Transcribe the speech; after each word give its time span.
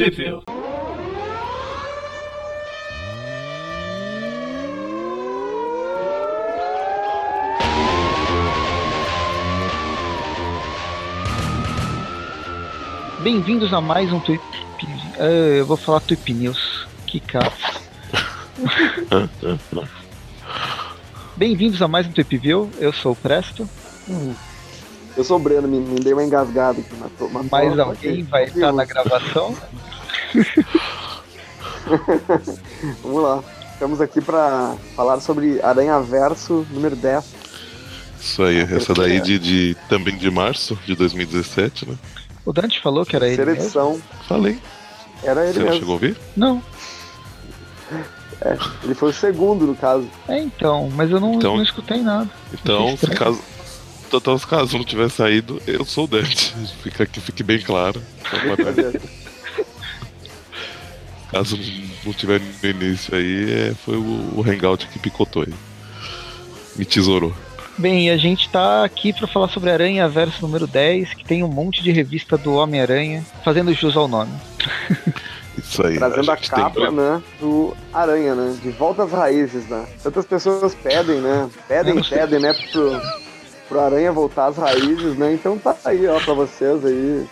Trivia. 0.00 0.40
Bem-vindos 13.22 13.74
a 13.74 13.82
mais 13.82 14.10
um 14.10 14.18
Tweep. 14.20 14.42
Uh, 15.18 15.22
eu 15.58 15.66
vou 15.66 15.76
falar 15.76 16.00
Tweep 16.00 16.32
News. 16.32 16.88
Que 17.06 17.20
caso. 17.20 17.52
Bem-vindos 21.36 21.82
a 21.82 21.88
mais 21.88 22.06
um 22.06 22.12
Tweep 22.12 22.38
View. 22.38 22.70
Eu 22.78 22.94
sou 22.94 23.12
o 23.12 23.16
Presto. 23.16 23.68
Hum. 24.08 24.34
Eu 25.16 25.24
sou 25.24 25.36
o 25.36 25.40
Breno, 25.40 25.68
me, 25.68 25.78
me 25.78 26.00
dei 26.00 26.14
uma 26.14 26.24
engasgada 26.24 26.80
aqui. 26.80 26.94
Matou, 26.96 27.28
Mais 27.50 27.78
alguém 27.78 28.22
vai 28.22 28.44
estar 28.44 28.72
na 28.72 28.86
gravação? 28.86 29.54
Vamos 33.02 33.22
lá. 33.22 33.42
Estamos 33.72 34.00
aqui 34.00 34.20
para 34.20 34.74
falar 34.94 35.20
sobre 35.20 35.60
Aranha 35.62 35.98
Verso 36.00 36.66
número 36.70 36.94
10. 36.96 37.24
Isso 38.20 38.42
aí, 38.42 38.58
essa 38.60 38.92
daí 38.92 39.20
de, 39.20 39.38
de, 39.38 39.76
também 39.88 40.16
de 40.16 40.30
março 40.30 40.78
de 40.84 40.94
2017, 40.94 41.88
né? 41.88 41.96
O 42.44 42.52
Dante 42.52 42.80
falou 42.82 43.06
que 43.06 43.16
era 43.16 43.24
Terceira 43.26 43.52
ele. 43.52 43.60
edição. 43.60 43.92
Mesmo? 43.92 44.04
Falei. 44.28 44.58
Era 45.22 45.44
ele 45.44 45.52
Você 45.54 45.60
mesmo. 45.60 45.74
chegou 45.78 45.90
a 45.92 45.94
ouvir? 45.94 46.16
Não. 46.36 46.62
É, 48.42 48.56
ele 48.84 48.94
foi 48.94 49.10
o 49.10 49.12
segundo, 49.12 49.66
no 49.66 49.74
caso. 49.76 50.08
É, 50.26 50.38
então, 50.38 50.88
mas 50.94 51.10
eu 51.10 51.20
não, 51.20 51.34
Então- 51.34 51.56
não 51.58 51.62
escutei 51.62 52.00
nada. 52.00 52.30
Então, 52.54 52.88
se 52.88 52.94
estranho. 52.94 53.18
caso, 53.18 53.38
então, 54.08 54.38
caso 54.38 54.78
não 54.78 54.84
tiver 54.86 55.10
saído, 55.10 55.60
eu 55.66 55.84
sou 55.84 56.04
o 56.04 56.06
Dante. 56.06 56.54
Fica 56.82 57.04
que 57.04 57.20
fique 57.20 57.42
bem 57.42 57.60
claro. 57.60 58.00
Caso 61.30 61.56
não 62.04 62.12
tiver 62.12 62.40
no 62.40 62.68
início 62.68 63.14
aí, 63.14 63.52
é, 63.70 63.74
foi 63.84 63.96
o, 63.96 64.00
o 64.36 64.44
Hangout 64.46 64.86
que 64.88 64.98
picotou 64.98 65.44
aí. 65.46 65.54
Me 66.76 66.84
tesourou. 66.84 67.32
Bem, 67.78 68.08
e 68.08 68.10
a 68.10 68.16
gente 68.16 68.48
tá 68.50 68.84
aqui 68.84 69.12
para 69.12 69.26
falar 69.26 69.48
sobre 69.48 69.70
Aranha 69.70 70.08
Verso 70.08 70.42
número 70.42 70.66
10, 70.66 71.14
que 71.14 71.24
tem 71.24 71.42
um 71.42 71.48
monte 71.48 71.82
de 71.82 71.90
revista 71.90 72.36
do 72.36 72.54
Homem-Aranha, 72.54 73.24
fazendo 73.44 73.72
jus 73.72 73.96
ao 73.96 74.08
nome. 74.08 74.32
Isso 75.56 75.86
aí. 75.86 75.96
Trazendo 75.96 76.30
a, 76.30 76.36
tem 76.36 76.48
capa, 76.48 76.70
pra- 76.70 76.90
né, 76.90 77.22
do 77.40 77.76
Aranha, 77.92 78.34
né? 78.34 78.56
De 78.62 78.70
volta 78.70 79.04
às 79.04 79.12
raízes, 79.12 79.66
né? 79.68 79.86
Tantas 80.02 80.26
pessoas 80.26 80.74
pedem, 80.74 81.20
né? 81.20 81.48
Pedem, 81.68 82.02
pedem, 82.02 82.40
né? 82.40 82.54
Pro, 82.72 83.00
pro 83.68 83.80
Aranha 83.80 84.12
voltar 84.12 84.46
às 84.46 84.56
raízes, 84.56 85.16
né? 85.16 85.32
Então 85.34 85.58
tá 85.58 85.76
aí, 85.84 86.06
ó, 86.06 86.18
pra 86.20 86.34
vocês 86.34 86.84
aí. 86.84 87.26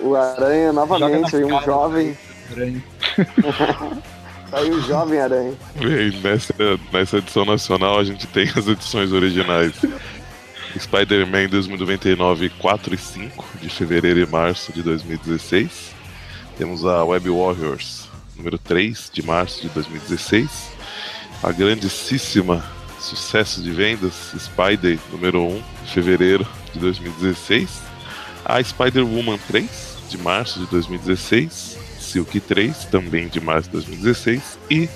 O 0.00 0.14
Aranha, 0.14 0.72
novamente, 0.72 1.36
aí, 1.36 1.44
um 1.44 1.48
cara. 1.50 1.64
jovem. 1.64 2.16
Aranha. 2.52 2.84
Aí 4.52 4.70
o 4.70 4.80
jovem 4.82 5.20
Aranha. 5.20 5.54
E 5.80 6.16
nessa, 6.20 6.54
nessa 6.92 7.18
edição 7.18 7.44
nacional 7.44 7.98
a 7.98 8.04
gente 8.04 8.26
tem 8.26 8.50
as 8.56 8.66
edições 8.66 9.12
originais. 9.12 9.74
Spider-Man 10.78 11.48
2099 11.48 12.50
4 12.50 12.94
e 12.94 12.98
5, 12.98 13.44
de 13.60 13.68
fevereiro 13.68 14.20
e 14.20 14.26
março 14.26 14.72
de 14.72 14.82
2016. 14.82 15.92
Temos 16.56 16.84
a 16.84 17.04
Web 17.04 17.28
Warriors 17.30 18.08
número 18.36 18.58
3, 18.58 19.10
de 19.12 19.22
março 19.22 19.62
de 19.62 19.68
2016. 19.68 20.70
A 21.42 21.52
grandíssima 21.52 22.62
sucesso 23.00 23.62
de 23.62 23.70
vendas 23.70 24.34
Spider 24.38 24.98
número 25.10 25.42
1, 25.42 25.62
de 25.84 25.92
fevereiro 25.92 26.46
de 26.72 26.78
2016. 26.78 27.82
A 28.44 28.62
Spider-Woman 28.62 29.38
3, 29.48 29.98
de 30.08 30.18
março 30.18 30.60
de 30.60 30.66
2016. 30.66 31.79
Silk 32.10 32.40
3, 32.40 32.84
também 32.86 33.28
de 33.28 33.40
março 33.40 33.68
de 33.68 33.72
2016. 33.74 34.58
E 34.70 34.88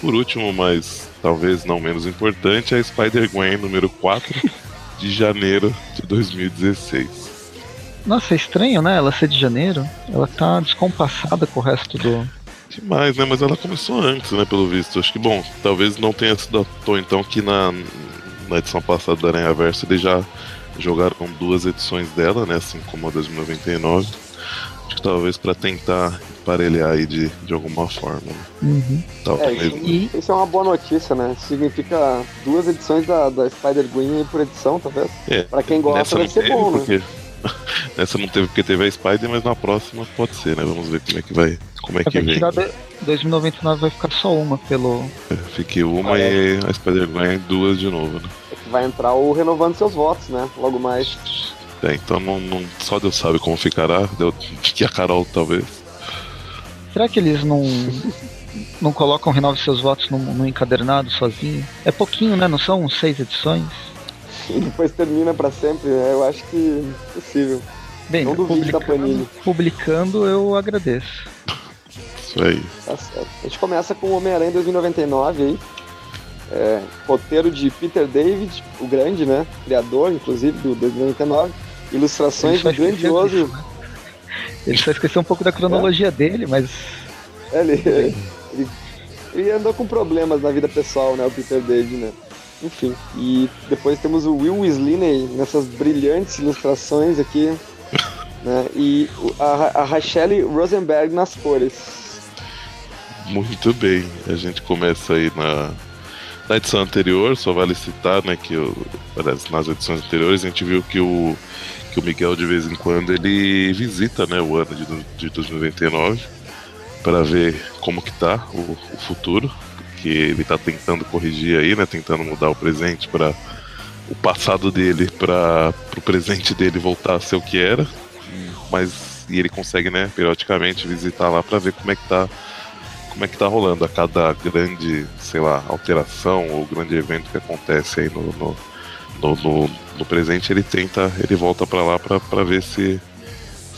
por 0.00 0.14
último, 0.14 0.52
mas 0.52 1.08
talvez 1.22 1.64
não 1.64 1.80
menos 1.80 2.04
importante, 2.06 2.74
a 2.74 2.82
Spider-Gwen 2.82 3.56
número 3.56 3.88
4 3.88 4.50
de 5.00 5.10
janeiro 5.10 5.74
de 5.94 6.02
2016. 6.02 7.34
Nossa, 8.06 8.34
é 8.34 8.36
estranho, 8.36 8.82
né? 8.82 8.96
Ela 8.96 9.10
ser 9.10 9.28
de 9.28 9.38
janeiro. 9.38 9.88
Ela 10.12 10.26
tá 10.26 10.60
descompassada 10.60 11.46
com 11.46 11.60
o 11.60 11.62
resto 11.62 11.96
do. 11.96 12.28
Demais, 12.68 13.16
né? 13.16 13.24
Mas 13.24 13.40
ela 13.40 13.56
começou 13.56 14.00
antes, 14.02 14.30
né? 14.32 14.44
Pelo 14.44 14.68
visto. 14.68 14.98
Acho 14.98 15.12
que, 15.12 15.18
bom, 15.18 15.42
talvez 15.62 15.96
não 15.96 16.12
tenha 16.12 16.36
sido 16.36 16.60
à 16.60 16.64
toa, 16.84 16.98
então, 16.98 17.24
que 17.24 17.40
na, 17.40 17.72
na 18.48 18.58
edição 18.58 18.82
passada 18.82 19.20
da 19.22 19.28
Aranha 19.28 19.54
Verso 19.54 19.86
eles 19.86 20.02
já 20.02 20.22
jogaram 20.78 21.26
duas 21.38 21.64
edições 21.64 22.10
dela, 22.10 22.44
né? 22.44 22.56
Assim 22.56 22.78
como 22.90 23.08
a 23.08 23.10
2099. 23.10 24.06
Acho 24.86 24.96
que 24.96 25.02
talvez 25.02 25.38
para 25.38 25.54
tentar 25.54 26.20
emparelhar 26.44 26.90
aí 26.92 27.06
de, 27.06 27.28
de 27.28 27.54
alguma 27.54 27.88
forma. 27.88 28.20
Né? 28.26 28.34
Uhum. 28.62 29.02
Talvez. 29.24 29.62
isso, 29.62 29.76
E- 29.84 30.10
isso 30.14 30.30
é 30.30 30.34
uma 30.34 30.46
boa 30.46 30.64
notícia, 30.64 31.14
né? 31.14 31.34
Significa 31.40 32.22
duas 32.44 32.68
edições 32.68 33.06
da, 33.06 33.30
da 33.30 33.48
Spider-Gwen 33.48 34.26
por 34.30 34.42
edição, 34.42 34.78
talvez. 34.78 35.10
É, 35.28 35.42
Pra 35.44 35.62
quem 35.62 35.80
gosta, 35.80 36.18
não 36.18 36.28
ser 36.28 36.42
teve, 36.42 36.54
bom, 36.54 36.70
né? 36.70 36.78
porque... 36.78 37.02
Nessa 37.96 38.16
não 38.18 38.26
teve 38.26 38.46
porque 38.46 38.62
teve 38.62 38.86
a 38.86 38.90
Spider, 38.90 39.28
mas 39.28 39.44
na 39.44 39.54
próxima 39.54 40.06
pode 40.16 40.34
ser, 40.34 40.56
né? 40.56 40.64
Vamos 40.64 40.88
ver 40.88 41.00
como 41.00 41.18
é 41.18 41.22
que 41.22 41.32
vai. 41.34 41.58
Como 41.82 41.98
é 41.98 42.02
É 42.02 42.04
que 42.04 42.20
vem. 42.20 42.34
de 42.40 42.40
2099 43.04 43.80
vai 43.82 43.90
ficar 43.90 44.10
só 44.10 44.32
uma 44.32 44.56
pelo. 44.56 45.04
Fique 45.54 45.82
uma 45.84 46.18
e 46.18 46.58
a 46.66 46.72
Spider-Man 46.72 47.38
duas 47.46 47.78
de 47.78 47.90
novo, 47.90 48.18
né? 48.18 48.28
Vai 48.70 48.86
entrar 48.86 49.12
o 49.12 49.32
renovando 49.32 49.76
seus 49.76 49.92
votos, 49.92 50.28
né? 50.28 50.48
Logo 50.56 50.78
mais. 50.80 51.18
É, 51.82 51.94
então 51.94 52.18
não, 52.18 52.40
não- 52.40 52.64
só 52.78 52.98
Deus 52.98 53.14
sabe 53.14 53.38
como 53.38 53.58
ficará. 53.58 54.08
Deu, 54.18 54.32
que 54.62 54.82
a 54.82 54.88
Carol 54.88 55.26
talvez. 55.30 55.83
Será 56.94 57.08
que 57.08 57.18
eles 57.18 57.42
não. 57.42 57.60
Não 58.80 58.92
colocam 58.92 59.32
Renove 59.32 59.60
seus 59.60 59.80
votos 59.80 60.08
no, 60.10 60.18
no 60.18 60.46
encadernado 60.46 61.10
sozinho? 61.10 61.66
É 61.84 61.90
pouquinho, 61.90 62.36
né? 62.36 62.46
Não 62.46 62.56
são 62.56 62.88
seis 62.88 63.18
edições? 63.18 63.64
E 64.48 64.60
depois 64.60 64.92
termina 64.92 65.34
pra 65.34 65.50
sempre, 65.50 65.88
né? 65.88 66.12
Eu 66.12 66.22
acho 66.22 66.44
que 66.44 66.84
é 67.10 67.14
possível. 67.14 67.60
Bem, 68.08 68.24
Não 68.24 68.36
da 68.70 68.80
Panini. 68.80 69.28
publicando 69.42 70.24
eu 70.24 70.54
agradeço. 70.54 71.26
Isso 72.22 72.44
aí. 72.44 72.62
Tá 72.86 72.96
certo. 72.96 73.28
A 73.40 73.44
gente 73.44 73.58
começa 73.58 73.92
com 73.92 74.06
o 74.06 74.16
Homem-Aranha 74.16 74.52
2099 74.52 75.42
aí. 75.42 75.58
É, 76.52 76.80
roteiro 77.08 77.50
de 77.50 77.70
Peter 77.70 78.06
David, 78.06 78.62
o 78.78 78.86
grande, 78.86 79.26
né? 79.26 79.44
Criador, 79.64 80.12
inclusive, 80.12 80.56
do 80.58 80.76
2099. 80.76 81.52
Ilustrações 81.90 82.62
do 82.62 82.72
grandioso. 82.72 83.46
né? 83.48 83.64
Ele 84.66 84.78
só 84.78 84.90
esqueceu 84.90 85.20
um 85.20 85.24
pouco 85.24 85.44
da 85.44 85.52
cronologia 85.52 86.10
dele, 86.10 86.46
mas 86.46 86.68
É, 87.52 87.60
Ele, 87.60 87.82
ele, 88.52 88.68
ele 89.34 89.50
andou 89.50 89.74
com 89.74 89.86
problemas 89.86 90.40
na 90.42 90.50
vida 90.50 90.68
pessoal, 90.68 91.16
né? 91.16 91.26
O 91.26 91.30
Peter 91.30 91.60
David, 91.60 91.96
né? 91.96 92.12
Enfim. 92.62 92.94
E 93.16 93.48
depois 93.68 93.98
temos 93.98 94.24
o 94.24 94.34
Will 94.36 94.60
Weasley 94.60 94.96
nessas 95.36 95.66
brilhantes 95.66 96.38
ilustrações 96.38 97.18
aqui. 97.18 97.52
né? 98.42 98.66
E 98.74 99.08
a, 99.38 99.80
a 99.80 99.84
Rachelle 99.84 100.40
Rosenberg 100.42 101.12
nas 101.14 101.34
cores. 101.34 101.74
Muito 103.26 103.72
bem. 103.74 104.04
A 104.28 104.34
gente 104.34 104.62
começa 104.62 105.14
aí 105.14 105.30
na, 105.36 105.70
na 106.48 106.56
edição 106.56 106.80
anterior, 106.80 107.36
só 107.36 107.52
vale 107.52 107.74
citar, 107.74 108.22
né, 108.24 108.36
que 108.36 108.56
o, 108.56 108.74
aliás, 109.16 109.48
nas 109.50 109.66
edições 109.68 110.00
anteriores 110.04 110.44
a 110.44 110.48
gente 110.48 110.64
viu 110.64 110.82
que 110.82 111.00
o, 111.00 111.36
que 111.94 112.00
o 112.00 112.02
Miguel 112.02 112.34
de 112.34 112.44
vez 112.44 112.66
em 112.66 112.74
quando 112.74 113.12
ele 113.12 113.72
visita, 113.72 114.26
né, 114.26 114.40
o 114.40 114.56
ano 114.56 114.74
de, 114.74 114.84
de 115.16 115.30
2099 115.30 116.20
para 117.04 117.22
ver 117.22 117.54
como 117.80 118.02
que 118.02 118.10
tá 118.12 118.48
o, 118.52 118.76
o 118.92 118.96
futuro, 118.96 119.50
que 119.98 120.08
ele 120.08 120.42
tá 120.42 120.58
tentando 120.58 121.04
corrigir 121.04 121.58
aí, 121.58 121.76
né, 121.76 121.86
tentando 121.86 122.24
mudar 122.24 122.50
o 122.50 122.54
presente 122.54 123.06
para 123.06 123.32
o 124.08 124.14
passado 124.16 124.72
dele 124.72 125.08
para 125.08 125.72
o 125.96 126.00
presente 126.00 126.52
dele 126.54 126.78
voltar 126.78 127.14
a 127.14 127.20
ser 127.20 127.36
o 127.36 127.40
que 127.40 127.58
era, 127.58 127.86
mas 128.72 129.24
e 129.28 129.38
ele 129.38 129.48
consegue, 129.48 129.88
né, 129.88 130.10
periodicamente 130.14 130.88
visitar 130.88 131.28
lá 131.28 131.42
para 131.42 131.58
ver 131.58 131.72
como 131.72 131.92
é 131.92 131.96
que 131.96 132.08
tá 132.08 132.28
como 133.10 133.24
é 133.24 133.28
que 133.28 133.38
tá 133.38 133.46
rolando 133.46 133.84
a 133.84 133.88
cada 133.88 134.32
grande, 134.32 135.06
sei 135.20 135.40
lá, 135.40 135.62
alteração 135.68 136.48
ou 136.48 136.66
grande 136.66 136.96
evento 136.96 137.30
que 137.30 137.38
acontece 137.38 138.00
aí 138.00 138.10
no, 138.10 138.32
no, 138.32 138.56
no, 139.22 139.34
no- 139.36 139.70
no 139.98 140.04
presente, 140.04 140.52
ele 140.52 140.62
tenta, 140.62 141.12
ele 141.22 141.36
volta 141.36 141.66
pra 141.66 141.82
lá 141.82 141.98
pra 141.98 142.18
pra 142.18 142.42
ver 142.42 142.62
se 142.62 143.00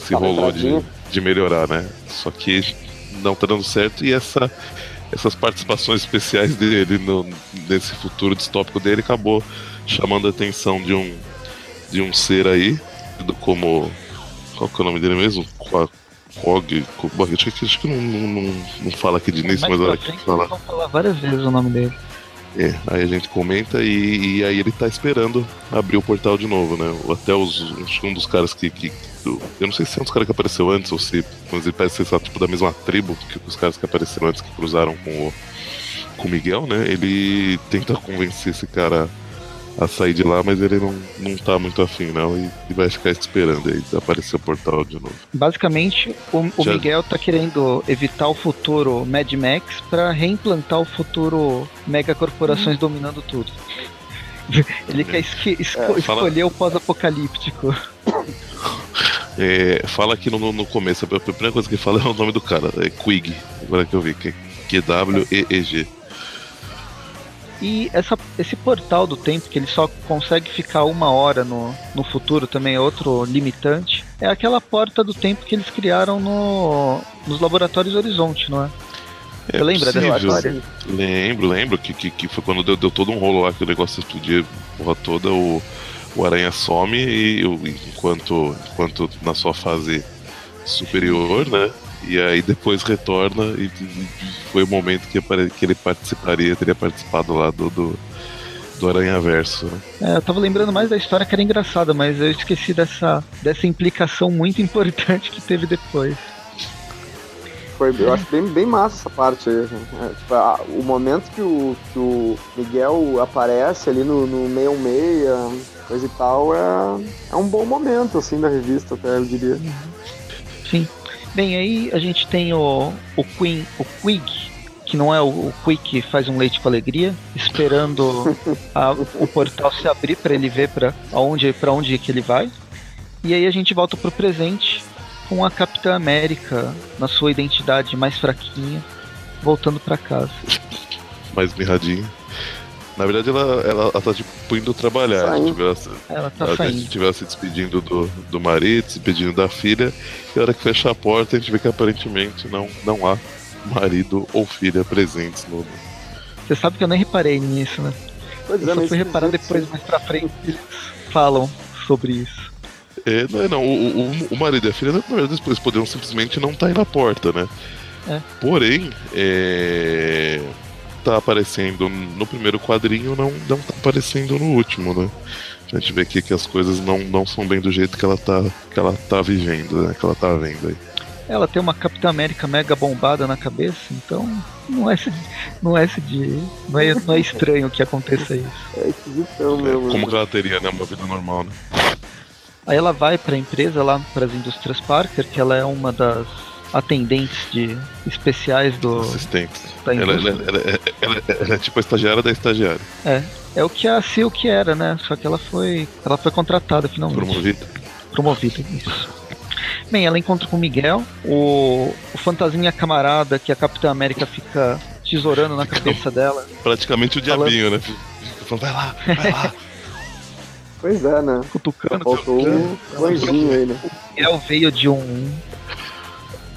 se 0.07 0.15
uma 0.15 0.21
rolou 0.27 0.51
de, 0.53 0.83
de 1.11 1.21
melhorar, 1.21 1.69
né? 1.69 1.87
Só 2.09 2.31
que 2.31 2.75
não 3.23 3.35
tá 3.35 3.47
dando 3.47 3.63
certo 3.65 4.05
e 4.05 4.13
essa 4.13 4.51
essas 5.13 5.35
participações 5.35 6.01
especiais 6.01 6.55
dele 6.57 6.99
no, 6.99 7.25
nesse 7.69 7.95
futuro 7.95 8.35
distópico 8.35 8.81
dele 8.81 9.01
acabou 9.01 9.43
chamando 9.87 10.27
a 10.27 10.31
atenção 10.31 10.81
de 10.83 10.93
um 10.95 11.17
de 11.91 12.01
um 12.03 12.13
ser 12.13 12.47
aí, 12.49 12.79
do 13.25 13.35
como 13.35 13.91
qual 14.57 14.69
que 14.69 14.81
é 14.81 14.85
o 14.85 14.87
nome 14.89 15.01
dele 15.01 15.15
mesmo? 15.17 15.45
Qua- 15.59 15.89
Cog, 16.43 16.85
acho 17.33 17.51
que, 17.51 17.65
acho 17.65 17.81
que 17.81 17.89
não, 17.89 17.97
não, 17.97 18.43
não, 18.43 18.65
não 18.83 18.91
fala 18.91 19.17
aqui 19.17 19.33
de 19.33 19.41
início, 19.41 19.61
mais 19.69 19.79
mas 19.81 19.89
olha 19.89 19.97
que 19.97 20.13
fala. 20.19 20.49
falar 20.59 20.87
várias 20.89 21.17
vezes 21.17 21.41
o 21.41 21.51
nome 21.51 21.71
dele. 21.71 21.93
É, 22.59 22.75
aí 22.87 23.03
a 23.03 23.07
gente 23.07 23.29
comenta 23.29 23.83
e, 23.83 24.39
e, 24.39 24.45
aí 24.45 24.59
ele 24.59 24.73
tá 24.73 24.89
esperando 24.89 25.47
abrir 25.71 25.99
o 25.99 26.03
portal 26.03 26.39
de 26.39 26.47
novo, 26.47 26.75
né? 26.77 26.91
Até 27.13 27.35
os, 27.35 27.61
um 28.03 28.15
dos 28.15 28.25
caras 28.25 28.55
que, 28.55 28.71
que. 28.71 28.91
Eu 29.61 29.67
não 29.67 29.73
sei 29.73 29.85
se 29.85 29.99
é 29.99 30.01
um 30.01 30.05
dos 30.05 30.13
caras 30.13 30.27
que 30.27 30.33
apareceu 30.33 30.71
antes 30.71 30.91
ou 30.91 30.99
se. 30.99 31.23
Mas 31.53 31.67
ele 31.67 31.73
parece 31.73 32.03
ser 32.03 32.21
tipo 32.21 32.39
da 32.39 32.47
mesma 32.47 32.73
tribo 32.73 33.15
que 33.29 33.39
os 33.47 33.57
caras 33.57 33.77
que 33.77 33.85
apareceram 33.85 34.29
antes 34.29 34.41
que 34.41 34.51
cruzaram 34.53 34.97
com 34.97 35.11
o, 35.11 35.35
com 36.17 36.29
o 36.29 36.31
Miguel, 36.31 36.67
né? 36.67 36.89
Ele 36.89 37.59
tenta 37.71 37.95
convencer 37.95 38.53
esse 38.53 38.67
cara 38.67 39.07
a 39.79 39.87
sair 39.87 40.15
de 40.15 40.23
lá, 40.23 40.43
mas 40.43 40.61
ele 40.61 40.79
não, 40.79 40.95
não 41.19 41.37
tá 41.37 41.59
muito 41.59 41.83
afim, 41.83 42.07
não, 42.07 42.37
e, 42.37 42.51
e 42.71 42.75
vai 42.75 42.89
ficar 42.89 43.11
esperando 43.11 43.69
aí 43.69 43.83
aparecer 43.97 44.37
o 44.37 44.39
portal 44.39 44.85
de 44.85 44.95
novo. 44.95 45.13
Basicamente, 45.33 46.15
o, 46.33 46.39
o 46.57 46.65
Miguel 46.65 47.03
tá 47.03 47.19
querendo 47.19 47.85
evitar 47.87 48.29
o 48.29 48.35
futuro 48.35 49.05
Mad 49.05 49.31
Max 49.35 49.83
para 49.91 50.11
reimplantar 50.11 50.81
o 50.81 50.85
futuro 50.85 51.69
megacorporações 51.87 52.77
hum. 52.77 52.81
dominando 52.81 53.23
tudo. 53.23 53.53
Ele 54.89 55.05
quer 55.05 55.19
esque, 55.19 55.57
esco, 55.59 55.81
é, 55.81 56.01
fala... 56.01 56.21
escolher 56.21 56.45
o 56.45 56.51
pós-apocalíptico. 56.51 57.75
É, 59.39 59.83
fala 59.87 60.15
aqui 60.15 60.31
no, 60.31 60.51
no 60.51 60.65
começo, 60.65 61.05
a 61.05 61.21
primeira 61.21 61.53
coisa 61.53 61.69
que 61.69 61.77
fala 61.77 62.01
é 62.01 62.05
o 62.07 62.15
nome 62.15 62.33
do 62.33 62.41
cara, 62.41 62.73
é 62.79 62.89
Quig, 62.89 63.37
agora 63.63 63.85
que 63.85 63.93
eu 63.93 64.01
vi, 64.01 64.15
que 64.15 64.29
é 64.29 64.35
Q-W-E-E-G. 64.67 65.87
E 67.61 67.91
essa, 67.93 68.19
esse 68.39 68.55
portal 68.55 69.07
do 69.07 69.17
tempo, 69.17 69.49
que 69.49 69.59
ele 69.59 69.67
só 69.67 69.89
consegue 70.07 70.51
ficar 70.51 70.85
uma 70.85 71.11
hora 71.11 71.43
no, 71.45 71.75
no 71.95 72.05
futuro, 72.05 72.47
também 72.47 72.75
é 72.75 72.81
outro 72.81 73.25
limitante, 73.25 74.05
é 74.21 74.27
aquela 74.27 74.61
porta 74.61 75.03
do 75.03 75.15
tempo 75.15 75.45
que 75.45 75.55
eles 75.55 75.71
criaram 75.71 76.21
no, 76.21 77.01
nos 77.27 77.41
laboratórios 77.41 77.95
Horizonte, 77.95 78.51
não 78.51 78.65
é? 78.65 78.71
É 79.49 79.59
Você 79.59 79.65
lembra 79.65 79.93
dessa 79.93 80.17
história? 80.19 80.63
Lembro, 80.87 81.47
lembro 81.47 81.79
que, 81.79 81.95
que, 81.95 82.11
que 82.11 82.29
foi 82.29 82.43
quando 82.43 82.65
deu, 82.65 82.77
deu, 82.77 82.91
todo 82.91 83.13
um 83.13 83.19
rolo 83.19 83.43
lá 83.43 83.53
que 83.53 83.63
o 83.63 83.67
negócio 83.67 84.01
explodia 84.01 84.45
porra 84.77 84.95
toda, 84.97 85.31
o, 85.31 85.63
o 86.17 86.27
Aranha 86.27 86.51
some 86.51 86.97
e 86.99 87.43
enquanto, 87.89 88.57
enquanto 88.73 89.09
na 89.23 89.35
sua 89.35 89.55
fase 89.55 90.05
superior, 90.65 91.47
né? 91.49 91.71
E 92.05 92.21
aí 92.21 92.43
depois 92.43 92.83
retorna 92.83 93.45
e, 93.59 93.71
foi 94.53 94.63
o 94.63 94.67
momento 94.67 95.09
que, 95.09 95.21
que 95.21 95.65
ele 95.65 95.75
participaria, 95.75 96.55
teria 96.57 96.75
participado 96.75 97.35
lá 97.35 97.51
do, 97.51 97.69
do, 97.71 97.99
do 98.79 98.89
Aranha 98.89 99.21
Verso. 99.21 99.67
Né? 99.67 99.81
É, 100.01 100.17
eu 100.17 100.23
tava 100.23 100.39
lembrando 100.39 100.73
mais 100.73 100.91
da 100.91 100.97
história 100.97 101.27
que 101.27 101.35
era 101.35 101.43
engraçada, 101.43 101.93
mas 101.93 102.21
eu 102.21 102.31
esqueci 102.31 102.73
dessa, 102.73 103.23
dessa 103.43 103.67
implicação 103.67 104.31
muito 104.31 104.61
importante 104.63 105.31
que 105.31 105.41
teve 105.41 105.67
depois. 105.67 106.17
Foi, 107.77 107.95
eu 107.99 108.11
acho 108.11 108.25
bem, 108.31 108.43
bem 108.47 108.65
massa 108.65 109.01
essa 109.01 109.11
parte 109.11 109.51
aí. 109.51 109.69
É, 110.03 110.09
tipo, 110.15 110.35
a, 110.35 110.59
o 110.69 110.83
momento 110.83 111.31
que 111.33 111.43
o, 111.43 111.77
que 111.93 111.99
o 111.99 112.39
Miguel 112.57 113.21
aparece 113.23 113.91
ali 113.91 114.03
no, 114.03 114.27
no 114.27 114.49
66, 114.49 115.77
coisa 115.87 116.07
e 116.07 116.09
tal, 116.11 116.55
é, 116.55 117.05
é 117.33 117.37
um 117.37 117.47
bom 117.47 117.67
momento 117.67 118.17
assim 118.17 118.41
da 118.41 118.49
revista, 118.49 118.95
até 118.95 119.19
eu 119.19 119.25
diria. 119.27 119.59
Sim. 120.71 120.89
Bem, 121.37 121.55
aí 121.55 121.91
a 121.93 121.99
gente 121.99 122.27
tem 122.29 122.55
o, 122.55 122.95
o 123.15 123.23
Queen, 123.23 123.67
o 123.79 123.85
Quig, 123.85 124.23
que 124.87 124.97
não 124.97 125.15
é 125.15 125.21
o, 125.21 125.27
o 125.27 125.55
Quick 125.67 125.83
que 125.83 126.01
faz 126.01 126.31
um 126.31 126.39
leite 126.39 126.59
com 126.59 126.67
alegria, 126.67 127.15
esperando 127.35 128.35
a, 128.75 128.93
o 128.93 129.27
portal 129.27 129.71
se 129.71 129.87
abrir 129.87 130.17
para 130.17 130.33
ele 130.33 130.49
ver 130.49 130.71
para 130.71 130.95
onde, 131.13 131.53
pra 131.53 131.71
onde 131.73 131.99
que 131.99 132.11
ele 132.11 132.23
vai. 132.23 132.51
E 133.23 133.35
aí 133.35 133.47
a 133.47 133.51
gente 133.51 133.75
volta 133.75 133.99
pro 133.99 134.11
presente 134.11 134.83
com 135.29 135.45
a 135.45 135.51
Capitã 135.51 135.95
América 135.95 136.75
na 136.99 137.07
sua 137.07 137.33
identidade 137.33 137.95
mais 137.99 138.17
fraquinha, 138.17 138.83
voltando 139.43 139.79
para 139.79 139.99
casa. 139.99 140.33
mais 141.35 141.53
mirradinha. 141.53 142.11
Na 142.97 143.05
verdade, 143.05 143.29
ela, 143.29 143.41
ela, 143.63 143.91
ela 143.93 144.03
tá 144.03 144.15
tipo 144.15 144.57
indo 144.57 144.73
trabalhar. 144.73 145.29
Saindo. 145.29 145.55
Tivesse, 145.55 145.91
ela 146.09 146.31
tá 146.31 146.47
ela 146.47 146.57
saindo. 146.57 146.79
estivesse 146.79 147.19
se 147.19 147.25
despedindo 147.27 147.81
do, 147.81 148.07
do 148.31 148.41
marido, 148.41 148.89
se 148.89 148.99
despedindo 148.99 149.35
da 149.35 149.49
filha, 149.49 149.93
e 150.35 150.39
a 150.39 150.43
hora 150.43 150.55
que 150.55 150.63
fecha 150.63 150.91
a 150.91 150.95
porta, 150.95 151.37
a 151.37 151.39
gente 151.39 151.51
vê 151.53 151.59
que 151.59 151.69
aparentemente 151.69 152.49
não, 152.49 152.69
não 152.85 153.07
há 153.07 153.19
marido 153.67 154.27
ou 154.33 154.47
filha 154.47 154.83
presentes 154.83 155.47
no. 155.49 155.67
Você 156.47 156.57
sabe 156.57 156.79
que 156.79 156.85
eu 156.85 156.89
nem 156.89 156.99
reparei 156.99 157.39
nisso, 157.39 157.83
né? 157.83 157.93
Pois 158.47 158.63
eu 158.63 158.71
é, 158.71 158.75
só 158.75 158.87
fui 158.87 158.97
reparar 158.97 159.29
depois, 159.29 159.69
mais 159.69 159.83
pra 159.83 160.01
frente, 160.01 160.33
eles 160.45 160.61
falam 161.11 161.51
sobre 161.87 162.13
isso. 162.13 162.51
É, 163.05 163.27
não, 163.31 163.43
é, 163.43 163.49
não. 163.49 163.65
O, 163.65 164.01
o, 164.01 164.29
o 164.31 164.37
marido 164.37 164.67
e 164.67 164.71
a 164.71 164.73
filha, 164.73 164.93
na 164.93 165.01
verdade, 165.01 165.37
depois 165.37 165.59
poderiam 165.59 165.85
simplesmente 165.85 166.41
não 166.41 166.51
estar 166.51 166.61
tá 166.61 166.67
aí 166.69 166.75
na 166.75 166.85
porta, 166.85 167.33
né? 167.33 167.49
É. 168.09 168.21
Porém, 168.41 168.91
é 169.13 170.41
tá 171.07 171.17
aparecendo 171.17 171.89
no 171.89 172.27
primeiro 172.27 172.59
quadrinho 172.59 173.15
não, 173.15 173.31
não 173.49 173.59
tá 173.59 173.75
aparecendo 173.79 174.37
no 174.39 174.57
último, 174.57 174.93
né? 174.93 175.09
A 175.73 175.79
gente 175.79 175.93
vê 175.93 176.03
aqui 176.03 176.21
que 176.21 176.35
as 176.35 176.47
coisas 176.47 176.81
não, 176.81 176.99
não 176.99 177.25
são 177.25 177.47
bem 177.47 177.61
do 177.61 177.71
jeito 177.71 177.97
que 177.97 178.05
ela 178.05 178.17
tá, 178.17 178.43
que 178.73 178.79
ela 178.79 178.93
tá 179.09 179.23
vivendo, 179.23 179.83
né? 179.83 179.95
Que 179.99 180.05
ela 180.05 180.15
tá 180.15 180.35
vendo 180.35 180.69
aí. 180.69 180.77
Ela 181.29 181.49
tem 181.49 181.61
uma 181.61 181.75
Capitã 181.75 182.09
América 182.09 182.47
mega 182.47 182.77
bombada 182.77 183.27
na 183.27 183.37
cabeça, 183.37 183.79
então 183.91 184.29
não 184.69 184.89
é, 184.89 184.97
não 185.61 185.77
é, 185.77 185.87
de, 185.87 186.41
não 186.69 186.79
é, 186.79 186.95
não 186.95 187.15
é 187.15 187.21
estranho 187.21 187.71
que 187.71 187.83
aconteça 187.83 188.37
isso. 188.37 188.47
É 188.77 188.89
esquisitão 188.89 189.57
mesmo. 189.57 189.89
É, 189.89 189.93
como 189.93 190.09
que 190.09 190.15
ela 190.15 190.27
teria, 190.27 190.61
né? 190.61 190.69
Uma 190.71 190.85
vida 190.85 191.05
normal, 191.05 191.45
né? 191.45 191.51
Aí 192.67 192.77
ela 192.77 192.93
vai 192.93 193.17
para 193.17 193.35
a 193.37 193.39
empresa 193.39 193.83
lá, 193.83 194.01
para 194.13 194.27
as 194.27 194.35
indústrias 194.35 194.81
Parker, 194.81 195.25
que 195.25 195.41
ela 195.41 195.57
é 195.57 195.65
uma 195.65 195.93
das 195.93 196.27
atendentes 196.77 197.51
de 197.51 197.77
especiais 198.07 198.77
do. 198.79 199.01
Assistentes. 199.01 199.63
Ela, 199.87 200.13
ela, 200.13 200.13
ela, 200.13 201.23
ela, 201.41 201.55
é 201.55 201.59
tipo 201.59 201.79
a 201.79 201.81
estagiária 201.81 202.23
da 202.23 202.31
estagiária. 202.31 202.81
É. 203.05 203.23
É 203.55 203.65
o 203.65 203.71
que 203.71 203.89
a 203.89 204.03
Silk 204.03 204.47
era, 204.47 204.75
né? 204.75 204.99
Só 205.09 205.17
que 205.17 205.27
ela 205.27 205.39
foi. 205.39 205.89
Ela 206.05 206.19
foi 206.19 206.31
contratada 206.31 206.87
finalmente. 206.89 207.25
Promovida. 207.25 207.67
Promovida, 208.13 208.61
isso. 208.71 209.09
Bem, 209.91 210.05
ela 210.05 210.19
encontra 210.19 210.47
com 210.47 210.57
o 210.57 210.61
Miguel, 210.61 211.03
o, 211.25 211.95
o 212.13 212.19
fantasminha 212.19 212.71
camarada 212.71 213.39
que 213.39 213.51
a 213.51 213.57
Capitã 213.57 213.91
América 213.91 214.27
fica 214.27 214.79
tesourando 215.09 215.57
na 215.57 215.65
cabeça 215.65 216.11
dela. 216.11 216.47
Praticamente 216.63 217.19
o 217.19 217.23
diabinho, 217.23 217.71
né? 217.71 217.81
Falando, 218.47 218.61
vai 218.61 218.73
lá, 218.73 218.97
vai 219.07 219.33
lá. 219.33 219.55
Pois 220.79 221.05
é, 221.05 221.23
né? 221.23 221.41
Cutucando. 221.51 222.05
Faltou 222.05 222.47
um 222.47 223.05
anjinho 223.07 223.51
aí, 223.51 223.67
né? 223.67 223.77
O 223.83 224.15
Miguel 224.15 224.43
veio 224.47 224.71
de 224.71 224.89
um 224.89 225.33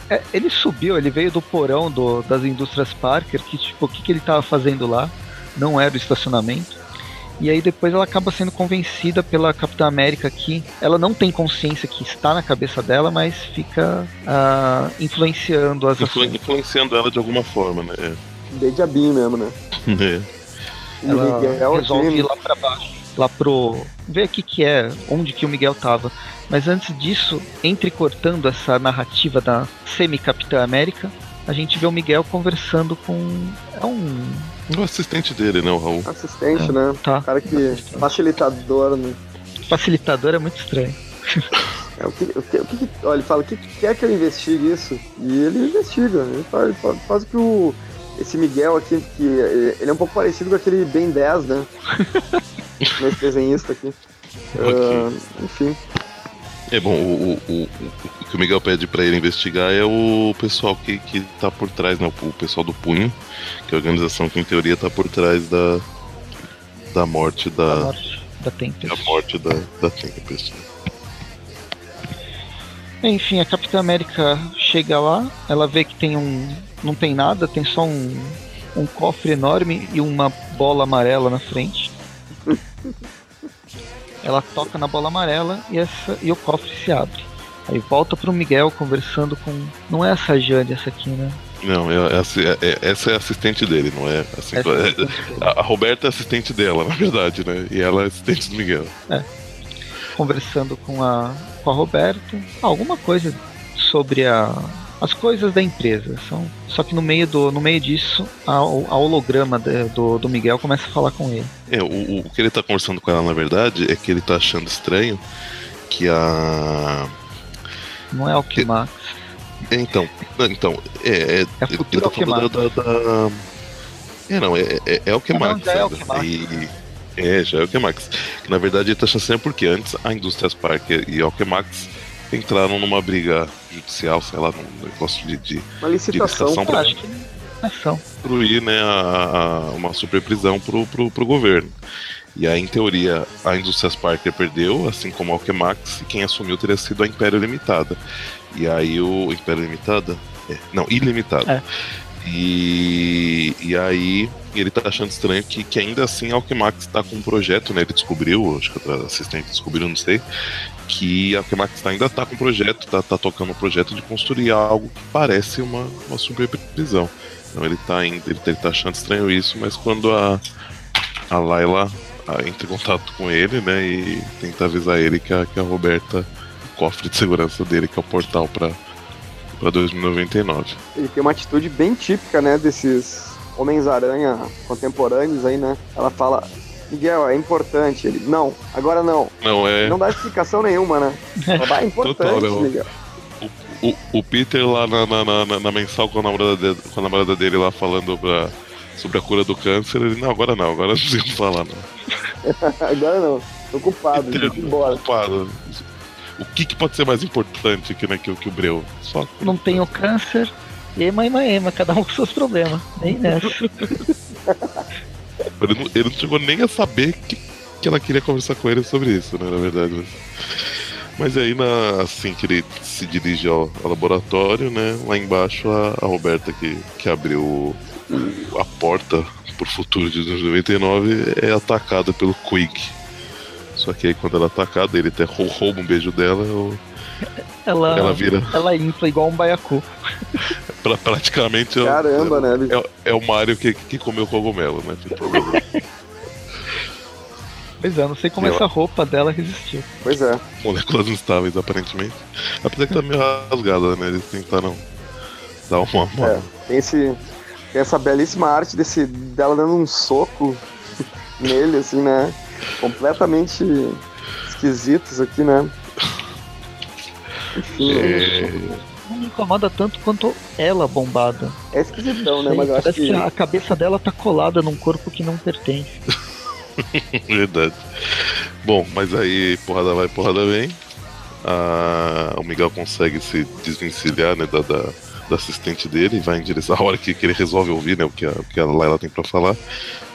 é, 0.10 0.22
ele 0.34 0.50
subiu, 0.50 0.98
ele 0.98 1.10
veio 1.10 1.32
do 1.32 1.42
porão 1.42 1.92
do, 1.92 2.22
das 2.24 2.44
indústrias 2.44 2.94
Parker, 2.94 3.42
que 3.44 3.58
tipo, 3.58 3.86
o 3.86 3.88
que, 3.88 4.02
que 4.02 4.12
ele 4.12 4.20
estava 4.20 4.42
fazendo 4.42 4.88
lá? 4.88 5.10
Não 5.56 5.80
era 5.80 5.94
o 5.94 5.98
estacionamento. 5.98 6.80
E 7.42 7.50
aí 7.50 7.62
depois 7.62 7.94
ela 7.94 8.04
acaba 8.04 8.32
sendo 8.32 8.52
convencida 8.52 9.24
pela 9.24 9.54
Capitã 9.54 9.88
América 9.88 10.30
que 10.30 10.64
ela 10.82 10.98
não 10.98 11.14
tem 11.14 11.32
consciência 11.32 11.88
que 11.88 12.04
está 12.04 12.34
na 12.34 12.44
cabeça 12.44 12.82
dela, 12.82 13.10
mas 13.10 13.36
fica 13.36 14.06
uh, 14.24 14.92
influenciando 15.00 15.88
as 15.88 16.02
Influ 16.02 16.24
ações. 16.24 16.36
Influenciando 16.36 16.98
ela 16.98 17.10
de 17.10 17.18
alguma 17.18 17.44
forma, 17.44 17.82
né? 17.84 17.94
É. 17.98 18.14
Bem 18.54 18.72
diabinho 18.72 19.14
mesmo, 19.14 19.38
né? 19.38 19.52
É. 20.02 20.40
Ela 21.02 21.78
resolve 21.78 22.18
ir 22.18 22.24
lá 22.24 22.36
para 22.36 22.56
baixo, 22.56 22.92
lá 23.18 23.28
pro... 23.30 23.86
ver 24.08 24.26
o 24.26 24.30
que 24.30 24.42
que 24.42 24.64
é, 24.64 24.92
onde 25.10 25.34
que 25.34 25.46
o 25.46 25.50
Miguel 25.50 25.76
tava. 25.76 26.12
Mas 26.50 26.68
antes 26.68 26.98
disso, 26.98 27.42
entrecortando 27.64 28.48
essa 28.48 28.80
narrativa 28.80 29.40
da 29.40 29.68
semi-Capitã 29.86 30.64
América, 30.64 31.12
a 31.48 31.54
gente 31.54 31.80
vê 31.80 31.88
o 31.88 31.92
Miguel 31.92 32.24
conversando 32.24 32.96
com. 32.96 33.16
É 33.82 33.86
um. 33.86 34.24
O 34.78 34.84
assistente 34.84 35.34
dele, 35.34 35.62
né, 35.62 35.72
o 35.72 35.78
Raul? 35.78 36.04
Assistente, 36.06 36.70
é, 36.70 36.72
né? 36.72 36.94
Tá. 37.04 37.20
O 37.20 37.24
cara 37.24 37.42
que. 37.42 37.76
Facilitador, 38.00 38.96
né? 38.96 39.14
Facilitador 39.68 40.36
é 40.36 40.40
muito 40.40 40.60
estranho. 40.60 40.94
É, 42.00 42.08
o 42.08 42.12
que, 42.12 42.24
o 42.24 42.42
que, 42.42 42.58
o 42.58 42.66
que, 42.66 42.90
olha, 43.04 43.16
ele 43.16 43.24
fala, 43.24 43.42
o 43.42 43.46
que 43.46 43.58
quer 43.58 43.96
que 43.96 44.06
eu 44.06 44.14
investigue 44.14 44.72
isso? 44.72 45.00
E 45.20 45.44
ele 45.44 45.68
investiga. 45.68 46.20
Ele 46.20 46.46
faz, 46.50 46.76
faz 47.08 47.24
o 47.24 47.26
que 47.26 47.38
o. 47.38 47.76
Esse 48.20 48.38
Miguel 48.38 48.78
aqui, 48.78 49.04
que 49.16 49.24
ele 49.24 49.90
é 49.90 49.94
um 49.94 49.98
pouco 49.98 50.14
parecido 50.14 50.50
com 50.50 50.56
aquele 50.56 50.84
Ben 50.86 51.10
10, 51.10 51.46
né? 51.46 51.66
Nesse 53.02 53.20
desenhista 53.20 53.74
aqui. 53.74 53.94
Okay. 54.54 54.72
Uh, 54.72 55.22
enfim. 55.44 55.76
É 56.72 56.80
bom, 56.80 56.94
o, 56.94 57.42
o, 57.48 57.52
o, 57.52 57.64
o, 57.64 58.26
que 58.26 58.36
o 58.36 58.40
Miguel 58.40 58.62
pede 58.62 58.86
para 58.86 59.04
ele 59.04 59.18
investigar 59.18 59.72
é 59.72 59.84
o 59.84 60.36
pessoal 60.40 60.76
que, 60.76 61.00
que 61.00 61.22
tá 61.40 61.50
por 61.50 61.68
trás, 61.68 62.00
né? 62.00 62.12
O, 62.22 62.32
pessoal 62.34 62.64
do 62.64 62.74
Punho, 62.74 63.12
que 63.68 63.74
é 63.74 63.76
a 63.76 63.80
organização 63.80 64.30
que 64.30 64.40
em 64.40 64.44
teoria 64.44 64.78
tá 64.78 64.88
por 64.88 65.10
trás 65.10 65.50
da, 65.50 65.80
da 66.94 67.06
morte 67.08 67.50
da. 67.50 67.76
Da 67.76 67.84
morte 67.86 68.22
da 68.42 68.52
Tempest. 68.52 68.96
Da 68.96 69.04
morte 69.04 69.38
da, 69.40 69.54
da 69.82 69.90
Tempest. 69.90 70.54
Enfim, 73.02 73.40
a 73.40 73.46
Capitã 73.46 73.80
América 73.80 74.38
chega 74.56 75.00
lá, 75.00 75.26
ela 75.48 75.68
vê 75.68 75.84
que 75.84 75.96
tem 75.96 76.16
um. 76.16 76.56
não 76.84 76.94
tem 76.94 77.16
nada, 77.16 77.48
tem 77.48 77.66
só 77.66 77.84
um, 77.84 78.16
um 78.76 78.86
cofre 78.86 79.32
enorme 79.32 79.90
e 79.92 80.00
uma 80.00 80.30
bola 80.56 80.84
amarela 80.84 81.32
na 81.32 81.40
frente. 81.40 81.90
ela 84.24 84.42
toca 84.42 84.78
na 84.78 84.88
bola 84.88 85.08
amarela 85.08 85.60
e, 85.70 85.78
essa, 85.78 86.18
e 86.22 86.32
o 86.32 86.36
cofre 86.36 86.72
se 86.84 86.92
abre. 86.92 87.24
Aí 87.68 87.80
volta 87.80 88.18
pro 88.18 88.34
Miguel 88.34 88.72
conversando 88.72 89.36
com. 89.36 89.68
Não 89.90 90.04
é 90.04 90.12
essa 90.12 90.40
Jane, 90.40 90.74
essa 90.74 90.90
aqui, 90.90 91.10
né? 91.10 91.32
Não, 91.62 91.92
é, 91.92 91.96
é, 91.96 92.68
é, 92.68 92.90
essa 92.90 93.12
é 93.12 93.16
assistente 93.16 93.66
dele, 93.66 93.94
não 93.96 94.10
é? 94.10 94.26
Assim, 94.38 94.56
é 94.56 94.62
a, 95.42 95.60
a, 95.60 95.62
Roberta 95.62 96.08
é 96.08 96.10
assistente 96.10 96.54
dela, 96.54 96.84
na 96.88 96.96
verdade, 96.96 97.46
né? 97.46 97.68
E 97.70 97.82
ela 97.82 98.04
é 98.04 98.06
assistente 98.08 98.50
do 98.50 98.56
Miguel. 98.56 98.86
É. 99.10 99.24
Conversando 100.16 100.76
com 100.78 101.04
a, 101.04 101.34
com 101.64 101.70
a 101.70 101.74
Roberta, 101.74 102.40
alguma 102.62 102.98
coisa 102.98 103.34
sobre 103.76 104.26
a, 104.26 104.52
as 105.02 105.14
coisas 105.14 105.54
da 105.54 105.62
empresa. 105.62 106.16
São, 106.28 106.50
só 106.68 106.84
que 106.84 106.94
no 106.94 107.02
meio, 107.02 107.26
do, 107.26 107.52
no 107.52 107.62
meio 107.62 107.80
disso, 107.80 108.28
a, 108.46 108.54
a 108.54 108.98
holograma 108.98 109.58
de, 109.58 109.86
do, 109.90 110.18
do 110.18 110.30
Miguel 110.30 110.60
começa 110.60 110.86
a 110.86 110.92
falar 110.92 111.12
com 111.12 111.30
ele. 111.30 111.46
É, 111.72 111.82
o, 111.82 112.20
o 112.20 112.30
que 112.30 112.42
ele 112.42 112.50
tá 112.50 112.62
conversando 112.62 113.00
com 113.00 113.10
ela, 113.12 113.22
na 113.22 113.34
verdade, 113.34 113.92
é 113.92 113.96
que 113.96 114.12
ele 114.12 114.22
tá 114.22 114.36
achando 114.36 114.68
estranho 114.68 115.20
que 115.90 116.08
a. 116.08 117.08
Não 118.12 118.30
é 118.30 118.36
o 118.36 118.44
que 118.44 118.66
Max. 118.66 118.92
Então, 119.72 120.10
então, 120.40 120.80
é. 121.04 121.10
É, 121.10 121.42
é 121.42 121.48
ele 121.92 122.02
tá 122.02 122.10
falando 122.10 122.50
da, 122.50 122.82
da, 122.82 122.84
da, 122.84 123.32
É, 124.30 124.40
não, 124.40 124.58
é, 124.58 124.62
é, 124.86 125.02
é 125.06 125.16
o 125.16 125.22
que 125.22 125.34
Max. 125.34 125.68
é 125.68 125.84
o 125.84 125.90
que 125.90 126.06
Max. 126.06 126.24
E, 126.24 126.70
é, 127.18 127.44
já 127.44 127.60
é 127.60 127.64
o 127.64 127.68
que 127.68 127.78
Max. 127.78 128.10
Na 128.48 128.58
verdade 128.58 128.90
ele 128.90 128.96
tá 128.96 129.06
achando 129.06 129.40
porque 129.40 129.68
antes 129.68 129.96
a 130.04 130.14
Indústrias 130.14 130.54
Parker 130.54 131.06
e 131.08 131.22
a 131.22 131.26
Alchemax 131.26 131.88
entraram 132.32 132.80
numa 132.80 133.02
briga 133.02 133.48
judicial, 133.72 134.22
sei 134.22 134.40
lá, 134.40 134.52
num 134.52 134.88
negócio 134.88 135.26
de, 135.28 135.38
de, 135.38 135.62
uma 135.80 135.90
licitação, 135.90 136.48
de 136.48 136.64
licitação 136.64 136.66
pra 136.66 137.70
construir 137.84 138.62
né, 138.62 138.80
a, 138.82 138.86
a, 138.86 139.60
uma 139.72 139.94
superprisão 139.94 140.60
pro, 140.60 140.86
pro, 140.88 141.12
pro 141.12 141.26
governo. 141.26 141.72
E 142.36 142.48
aí, 142.48 142.62
em 142.62 142.68
teoria, 142.68 143.28
a 143.44 143.58
Indústrias 143.58 143.96
Parker 143.96 144.32
perdeu, 144.32 144.88
assim 144.88 145.12
como 145.12 145.32
a 145.32 145.36
Alchemax, 145.36 146.02
e 146.02 146.06
quem 146.06 146.24
assumiu 146.24 146.58
teria 146.58 146.78
sido 146.78 147.04
a 147.04 147.08
Império 147.08 147.40
Limitada. 147.40 147.98
E 148.56 148.68
aí 148.68 149.02
o 149.02 149.32
Império 149.34 149.64
Limitada? 149.64 150.16
É, 150.50 150.58
não, 150.72 150.86
Ilimitada. 150.90 151.52
É. 151.52 151.62
E, 152.26 153.56
e 153.62 153.76
aí 153.76 154.30
ele 154.56 154.70
tá 154.70 154.82
achando 154.86 155.10
estranho 155.10 155.44
que, 155.44 155.64
que 155.64 155.80
ainda 155.80 156.04
assim 156.04 156.32
a 156.32 156.36
Alchemax 156.36 156.88
tá 156.88 157.04
com 157.04 157.16
um 157.16 157.22
projeto, 157.22 157.74
né? 157.74 157.82
Ele 157.82 157.94
descobriu, 157.94 158.58
acho 158.58 158.72
que 158.72 158.92
a 158.92 158.96
assistente 159.06 159.48
descobriu, 159.48 159.88
não 159.88 159.96
sei, 159.96 160.22
que 160.88 161.36
a 161.36 161.40
Alchemax 161.40 161.86
ainda 161.86 162.10
tá 162.10 162.26
com 162.26 162.36
um 162.36 162.38
projeto, 162.38 162.88
tá, 162.88 163.02
tá 163.02 163.18
tocando 163.18 163.52
um 163.52 163.56
projeto 163.56 163.96
de 163.96 164.02
construir 164.02 164.52
algo 164.52 164.90
que 164.90 165.02
parece 165.14 165.62
uma, 165.62 165.88
uma 166.08 166.18
superprisão. 166.18 167.10
Então 167.52 167.66
ele 167.66 167.78
tá, 167.88 168.00
ainda, 168.00 168.24
ele, 168.28 168.40
ele 168.46 168.58
tá 168.58 168.70
achando 168.70 168.96
estranho 168.96 169.30
isso, 169.30 169.58
mas 169.60 169.76
quando 169.76 170.12
a, 170.12 170.40
a 171.30 171.38
Layla 171.38 171.92
entra 172.46 172.66
em 172.66 172.70
contato 172.70 173.12
com 173.14 173.32
ele, 173.32 173.60
né, 173.62 173.82
e 173.82 174.22
tenta 174.40 174.66
avisar 174.66 175.00
ele 175.00 175.20
que 175.20 175.34
a, 175.34 175.46
que 175.46 175.60
a 175.60 175.64
Roberta, 175.64 176.26
o 176.74 176.76
cofre 176.78 177.10
de 177.10 177.18
segurança 177.18 177.66
dele, 177.66 177.88
que 177.88 177.98
é 177.98 178.02
o 178.02 178.04
portal 178.04 178.48
para 178.48 178.72
para 179.60 179.70
2099. 179.72 180.76
Ele 180.96 181.08
tem 181.08 181.22
uma 181.22 181.32
atitude 181.32 181.70
bem 181.70 181.94
típica, 181.94 182.42
né, 182.42 182.58
desses 182.58 183.30
Homens-Aranha 183.58 184.40
contemporâneos 184.68 185.46
aí, 185.46 185.58
né? 185.58 185.78
Ela 185.96 186.10
fala, 186.10 186.48
Miguel, 186.90 187.28
é 187.28 187.36
importante. 187.36 188.08
Ele, 188.08 188.20
não, 188.26 188.54
agora 188.74 189.04
não. 189.04 189.30
Não 189.44 189.68
é. 189.68 189.90
Não 189.90 190.00
dá 190.00 190.10
explicação 190.10 190.64
nenhuma, 190.64 191.00
né? 191.00 191.14
Ela, 191.46 191.82
é 191.82 191.86
importante, 191.88 192.40
Total, 192.40 192.62
né, 192.62 192.62
Miguel. 192.62 192.86
O, 193.82 193.88
o, 193.88 193.96
o, 194.20 194.24
Peter 194.24 194.66
lá 194.66 194.88
na, 194.88 195.06
na, 195.06 195.46
na, 195.46 195.60
na, 195.60 195.72
mensal 195.72 196.10
com 196.10 196.20
a, 196.20 196.24
namorada 196.24 196.56
dele, 196.58 196.78
com 196.94 197.00
a 197.00 197.04
namorada 197.04 197.36
dele 197.36 197.58
lá 197.58 197.72
falando 197.72 198.18
pra, 198.18 198.50
sobre 198.98 199.18
a 199.18 199.22
cura 199.22 199.44
do 199.46 199.56
câncer, 199.56 200.02
ele, 200.02 200.20
não, 200.20 200.30
agora 200.30 200.56
não, 200.56 200.72
agora 200.72 200.90
não 200.94 200.96
precisa 200.96 201.36
falar, 201.36 201.66
não. 201.66 202.70
agora 202.88 203.20
não, 203.20 203.42
tô 203.72 203.78
ocupado, 203.78 204.32
Peter, 204.32 204.52
embora. 204.58 204.96
Ocupado 204.96 205.50
o 206.40 206.46
que, 206.46 206.66
que 206.66 206.76
pode 206.76 206.96
ser 206.96 207.06
mais 207.06 207.24
importante 207.24 207.94
que, 207.94 208.08
né, 208.08 208.18
que, 208.18 208.34
que 208.36 208.48
o 208.48 208.52
Breu? 208.52 208.84
Só 209.02 209.28
não 209.42 209.58
tem 209.58 209.80
o 209.80 209.88
câncer, 209.88 210.50
ema, 210.98 211.26
ema, 211.26 211.44
ema, 211.46 211.72
cada 211.72 211.94
um 211.94 212.04
com 212.04 212.12
seus 212.12 212.32
problemas. 212.32 212.82
Nem 213.02 213.18
nessa. 213.18 213.48
ele, 215.62 215.74
não, 215.74 215.86
ele 215.94 216.04
não 216.04 216.12
chegou 216.12 216.40
nem 216.40 216.62
a 216.62 216.68
saber 216.68 217.14
que, 217.14 217.38
que 217.82 217.88
ela 217.88 218.00
queria 218.00 218.22
conversar 218.22 218.56
com 218.56 218.70
ele 218.70 218.84
sobre 218.84 219.12
isso, 219.12 219.38
né, 219.38 219.50
na 219.50 219.58
verdade. 219.58 220.06
Mas 221.18 221.36
aí, 221.38 221.54
na, 221.54 222.02
assim 222.02 222.34
que 222.34 222.46
ele 222.46 222.64
se 222.82 223.06
dirige 223.06 223.48
ao, 223.48 223.70
ao 223.84 223.90
laboratório, 223.90 224.72
né, 224.72 224.98
lá 225.06 225.18
embaixo 225.18 225.70
a, 225.70 225.96
a 226.02 226.06
Roberta 226.06 226.54
que, 226.54 226.78
que 226.98 227.10
abriu 227.10 227.42
o, 227.42 227.76
a 228.58 228.64
porta 228.64 229.26
pro 229.58 229.70
futuro 229.70 230.10
de 230.10 230.24
2099 230.24 231.34
é 231.42 231.52
atacada 231.52 232.14
pelo 232.14 232.34
Quig 232.34 232.72
só 233.90 233.94
que 233.94 234.08
aí 234.08 234.14
quando 234.14 234.36
ela 234.36 234.46
é 234.46 234.48
atacada, 234.48 234.98
ele 234.98 235.08
até 235.08 235.24
rouba 235.24 235.82
um 235.82 235.86
beijo 235.86 236.12
dela, 236.12 236.46
eu... 236.46 236.78
ela, 237.66 237.98
ela 237.98 238.14
vira. 238.14 238.44
Ela 238.54 238.76
infla 238.76 239.08
igual 239.08 239.30
um 239.30 239.36
baiacu. 239.36 239.82
pra, 240.84 240.96
praticamente 240.98 241.84
Caramba, 241.84 242.38
é, 242.38 242.58
né? 242.58 242.68
É, 243.04 243.10
é, 243.10 243.14
o 243.14 243.26
Mario 243.26 243.58
que, 243.58 243.74
que 243.74 243.98
comeu 243.98 244.28
cogumelo, 244.28 244.84
né? 244.84 244.96
Pois 247.82 247.98
é, 247.98 248.06
não 248.06 248.16
sei 248.16 248.30
como 248.30 248.46
essa 248.46 248.66
roupa 248.66 249.06
dela 249.06 249.32
resistiu. 249.32 249.82
Pois 250.04 250.22
é. 250.22 250.38
Moléculas 250.66 251.08
instáveis, 251.08 251.56
aparentemente. 251.56 252.14
Apesar 252.62 252.88
que 252.88 252.94
tá 252.94 253.02
meio 253.02 253.18
rasgada, 253.50 253.96
né? 253.96 254.08
Eles 254.08 254.26
tentaram 254.26 254.76
dar 255.70 255.80
uma. 255.80 256.04
uma... 256.04 256.28
É, 256.28 256.42
tem, 256.68 256.76
esse, 256.76 257.16
tem 257.72 257.80
essa 257.80 257.98
belíssima 257.98 258.50
arte 258.50 258.76
desse, 258.76 259.06
dela 259.06 259.56
dando 259.56 259.76
um 259.76 259.88
soco 259.88 260.58
nele, 261.40 261.78
assim, 261.78 262.02
né? 262.02 262.34
Completamente 262.80 263.64
esquisitos 264.48 265.20
aqui, 265.22 265.44
né? 265.44 265.70
Enfim. 267.58 267.98
É... 267.98 268.52
Não 269.10 269.18
me 269.18 269.26
incomoda 269.26 269.70
tanto 269.70 270.00
quanto 270.00 270.36
ela 270.58 270.88
bombada. 270.88 271.52
É 271.74 271.82
esquisitão, 271.82 272.44
né? 272.44 272.54
Mas 272.56 272.70
eu 272.70 272.76
acho 272.76 272.94
que... 272.94 273.08
que 273.08 273.14
a 273.14 273.32
cabeça 273.32 273.76
dela 273.76 273.98
tá 273.98 274.12
colada 274.12 274.62
num 274.62 274.76
corpo 274.76 275.10
que 275.10 275.24
não 275.24 275.36
pertence. 275.38 275.90
Verdade. 277.28 277.74
Bom, 278.64 278.86
mas 278.94 279.14
aí 279.14 279.58
porrada 279.66 279.94
vai, 279.94 280.08
porrada 280.08 280.46
vem. 280.46 280.70
Ah, 281.44 282.36
o 282.38 282.44
Miguel 282.44 282.70
consegue 282.70 283.20
se 283.20 283.46
desvencilhar 283.64 284.36
né, 284.36 284.46
da, 284.46 284.60
da, 284.62 284.90
da, 285.30 285.36
assistente 285.36 285.88
dele 285.88 286.18
e 286.18 286.20
vai 286.20 286.40
em 286.40 286.44
direção. 286.44 286.76
A 286.78 286.84
hora 286.84 286.98
que, 286.98 287.14
que 287.14 287.26
ele 287.26 287.34
resolve 287.34 287.72
ouvir 287.72 287.98
né, 287.98 288.06
o, 288.06 288.10
que 288.10 288.26
a, 288.26 288.32
o 288.32 288.44
que 288.44 288.60
a 288.60 288.66
Laila 288.66 288.98
tem 288.98 289.10
para 289.10 289.24
falar, 289.24 289.56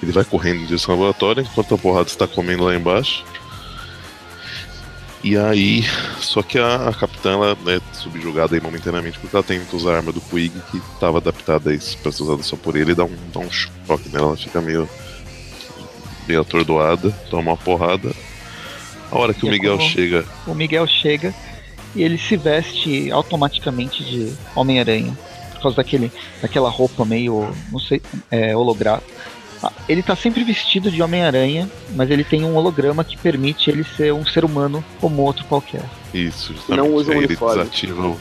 ele 0.03 0.13
vai 0.13 0.25
correndo 0.25 0.63
em 0.63 0.67
direção 0.67 0.95
ao 0.95 1.01
laboratório 1.01 1.43
enquanto 1.43 1.75
a 1.75 1.79
porrada 1.79 2.09
está 2.09 2.27
comendo 2.27 2.65
lá 2.65 2.75
embaixo. 2.75 3.25
E 5.25 5.39
aí, 5.39 5.83
só 6.21 6.43
que 6.43 6.59
a, 6.59 6.89
a 6.89 6.93
capitã 6.93 7.33
ela 7.33 7.57
é 7.67 7.81
subjugada 7.95 8.55
aí 8.55 8.61
momentaneamente 8.61 9.19
porque 9.19 9.35
ela 9.35 9.43
tenta 9.43 9.75
usar 9.75 9.93
a 9.93 9.97
arma 9.97 10.13
do 10.13 10.21
Quig 10.21 10.53
que 10.71 10.77
estava 10.77 11.17
adaptada 11.17 11.71
para 12.03 12.13
ser 12.13 12.23
usada 12.23 12.43
só 12.43 12.57
por 12.57 12.77
ele 12.77 12.93
e 12.93 12.95
dá 12.95 13.05
um, 13.05 13.17
dá 13.33 13.41
um 13.41 13.51
choque 13.51 14.11
nela, 14.11 14.27
ela 14.27 14.37
fica 14.37 14.61
meio, 14.61 14.87
meio 16.29 16.43
atordoada, 16.43 17.11
toma 17.31 17.53
uma 17.53 17.57
porrada. 17.57 18.13
A 19.11 19.19
hora 19.19 19.33
que 19.33 19.47
e 19.47 19.49
o 19.49 19.53
Miguel 19.53 19.81
chega. 19.81 20.27
O 20.47 20.55
Miguel 20.55 20.87
chega 20.87 21.35
e 21.95 22.03
ele 22.03 22.19
se 22.19 22.37
veste 22.37 23.11
automaticamente 23.11 24.05
de 24.05 24.33
Homem-Aranha. 24.55 25.17
Por 25.53 25.63
causa 25.63 25.77
daquele, 25.77 26.13
daquela 26.43 26.69
roupa 26.69 27.05
meio, 27.05 27.49
não 27.73 27.79
sei, 27.79 28.03
é, 28.31 28.57
holográfica 28.57 29.15
ele 29.89 30.03
tá 30.03 30.17
sempre 30.17 30.43
vestido 30.45 30.91
de 30.91 31.03
Homem-Aranha, 31.03 31.71
mas 31.95 32.11
ele 32.11 32.25
tem 32.25 32.45
um 32.45 32.57
holograma 32.57 33.05
que 33.05 33.17
permite 33.17 33.71
ele 33.71 33.85
ser 33.85 34.13
um 34.13 34.25
ser 34.27 34.45
humano 34.45 34.85
como 35.01 35.23
outro 35.23 35.45
qualquer. 35.47 35.85
Isso, 36.13 36.53
justamente. 36.53 36.87
Não 36.87 36.95
usa 36.95 37.13
o 37.13 37.19
uniforme. 37.19 37.63
Desativa 37.63 38.07
o... 38.09 38.17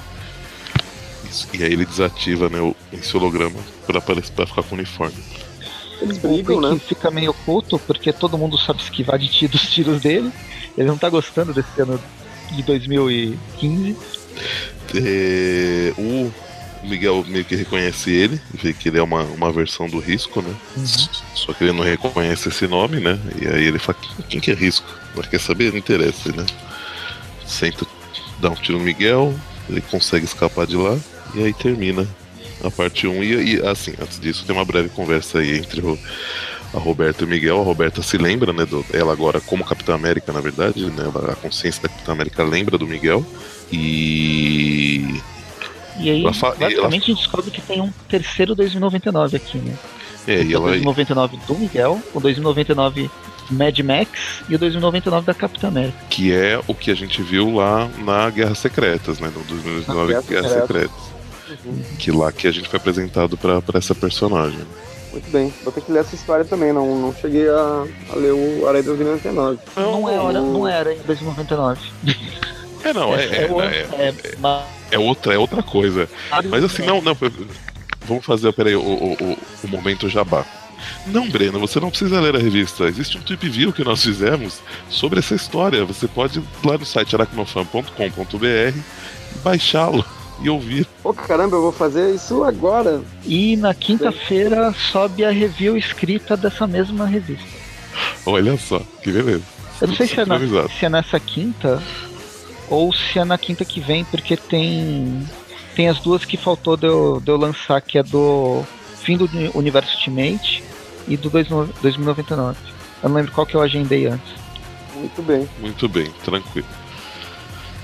Isso, 1.30 1.48
e 1.54 1.64
aí 1.64 1.74
ele 1.74 1.86
desativa 1.86 2.50
né, 2.50 2.60
o, 2.60 2.76
esse 2.92 3.16
holograma 3.16 3.60
pra, 3.86 4.00
pra 4.02 4.22
ficar 4.22 4.64
com 4.64 4.76
o 4.76 4.78
uniforme. 4.78 5.16
Eles 6.02 6.18
brigam, 6.18 6.60
né? 6.60 6.78
fica 6.80 7.10
meio 7.10 7.32
oculto, 7.32 7.80
porque 7.80 8.12
todo 8.12 8.38
mundo 8.38 8.58
sabe 8.58 8.82
esquivar 8.82 9.18
de 9.18 9.28
ti 9.28 9.48
dos 9.48 9.62
tiros 9.70 10.02
dele. 10.02 10.32
Ele 10.78 10.88
não 10.88 10.98
tá 10.98 11.10
gostando 11.10 11.54
desse 11.54 11.82
ano 11.82 12.00
de 12.56 12.64
2015. 12.64 13.96
É, 14.96 15.94
o 15.98 16.32
Miguel 16.84 17.24
meio 17.28 17.46
que 17.46 17.56
reconhece 17.56 18.12
ele, 18.12 18.40
vê 18.54 18.74
que 18.74 18.90
ele 18.90 19.00
é 19.00 19.04
uma, 19.04 19.24
uma 19.24 19.52
versão 19.52 19.88
do 19.88 20.00
Risco, 20.00 20.42
né? 20.42 20.54
Uhum. 20.76 20.86
Só 21.36 21.54
que 21.54 21.64
ele 21.64 21.74
não 21.74 21.84
reconhece 21.84 22.50
esse 22.50 22.68
nome, 22.68 23.00
né? 23.00 23.20
E 23.42 23.48
aí 23.48 23.66
ele 23.66 23.80
fala, 23.80 23.98
quem 24.30 24.40
que 24.40 24.52
é 24.52 24.54
Risco? 24.54 24.88
Mas 25.16 25.28
quer 25.28 25.40
saber? 25.40 25.72
Não 25.72 25.78
interessa, 25.78 26.32
né? 26.32 26.46
Senta, 27.46 27.86
dá 28.40 28.50
um 28.50 28.56
tiro 28.56 28.78
no 28.78 28.84
Miguel, 28.84 29.34
ele 29.70 29.82
consegue 29.82 30.26
escapar 30.26 30.68
de 30.68 30.76
lá, 30.76 30.98
e 31.34 31.44
aí 31.44 31.54
termina 31.54 32.08
a 32.64 32.70
parte 32.70 33.08
1. 33.08 33.24
E, 33.24 33.56
e 33.56 33.66
assim, 33.66 33.94
antes 34.02 34.20
disso 34.20 34.46
tem 34.46 34.56
uma 34.56 34.66
breve 34.66 34.90
conversa 34.90 35.40
aí 35.40 35.58
entre 35.58 35.82
o, 35.82 35.98
a 36.74 36.80
Roberta 36.80 37.24
e 37.24 37.26
o 37.26 37.30
Miguel. 37.30 37.60
A 37.60 37.64
Roberta 37.64 38.02
se 38.02 38.18
lembra, 38.18 38.52
né? 38.52 38.66
Do, 38.66 38.86
ela 38.94 39.12
agora 39.12 39.40
como 39.40 39.64
Capitã 39.64 39.94
América, 39.94 40.32
na 40.32 40.42
verdade, 40.42 40.86
né? 40.86 41.12
a 41.32 41.36
consciência 41.36 41.84
da 41.84 41.90
Capitã 41.90 42.14
América 42.14 42.44
lembra 42.44 42.78
do 42.78 42.88
Miguel. 42.88 43.26
E 43.72 45.22
e 46.00 46.10
aí, 46.10 46.24
basicamente, 46.24 46.76
ela... 46.76 46.88
a 46.88 46.92
gente 46.92 47.14
descobre 47.14 47.52
que 47.52 47.62
tem 47.62 47.82
um 47.82 47.92
terceiro 48.08 48.56
2099 48.56 49.38
aqui, 49.38 49.58
né? 49.58 49.76
É, 50.28 50.42
e 50.42 50.54
ela... 50.54 50.66
O 50.66 50.68
2099 50.70 51.38
do 51.48 51.56
Miguel, 51.56 52.02
o 52.14 52.20
2099 52.20 53.10
Mad 53.52 53.78
Max 53.80 54.10
e 54.50 54.56
o 54.56 54.60
2099 54.60 55.26
da 55.26 55.34
Capitã 55.34 55.68
América. 55.68 55.98
Que 56.10 56.34
é 56.34 56.60
o 56.66 56.74
que 56.74 56.90
a 56.90 56.96
gente 56.96 57.22
viu 57.22 57.56
lá 57.56 57.90
na 58.00 58.30
Guerra 58.30 58.56
Secretas, 58.56 59.20
né? 59.20 59.32
No 59.36 59.44
2099 59.44 60.08
Guerra, 60.08 60.24
Guerra 60.28 60.62
Secretas. 60.62 61.14
Uhum. 61.66 61.84
Que 62.00 62.12
lá 62.12 62.32
que 62.32 62.48
a 62.48 62.52
gente 62.52 62.68
foi 62.68 62.78
apresentado 62.78 63.38
para 63.38 63.62
essa 63.76 63.94
personagem. 63.94 64.66
Muito 65.14 65.30
bem, 65.30 65.54
vou 65.64 65.72
ter 65.72 65.82
que 65.82 65.92
ler 65.92 66.00
essa 66.00 66.16
história 66.16 66.44
também, 66.44 66.74
não, 66.74 66.98
não 66.98 67.14
cheguei 67.14 67.48
a, 67.48 67.86
a 68.12 68.16
ler 68.16 68.32
o 68.32 68.68
Aranha 68.68 68.84
2099. 68.84 69.60
Não, 69.76 70.02
não, 70.02 70.10
é, 70.10 70.20
hora, 70.20 70.42
não 70.42 70.68
é 70.68 70.74
Aranha 70.76 71.00
2099. 71.06 71.80
É, 72.84 72.94
não, 72.94 73.16
é, 73.16 73.24
é, 73.24 73.44
é, 73.44 74.08
é, 74.10 74.64
é, 74.92 75.00
outra, 75.00 75.36
é 75.36 75.38
outra 75.38 75.62
coisa. 75.62 76.10
Mas 76.50 76.64
assim, 76.64 76.84
não, 76.84 77.00
não, 77.00 77.16
vamos 78.06 78.26
fazer, 78.26 78.52
peraí, 78.54 78.76
o, 78.76 78.82
o, 78.82 79.38
o 79.64 79.68
momento 79.68 80.10
jabá. 80.10 80.44
Não, 81.06 81.30
Breno, 81.30 81.60
você 81.60 81.80
não 81.80 81.90
precisa 81.90 82.20
ler 82.20 82.36
a 82.36 82.40
revista. 82.40 82.86
Existe 82.86 83.18
um 83.18 83.22
tweet 83.22 83.48
view 83.48 83.72
que 83.72 83.84
nós 83.84 84.04
fizemos 84.04 84.62
sobre 84.90 85.20
essa 85.20 85.36
história. 85.36 85.86
Você 85.86 86.08
pode 86.08 86.40
ir 86.40 86.44
lá 86.66 86.78
no 86.78 86.86
site 86.86 87.16
aracnofan.com.br 87.16 88.46
e 88.46 89.38
baixá-lo 89.44 90.04
e 90.44 90.50
ouvir. 90.50 90.86
Pô, 91.02 91.14
caramba, 91.14 91.56
eu 91.56 91.62
vou 91.62 91.72
fazer 91.72 92.14
isso 92.14 92.44
agora. 92.44 93.02
E 93.26 93.56
na 93.56 93.74
quinta-feira 93.74 94.74
sobe 94.92 95.24
a 95.24 95.32
review 95.32 95.78
escrita 95.78 96.36
dessa 96.36 96.68
mesma 96.68 97.06
revista. 97.06 97.48
Olha 98.26 98.58
só, 98.58 98.82
que 99.02 99.12
beleza. 99.12 99.44
Eu 99.82 99.88
não 99.88 99.96
sei 99.96 100.08
se 100.08 100.20
é, 100.20 100.26
na, 100.26 100.40
se 100.40 100.86
é 100.86 100.90
nessa 100.90 101.20
quinta 101.20 101.82
ou 102.70 102.94
se 102.94 103.20
é 103.20 103.26
na 103.26 103.38
quinta 103.38 103.66
que 103.66 103.80
vem, 103.80 104.04
porque 104.06 104.38
tem 104.38 105.26
tem 105.76 105.90
as 105.90 106.00
duas 106.00 106.24
que 106.24 106.38
faltou 106.38 106.78
de 106.78 106.88
eu, 106.88 107.20
de 107.20 107.32
eu 107.32 107.38
lançar, 107.38 107.82
que 107.82 107.98
é 107.98 108.04
do 108.04 108.64
fim 109.00 109.18
do 109.18 109.28
universo 109.56 109.96
Ultimate 109.96 110.64
e 111.08 111.18
do 111.18 111.30
2099. 111.30 112.58
Eu 113.02 113.10
não 113.10 113.16
lembro 113.16 113.32
qual 113.32 113.46
que 113.46 113.56
eu 113.56 113.62
agendei 113.62 114.06
antes. 114.06 114.34
Muito 114.96 115.22
bem. 115.22 115.50
Muito 115.60 115.90
bem, 115.90 116.12
tranquilo. 116.24 116.68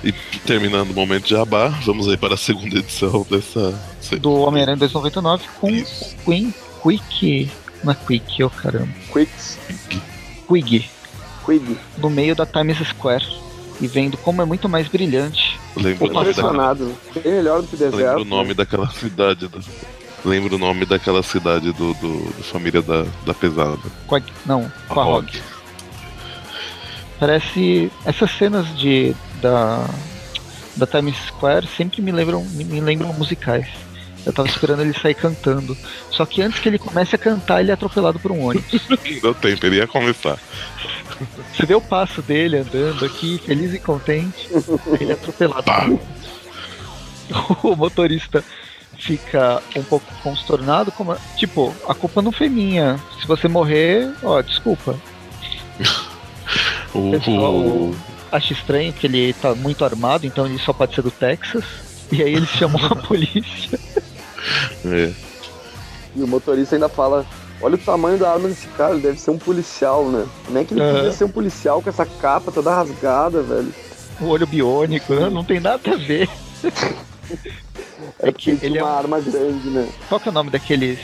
E 0.03 0.13
terminando 0.45 0.91
o 0.91 0.93
momento 0.93 1.25
de 1.25 1.31
jabá, 1.31 1.67
vamos 1.85 2.07
aí 2.07 2.15
para 2.15 2.35
a 2.35 2.37
segunda 2.37 2.79
edição 2.79 3.25
dessa. 3.29 3.77
Do 4.19 4.33
Homem-Aranha 4.33 4.77
299 4.77 5.43
com 5.59 5.69
Isso. 5.69 6.15
o 6.21 6.25
Queen 6.25 6.53
Quick. 6.81 7.51
Não 7.83 7.91
é 7.91 7.95
Quick, 7.95 8.43
oh 8.43 8.49
caramba. 8.49 8.89
Quicks. 9.11 9.57
Quig. 10.47 10.89
Quig. 11.45 11.77
No 11.97 12.09
meio 12.09 12.35
da 12.35 12.45
Times 12.45 12.77
Square. 12.87 13.25
E 13.81 13.87
vendo 13.87 14.17
como 14.17 14.41
é 14.41 14.45
muito 14.45 14.67
mais 14.67 14.87
brilhante. 14.87 15.57
Lembro 15.75 16.07
impressionado. 16.07 16.93
Bem 17.13 17.33
melhor 17.33 17.61
do 17.61 17.67
que 17.67 17.75
o 17.75 17.77
deserto. 17.77 17.97
Lembro 17.97 18.21
o 18.21 18.25
nome 18.25 18.49
né? 18.49 18.53
daquela 18.55 18.89
cidade. 18.89 19.47
Do... 19.47 19.59
Lembro 20.25 20.55
o 20.55 20.59
nome 20.59 20.85
daquela 20.85 21.23
cidade 21.23 21.71
do, 21.71 21.93
do, 21.93 22.17
do 22.17 22.43
família 22.43 22.81
da, 22.81 23.05
da 23.25 23.33
pesada. 23.33 23.79
Quag... 24.07 24.25
Não, 24.45 24.69
Quahog. 24.89 25.29
Parece. 27.19 27.91
Essas 28.05 28.31
cenas 28.31 28.77
de 28.77 29.15
da, 29.41 29.87
da 30.75 30.87
Times 30.87 31.17
Square 31.27 31.67
sempre 31.67 32.01
me 32.01 32.11
lembram, 32.11 32.43
me 32.43 32.79
lembram 32.79 33.13
musicais. 33.13 33.67
Eu 34.25 34.33
tava 34.33 34.47
esperando 34.47 34.81
ele 34.81 34.93
sair 34.93 35.15
cantando. 35.15 35.77
Só 36.11 36.25
que 36.25 36.41
antes 36.41 36.59
que 36.59 36.67
ele 36.67 36.77
comece 36.77 37.15
a 37.15 37.17
cantar, 37.17 37.61
ele 37.61 37.71
é 37.71 37.73
atropelado 37.73 38.19
por 38.19 38.31
um 38.31 38.45
ônibus. 38.45 38.81
Deu 39.21 39.33
tempo, 39.33 39.65
ele 39.65 39.77
ia 39.77 39.87
começar. 39.87 40.37
Você 41.53 41.65
vê 41.65 41.73
o 41.73 41.81
passo 41.81 42.21
dele 42.21 42.57
andando 42.57 43.05
aqui, 43.05 43.41
feliz 43.45 43.73
e 43.73 43.79
contente. 43.79 44.49
Ele 44.99 45.11
é 45.11 45.13
atropelado. 45.13 45.99
O 47.61 47.75
motorista 47.75 48.43
fica 48.97 49.61
um 49.75 49.83
pouco 49.83 50.05
consternado, 50.23 50.91
como 50.91 51.15
tipo, 51.37 51.71
a 51.87 51.93
culpa 51.93 52.23
não 52.23 52.31
foi 52.31 52.49
minha. 52.49 52.99
Se 53.21 53.27
você 53.27 53.47
morrer, 53.47 54.11
ó, 54.23 54.41
desculpa. 54.41 54.95
o, 56.91 57.15
o, 57.29 57.95
acha 58.31 58.53
estranho 58.53 58.93
que 58.93 59.07
ele 59.07 59.33
tá 59.33 59.55
muito 59.55 59.83
armado, 59.83 60.25
então 60.25 60.45
ele 60.45 60.59
só 60.59 60.73
pode 60.73 60.95
ser 60.95 61.01
do 61.01 61.11
Texas. 61.11 61.63
E 62.11 62.23
aí 62.23 62.33
eles 62.33 62.49
chamam 62.49 62.83
a 62.85 62.95
polícia. 62.95 63.79
É. 64.85 65.11
E 66.15 66.23
o 66.23 66.27
motorista 66.27 66.75
ainda 66.75 66.89
fala: 66.89 67.25
Olha 67.61 67.75
o 67.75 67.77
tamanho 67.77 68.17
da 68.17 68.31
arma 68.31 68.47
desse 68.47 68.67
cara, 68.69 68.93
ele 68.93 69.01
deve 69.01 69.19
ser 69.19 69.31
um 69.31 69.37
policial, 69.37 70.05
né? 70.05 70.25
Nem 70.49 70.65
que 70.65 70.73
ele 70.73 70.81
é. 70.81 70.93
podia 70.93 71.11
ser 71.11 71.25
um 71.25 71.29
policial 71.29 71.81
com 71.81 71.89
essa 71.89 72.05
capa 72.05 72.51
toda 72.51 72.73
rasgada, 72.73 73.41
velho. 73.41 73.73
O 74.21 74.27
olho 74.27 74.47
biônico, 74.47 75.13
né? 75.13 75.29
Não 75.29 75.43
tem 75.43 75.59
nada 75.59 75.93
a 75.93 75.95
ver. 75.95 76.29
é, 78.19 78.31
que 78.31 78.57
ele 78.61 78.77
é 78.77 78.83
uma 78.83 78.97
arma 78.97 79.19
grande, 79.19 79.69
né? 79.69 79.87
Qual 80.07 80.19
que 80.19 80.29
é 80.29 80.31
o 80.31 80.33
nome 80.33 80.49
daqueles. 80.49 80.99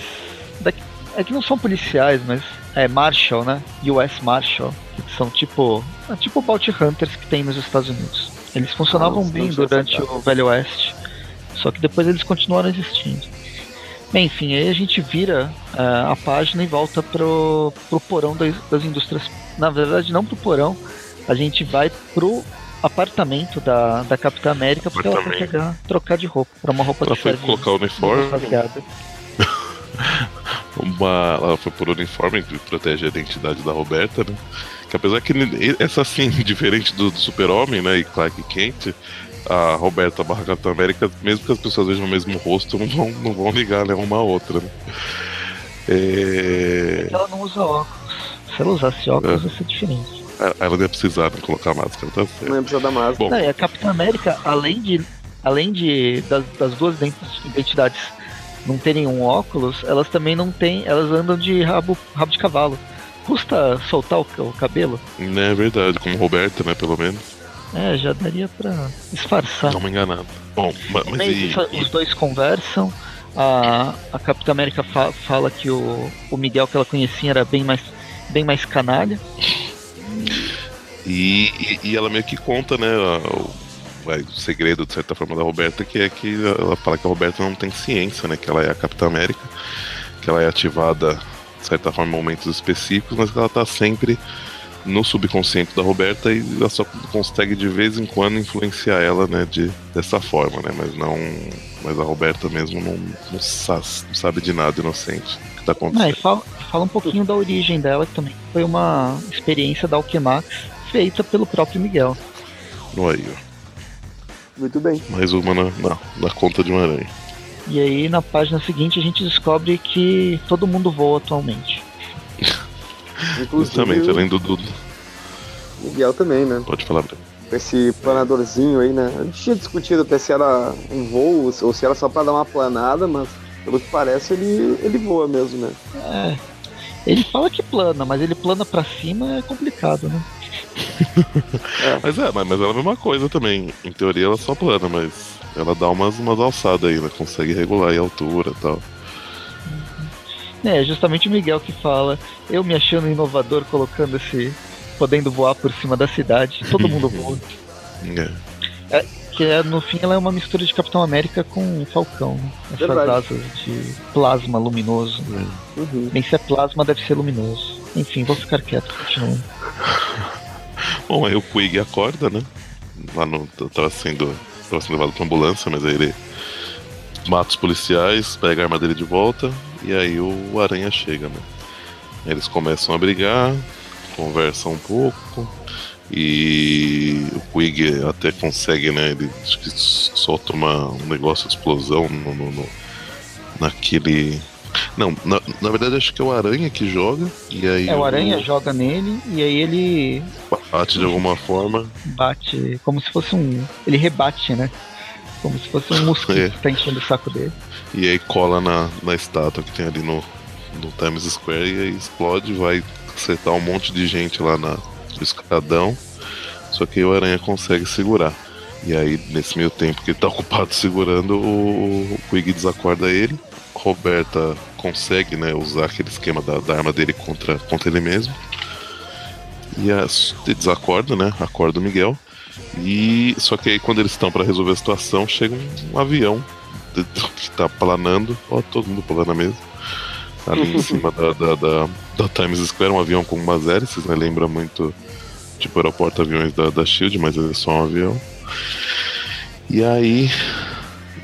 Da... 0.62 0.72
É 1.17 1.23
que 1.23 1.34
não 1.34 1.41
são 1.41 1.58
policiais, 1.58 2.21
mas 2.26 2.41
é 2.76 2.88
Marshall, 2.88 3.46
né? 3.46 3.62
US 3.84 4.20
Marshall. 4.22 4.74
Que 4.96 5.16
são 5.16 5.30
tipo. 5.30 5.84
É 6.10 6.16
tipo 6.16 6.42
Bounty 6.42 6.72
Hunters 6.72 7.16
que 7.16 7.28
tem 7.28 7.44
nos 7.44 7.58
Estados 7.58 7.90
Unidos. 7.90 8.32
Eles 8.56 8.74
funcionavam 8.74 9.22
Nossa, 9.22 9.34
bem 9.34 9.50
durante 9.50 10.02
o 10.02 10.20
Velho 10.20 10.48
Oeste. 10.48 10.96
Só 11.56 11.72
que 11.72 11.80
depois 11.80 12.08
eles 12.08 12.24
continuaram 12.24 12.70
existindo. 12.70 13.26
Bem, 14.12 14.28
enfim, 14.28 14.56
aí 14.56 14.70
a 14.70 14.74
gente 14.74 15.02
vira 15.02 15.52
uh, 15.74 16.12
a 16.12 16.16
página 16.16 16.64
e 16.64 16.68
volta 16.68 17.02
pro, 17.02 17.74
pro 17.90 18.00
porão 18.00 18.36
das, 18.36 18.56
das 18.70 18.84
indústrias. 18.84 19.24
Na 19.58 19.70
verdade, 19.70 20.14
não 20.14 20.24
pro 20.24 20.38
porão, 20.38 20.78
a 21.28 21.34
gente 21.34 21.64
vai 21.64 21.92
pro 22.14 22.44
apartamento 22.84 23.60
da, 23.60 24.04
da 24.04 24.18
Capitã 24.18 24.52
América 24.52 24.92
porque 24.92 25.08
ela 25.08 25.24
pegar, 25.24 25.76
trocar 25.88 26.18
de 26.18 26.28
roupa 26.28 26.52
para 26.62 26.72
uma 26.72 26.84
roupa 26.84 27.06
ela 27.06 27.16
foi 27.16 27.36
colocar 27.36 27.72
o 27.72 27.76
uniforme. 27.76 28.30
uma, 30.86 31.39
ela 31.41 31.58
foi 31.58 31.71
por 31.71 31.89
uniforme 31.89 32.43
que 32.43 32.60
protege 32.60 33.06
a 33.06 33.08
identidade 33.08 33.62
da 33.63 33.71
Roberta, 33.71 34.24
né? 34.24 34.36
Que 34.89 34.95
apesar 34.95 35.19
que 35.19 35.34
essa 35.80 36.02
assim, 36.02 36.30
diferente 36.43 36.93
do, 36.93 37.10
do 37.10 37.17
Super-Homem, 37.17 37.82
né? 37.82 37.98
E 37.98 38.04
Clark 38.04 38.41
Kent, 38.43 38.93
a 39.50 39.76
Roberta 39.76 40.24
barra 40.24 40.45
Capitã 40.45 40.71
América, 40.71 41.10
mesmo 41.21 41.45
que 41.45 41.52
as 41.52 41.60
pessoas 41.60 41.88
vejam 41.88 42.06
o 42.06 42.08
mesmo 42.08 42.38
rosto, 42.38 42.78
não 42.80 42.88
vão, 42.88 43.10
não 43.12 43.34
vão 43.34 43.52
ligar 43.52 43.86
né, 43.86 43.95
uma 43.95 44.17
a 44.17 44.21
outra. 44.21 44.60
Né? 44.60 44.69
É... 45.89 47.08
Ela 47.12 47.28
não 47.28 47.41
usa 47.41 47.62
óculos. 47.62 48.06
Se 48.56 48.62
ela 48.62 48.71
usasse 48.71 49.10
óculos, 49.10 49.43
é. 49.43 49.48
ia 49.48 49.54
ser 49.58 49.63
diferente. 49.63 50.26
É, 50.39 50.56
ela 50.60 50.76
não 50.76 50.84
ia 50.84 50.89
precisar 50.89 51.30
de 51.30 51.41
colocar 51.41 51.74
máscara, 51.74 52.12
tá 52.12 52.26
certo. 52.26 52.50
Não 52.50 52.56
ia 52.56 52.62
precisar 52.62 52.82
da 52.82 52.91
máscara. 52.91 53.15
Bom. 53.17 53.30
Não, 53.30 53.39
e 53.39 53.48
a 53.48 53.54
Capitã 53.54 53.89
América, 53.89 54.38
além 54.43 54.82
de. 54.82 55.02
Além 55.43 55.71
de 55.71 56.24
das, 56.28 56.43
das 56.58 56.74
duas 56.74 56.95
identidades 57.45 58.00
não 58.65 58.78
terem 58.78 59.08
um 59.08 59.21
óculos, 59.23 59.84
elas 59.84 60.10
também 60.10 60.36
não 60.36 60.51
têm. 60.51 60.84
Elas 60.86 61.12
andam 61.12 61.38
de 61.38 61.62
rabo, 61.62 61.97
rabo 62.13 62.32
de 62.32 62.38
cavalo. 62.38 62.78
Custa 63.25 63.80
soltar 63.89 64.19
o, 64.19 64.28
o 64.39 64.54
cabelo? 64.54 64.99
É 65.19 65.54
verdade, 65.54 65.99
como 65.99 66.17
Roberta, 66.17 66.63
né, 66.63 66.75
pelo 66.75 66.97
menos. 66.97 67.21
É, 67.73 67.97
já 67.97 68.13
daria 68.13 68.47
pra 68.47 68.89
disfarçar. 69.12 69.73
Não 69.73 69.82
me 69.82 69.89
enganando. 69.89 70.25
Bom, 70.56 70.73
mas, 70.91 71.04
mas 71.06 71.21
e... 71.21 71.56
Os 71.80 71.89
dois 71.89 72.13
conversam. 72.13 72.91
A, 73.36 73.93
a 74.13 74.19
Capitã 74.19 74.54
América 74.54 74.82
fa 74.82 75.12
fala 75.12 75.51
que 75.51 75.69
o, 75.69 76.10
o 76.32 76.38
Miguel 76.38 76.67
que 76.67 76.78
ela 76.78 76.86
conhecia 76.86 77.32
era 77.32 77.43
bem 77.43 77.65
mais, 77.65 77.82
bem 78.30 78.45
mais 78.45 78.63
canalha. 78.63 79.19
E, 81.06 81.51
e, 81.60 81.80
e 81.84 81.97
ela 81.97 82.10
meio 82.10 82.23
que 82.23 82.38
conta, 82.38 82.78
né, 82.78 82.95
o, 82.95 83.49
o, 84.06 84.32
segredo, 84.32 84.86
de 84.86 84.94
certa 84.94 85.15
forma, 85.15 85.36
da 85.36 85.44
Roberta, 85.44 85.84
que 85.84 86.00
é 86.00 86.10
que 86.10 86.36
ela 86.46 86.76
fala 86.76 86.98
que 86.98 87.08
a 87.08 87.10
Roberta 87.10 87.44
não 87.44 87.56
tem 87.56 87.72
ciência, 87.72 88.28
né, 88.28 88.38
que 88.38 88.50
ela 88.50 88.63
é 88.63 88.70
a 88.70 88.76
Capitã 88.76 89.08
América, 89.08 89.39
que 90.22 90.30
ela 90.30 90.41
é 90.41 90.48
ativada, 90.48 91.20
de 91.60 91.68
certa 91.68 91.91
forma, 91.91 92.12
em 92.12 92.15
momentos 92.15 92.46
específicos, 92.48 93.18
mas 93.18 93.32
que 93.32 93.38
ela 93.38 93.50
tá 93.50 93.65
sempre 93.65 94.18
no 94.86 95.04
subconsciente 95.04 95.76
da 95.76 95.82
Roberta 95.82 96.32
e 96.32 96.46
ela 96.60 96.70
só 96.70 96.86
consegue 97.12 97.56
de 97.56 97.68
vez 97.68 97.98
em 97.98 98.06
quando 98.06 98.38
influenciar 98.38 99.02
ela, 99.02 99.26
né, 99.28 99.48
de, 99.50 99.72
dessa 99.94 100.22
forma, 100.22 100.62
né, 100.62 100.72
mas 100.78 100.96
não, 100.96 101.18
mas 101.84 102.00
a 102.00 102.04
Roberta 102.04 102.48
mesmo 102.48 102.80
não, 102.80 102.98
não, 103.32 103.39
sabe, 103.41 103.86
não 104.08 104.13
sabe 104.13 104.41
de 104.41 104.54
nada 104.54 104.80
inocente 104.80 105.39
que 105.58 105.65
tá 105.65 105.72
acontecendo. 105.72 106.08
Não, 106.08 106.15
fala, 106.15 106.41
fala, 106.72 106.84
um 106.84 106.88
pouquinho 106.88 107.26
da 107.26 107.34
origem 107.34 107.80
dela, 107.80 108.06
que 108.06 108.13
também 108.13 108.36
foi 108.54 108.63
uma 108.63 109.20
experiência 109.32 109.88
da 109.88 109.98
Alquemax 109.98 110.46
feita 110.91 111.24
pelo 111.24 111.46
próprio 111.46 111.82
Miguel. 111.82 112.15
Aí, 112.98 113.26
ó. 113.28 113.44
Muito 114.58 114.80
bem. 114.80 115.02
Mais 115.10 115.34
uma 115.34 115.54
na, 115.54 115.63
na, 115.63 115.98
na 116.18 116.30
conta 116.32 116.63
de 116.63 116.72
uma 116.72 116.84
aranha. 116.84 117.08
E 117.68 117.80
aí 117.80 118.08
na 118.08 118.22
página 118.22 118.60
seguinte 118.60 119.00
a 119.00 119.02
gente 119.02 119.24
descobre 119.24 119.78
que 119.78 120.39
todo 120.48 120.68
mundo 120.68 120.91
voa 120.91 121.18
atualmente. 121.18 121.84
Justamente, 123.52 124.10
além 124.10 124.28
do 124.28 124.39
Dudu. 124.39 124.63
Miguel 125.82 126.13
também, 126.13 126.46
né? 126.46 126.62
Pode 126.65 126.86
falar, 126.86 127.04
Com 127.04 127.56
esse 127.56 127.94
planadorzinho 128.02 128.80
aí, 128.80 128.94
né? 128.94 129.13
A 129.20 129.24
gente 129.24 129.41
tinha 129.41 129.56
discutido 129.56 130.02
até 130.02 130.18
se 130.18 130.32
era 130.32 130.74
um 130.91 131.06
voo 131.06 131.54
ou 131.62 131.74
se 131.74 131.86
era 131.86 131.96
só 131.96 132.08
pra 132.08 132.24
dar 132.24 132.34
uma 132.34 132.46
planada, 132.46 133.08
mas 133.08 133.28
pelo 133.63 133.80
que 133.80 133.89
parece 133.89 134.34
ele, 134.34 134.80
ele 134.82 134.98
voa 134.98 135.28
mesmo, 135.28 135.58
né? 135.58 135.72
É. 135.96 136.38
Ele 137.06 137.24
fala 137.24 137.50
que 137.50 137.62
plana, 137.62 138.04
mas 138.06 138.22
ele 138.22 138.34
plana 138.34 138.65
pra 138.65 138.84
cima 138.84 139.38
é 139.38 139.41
complicado, 139.41 140.08
né? 140.10 140.22
é. 141.84 142.00
Mas 142.04 142.18
é, 142.18 142.32
mas 142.32 142.52
ela 142.52 142.68
é 142.68 142.72
a 142.72 142.74
mesma 142.74 142.96
coisa 142.96 143.30
também. 143.30 143.74
Em 143.84 143.92
teoria 143.92 144.26
ela 144.26 144.38
só 144.38 144.54
plana, 144.54 144.90
mas 144.90 145.36
ela 145.56 145.74
dá 145.74 145.90
umas, 145.90 146.20
umas 146.20 146.40
alçadas 146.40 146.90
aí, 146.90 147.00
né? 147.00 147.10
Consegue 147.18 147.54
regular 147.54 147.94
a 147.94 148.00
altura 148.00 148.52
e 148.52 148.62
tal. 148.62 148.80
É, 150.64 150.84
justamente 150.84 151.28
o 151.28 151.32
Miguel 151.32 151.60
que 151.60 151.72
fala, 151.72 152.18
eu 152.50 152.64
me 152.64 152.74
achando 152.74 153.08
inovador 153.08 153.64
colocando 153.66 154.18
esse. 154.18 154.54
podendo 154.98 155.30
voar 155.30 155.54
por 155.54 155.72
cima 155.74 155.96
da 155.96 156.08
cidade, 156.08 156.62
todo 156.70 156.90
mundo 156.90 157.08
voa. 157.10 157.38
É. 158.04 158.98
é. 158.98 159.06
que 159.32 159.44
é, 159.44 159.62
no 159.62 159.80
fim 159.80 160.00
ela 160.02 160.16
é 160.16 160.18
uma 160.18 160.32
mistura 160.32 160.66
de 160.66 160.74
Capitão 160.74 161.04
América 161.04 161.44
com 161.44 161.86
Falcão. 161.86 162.36
Né? 162.36 162.52
Essas 162.74 162.88
Verdade. 162.88 163.12
asas 163.12 163.42
de 163.64 163.96
plasma 164.12 164.58
luminoso. 164.58 165.24
Uhum. 165.78 166.10
Bem, 166.12 166.24
se 166.24 166.34
é 166.36 166.40
plasma, 166.40 166.84
deve 166.84 167.06
ser 167.06 167.14
luminoso. 167.14 167.80
Enfim, 167.96 168.24
vou 168.24 168.36
ficar 168.36 168.62
quieto, 168.62 168.94
continuando. 168.94 169.42
Bom, 171.08 171.26
aí 171.26 171.36
o 171.36 171.41
Quig 171.41 171.80
acorda, 171.80 172.30
né? 172.30 172.41
Lá 173.13 173.26
no. 173.26 173.48
Tava 173.74 173.89
sendo. 173.89 174.34
Tava 174.70 174.82
sendo 174.82 174.94
levado 174.94 175.12
pra 175.13 175.26
ambulância, 175.26 175.70
mas 175.70 175.86
aí 175.86 175.94
ele 175.94 176.13
mata 177.28 177.50
os 177.50 177.56
policiais, 177.56 178.36
pega 178.36 178.62
a 178.62 178.65
arma 178.65 178.80
dele 178.80 178.94
de 178.96 179.04
volta 179.04 179.52
e 179.84 179.94
aí 179.94 180.20
o 180.20 180.60
Aranha 180.60 180.89
chega, 180.91 181.28
né? 181.28 181.39
Eles 182.26 182.48
começam 182.48 182.94
a 182.96 182.98
brigar, 182.98 183.54
conversam 184.15 184.74
um 184.74 184.78
pouco 184.78 185.48
e 186.12 187.26
o 187.34 187.39
Quig 187.60 188.04
até 188.08 188.32
consegue, 188.32 188.91
né? 188.91 189.12
Ele 189.12 189.30
solta 189.44 190.54
uma, 190.54 190.88
um 190.91 191.06
negócio 191.08 191.48
de 191.48 191.56
explosão 191.56 192.08
no, 192.10 192.34
no- 192.34 192.52
no- 192.52 192.70
naquele. 193.60 194.41
Não, 194.98 195.16
na, 195.26 195.42
na 195.62 195.70
verdade 195.70 195.96
acho 195.96 196.14
que 196.14 196.22
é 196.22 196.26
o 196.26 196.32
Aranha 196.32 196.70
que 196.70 196.90
joga 196.90 197.28
e 197.50 197.68
aí 197.68 197.90
É, 197.90 197.96
o 197.96 198.04
Aranha 198.04 198.40
joga 198.40 198.72
nele 198.74 199.20
e 199.28 199.42
aí 199.42 199.62
ele 199.62 200.24
bate 200.72 200.98
de 201.00 201.06
alguma 201.06 201.36
forma 201.36 201.86
bate 202.06 202.80
como 202.84 203.02
se 203.02 203.12
fosse 203.12 203.36
um. 203.36 203.64
Ele 203.86 203.98
rebate, 203.98 204.54
né? 204.54 204.70
Como 205.42 205.58
se 205.60 205.70
fosse 205.70 205.94
um 205.94 206.06
mosquito 206.06 206.38
É. 206.38 206.50
que 206.50 206.60
tá 206.60 206.70
enchendo 206.70 207.00
o 207.00 207.04
saco 207.04 207.30
dele. 207.30 207.52
E 207.94 208.10
aí 208.10 208.20
cola 208.20 208.60
na, 208.60 208.90
na 209.04 209.14
estátua 209.14 209.64
que 209.64 209.72
tem 209.72 209.86
ali 209.86 210.00
no, 210.00 210.24
no 210.82 210.92
Times 210.98 211.24
Square 211.24 211.70
e 211.72 211.82
aí 211.84 211.96
explode, 211.96 212.54
vai 212.54 212.84
acertar 213.16 213.54
um 213.54 213.62
monte 213.62 213.94
de 213.94 214.08
gente 214.08 214.42
lá 214.42 214.58
na, 214.58 214.72
no 214.72 215.22
escadão. 215.24 215.96
Só 216.72 216.86
que 216.86 217.00
aí 217.00 217.06
o 217.06 217.14
Aranha 217.14 217.40
consegue 217.40 217.86
segurar. 217.86 218.34
E 218.86 218.96
aí, 218.96 219.20
nesse 219.30 219.58
meio 219.58 219.70
tempo 219.70 220.02
que 220.04 220.12
ele 220.12 220.20
tá 220.20 220.28
ocupado 220.30 220.74
segurando, 220.74 221.38
o, 221.38 222.14
o 222.14 222.20
Quig 222.30 222.52
desacorda 222.52 223.08
ele. 223.10 223.40
Roberta 223.86 224.58
consegue 224.78 225.36
né, 225.36 225.54
usar 225.54 225.86
aquele 225.86 226.10
esquema 226.10 226.41
da, 226.41 226.58
da 226.60 226.76
arma 226.76 226.91
dele 226.91 227.13
contra, 227.13 227.60
contra 227.60 227.88
ele 227.88 228.00
mesmo. 228.00 228.34
E 229.78 229.91
as, 229.91 230.34
desacorda, 230.45 231.15
né? 231.15 231.32
Acorda 231.39 231.80
o 231.80 231.84
Miguel. 231.84 232.17
E 232.80 233.36
só 233.38 233.56
que 233.56 233.69
aí 233.69 233.80
quando 233.80 234.00
eles 234.00 234.13
estão 234.13 234.32
para 234.32 234.43
resolver 234.43 234.71
a 234.71 234.76
situação, 234.76 235.28
chega 235.28 235.54
um, 235.56 235.95
um 235.95 236.00
avião 236.00 236.43
de- 236.95 237.04
que 237.36 237.52
tá 237.52 237.69
planando, 237.69 238.36
ó, 238.50 238.62
todo 238.62 238.88
mundo 238.88 239.04
plana 239.04 239.36
mesmo. 239.36 239.58
Ali 240.48 240.76
em 240.76 240.82
cima 240.82 241.12
da, 241.12 241.34
da, 241.34 241.56
da, 241.56 241.89
da 242.17 242.30
Times 242.30 242.60
Square, 242.67 242.91
um 242.91 243.00
avião 243.00 243.24
com 243.24 243.36
umas 243.36 243.67
hélices, 243.67 244.04
né? 244.06 244.15
Lembra 244.15 244.48
muito 244.48 244.93
tipo 245.60 245.78
aeroporto 245.78 246.21
aviões 246.24 246.54
da, 246.54 246.69
da 246.71 246.86
Shield, 246.86 247.19
mas 247.19 247.38
é 247.38 247.54
só 247.54 247.71
um 247.71 247.84
avião. 247.84 248.19
E 249.69 249.84
aí 249.84 250.32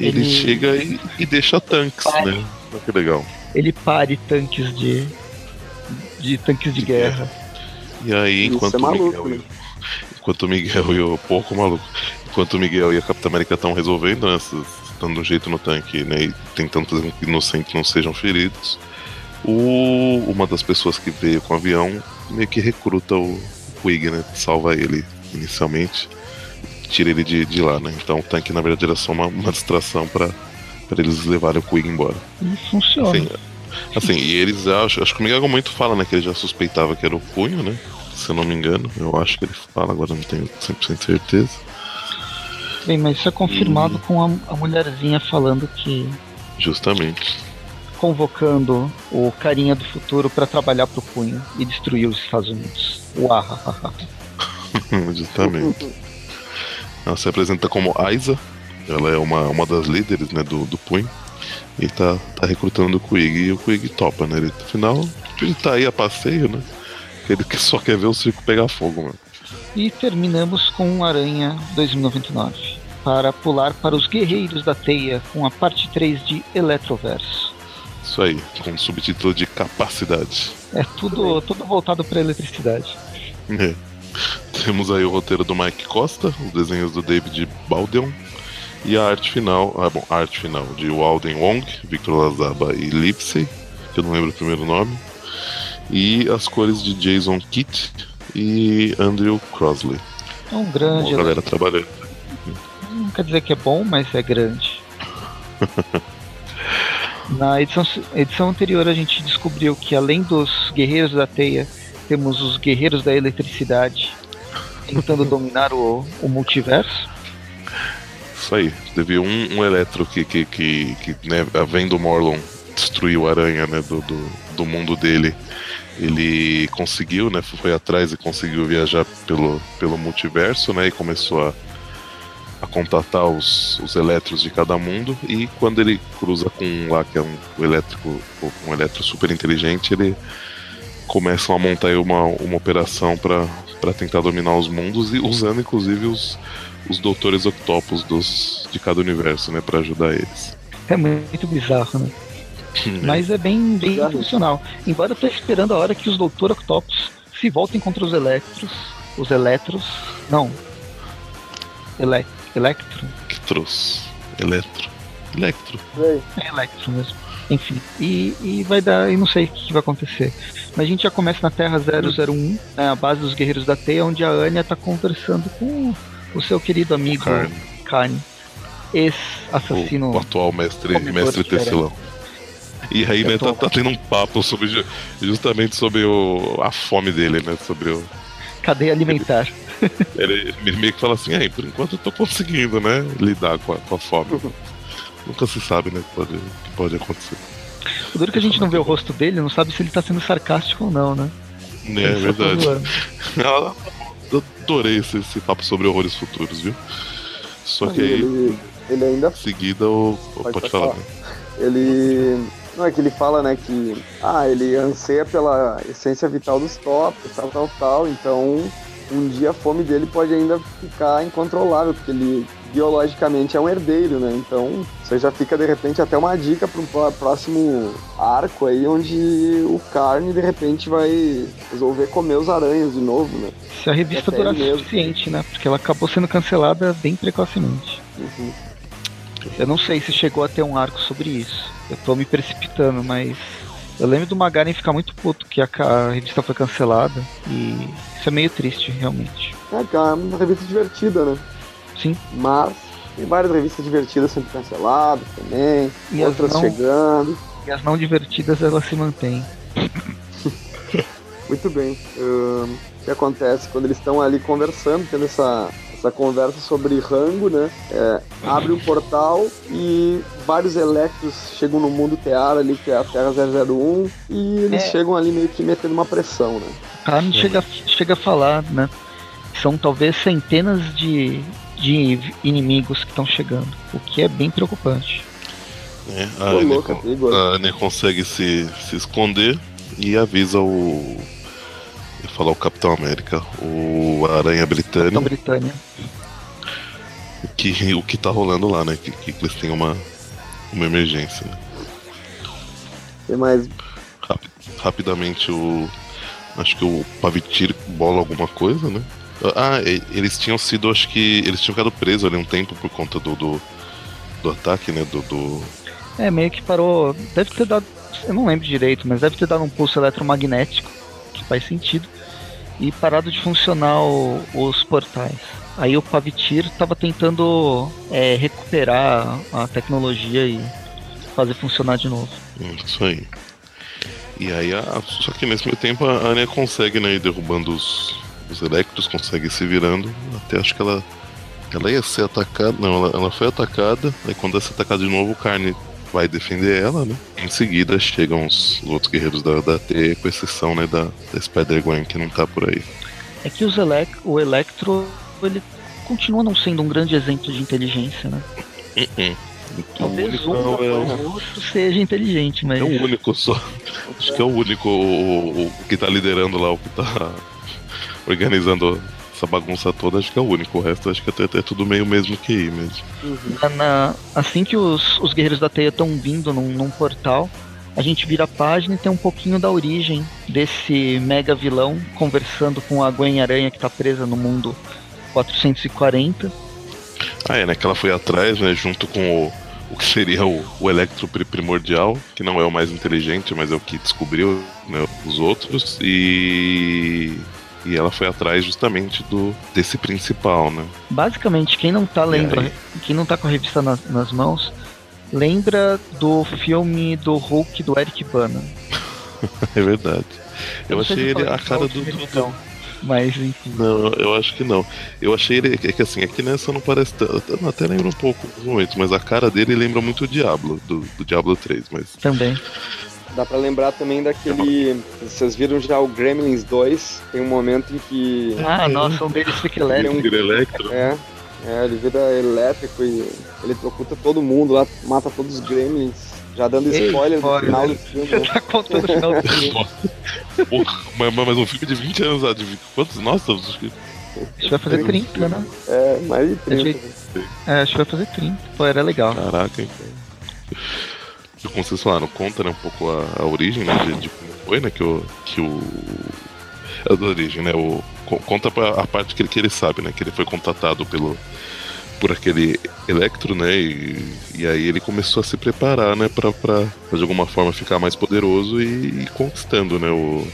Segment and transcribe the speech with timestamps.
[0.05, 2.31] ele, Ele- chega e, e deixa tanques, Pare.
[2.31, 2.45] né?
[2.71, 3.25] Olha que legal.
[3.53, 5.05] Ele pare tanques de.
[6.19, 7.29] de tanques de De guerra.
[8.05, 9.43] E aí, Isso enquanto é maluco, o Miguel, né?
[10.19, 11.83] enquanto o Miguel e o pouco maluco,
[12.29, 14.65] enquanto o Miguel e a Capitã América estão resolvendo, né, essas-
[14.99, 18.79] dando um jeito no tanque, né, e tentando fazer com que inocentes não sejam feridos,
[19.43, 23.39] o, uma das pessoas que veio com o avião meio que recruta o
[23.81, 26.07] Quig, né, salva ele inicialmente,
[26.91, 27.93] tira ele de, de lá, né.
[28.03, 30.29] Então o tanque na verdade era só uma, uma distração para
[30.97, 32.15] eles levarem o Quig embora.
[32.41, 33.09] E funciona.
[33.09, 33.29] Assim,
[33.95, 36.95] assim, e eles acham, acho que o Miguel muito fala, né, que ele já suspeitava
[36.95, 37.75] que era o punho, né?
[38.15, 41.49] Se eu não me engano, eu acho que ele fala, agora não tenho 100% certeza.
[42.85, 43.99] Bem, mas isso é confirmado Hum.
[44.07, 46.07] com a, a mulherzinha falando que.
[46.59, 47.37] Justamente.
[47.97, 53.01] convocando o carinha do futuro pra trabalhar pro punho e destruir os Estados Unidos.
[53.15, 53.93] Uahaha.
[55.15, 55.87] Justamente.
[57.05, 58.37] Ela se apresenta como Aiza,
[58.87, 61.09] ela é uma, uma das líderes, né, do, do punho.
[61.79, 64.37] E tá, tá recrutando o Quig, e o Quig topa, né?
[64.37, 65.07] Ele, afinal,
[65.41, 66.61] ele tá aí a passeio, né?
[67.29, 69.15] Ele que só quer ver o circo pegar fogo, mano.
[69.75, 75.89] E terminamos com Aranha 2099 para pular para os Guerreiros da Teia com a parte
[75.89, 77.53] 3 de Eletroverso.
[78.03, 80.51] Isso aí, com o subtítulo de capacidade.
[80.73, 82.97] É tudo, tudo voltado para eletricidade.
[83.49, 83.73] É.
[84.63, 88.11] Temos aí o roteiro do Mike Costa, os desenhos do David Baldeon
[88.85, 92.89] e a arte final, ah bom, a arte final de Walden Wong, Victor Lazaba e
[92.89, 93.47] Lipsey,
[93.93, 94.95] que eu não lembro o primeiro nome,
[95.89, 97.91] e as cores de Jason Kitt
[98.35, 99.99] e Andrew Crosley.
[100.51, 101.09] É um grande.
[101.13, 101.87] Uma galera trabalhando.
[102.91, 104.79] Não quer dizer que é bom, mas é grande.
[107.29, 111.67] Na edição, edição anterior a gente descobriu que além dos Guerreiros da Teia,
[112.07, 114.11] temos os Guerreiros da Eletricidade
[114.87, 117.09] tentando dominar o, o multiverso.
[118.35, 118.73] Isso aí.
[118.95, 121.45] Teve um, um eletro que, que, que, que né,
[121.99, 122.37] Morlon
[122.75, 125.35] destruir o aranha né, do, do, do mundo dele.
[125.99, 127.41] Ele conseguiu, né?
[127.41, 130.87] Foi atrás e conseguiu viajar pelo, pelo multiverso, né?
[130.87, 131.53] E começou a,
[132.61, 135.17] a contatar os, os elétrons de cada mundo.
[135.27, 138.19] E quando ele cruza com um lá, que é um elétrico,
[138.65, 140.15] um eletro super inteligente, ele
[141.07, 143.45] começam a montar uma, uma operação para
[143.93, 146.37] tentar dominar os mundos e usando inclusive os,
[146.89, 150.57] os doutores octopus dos, de cada universo, né, para ajudar eles.
[150.87, 152.09] É muito bizarro, né?
[153.03, 154.11] Mas é bem, bem Bizarro.
[154.13, 154.61] funcional.
[154.87, 158.71] Embora eu tô esperando a hora que os Doutor Octopus se voltem contra os Electros.
[159.17, 159.83] Os Eletros.
[160.29, 160.49] Não.
[161.99, 163.07] Ele, Electro.
[163.29, 164.01] Electros.
[164.39, 164.89] Eletro.
[165.35, 165.79] Electro.
[166.37, 167.15] É Electro mesmo.
[167.49, 167.81] Enfim.
[167.99, 169.11] E, e vai dar.
[169.11, 170.33] E não sei o que vai acontecer.
[170.75, 174.05] Mas a gente já começa na Terra 001, né, a base dos Guerreiros da Teia,
[174.05, 175.93] onde a Anya tá conversando com
[176.33, 177.53] o seu querido amigo Carne.
[177.83, 178.17] Kanye.
[178.93, 180.11] Ex-assassino.
[180.11, 181.91] O, o atual mestre, mestre tecelão.
[182.91, 184.85] E aí, né, tá, tá tendo um papo sobre ju-
[185.21, 187.57] justamente sobre o, a fome dele, né?
[187.65, 188.03] Sobre o.
[188.61, 189.47] Cadeia alimentar.
[190.15, 193.05] Ele, ele meio que fala assim, aí, por enquanto eu tô conseguindo, né?
[193.19, 194.39] Lidar com a, com a fome.
[195.25, 196.01] Nunca se sabe, né?
[196.09, 197.37] Que pode, que pode acontecer.
[198.13, 199.89] O duro é que a gente não vê o rosto dele, não sabe se ele
[199.89, 201.29] tá sendo sarcástico ou não, né?
[201.87, 202.65] É, tá verdade.
[204.31, 206.75] Eu adorei esse, esse papo sobre horrores futuros, viu?
[207.65, 210.17] Só que aí, ele, ele ainda em seguida, o.
[210.35, 210.93] Pode Pode, falar.
[210.93, 210.95] falar.
[210.95, 211.03] né?
[211.61, 216.77] ele não é que ele fala né que ah ele anseia pela essência vital dos
[216.77, 218.63] tópicos tal tal tal então
[219.11, 224.19] um dia a fome dele pode ainda ficar incontrolável porque ele biologicamente é um herdeiro
[224.19, 228.87] né então aí já fica de repente até uma dica para um próximo arco aí
[228.87, 229.15] onde
[229.65, 233.51] o carne de repente vai resolver comer os aranhas de novo né
[233.83, 235.43] Se a revista Até durar suficiente, né?
[235.51, 238.01] Porque ela acabou sendo cancelada bem precocemente.
[238.17, 238.51] Uhum.
[239.57, 241.71] Eu não sei se chegou a ter um arco sobre isso.
[241.89, 243.37] Eu tô me precipitando, mas.
[243.99, 247.21] Eu lembro do Magaren ficar muito puto que a, a revista foi cancelada.
[247.47, 249.55] E isso é meio triste, realmente.
[249.73, 251.37] é cara, uma revista divertida né
[251.99, 252.15] Sim.
[252.33, 252.73] mas
[253.15, 257.97] tem várias revistas divertidas sendo canceladas também E as outras não- chegando E as não
[257.97, 259.43] divertidas elas se mantêm.
[261.47, 261.97] Muito bem.
[262.17, 262.69] Ahn,
[263.01, 267.69] o que acontece quando eles estão ali conversando, tendo essa, essa conversa sobre rango, né?
[267.91, 273.03] É, abre um portal e vários Electros chegam no mundo Tear ali, que é a
[273.03, 274.91] Terra 001, e eles É.
[274.91, 276.67] chegam ali meio que metendo uma pressão, né?
[277.01, 278.89] O Carne chega, chega a falar, né?
[279.61, 281.43] São talvez centenas de,
[281.81, 283.67] de inimigos que estão chegando.
[283.93, 285.23] O que é bem preocupante.
[286.09, 287.35] É, Tô a Anya louca, con- perigoso.
[287.35, 289.59] a Anya consegue se, se esconder
[289.97, 291.17] e avisa o.
[292.23, 295.73] Eu ia falar o Capitão América, o Aranha Então, Britânico, Britânia.
[297.57, 298.97] que o que tá rolando lá, né?
[299.01, 299.95] Que, que eles têm uma,
[300.73, 301.45] uma emergência.
[301.47, 301.57] Né?
[303.27, 303.67] Tem mais.
[304.21, 305.89] Rapi- rapidamente o.
[306.57, 309.01] Acho que o Pavitir bola alguma coisa, né?
[309.55, 309.79] Ah,
[310.11, 311.39] eles tinham sido, acho que.
[311.45, 313.35] Eles tinham ficado presos ali um tempo por conta do.
[313.35, 313.61] do,
[314.43, 315.05] do ataque, né?
[315.11, 315.63] Do, do.
[316.19, 317.13] É, meio que parou.
[317.35, 317.85] Deve ter dado.
[318.27, 320.91] Eu não lembro direito, mas deve ter dado um pulso eletromagnético,
[321.33, 322.07] que faz sentido.
[322.79, 325.35] E parado de funcionar o- os portais.
[325.77, 330.59] Aí o Pavitir estava tentando é, recuperar a tecnologia e
[331.35, 332.27] fazer funcionar de novo.
[332.85, 333.25] Isso aí.
[334.39, 338.15] E aí, a- só que nesse meio tempo a Anya consegue, né, ir derrubando os,
[338.51, 341.03] os Electros, consegue ir se virando, até acho que ela,
[341.73, 345.09] ela ia ser atacada, não, ela, ela foi atacada, aí quando ela ser atacada de
[345.09, 345.75] novo, o Carne
[346.13, 350.27] vai defender ela, né, em seguida chegam os, os outros guerreiros da, da T, com
[350.27, 352.81] exceção, né, da, da Spider-Gwen, que não tá por aí.
[353.43, 355.07] É que os Elec o Electro,
[355.41, 355.63] ele
[356.05, 358.41] continua não sendo um grande exemplo de inteligência, né?
[358.97, 359.35] Uh-uh.
[359.79, 360.57] O Talvez um é,
[360.91, 363.53] o- ou outro seja inteligente, mas é o único só.
[364.19, 367.31] Acho que é o único o, o- o que tá liderando lá, o que tá
[368.31, 369.01] organizando
[369.35, 370.77] essa bagunça toda, acho que é o único.
[370.77, 373.03] O resto acho que até é tudo meio mesmo que ir mesmo.
[373.61, 377.49] na- na- assim que os, os guerreiros da teia estão vindo num, num portal,
[377.95, 382.81] a gente vira a página e tem um pouquinho da origem desse mega vilão conversando
[382.81, 384.75] com a Gwen Aranha que tá presa no mundo
[385.33, 386.51] 440.
[387.49, 387.75] Ah, é, né?
[387.75, 388.73] Que ela foi atrás, né?
[388.73, 389.53] Junto com o,
[389.91, 393.71] o que seria o, o Electro pri- primordial, que não é o mais inteligente, mas
[393.71, 395.97] é o que descobriu né, os outros.
[396.01, 397.33] E.
[397.85, 400.85] E ela foi atrás justamente do desse principal, né?
[401.09, 402.71] Basicamente, quem não tá aí?
[403.03, 404.71] quem não tá com a revista nas, nas mãos,
[405.33, 408.61] lembra do filme do Hulk do Eric Bana.
[409.75, 410.25] É verdade.
[410.87, 412.53] Eu achei ele a cara do, do,
[413.01, 413.73] Mas enfim.
[413.75, 414.85] Não, eu acho que não.
[415.19, 415.79] Eu achei ele.
[415.83, 417.13] É que assim, aqui nessa não parece.
[417.15, 420.79] tanto- Até lembra um pouco nos momentos, mas a cara dele lembra muito o Diablo,
[420.87, 421.85] do, do Diablo 3.
[421.91, 422.11] Mas.
[422.21, 422.55] Também.
[423.35, 425.01] Dá pra lembrar também daquele.
[425.21, 427.21] Vocês viram já o Gremlins 2?
[427.31, 428.55] Tem um momento em que.
[428.65, 430.17] Ah, nossa, um deles fica Ele é elétrico.
[430.17, 430.93] um- Vira Electro.
[430.93, 431.17] É,
[431.65, 433.31] é, ele vira elétrico e
[433.63, 436.31] ele trocuta todo mundo lá, mata todos os Gremlins.
[436.57, 437.65] Já dando Ei, spoiler do spoiler.
[437.65, 438.27] final do filme.
[438.27, 438.47] Você né?
[438.53, 439.87] tá contando o final do filme.
[440.69, 443.15] Porra, mas, mas um filme de 20 anos, ah, de quantos?
[443.17, 443.91] Nossa, acho que-
[444.31, 445.65] Acho que vai fazer 30, né?
[445.87, 446.81] É, mais de 30.
[446.81, 447.01] Achei-
[447.67, 448.57] É, acho que vai fazer 30.
[448.77, 449.33] Pô, era legal.
[449.35, 450.07] caraca, então.
[451.75, 453.95] Vocês falaram, conta né, um pouco a, a origem, né?
[454.05, 454.89] De, de como foi, né?
[454.89, 455.23] Que o.
[455.45, 455.81] Que o
[457.09, 457.71] é da origem, né?
[457.73, 458.69] O, co- conta
[458.99, 460.11] a parte que ele, que ele sabe, né?
[460.15, 461.37] Que ele foi contatado pelo.
[462.19, 463.75] Por aquele Electro, né?
[463.75, 466.29] E, e aí ele começou a se preparar, né?
[466.29, 470.09] Pra, pra, pra de alguma forma ficar mais poderoso e, e conquistando, né?
[470.11, 470.45] O,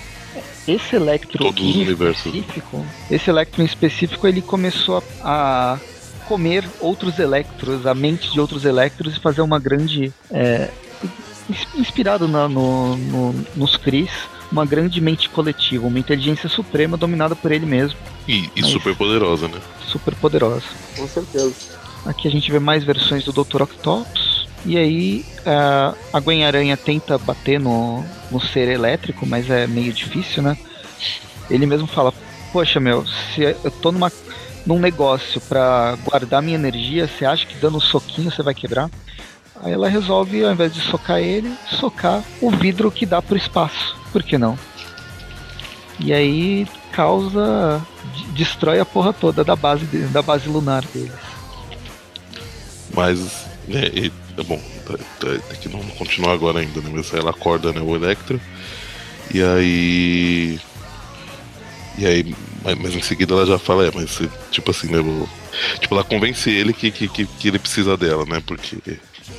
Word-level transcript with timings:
Esse 0.66 0.96
Electro 0.96 1.38
Todos 1.38 1.62
os 1.66 1.76
universos. 1.76 2.26
específico, 2.34 2.86
esse 3.12 3.30
Electro 3.30 3.62
em 3.62 3.66
específico, 3.66 4.26
ele 4.28 4.42
começou 4.42 5.04
a, 5.22 5.74
a 5.74 5.80
comer 6.26 6.64
outros 6.80 7.20
Electros, 7.20 7.86
a 7.86 7.94
mente 7.94 8.32
de 8.32 8.40
outros 8.40 8.64
Electros 8.64 9.18
e 9.18 9.20
fazer 9.20 9.42
uma 9.42 9.60
grande. 9.60 10.14
É, 10.32 10.70
inspirado 11.76 12.28
na- 12.28 12.48
no, 12.48 12.96
no- 12.98 13.46
nos 13.56 13.76
Cris, 13.78 14.10
uma 14.52 14.66
grande 14.66 15.00
mente 15.02 15.30
coletiva, 15.30 15.88
uma 15.88 16.00
inteligência 16.00 16.50
suprema 16.50 16.98
dominada 16.98 17.36
por 17.36 17.52
ele 17.52 17.66
mesmo, 17.66 17.98
e, 18.28 18.50
e 18.56 18.62
Mas- 18.62 18.72
super 18.72 18.96
poderosa, 18.96 19.48
né? 19.48 19.60
super 19.88 20.14
poderosa. 20.16 20.64
Com 20.98 21.08
certeza. 21.08 21.54
Aqui 22.06 22.28
a 22.28 22.32
gente 22.32 22.52
vê 22.52 22.60
mais 22.60 22.84
versões 22.84 23.24
do 23.24 23.32
Dr. 23.34 23.62
Octopus. 23.64 24.48
E 24.66 24.78
aí 24.78 25.26
a- 25.46 25.94
a 26.12 26.20
Gwen 26.20 26.46
Aranha 26.46 26.76
tenta 26.76 27.18
bater 27.18 27.60
no, 27.60 28.04
no 28.32 28.42
ser 28.42 28.68
elétrico, 28.68 29.26
mas 29.26 29.50
é 29.50 29.66
meio 29.68 29.94
difícil, 29.94 30.44
né? 30.44 30.58
Ele 31.50 31.66
mesmo 31.66 31.88
fala, 31.88 32.14
poxa 32.52 32.80
meu, 32.80 33.06
se 33.08 33.42
eu 33.64 33.72
tô 33.72 33.92
numa, 33.92 34.12
num 34.66 34.80
negócio 34.80 35.40
para 35.42 35.98
guardar 36.04 36.42
minha 36.42 36.56
energia, 36.56 37.08
você 37.08 37.26
acha 37.26 37.46
que 37.46 37.56
dando 37.56 37.78
um 37.78 37.82
soquinho 37.82 38.30
você 38.32 38.44
vai 38.44 38.54
quebrar? 38.54 38.90
Aí 39.64 39.74
ela 39.74 39.90
resolve, 39.90 40.44
ao 40.44 40.52
invés 40.52 40.74
de 40.74 40.82
socar 40.82 41.20
ele, 41.20 41.54
socar 41.70 42.24
o 42.42 42.52
vidro 42.52 42.92
que 42.92 43.06
dá 43.06 43.22
pro 43.22 43.38
espaço. 43.38 43.98
Por 44.12 44.24
que 44.24 44.38
não? 44.38 44.58
E 46.00 46.14
aí 46.14 46.68
causa. 46.92 47.82
destrói 48.34 48.80
a 48.80 48.86
porra 48.86 49.14
toda 49.14 49.44
da 49.44 49.56
base, 49.56 49.86
da 49.86 50.22
base 50.22 50.48
lunar 50.48 50.84
deles. 50.86 51.12
Mas, 52.94 53.46
é, 53.70 54.08
é 54.08 54.44
bom, 54.44 54.62
tá, 54.86 54.98
tá, 55.20 55.40
tá 55.50 55.56
que 55.56 55.70
não 55.70 55.80
continuar 55.98 56.34
agora 56.34 56.60
ainda, 56.60 56.82
né? 56.82 56.90
Mas 56.92 57.14
ela 57.14 57.32
acorda 57.32 57.72
né, 57.72 57.82
o 57.82 57.96
Electro. 57.96 58.40
E 59.34 59.42
aí. 59.42 60.60
E 61.98 62.06
aí, 62.06 62.36
mas, 62.64 62.96
em 62.96 63.02
seguida 63.02 63.34
ela 63.34 63.46
já 63.46 63.58
fala, 63.58 63.88
é, 63.88 63.92
mas 63.94 64.20
tipo 64.52 64.70
assim, 64.70 64.88
né? 64.88 65.00
Tipo, 65.80 65.96
ela 65.96 66.04
convence 66.04 66.50
ele 66.50 66.72
que, 66.74 66.92
que, 66.92 67.08
que 67.08 67.48
ele 67.48 67.58
precisa 67.58 67.98
dela, 67.98 68.24
né? 68.26 68.42
Porque 68.46 68.78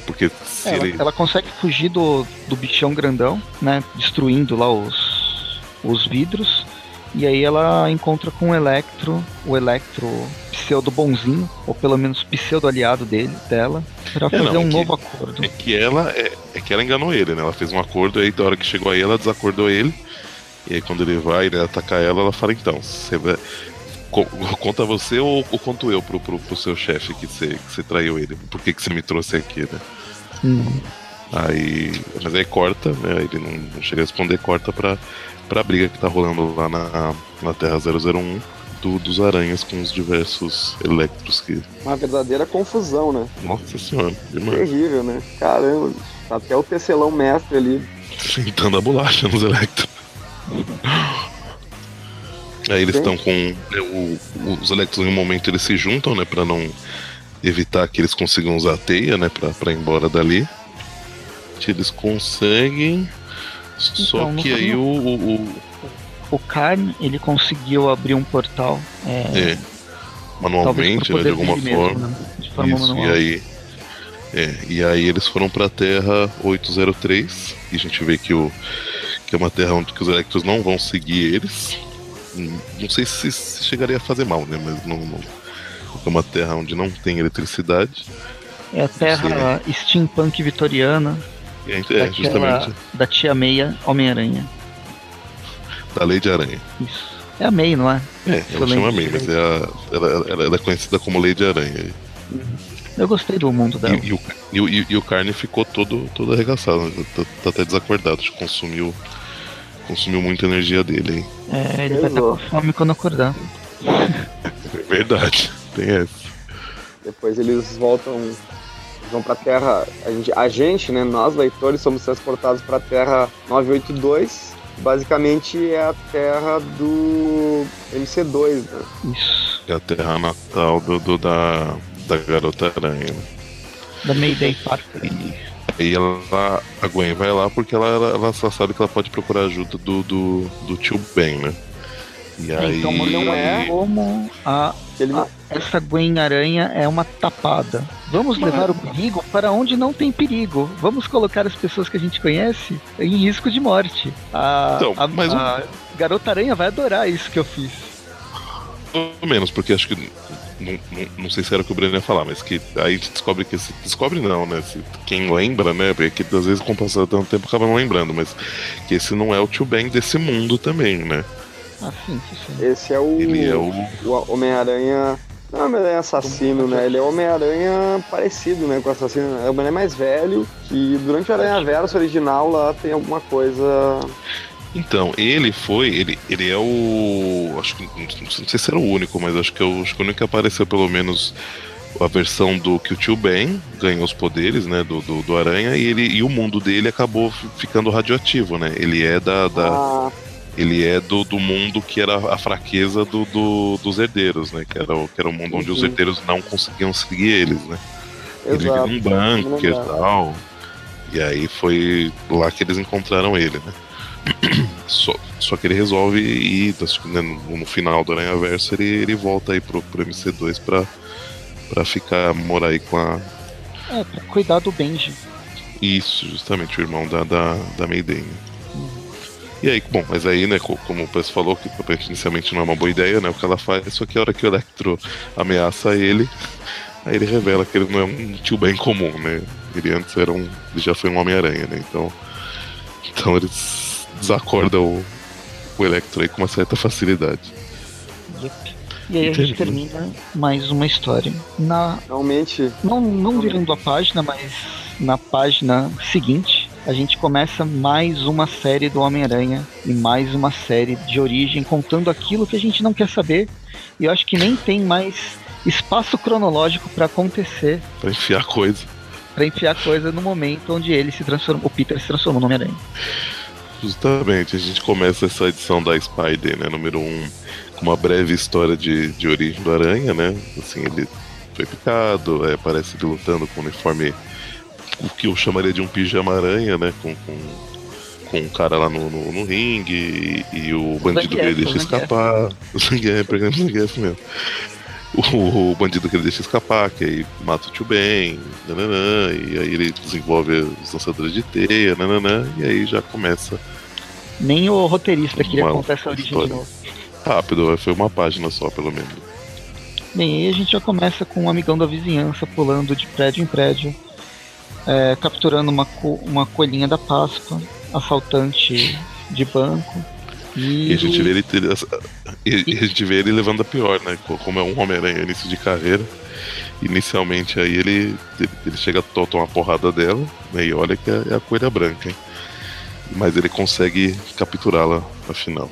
porque 0.07 0.27
é, 0.27 0.75
ela, 0.75 0.87
ele... 0.87 0.97
ela, 0.99 1.13
consegue 1.13 1.49
fugir 1.61 1.89
do, 1.89 2.27
do 2.49 2.57
bichão 2.57 2.95
grandão, 2.95 3.41
né? 3.61 3.83
Destruindo 3.95 4.57
lá 4.57 4.71
os, 4.73 5.61
os 5.83 6.07
vidros. 6.07 6.67
E 7.15 7.27
aí 7.27 7.43
ela 7.43 7.91
encontra 7.91 8.31
com 8.31 8.51
o 8.51 8.55
Electro, 8.55 9.25
o 9.47 9.57
Electro 9.57 10.07
pseudo 10.53 10.91
bonzinho, 10.91 11.49
ou 11.67 11.75
pelo 11.75 11.97
menos 11.97 12.23
pseudo 12.23 12.69
aliado 12.69 13.07
dele, 13.07 13.35
dela, 13.49 13.83
para 14.13 14.27
é, 14.27 14.31
fazer 14.31 14.53
não, 14.53 14.63
um 14.63 14.69
é 14.69 14.73
novo 14.73 14.95
acordo. 14.95 15.45
É 15.45 15.49
que 15.49 15.75
ela 15.75 16.11
é, 16.11 16.33
é, 16.55 16.61
que 16.61 16.73
ela 16.73 16.85
enganou 16.85 17.15
ele, 17.15 17.35
né? 17.35 17.41
Ela 17.41 17.53
fez 17.53 17.73
um 17.73 17.79
acordo, 17.79 18.21
aí 18.21 18.31
da 18.31 18.45
hora 18.45 18.57
que 18.57 18.67
chegou 18.67 18.93
aí 18.93 19.01
ela 19.01 19.17
desacordou 19.17 19.71
ele. 19.71 19.95
E 20.71 20.75
aí 20.75 20.81
quando 20.83 21.03
ele 21.03 21.19
vai 21.19 21.49
né, 21.49 21.63
atacar 21.63 22.03
ela, 22.03 22.21
ela 22.21 22.33
fala, 22.33 22.53
então, 22.53 22.83
você 22.83 23.17
vai. 23.17 23.37
Conta 24.11 24.85
você 24.85 25.19
ou, 25.19 25.45
ou 25.51 25.59
conto 25.59 25.91
eu 25.93 26.01
pro, 26.01 26.19
pro, 26.19 26.39
pro 26.39 26.57
seu 26.57 26.75
chefe 26.75 27.15
que 27.15 27.27
você, 27.27 27.49
que 27.49 27.73
você 27.73 27.83
traiu 27.83 28.19
ele? 28.19 28.37
Por 28.51 28.61
que, 28.61 28.73
que 28.73 28.83
você 28.83 28.93
me 28.93 29.03
trouxe 29.03 29.37
aqui, 29.37 29.61
né? 29.61 29.81
Uhum. 30.45 30.81
Aí. 31.33 32.01
Mas 32.23 32.35
aí 32.35 32.45
corta, 32.45 32.91
né? 32.91 33.29
Ele 33.31 33.39
não, 33.39 33.53
não, 33.75 33.83
chega 33.83 34.03
a 34.03 34.05
responder, 34.05 34.39
corta 34.39 34.73
pra, 34.73 34.97
pra 35.49 35.63
briga 35.63 35.89
que 35.89 35.99
tá 35.99 36.09
rolando 36.09 36.55
lá 36.55 36.69
na, 36.69 37.15
na 37.43 37.55
Terra 37.55 37.77
001 37.77 38.41
do, 38.81 38.99
dos 38.99 39.21
aranhas 39.21 39.65
com 39.65 39.81
os 39.81 39.93
diversos 39.93 40.77
elétricos 40.85 41.41
que. 41.41 41.63
Uma 41.83 41.97
verdadeira 41.97 42.47
confusão, 42.47 43.13
né? 43.13 43.29
Nossa 43.43 43.79
senhora, 43.79 44.15
demais. 44.31 44.59
Terrível, 44.59 45.03
né? 45.03 45.23
Caramba, 45.39 45.93
até 46.31 46.57
o 46.57 46.63
tecelão 46.63 47.11
mestre 47.11 47.57
ali. 47.57 47.89
Sentando 48.19 48.79
a 48.79 48.81
bolacha 48.81 49.29
nos 49.29 49.43
elétricos. 49.43 49.99
Aí 52.69 52.83
eles 52.83 52.97
estão 52.97 53.17
com. 53.17 53.31
Né, 53.31 53.81
o, 53.81 54.19
os 54.61 54.71
elétricos 54.71 55.07
em 55.07 55.09
um 55.09 55.13
momento 55.13 55.49
eles 55.51 55.63
se 55.63 55.77
juntam, 55.77 56.15
né? 56.15 56.25
Pra 56.25 56.45
não 56.45 56.69
evitar 57.43 57.87
que 57.89 58.01
eles 58.01 58.15
consigam 58.15 58.57
usar 58.57 58.75
a 58.75 58.79
teia, 58.79 59.17
né, 59.17 59.29
pra, 59.29 59.51
pra 59.51 59.73
ir 59.73 59.77
embora 59.77 60.09
dali. 60.09 60.47
Eles 61.67 61.91
conseguem. 61.91 63.09
Então, 63.93 64.05
só 64.07 64.33
que 64.33 64.53
aí 64.53 64.75
o, 64.75 64.81
o, 64.81 65.35
o. 65.35 65.69
O 66.31 66.39
Karn, 66.39 66.95
ele 67.01 67.19
conseguiu 67.19 67.89
abrir 67.89 68.13
um 68.13 68.23
portal. 68.23 68.79
É, 69.07 69.53
é 69.53 69.59
manualmente, 70.41 71.13
né, 71.13 71.23
de 71.23 71.29
alguma 71.31 71.57
forma. 71.57 71.63
Mesmo, 71.63 71.99
né? 71.99 72.17
de 72.39 72.51
forma 72.51 72.75
Isso, 72.75 72.89
manual. 72.89 73.07
E 73.07 73.13
aí. 73.13 73.43
É, 74.35 74.55
e 74.69 74.85
aí 74.85 75.09
eles 75.09 75.27
foram 75.27 75.49
pra 75.49 75.71
Terra 75.71 76.31
803. 76.45 77.55
E 77.73 77.77
a 77.77 77.79
gente 77.79 78.05
vê 78.05 78.19
que, 78.19 78.35
o, 78.35 78.53
que 79.27 79.35
é 79.35 79.39
uma 79.39 79.51
terra 79.51 79.73
onde 79.73 79.93
que 79.93 80.03
os 80.03 80.09
Electros 80.09 80.43
não 80.43 80.63
vão 80.63 80.79
seguir 80.79 81.35
eles. 81.35 81.79
Não 82.39 82.89
sei 82.89 83.05
se, 83.05 83.31
se 83.31 83.65
chegaria 83.65 83.97
a 83.97 84.01
fazer 84.01 84.25
mal, 84.25 84.47
né? 84.47 84.61
Mas 84.63 84.87
não, 84.87 84.99
não 84.99 85.21
é 86.05 86.09
uma 86.09 86.23
terra 86.23 86.55
onde 86.55 86.75
não 86.75 86.91
tem 86.91 87.19
eletricidade. 87.19 88.07
É 88.73 88.83
a 88.83 88.89
terra 88.89 89.61
Sim. 89.65 89.73
steampunk 89.73 90.43
vitoriana. 90.43 91.19
É, 91.67 91.79
é 91.79 92.13
justamente. 92.13 92.73
Da 92.95 93.07
tia 93.07 93.35
Meia 93.35 93.77
Homem-Aranha. 93.85 94.47
Da 95.95 96.05
Lady 96.05 96.31
Aranha. 96.31 96.61
Isso. 96.81 97.19
É 97.41 97.45
a 97.47 97.51
May, 97.51 97.77
não 97.77 97.91
é? 97.91 98.01
É, 98.27 98.45
ela 98.53 98.67
chama 98.67 98.91
May, 98.91 99.09
mas 99.13 99.29
é 99.29 99.33
a, 99.33 99.69
ela, 99.93 100.09
ela, 100.29 100.45
ela, 100.45 100.57
é 100.57 100.59
conhecida 100.59 100.99
como 100.99 101.21
Lady 101.21 101.45
Aranha. 101.45 101.93
Eu 102.97 103.07
gostei 103.07 103.39
do 103.39 103.53
mundo 103.53 103.79
dela. 103.79 103.97
E, 104.03 104.09
e, 104.53 104.61
o, 104.61 104.69
e, 104.69 104.87
e 104.91 104.97
o 104.97 105.03
Carne 105.03 105.33
ficou 105.33 105.65
todo, 105.65 106.11
todo 106.15 106.33
arregaçado, 106.33 106.81
né? 106.81 107.05
tá, 107.15 107.25
tá, 107.45 107.51
até 107.51 107.65
desacordado, 107.65 108.21
consumiu, 108.39 108.93
consumiu 109.89 110.21
muita 110.21 110.47
energia 110.47 110.85
dele. 110.85 111.19
Hein? 111.19 111.27
É, 111.51 111.87
ele 111.87 111.99
vai 111.99 112.11
estar 112.11 112.21
com 112.21 112.37
fome 112.37 112.73
quando 112.73 112.93
acordar. 112.93 113.35
É 113.85 114.83
verdade. 114.83 115.51
Tem 115.75 115.89
essa. 115.89 116.29
Depois 117.05 117.39
eles 117.39 117.77
voltam, 117.79 118.31
vão 119.11 119.23
para 119.23 119.33
a 119.33 119.37
Terra. 119.37 119.87
A 120.05 120.11
gente, 120.11 120.33
a 120.33 120.49
gente, 120.49 120.93
né, 120.93 121.05
nós 121.05 121.35
leitores, 121.35 121.81
somos 121.81 122.05
transportados 122.05 122.61
para 122.63 122.77
a 122.77 122.81
Terra 122.81 123.29
982. 123.49 124.57
Basicamente 124.79 125.73
é 125.73 125.83
a 125.83 125.95
Terra 126.13 126.61
do 126.79 127.67
MC2, 127.93 128.71
né? 128.71 129.15
Isso. 129.17 129.63
É 129.67 129.73
a 129.73 129.81
Terra 129.81 130.19
natal 130.19 130.81
do, 130.81 131.01
do 131.01 131.19
da, 131.19 131.77
da 132.07 132.17
Garota 132.17 132.73
Aranha. 132.77 133.07
Né? 133.07 133.23
Da 134.05 134.15
Mayday 134.15 134.55
Parker. 134.65 135.48
E 135.79 135.95
ela, 135.95 136.63
a 136.83 136.89
Gwen 136.89 137.15
vai 137.15 137.31
lá 137.31 137.49
porque 137.49 137.75
ela, 137.75 137.87
ela, 137.87 138.33
só 138.33 138.51
sabe 138.51 138.75
que 138.75 138.83
ela 138.83 138.89
pode 138.89 139.11
procurar 139.11 139.43
ajuda 139.43 139.79
do, 139.79 140.03
do, 140.03 140.51
do 140.67 140.77
tio 140.77 141.01
Ben, 141.15 141.39
né? 141.39 141.55
E 142.39 142.53
aí... 142.53 142.79
Então 142.79 142.93
não 142.93 143.33
é 143.33 143.67
como 143.67 144.31
a, 144.45 144.71
a, 144.71 145.27
essa 145.51 145.81
Gwen 145.81 146.19
Aranha 146.19 146.71
é 146.75 146.87
uma 146.87 147.05
tapada. 147.05 147.85
Vamos 148.11 148.39
levar 148.39 148.71
o 148.71 148.75
perigo 148.75 149.25
para 149.31 149.51
onde 149.51 149.77
não 149.77 149.93
tem 149.93 150.11
perigo. 150.13 150.69
Vamos 150.81 151.07
colocar 151.07 151.47
as 151.47 151.55
pessoas 151.55 151.89
que 151.89 151.97
a 151.97 152.01
gente 152.01 152.21
conhece 152.21 152.81
em 152.99 153.17
risco 153.17 153.51
de 153.51 153.61
morte. 153.61 154.13
A, 154.33 154.77
então, 154.77 154.95
a, 154.97 155.07
mas 155.07 155.33
a 155.33 155.63
Garota 155.97 156.31
Aranha 156.31 156.55
vai 156.55 156.69
adorar 156.69 157.09
isso 157.09 157.31
que 157.31 157.39
eu 157.39 157.45
fiz. 157.45 157.71
Pelo 158.93 159.31
menos, 159.31 159.51
porque 159.51 159.73
acho 159.73 159.89
que. 159.89 160.11
Não, 160.61 160.73
não, 160.73 161.09
não, 161.19 161.31
sei 161.31 161.45
se 161.45 161.55
era 161.55 161.63
o 161.63 161.65
que 161.65 161.73
o 161.73 161.75
Breno 161.75 161.95
ia 161.95 162.01
falar, 162.01 162.25
mas 162.25 162.43
que 162.43 162.61
aí 162.77 162.83
a 162.83 162.91
gente 162.91 163.11
descobre 163.11 163.45
que. 163.45 163.57
Esse, 163.57 163.73
descobre 163.83 164.21
não, 164.21 164.45
né? 164.45 164.61
Se, 164.63 164.83
quem 165.07 165.33
lembra, 165.33 165.73
né? 165.73 165.95
Porque 165.95 166.23
às 166.23 166.47
vezes 166.47 166.61
com 166.61 166.73
o 166.73 166.77
passar 166.77 167.07
tanto 167.07 167.27
tempo 167.27 167.47
acaba 167.47 167.67
não 167.67 167.77
lembrando, 167.77 168.13
mas 168.13 168.35
que 168.87 168.95
esse 168.95 169.15
não 169.15 169.35
é 169.35 169.41
o 169.41 169.47
tio 169.47 169.65
Ben 169.65 169.89
desse 169.89 170.19
mundo 170.19 170.59
também, 170.59 170.99
né? 170.99 171.25
Ah, 171.81 171.93
sim, 172.05 172.21
sim. 172.47 172.67
Esse 172.67 172.93
é 172.93 172.99
o, 172.99 173.21
Ele 173.21 173.45
é 173.47 173.55
o... 173.55 173.71
o 174.05 174.33
Homem-Aranha 174.33 175.19
não 175.53 175.61
é 175.61 175.65
Homem-Aranha 175.65 175.99
assassino, 176.01 176.67
né? 176.67 176.85
Ele 176.85 176.99
é 176.99 177.01
Homem-Aranha 177.01 178.05
parecido, 178.11 178.67
né, 178.67 178.81
com 178.83 178.91
o 178.91 178.93
assassino. 178.93 179.39
É 179.39 179.47
o 179.47 179.51
Homem-Aranha 179.51 179.73
mais 179.73 179.95
velho, 179.95 180.47
que 180.65 180.99
durante 181.05 181.31
o 181.31 181.35
Aranha 181.35 181.65
Verso 181.65 181.97
original 181.97 182.51
lá 182.51 182.75
tem 182.75 182.93
alguma 182.93 183.21
coisa... 183.21 184.01
Então, 184.75 185.13
ele 185.17 185.51
foi, 185.51 185.89
ele, 185.89 186.19
ele 186.29 186.49
é 186.49 186.57
o. 186.57 187.57
Acho 187.59 187.75
que. 187.77 187.83
Não 187.85 188.31
sei 188.31 188.59
se 188.59 188.71
era 188.71 188.79
o 188.79 188.91
único, 188.91 189.19
mas 189.21 189.35
acho 189.35 189.53
que, 189.53 189.63
é 189.63 189.67
o, 189.67 189.83
acho 189.83 189.95
que 189.95 190.03
o 190.03 190.05
único 190.05 190.19
que 190.19 190.25
apareceu 190.25 190.67
pelo 190.67 190.89
menos 190.89 191.35
a 192.01 192.07
versão 192.07 192.59
do 192.59 192.79
que 192.79 192.93
o 192.93 192.97
tio 192.97 193.17
Ben 193.17 193.61
ganhou 193.81 194.05
os 194.05 194.13
poderes, 194.13 194.67
né, 194.67 194.85
do, 194.85 195.01
do, 195.01 195.23
do, 195.23 195.37
Aranha, 195.37 195.77
e, 195.77 195.87
ele, 195.87 196.07
e 196.07 196.23
o 196.23 196.29
mundo 196.29 196.61
dele 196.61 196.89
acabou 196.89 197.33
ficando 197.57 197.91
radioativo, 197.91 198.59
né? 198.59 198.73
Ele 198.77 199.05
é 199.05 199.19
da. 199.19 199.49
da 199.49 199.69
ah. 199.69 200.13
Ele 200.57 200.85
é 200.85 201.01
do, 201.01 201.23
do 201.23 201.39
mundo 201.39 201.81
que 201.81 202.01
era 202.01 202.17
a 202.35 202.37
fraqueza 202.37 203.05
do, 203.05 203.25
do 203.27 203.79
dos 203.81 204.01
herdeiros, 204.01 204.51
né? 204.51 204.65
Que 204.69 204.77
era, 204.77 204.93
o, 204.93 205.07
que 205.07 205.21
era 205.21 205.29
o 205.29 205.33
mundo 205.33 205.57
onde 205.57 205.71
os 205.71 205.79
uhum. 205.79 205.85
herdeiros 205.85 206.21
não 206.27 206.43
conseguiam 206.43 206.93
seguir 206.93 207.31
eles, 207.31 207.65
né? 207.65 207.79
Exato. 208.45 208.49
Ele 208.49 208.59
vive 208.59 208.79
num 208.81 209.01
bunker 209.01 209.71
e 209.71 209.73
tal. 209.73 210.35
E 211.13 211.21
aí 211.21 211.47
foi 211.47 212.13
lá 212.29 212.51
que 212.51 212.65
eles 212.65 212.77
encontraram 212.77 213.39
ele, 213.39 213.59
né? 213.59 213.73
Só, 214.87 215.15
só 215.39 215.55
que 215.57 215.67
ele 215.67 215.75
resolve 215.75 216.19
ir, 216.19 216.75
né, 217.07 217.21
no, 217.21 217.59
no 217.59 217.67
final 217.67 218.03
do 218.03 218.13
Aranha 218.13 218.35
Verso, 218.37 218.75
ele, 218.75 218.85
ele 218.85 219.15
volta 219.15 219.53
aí 219.53 219.61
pro, 219.61 219.83
pro 219.83 220.05
MC2 220.05 220.59
pra, 220.61 220.85
pra 221.69 221.85
ficar, 221.85 222.33
morar 222.33 222.69
aí 222.69 222.79
com 222.79 222.97
a. 222.97 223.21
É, 223.91 224.03
pra 224.03 224.23
cuidar 224.25 224.61
do 224.61 224.73
Benji. 224.73 225.13
Isso, 225.81 226.27
justamente, 226.27 226.79
o 226.79 226.83
irmão 226.83 227.07
da, 227.07 227.23
da, 227.23 227.55
da 227.77 227.87
Mayday. 227.87 228.23
Né? 228.23 228.49
E 229.63 229.69
aí, 229.69 229.83
bom, 229.91 230.05
mas 230.09 230.25
aí, 230.25 230.47
né, 230.47 230.59
como 230.59 231.03
o 231.03 231.09
Pes 231.09 231.29
falou, 231.29 231.57
que 231.57 231.69
inicialmente 232.07 232.55
não 232.55 232.61
é 232.61 232.65
uma 232.65 232.77
boa 232.77 232.91
ideia, 232.91 233.21
né, 233.21 233.29
o 233.29 233.35
que 233.35 233.45
ela 233.45 233.59
faz, 233.59 233.93
só 233.93 234.07
que 234.07 234.17
a 234.17 234.21
hora 234.21 234.33
que 234.33 234.47
o 234.47 234.49
Electro 234.49 234.99
ameaça 235.37 235.97
ele, 235.97 236.29
aí 237.05 237.17
ele 237.17 237.27
revela 237.27 237.65
que 237.65 237.77
ele 237.77 237.93
não 237.93 238.01
é 238.01 238.05
um 238.05 238.35
tio 238.35 238.57
bem 238.57 238.77
comum, 238.77 239.11
né, 239.19 239.43
ele 239.75 239.93
antes 239.93 240.17
era 240.17 240.31
um, 240.31 240.49
ele 240.73 240.81
já 240.81 240.95
foi 240.95 241.11
um 241.11 241.17
Homem-Aranha, 241.17 241.67
né, 241.67 241.85
então, 241.89 242.13
então 243.11 243.37
eles 243.37 243.88
desacordam 244.19 244.85
o, 244.85 245.05
o 245.79 245.85
Electro 245.85 246.23
aí 246.23 246.29
com 246.29 246.43
uma 246.43 246.49
certa 246.49 246.77
facilidade. 246.77 247.53
Yep. 248.43 248.79
E 249.11 249.17
aí 249.17 249.29
Entendi. 249.29 249.41
a 249.41 249.47
gente 249.47 249.57
termina 249.57 250.11
mais 250.35 250.71
uma 250.71 250.87
história. 250.87 251.33
Na, 251.59 251.99
Realmente. 252.07 252.71
Não, 252.85 253.01
não 253.01 253.41
virando 253.41 253.73
a 253.73 253.77
página, 253.77 254.23
mas 254.23 254.53
na 255.01 255.17
página 255.17 255.91
seguinte, 256.11 256.69
a 256.87 256.93
gente 256.93 257.17
começa 257.17 257.65
mais 257.65 258.23
uma 258.23 258.47
série 258.47 258.89
do 258.89 259.01
Homem-Aranha 259.01 259.67
e 259.85 259.95
mais 259.95 260.35
uma 260.35 260.51
série 260.51 260.97
de 260.97 261.21
origem 261.21 261.63
contando 261.63 262.11
aquilo 262.11 262.47
que 262.47 262.57
a 262.57 262.61
gente 262.61 262.83
não 262.83 262.93
quer 262.93 263.09
saber. 263.09 263.49
E 263.99 264.05
eu 264.05 264.13
acho 264.13 264.27
que 264.27 264.37
nem 264.37 264.55
tem 264.57 264.81
mais 264.81 265.39
espaço 265.65 266.19
cronológico 266.19 266.89
para 266.91 267.07
acontecer. 267.07 267.81
Pra 268.01 268.11
enfiar 268.11 268.45
coisa. 268.45 268.85
Pra 269.35 269.47
enfiar 269.47 269.75
coisa 269.75 270.13
no 270.13 270.21
momento 270.21 270.75
onde 270.75 270.93
ele 270.93 271.13
se 271.13 271.25
transformou, 271.25 271.67
o 271.67 271.71
Peter 271.71 271.99
se 272.01 272.07
transformou 272.07 272.41
no 272.41 272.47
Homem-Aranha. 272.47 272.77
Justamente, 273.83 274.57
a 274.57 274.59
gente 274.59 274.81
começa 274.81 275.27
essa 275.27 275.49
edição 275.49 275.83
da 275.83 275.99
Spider, 275.99 276.59
né, 276.59 276.69
número 276.69 276.99
1, 276.99 277.03
um, 277.03 277.29
com 277.77 277.83
uma 277.83 277.97
breve 277.97 278.35
história 278.35 278.77
de, 278.77 279.13
de 279.13 279.29
origem 279.29 279.63
do 279.63 279.73
Aranha, 279.73 280.13
né? 280.13 280.37
Assim, 280.59 280.81
ele 280.85 281.07
foi 281.55 281.65
picado, 281.65 282.49
é, 282.49 282.57
parece 282.57 282.97
ele 282.97 283.07
lutando 283.07 283.47
com 283.47 283.61
o 283.61 283.65
uniforme, 283.65 284.13
o 285.01 285.09
que 285.09 285.29
eu 285.29 285.37
chamaria 285.37 285.73
de 285.73 285.81
um 285.81 285.87
pijama-aranha, 285.87 286.77
né? 286.77 286.93
Com, 287.01 287.15
com, 287.15 287.39
com 288.31 288.39
um 288.39 288.49
cara 288.49 288.77
lá 288.77 288.89
no, 288.89 289.09
no, 289.09 289.33
no 289.33 289.45
ringue 289.45 290.45
e, 290.53 290.59
e, 290.59 290.75
o 290.75 290.99
bandido 290.99 291.37
dele 291.37 291.65
deixa 291.65 291.77
escapar. 291.77 292.51
O 292.75 292.79
Zangief, 292.81 293.33
o 293.33 293.39
Zangief 293.39 293.99
mesmo 293.99 294.19
o, 295.15 295.71
o, 295.73 295.75
bandido 295.75 296.09
que 296.09 296.17
ele 296.17 296.23
deixa 296.23 296.43
escapar, 296.43 296.91
que 296.91 297.05
aí 297.05 297.27
mata 297.43 297.69
o 297.69 297.73
tio 297.73 297.85
Ben, 297.85 298.39
nananã, 298.69 299.33
e 299.33 299.59
aí 299.59 299.75
ele 299.75 299.93
desenvolve 299.93 300.53
os 300.53 300.93
lançadores 300.93 301.33
de 301.33 301.43
teia, 301.43 301.97
nananã, 301.97 302.47
e 302.57 302.65
aí 302.65 302.87
já 302.87 303.01
começa. 303.01 303.59
Nem 304.41 304.69
o 304.69 304.87
roteirista 304.87 305.43
queria 305.43 305.65
contar 305.65 305.95
essa 305.95 306.11
origem 306.11 306.27
história. 306.27 306.49
de 306.49 306.55
novo. 306.55 306.69
Rápido, 307.25 307.77
foi 307.79 307.93
uma 307.93 308.09
página 308.09 308.51
só, 308.51 308.71
pelo 308.71 308.93
menos. 308.93 309.29
Bem, 310.15 310.43
aí 310.43 310.49
a 310.49 310.53
gente 310.53 310.73
já 310.73 310.81
começa 310.81 311.25
com 311.25 311.45
um 311.45 311.51
amigão 311.51 311.77
da 311.77 311.87
vizinhança 311.87 312.47
pulando 312.47 312.95
de 312.95 313.07
prédio 313.07 313.43
em 313.43 313.47
prédio, 313.47 313.95
é, 314.87 315.17
capturando 315.21 315.71
uma, 315.71 315.85
co 315.85 316.15
uma 316.23 316.47
coelhinha 316.47 316.87
da 316.87 316.97
Páscoa, 316.97 317.61
assaltante 317.93 318.99
de 319.31 319.45
banco 319.45 320.05
e... 320.57 320.91
e, 320.91 320.95
a 320.95 320.97
gente 320.97 321.23
vê 321.23 321.31
ele 321.31 321.45
e, 322.45 322.79
a 322.79 322.87
gente 322.87 323.05
vê 323.05 323.17
ele 323.17 323.33
levando 323.33 323.63
a 323.63 323.65
pior, 323.65 324.01
né? 324.01 324.19
Como 324.45 324.59
é 324.59 324.63
um 324.63 324.79
Homem-Aranha 324.79 325.23
início 325.23 325.49
de 325.49 325.57
carreira. 325.57 326.05
Inicialmente 326.81 327.59
aí 327.59 327.75
ele, 327.75 328.15
ele 328.39 328.77
chega 328.77 329.01
a 329.01 329.03
tomar 329.03 329.45
uma 329.45 329.47
porrada 329.47 329.91
dela, 329.91 330.25
né? 330.53 330.67
E 330.67 330.73
olha 330.73 330.97
que 330.97 331.11
é, 331.11 331.35
a 331.35 331.41
coelha 331.41 331.69
branca, 331.69 332.09
hein? 332.09 332.17
Mas 333.17 333.37
ele 333.37 333.49
consegue 333.49 334.15
capturá-la 334.37 335.03
afinal. 335.29 335.71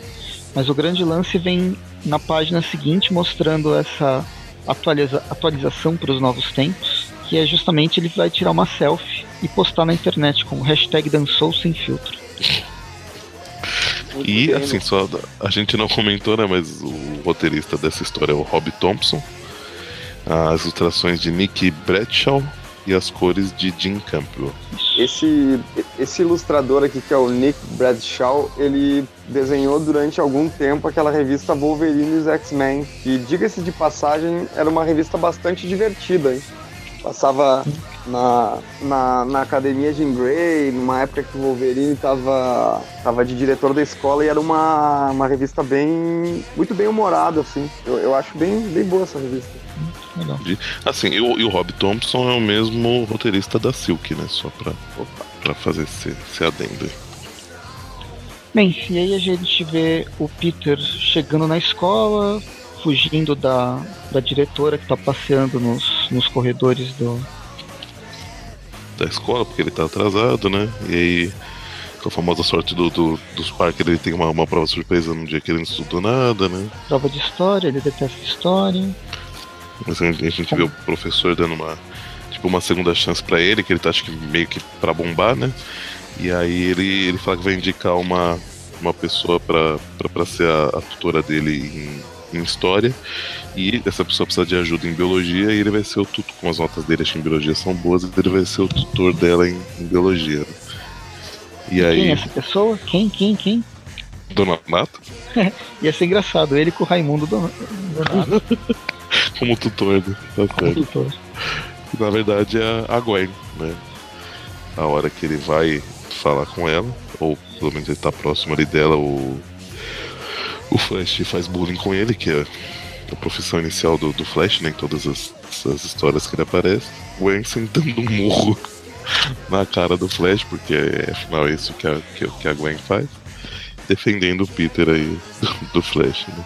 Mas 0.55 0.69
o 0.69 0.75
grande 0.75 1.05
lance 1.05 1.39
vem 1.39 1.77
na 2.05 2.19
página 2.19 2.63
seguinte 2.63 3.13
mostrando 3.13 3.75
essa 3.75 4.25
atualiza 4.67 5.23
atualização 5.31 5.97
para 5.97 6.11
os 6.11 6.21
novos 6.21 6.51
tempos, 6.51 7.09
que 7.29 7.37
é 7.37 7.47
justamente 7.47 8.01
ele 8.01 8.09
vai 8.09 8.31
tirar 8.31 8.51
uma 8.51 8.67
selfie 8.67 9.25
e 9.43 9.49
postar 9.49 9.85
na 9.85 9.95
internet 9.95 10.45
com 10.45 10.57
o 10.57 10.63
hashtag 10.63 11.09
dançou 11.11 11.53
sem 11.53 11.73
filtro. 11.73 12.17
Muito 14.17 14.31
e 14.31 14.49
bem, 14.49 14.57
assim, 14.57 14.75
né? 14.75 14.81
só 14.81 15.09
a 15.41 15.51
gente 15.51 15.77
não 15.77 15.89
comentou, 15.89 16.37
né? 16.37 16.47
Mas 16.49 16.81
o 16.83 17.21
roteirista 17.25 17.77
dessa 17.77 18.03
história 18.03 18.33
é 18.33 18.35
o 18.35 18.43
Rob 18.43 18.71
Thompson. 18.73 19.23
As 20.27 20.63
ilustrações 20.63 21.21
de 21.21 21.31
Nick 21.31 21.71
Bradshaw 21.71 22.43
e 22.87 22.95
as 22.95 23.11
cores 23.11 23.53
de 23.57 23.75
Jim 23.77 23.99
Campbell. 23.99 24.53
Esse, 24.97 25.61
esse 25.99 26.23
ilustrador 26.23 26.85
aqui, 26.85 27.01
que 27.01 27.13
é 27.13 27.17
o 27.17 27.29
Nick 27.29 27.59
Bradshaw, 27.73 28.51
ele 28.57 29.07
desenhou 29.29 29.79
durante 29.79 30.21
algum 30.21 30.49
tempo 30.49 30.87
aquela 30.89 31.11
revista 31.11 31.55
Wolverine 31.55 32.17
e 32.17 32.19
os 32.21 32.27
X-Men, 32.27 32.85
que, 33.03 33.19
diga-se 33.19 33.61
de 33.61 33.73
passagem, 33.73 34.49
era 34.55 34.69
uma 34.69 34.85
revista 34.85 35.19
bastante 35.19 35.69
divertida. 35.69 36.35
Hein? 36.35 36.43
Passava 37.03 37.65
na, 38.07 38.59
na, 38.83 39.25
na 39.25 39.43
academia 39.43 39.93
Jim 39.93 40.15
Gray, 40.15 40.71
numa 40.71 41.01
época 41.01 41.23
que 41.23 41.37
o 41.37 41.41
Wolverine 41.41 41.93
estava 41.93 42.83
tava 43.03 43.25
de 43.25 43.37
diretor 43.37 43.75
da 43.75 43.83
escola 43.83 44.25
e 44.25 44.29
era 44.29 44.41
uma, 44.41 45.11
uma 45.11 45.27
revista 45.27 45.63
bem. 45.63 46.45
muito 46.57 46.75
bem 46.75 46.87
humorada, 46.87 47.41
assim. 47.41 47.71
Eu, 47.87 47.99
eu 47.99 48.15
acho 48.15 48.37
bem, 48.37 48.61
bem 48.69 48.85
boa 48.85 49.03
essa 49.03 49.19
revista. 49.19 49.51
Legal. 50.17 50.39
Assim, 50.85 51.09
e 51.09 51.21
o, 51.21 51.39
e 51.39 51.45
o 51.45 51.49
Rob 51.49 51.73
Thompson 51.75 52.31
é 52.31 52.35
o 52.35 52.41
mesmo 52.41 53.05
roteirista 53.05 53.59
da 53.59 53.73
Silk, 53.73 54.15
né? 54.15 54.25
Só 54.29 54.49
pra, 54.51 54.73
pra 55.43 55.55
fazer 55.55 55.83
esse, 55.83 56.09
esse 56.09 56.45
adendo 56.45 56.85
aí. 56.85 56.91
Bem, 58.55 58.75
e 58.89 58.99
aí 58.99 59.15
a 59.15 59.19
gente 59.19 59.63
vê 59.65 60.07
o 60.19 60.29
Peter 60.29 60.79
chegando 60.79 61.47
na 61.47 61.59
escola, 61.59 62.41
fugindo 62.83 63.35
da, 63.35 63.79
da 64.11 64.19
diretora 64.19 64.79
que 64.79 64.87
tá 64.87 64.97
passeando 64.97 65.61
nos, 65.61 66.09
nos 66.11 66.27
corredores 66.29 66.93
do, 66.95 67.21
da 68.97 69.05
escola, 69.07 69.45
porque 69.45 69.63
ele 69.63 69.71
tá 69.71 69.85
atrasado, 69.85 70.49
né? 70.49 70.69
E 70.89 70.95
aí, 70.95 71.33
com 72.03 72.09
a 72.09 72.13
famosa 72.13 72.43
sorte 72.43 72.75
do, 72.75 72.91
do, 72.91 73.19
dos 73.35 73.51
Parker, 73.51 73.89
ele 73.89 73.99
tem 73.99 74.13
uma, 74.13 74.31
uma 74.31 74.47
prova 74.47 74.67
surpresa 74.67 75.15
num 75.15 75.25
dia 75.25 75.41
que 75.41 75.51
ele 75.51 75.59
não 75.59 75.65
estudou 75.65 76.01
nada, 76.01 76.49
né? 76.49 76.69
Prova 76.89 77.09
de 77.09 77.19
história, 77.19 77.69
ele 77.69 77.81
detesta 77.81 78.19
história. 78.25 78.89
Mas 79.87 80.01
a 80.01 80.07
gente, 80.07 80.27
a 80.27 80.31
gente 80.31 80.55
vê 80.55 80.63
o 80.63 80.71
professor 80.71 81.35
dando 81.35 81.55
uma, 81.55 81.77
tipo, 82.31 82.49
uma 82.49 82.61
segunda 82.61 82.95
chance 82.95 83.23
para 83.23 83.41
ele, 83.41 83.63
que 83.63 83.73
ele 83.73 83.81
tá 83.81 83.91
acho 83.91 84.05
que 84.05 84.11
meio 84.11 84.47
que 84.47 84.61
pra 84.81 84.95
bombar, 84.95 85.37
né? 85.37 85.53
E 86.19 86.31
aí 86.31 86.63
ele, 86.65 87.09
ele 87.09 87.19
fala 87.19 87.37
que 87.37 87.45
vai 87.45 87.55
indicar 87.55 87.97
uma, 87.97 88.39
uma 88.81 88.95
pessoa 88.95 89.39
pra 89.39 89.79
ser 90.27 90.49
a, 90.49 90.79
a 90.79 90.81
tutora 90.81 91.23
dele 91.23 92.01
em, 92.33 92.39
em 92.39 92.43
história. 92.43 92.95
E 93.57 93.83
essa 93.87 94.05
pessoa 94.05 94.27
precisa 94.27 94.45
de 94.45 94.55
ajuda 94.55 94.87
em 94.87 94.93
biologia 94.93 95.51
e 95.51 95.59
ele 95.59 95.71
vai 95.71 95.83
ser 95.83 96.01
o 96.01 96.05
tutor, 96.05 96.35
como 96.39 96.51
as 96.51 96.59
notas 96.59 96.85
dele 96.85 97.03
acho 97.03 97.15
que 97.15 97.19
em 97.19 97.23
biologia 97.23 97.55
são 97.55 97.73
boas, 97.73 98.05
ele 98.05 98.29
vai 98.29 98.45
ser 98.45 98.61
o 98.61 98.69
tutor 98.69 99.15
dela 99.15 99.49
em, 99.49 99.59
em 99.81 99.87
biologia. 99.87 100.41
Né? 100.41 100.47
E 101.73 101.85
aí... 101.85 101.97
Quem 101.97 102.11
é 102.11 102.13
essa 102.13 102.29
pessoa? 102.29 102.79
Quem, 102.87 103.09
quem, 103.09 103.35
quem? 103.35 103.65
Dona 104.35 104.59
Nata? 104.69 105.01
Ia 105.81 105.93
ser 105.93 106.05
engraçado, 106.05 106.57
ele 106.57 106.71
com 106.71 106.85
o 106.85 106.87
Raimundo 106.87 107.27
Donato. 107.27 107.55
como 109.39 109.57
tutor, 109.57 110.05
né? 110.07 110.17
Tá 110.37 110.73
tutor. 110.73 111.15
Na 111.99 112.11
verdade 112.11 112.59
é 112.59 112.85
a 112.89 113.01
Gwen, 113.01 113.31
né? 113.59 113.75
A 114.77 114.85
hora 114.85 115.09
que 115.09 115.25
ele 115.25 115.39
vai 115.39 115.83
falar 116.11 116.45
com 116.45 116.69
ela, 116.69 116.95
ou 117.19 117.39
pelo 117.59 117.73
menos 117.73 117.89
ele 117.89 117.97
tá 117.97 118.13
próximo 118.13 118.53
ali 118.53 118.67
dela, 118.67 118.97
o, 118.97 119.41
o 120.71 120.77
Flash 120.77 121.23
faz 121.25 121.47
bullying 121.47 121.77
com 121.77 121.95
ele, 121.95 122.15
que 122.15 122.31
é 122.31 122.45
a 123.13 123.17
profissão 123.17 123.61
inicial 123.61 123.97
do, 123.97 124.13
do 124.13 124.25
Flash, 124.25 124.61
né, 124.61 124.71
em 124.71 124.73
todas 124.73 125.07
as, 125.07 125.33
as 125.67 125.85
histórias 125.85 126.27
que 126.27 126.35
ele 126.35 126.43
aparece. 126.43 126.87
Gwen 127.19 127.45
sentando 127.45 128.01
um 128.01 128.11
murro 128.11 128.59
na 129.49 129.65
cara 129.65 129.97
do 129.97 130.09
Flash, 130.09 130.45
porque 130.45 130.75
é, 130.75 131.11
afinal 131.11 131.47
é 131.47 131.53
isso 131.53 131.73
que 131.75 131.87
a, 131.87 132.01
que, 132.17 132.29
que 132.29 132.49
a 132.49 132.55
Gwen 132.55 132.79
faz. 132.79 133.07
Defendendo 133.89 134.43
o 134.43 134.49
Peter 134.49 134.89
aí 134.89 135.19
do, 135.41 135.73
do 135.75 135.83
Flash, 135.83 136.27
né? 136.29 136.45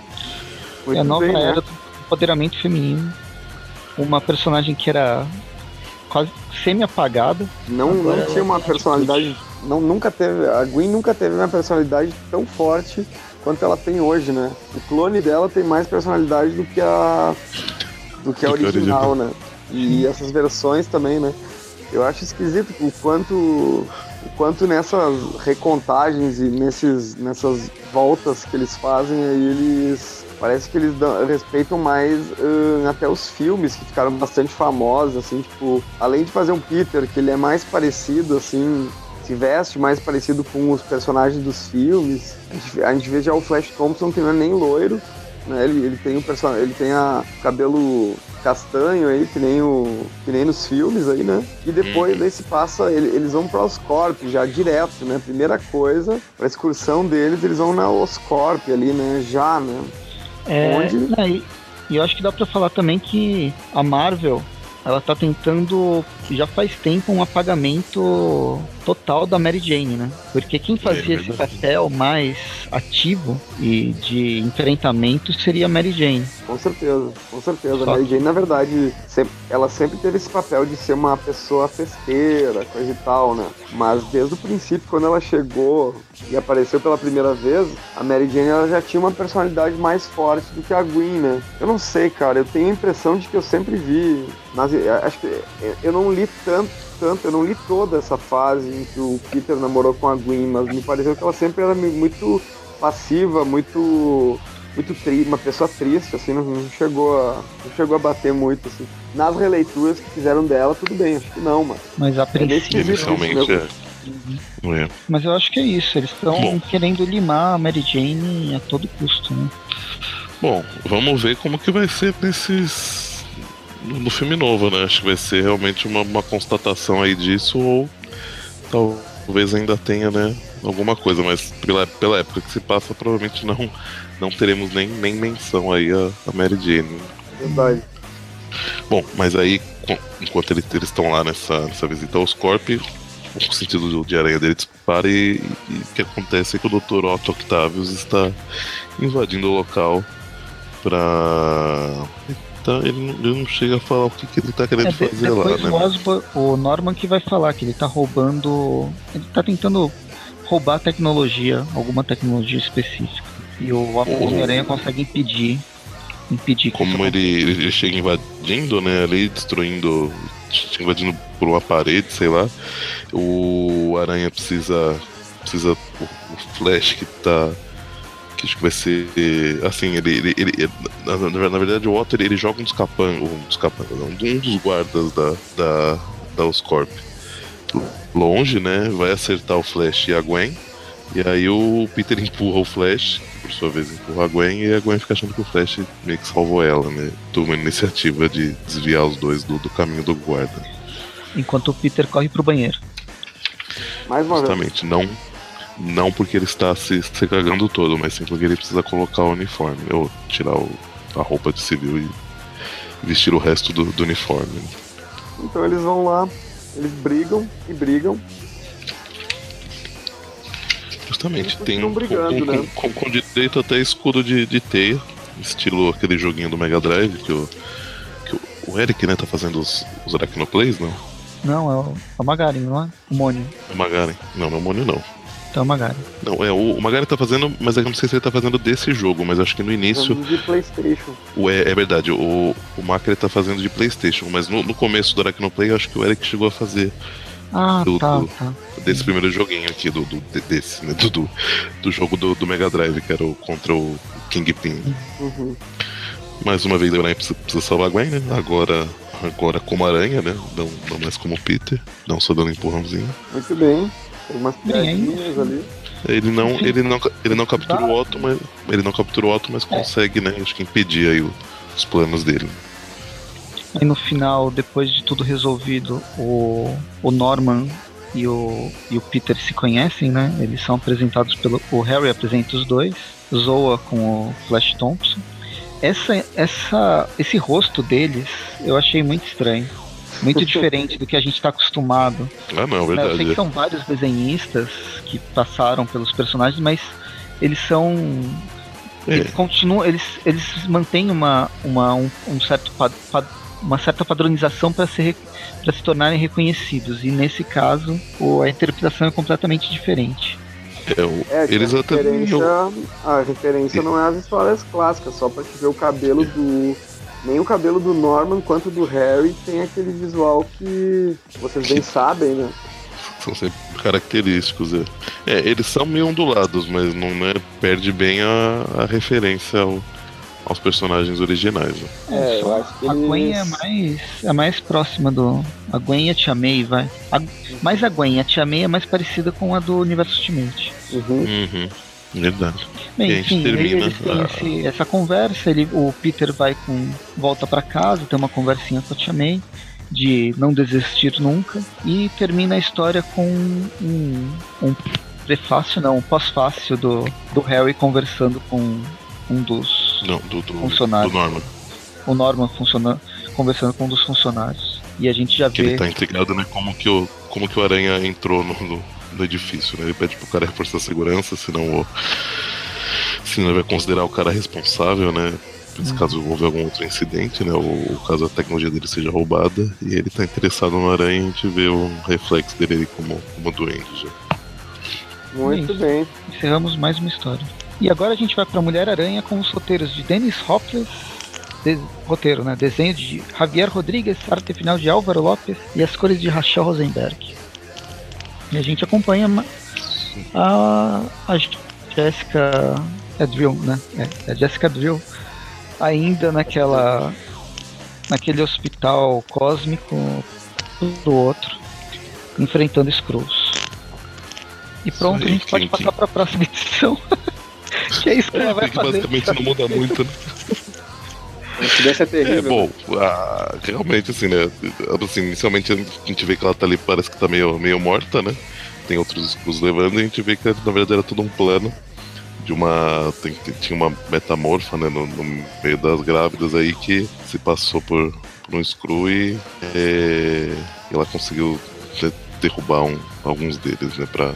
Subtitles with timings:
[0.94, 1.42] é a nova bem, né?
[1.42, 1.70] era do
[2.06, 3.12] empoderamento feminino.
[3.96, 5.26] Uma personagem que era
[6.08, 6.30] quase
[6.62, 7.48] semi-apagada.
[7.68, 9.36] Não, não tinha uma personalidade.
[9.62, 10.46] Não, nunca teve.
[10.48, 13.06] A Gwen nunca teve uma personalidade tão forte
[13.42, 14.50] quanto ela tem hoje, né?
[14.74, 17.34] O clone dela tem mais personalidade do que a
[18.24, 19.30] do que a original, né?
[19.70, 21.32] E essas versões também, né?
[21.92, 28.76] Eu acho esquisito o quanto o quanto nessas recontagens e nesses nessas voltas que eles
[28.76, 34.12] fazem aí eles parece que eles dão, respeitam mais uh, até os filmes que ficaram
[34.12, 38.88] bastante famosos assim tipo além de fazer um Peter que ele é mais parecido assim
[39.30, 42.34] se veste mais parecido com os personagens dos filmes.
[42.50, 45.00] A gente, a gente vê já o Flash Thompson que não é nem loiro,
[45.46, 45.62] né?
[45.64, 46.56] Ele, ele tem o person...
[46.56, 51.44] ele tem a cabelo castanho aí, que nem, o, que nem nos filmes aí, né?
[51.64, 52.30] E depois uhum.
[52.30, 55.20] se passa, ele, eles vão para Oscorp já direto, né?
[55.24, 59.24] Primeira coisa, pra excursão deles, eles vão na Oscorp ali, né?
[59.30, 59.84] Já, né?
[60.46, 60.96] É, Onde...
[60.96, 61.44] e,
[61.90, 64.42] e eu acho que dá para falar também que a Marvel,
[64.84, 70.10] ela tá tentando já faz tempo um apagamento total da Mary Jane, né?
[70.32, 72.36] Porque quem fazia é esse papel mais
[72.70, 76.24] ativo e de enfrentamento seria a Mary Jane.
[76.46, 77.76] Com certeza, com certeza.
[77.78, 77.82] Só...
[77.82, 78.92] A Mary Jane, na verdade,
[79.48, 83.46] ela sempre teve esse papel de ser uma pessoa festeira, coisa e tal, né?
[83.72, 85.94] Mas desde o princípio, quando ela chegou
[86.30, 90.46] e apareceu pela primeira vez, a Mary Jane ela já tinha uma personalidade mais forte
[90.54, 91.42] do que a Gwen, né?
[91.60, 94.26] Eu não sei, cara, eu tenho a impressão de que eu sempre vi.
[94.54, 94.72] Nas,
[95.04, 95.42] acho que
[95.82, 99.56] eu não li tanto tanto, eu não li toda essa fase em que o Peter
[99.56, 102.40] namorou com a Gwen, mas me pareceu que ela sempre era muito
[102.78, 104.38] passiva, muito
[104.76, 108.68] muito triste, uma pessoa triste, assim, não, não, chegou a não chegou a bater muito,
[108.68, 108.86] assim.
[109.14, 111.80] Nas releituras que fizeram dela, tudo bem, acho que não, mas.
[111.98, 112.80] Mas a é princípio.
[112.80, 113.66] Inicialmente é.
[114.06, 114.74] Uhum.
[114.76, 114.88] é.
[115.08, 118.86] Mas eu acho que é isso, eles estão querendo limar a Mary Jane a todo
[118.98, 119.48] custo, né?
[120.40, 123.09] Bom, vamos ver como que vai ser nesses
[123.84, 124.84] no filme novo, né?
[124.84, 127.88] Acho que vai ser realmente uma, uma constatação aí disso, ou
[128.70, 130.36] talvez ainda tenha, né?
[130.62, 133.70] Alguma coisa, mas pela, pela época que se passa, provavelmente não,
[134.20, 137.00] não teremos nem, nem menção aí a, a Mary Jane.
[137.38, 137.82] Verdade.
[138.88, 139.60] Bom, mas aí,
[140.20, 142.68] enquanto eles estão lá nessa, nessa visita aos Corp,
[143.34, 147.04] o sentido de aranha dele dispara e, e o que acontece é que o Dr.
[147.04, 148.30] Otto Octavius está
[148.98, 150.04] invadindo o local
[150.82, 152.06] para
[152.64, 154.92] tá, ele, não, ele não chega a falar o que, que ele tá querendo é,
[154.92, 155.70] fazer lá, né?
[156.34, 158.88] O, o Norman que vai falar que ele tá roubando.
[159.14, 159.90] Ele tá tentando
[160.46, 163.28] roubar tecnologia, alguma tecnologia específica.
[163.60, 165.58] E o Homem-Aranha consegue impedir.
[166.30, 169.04] Impedir Como ele, ele chega invadindo, né?
[169.04, 170.12] Ali, destruindo.
[170.80, 172.48] Invadindo por uma parede, sei lá.
[173.12, 174.98] O Aranha precisa.
[175.40, 175.72] Precisa.
[175.72, 177.50] O, o Flash que tá
[178.40, 179.06] que acho que vai ser.
[179.64, 180.18] Assim, ele.
[180.18, 180.70] ele, ele
[181.04, 181.16] na,
[181.50, 183.28] na, verdade, o Otto ele, ele joga um dos capangas.
[183.28, 185.98] Um dos capangas, um dos guardas da, da,
[186.36, 186.88] da Oscorp
[188.14, 188.88] longe, né?
[188.90, 190.56] Vai acertar o Flash e a Gwen.
[191.14, 194.80] E aí o Peter empurra o Flash, por sua vez empurra a Gwen, e a
[194.80, 197.10] Gwen fica achando que o Flash meio que salvou ela, né?
[197.32, 200.64] Toma a iniciativa de desviar os dois do, do caminho do guarda.
[201.36, 202.78] Enquanto o Peter corre pro banheiro.
[204.08, 204.90] Mais uma Justamente, vez.
[204.90, 205.29] não
[205.80, 209.32] não porque ele está se, se cagando todo, mas sim porque ele precisa colocar o
[209.32, 210.70] uniforme, ou tirar o,
[211.16, 212.08] a roupa de civil e
[213.02, 214.60] vestir o resto do, do uniforme.
[215.42, 216.28] Então eles vão lá,
[216.76, 218.20] eles brigam e brigam.
[221.08, 222.68] Justamente, tem um brigando, com, né?
[222.74, 225.00] com, com, com, direito até escudo de, de teia,
[225.40, 227.48] estilo aquele joguinho do Mega Drive que o,
[228.26, 230.92] que o, o Eric né, tá fazendo os, os Arachnoplays, não?
[231.42, 232.88] Não, é o, é o Magarin, não é?
[233.10, 233.46] O Mônio.
[233.68, 234.14] É o Magarin.
[234.36, 235.02] Não, não é o Mônio não.
[235.50, 235.96] Então, o Magari.
[236.22, 238.56] Não, é, o, o Magari tá fazendo, mas eu não sei se ele tá fazendo
[238.56, 240.14] desse jogo, mas acho que no início.
[240.14, 241.12] De PlayStation.
[241.36, 245.14] O, é, é verdade, o, o Macri tá fazendo de PlayStation, mas no, no começo
[245.14, 246.92] do Arachnoplay, acho que o Eric chegou a fazer.
[247.52, 248.52] Ah, do, tá, do, tá.
[248.84, 250.94] Desse primeiro joguinho aqui, do, do desse, né?
[250.94, 251.30] Do, do,
[251.82, 253.98] do jogo do, do, Mega Drive, que era o contra o
[254.30, 254.80] Kingpin.
[255.18, 255.56] Uhum.
[256.44, 258.22] Mais uma vez, o Aranha precisa, precisa salvar a Gwen, né?
[258.30, 258.88] Agora,
[259.20, 260.36] agora como aranha, né?
[260.56, 263.08] Não, não mais como Peter, não só dando empurrãozinho.
[263.32, 263.90] Muito bem.
[264.30, 265.64] Tem umas piadinhas ali.
[266.08, 269.52] Ele não, ele não, ele não captura o Otto, mas ele não captura o Otto,
[269.52, 270.34] mas consegue, né?
[270.40, 271.30] Acho que impedir aí o,
[271.76, 272.48] os planos dele.
[273.74, 277.68] Aí no final, depois de tudo resolvido, o, o Norman
[278.14, 280.34] e o, e o Peter se conhecem, né?
[280.40, 281.60] Eles são apresentados pelo.
[281.70, 282.94] O Harry apresenta os dois,
[283.32, 285.20] Zoa com o Flash Thompson.
[285.82, 288.28] Essa, essa, esse rosto deles
[288.62, 289.66] eu achei muito estranho
[290.22, 292.28] muito diferente do que a gente está acostumado.
[292.56, 293.10] Ah, não, verdade.
[293.10, 294.68] Eu sei que são vários desenhistas
[295.04, 296.80] que passaram pelos personagens, mas
[297.40, 297.94] eles são.
[299.06, 299.14] É.
[299.14, 299.84] Eles continuam.
[299.84, 303.26] Eles, eles mantêm uma, uma, um, um certo pad, pad,
[303.62, 305.16] uma certa padronização para se,
[305.64, 307.04] se tornarem reconhecidos.
[307.04, 310.38] E nesse caso, o, a interpretação é completamente diferente.
[310.96, 312.38] É, o, é eles a referência,
[313.04, 316.76] a referência não é as histórias clássicas, só para te ver o cabelo do
[317.24, 322.34] nem o cabelo do Norman quanto do Harry tem aquele visual que vocês bem sabem,
[322.34, 322.50] né?
[323.20, 324.72] São sempre característicos.
[324.72, 324.84] É.
[325.26, 329.82] é, eles são meio ondulados, mas não né, perde bem a, a referência ao,
[330.44, 331.76] aos personagens originais.
[331.76, 331.88] Né?
[332.10, 335.44] É, eu acho que a Gwen é mais, é mais próxima do.
[335.72, 336.90] A Gwen e a Tia May, vai.
[337.12, 337.20] A,
[337.62, 340.72] mais a Gwen, a Tia May é mais parecida com a do Universo Ultimate.
[340.92, 341.24] Uhum.
[341.24, 341.68] Uhum.
[342.14, 342.66] Verdade.
[342.96, 344.24] Bem, enfim, termina eles têm a...
[344.24, 348.92] esse, essa conversa, ele, o Peter vai com volta para casa, tem uma conversinha com
[348.92, 349.40] a Tia May
[349.90, 354.32] de não desistir nunca e termina a história com um,
[354.62, 354.74] um
[355.24, 358.80] prefácio, não, um pós-fácil do, do Harry conversando com
[359.30, 361.12] um dos não, do, do, funcionários.
[361.12, 361.42] Do Norman.
[362.06, 363.00] O Norman funciona,
[363.34, 364.80] conversando com um dos funcionários.
[364.98, 365.68] E a gente já Que vê.
[365.68, 366.44] ele tá intrigado, né?
[366.50, 368.82] Como que o, como que o Aranha entrou no, no,
[369.12, 369.84] no edifício, né?
[369.84, 371.86] Ele pede pro cara reforçar a segurança, senão o.
[373.24, 375.32] Senão ele vai considerar o cara responsável, né?
[375.82, 377.52] Se caso houver algum outro incidente, né?
[377.52, 379.70] Ou, ou caso a tecnologia dele seja roubada.
[379.80, 383.18] E ele tá interessado no Aranha e a gente vê o reflexo dele ali como,
[383.34, 384.36] como duende já.
[385.32, 386.06] Muito bem.
[386.28, 387.46] Encerramos mais uma história.
[387.80, 390.88] E agora a gente vai pra Mulher-Aranha com os roteiros de Dennis Hopeless.
[391.64, 392.56] de- roteiro, né?
[392.56, 397.34] Desenho de Javier Rodrigues, arte final de Álvaro Lopes e as cores de Rachel Rosenberg.
[398.52, 399.28] E a gente acompanha
[400.34, 401.36] a, a
[403.20, 403.80] Jessica Adrill, né?
[404.26, 405.00] É, a Jessica Adrill
[405.78, 407.12] ainda naquela
[408.08, 410.24] naquele hospital cósmico
[411.04, 411.50] do outro,
[412.38, 413.50] enfrentando Skrulls.
[414.84, 416.96] E pronto, a gente pode quem- passar para a próxima edição.
[418.02, 418.92] que é isso que ela vai que fazer.
[418.92, 420.10] basicamente não muda muito, né?
[421.60, 422.42] É É, terrível.
[422.50, 424.50] bom, ah, realmente, assim, né?
[425.04, 428.22] Assim, inicialmente a gente vê que ela tá ali, parece que tá meio, meio morta,
[428.22, 428.34] né?
[428.88, 431.72] Tem outros escudos levando e a gente vê que na verdade era tudo um plano
[432.44, 433.12] de uma.
[433.22, 434.88] tem- tinha uma metamorfa, né?
[434.88, 435.24] No, no
[435.62, 438.12] meio das grávidas aí que se passou por,
[438.44, 439.38] por um screw e
[439.74, 440.54] é,
[440.92, 441.60] ela conseguiu
[442.00, 444.06] de- derrubar um- alguns deles, né?
[444.10, 444.34] Pra,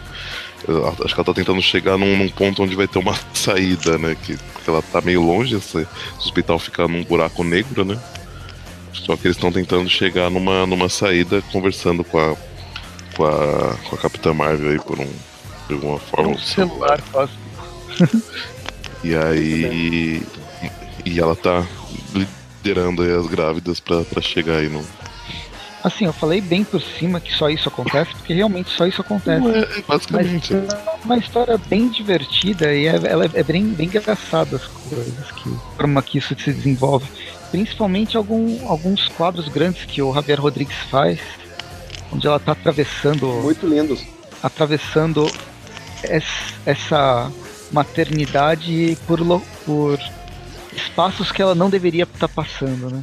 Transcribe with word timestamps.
acho 1.05 1.15
que 1.15 1.21
ela 1.21 1.25
tá 1.25 1.35
tentando 1.35 1.61
chegar 1.63 1.97
num, 1.99 2.17
num 2.17 2.29
ponto 2.29 2.63
onde 2.63 2.75
vai 2.77 2.87
ter 2.89 2.99
uma 2.99 3.15
saída, 3.35 3.99
né? 3.99 4.15
Que, 4.23 4.37
que 4.37 4.71
ela 4.71 4.83
tá 4.83 5.01
meio 5.01 5.23
longe, 5.23 5.57
esse, 5.57 5.79
esse 5.79 5.89
hospital 6.19 6.59
fica 6.59 6.87
num 6.89 7.03
buraco 7.05 7.43
negro, 7.45 7.85
né? 7.85 7.99
Só 8.93 9.17
que 9.17 9.27
eles 9.27 9.37
estão 9.37 9.51
tentando 9.53 9.89
chegar 9.91 10.31
numa, 10.31 10.65
numa 10.67 10.89
saída, 10.89 11.43
conversando 11.53 12.05
com 12.05 12.19
a, 12.19 12.37
com 13.17 13.25
a, 13.27 13.77
com 13.89 13.97
a 13.97 13.99
Capitã 13.99 14.33
Marvel 14.33 14.71
aí 14.71 14.79
por 14.79 14.99
um, 15.01 15.11
de 15.69 15.75
alguma 15.75 15.99
forma. 15.99 16.31
um 16.31 16.39
celular. 16.39 17.01
E 19.05 19.15
aí. 19.15 20.23
E 21.05 21.21
ela 21.21 21.37
tá 21.37 21.63
liderando 22.15 23.03
aí 23.03 23.13
as 23.13 23.27
grávidas 23.27 23.79
pra, 23.79 24.03
pra 24.03 24.23
chegar 24.23 24.57
aí 24.57 24.69
no. 24.71 24.83
Assim, 25.83 26.07
eu 26.07 26.13
falei 26.15 26.41
bem 26.41 26.65
por 26.65 26.81
cima 26.81 27.21
que 27.21 27.31
só 27.35 27.51
isso 27.51 27.69
acontece, 27.69 28.11
porque 28.13 28.33
realmente 28.33 28.71
só 28.71 28.87
isso 28.87 29.03
acontece. 29.03 29.47
É, 29.47 29.59
é 29.81 29.83
basicamente. 29.87 30.55
Mas 30.55 30.73
é 30.73 31.05
uma 31.05 31.19
história 31.19 31.59
bem 31.69 31.91
divertida 31.91 32.73
e 32.73 32.87
é, 32.87 32.95
ela 33.05 33.27
é 33.35 33.43
bem, 33.43 33.67
bem 33.67 33.87
engraçada 33.89 34.57
as 34.57 34.65
coisas, 34.65 35.31
que, 35.33 35.51
a 35.51 35.77
forma 35.77 36.03
que 36.03 36.17
isso 36.17 36.35
se 36.43 36.51
desenvolve. 36.55 37.07
Principalmente 37.51 38.17
algum, 38.17 38.67
alguns 38.67 39.07
quadros 39.09 39.47
grandes 39.49 39.85
que 39.85 40.01
o 40.01 40.15
Javier 40.15 40.41
Rodrigues 40.41 40.79
faz, 40.91 41.21
onde 42.11 42.27
ela 42.27 42.41
tá 42.41 42.53
atravessando, 42.53 43.27
Muito 43.43 43.67
lindos. 43.67 44.03
atravessando 44.43 45.31
es- 46.05 46.55
essa 46.65 47.31
maternidade 47.75 48.97
por, 49.07 49.21
lo- 49.21 49.43
por 49.67 49.99
espaços 50.75 51.31
que 51.33 51.43
ela 51.43 51.55
não 51.55 51.69
deveria 51.69 52.05
estar 52.05 52.29
passando, 52.29 52.91
né? 52.91 53.03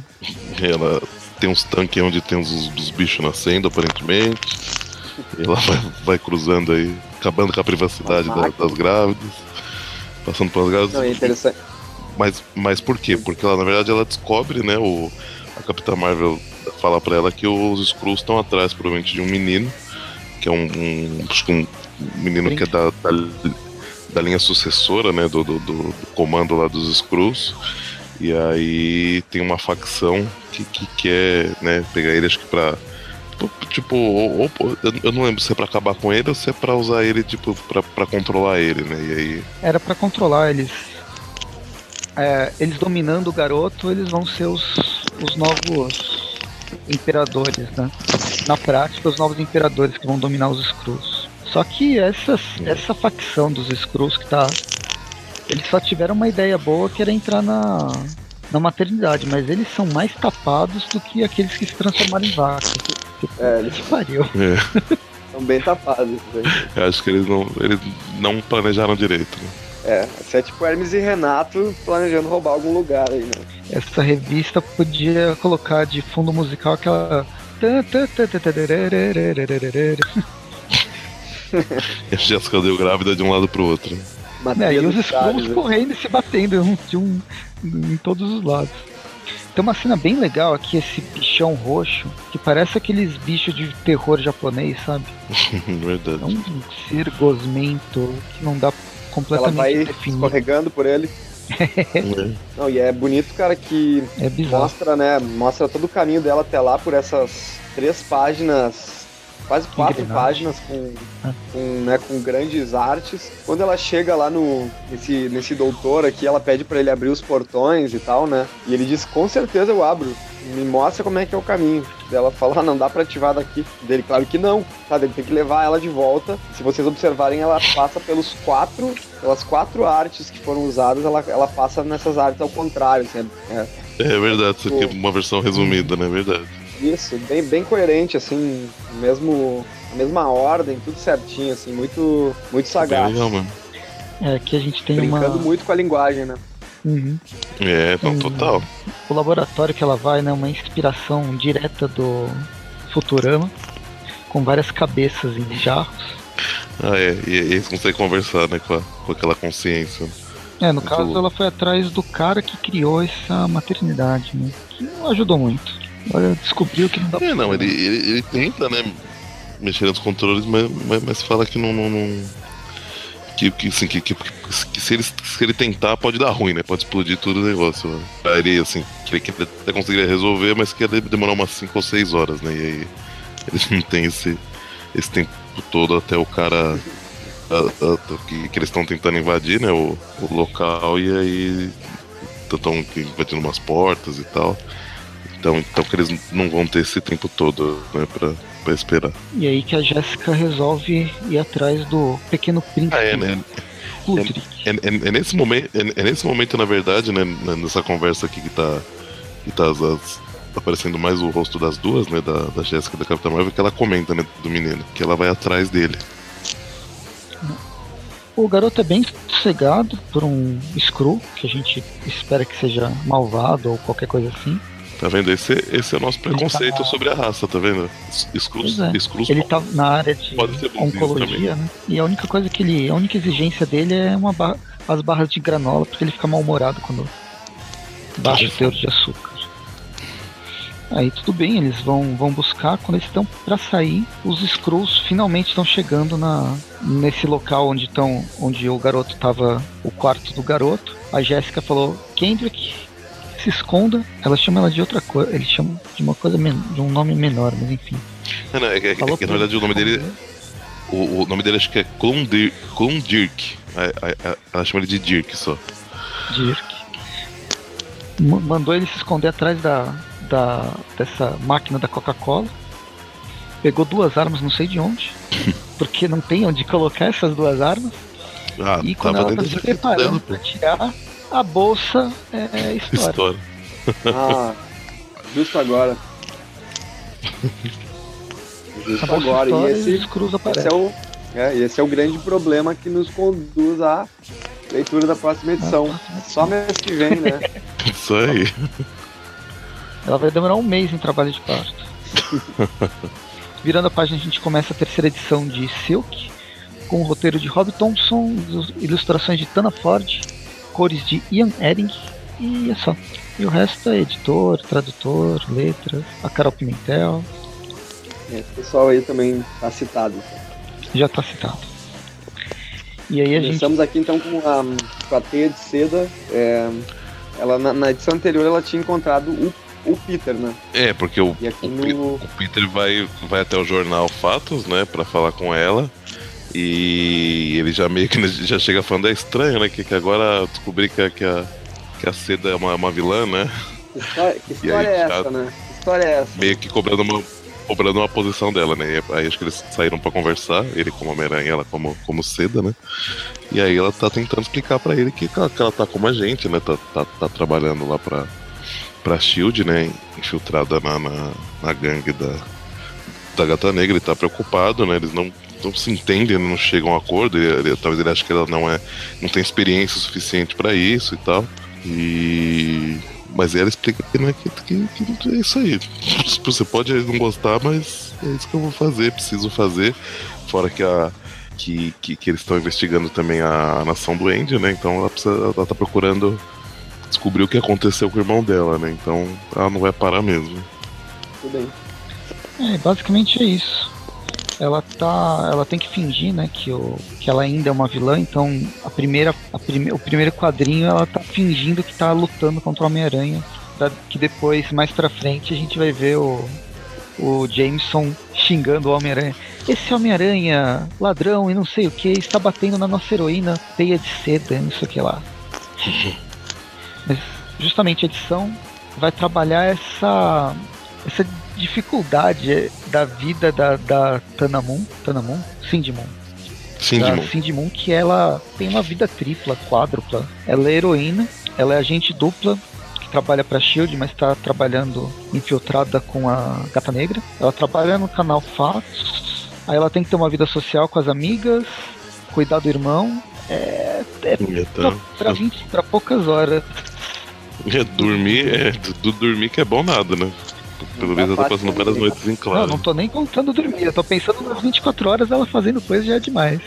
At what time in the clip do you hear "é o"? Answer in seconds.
121.34-121.42, 225.96-226.00, 290.66-290.92, 291.80-291.86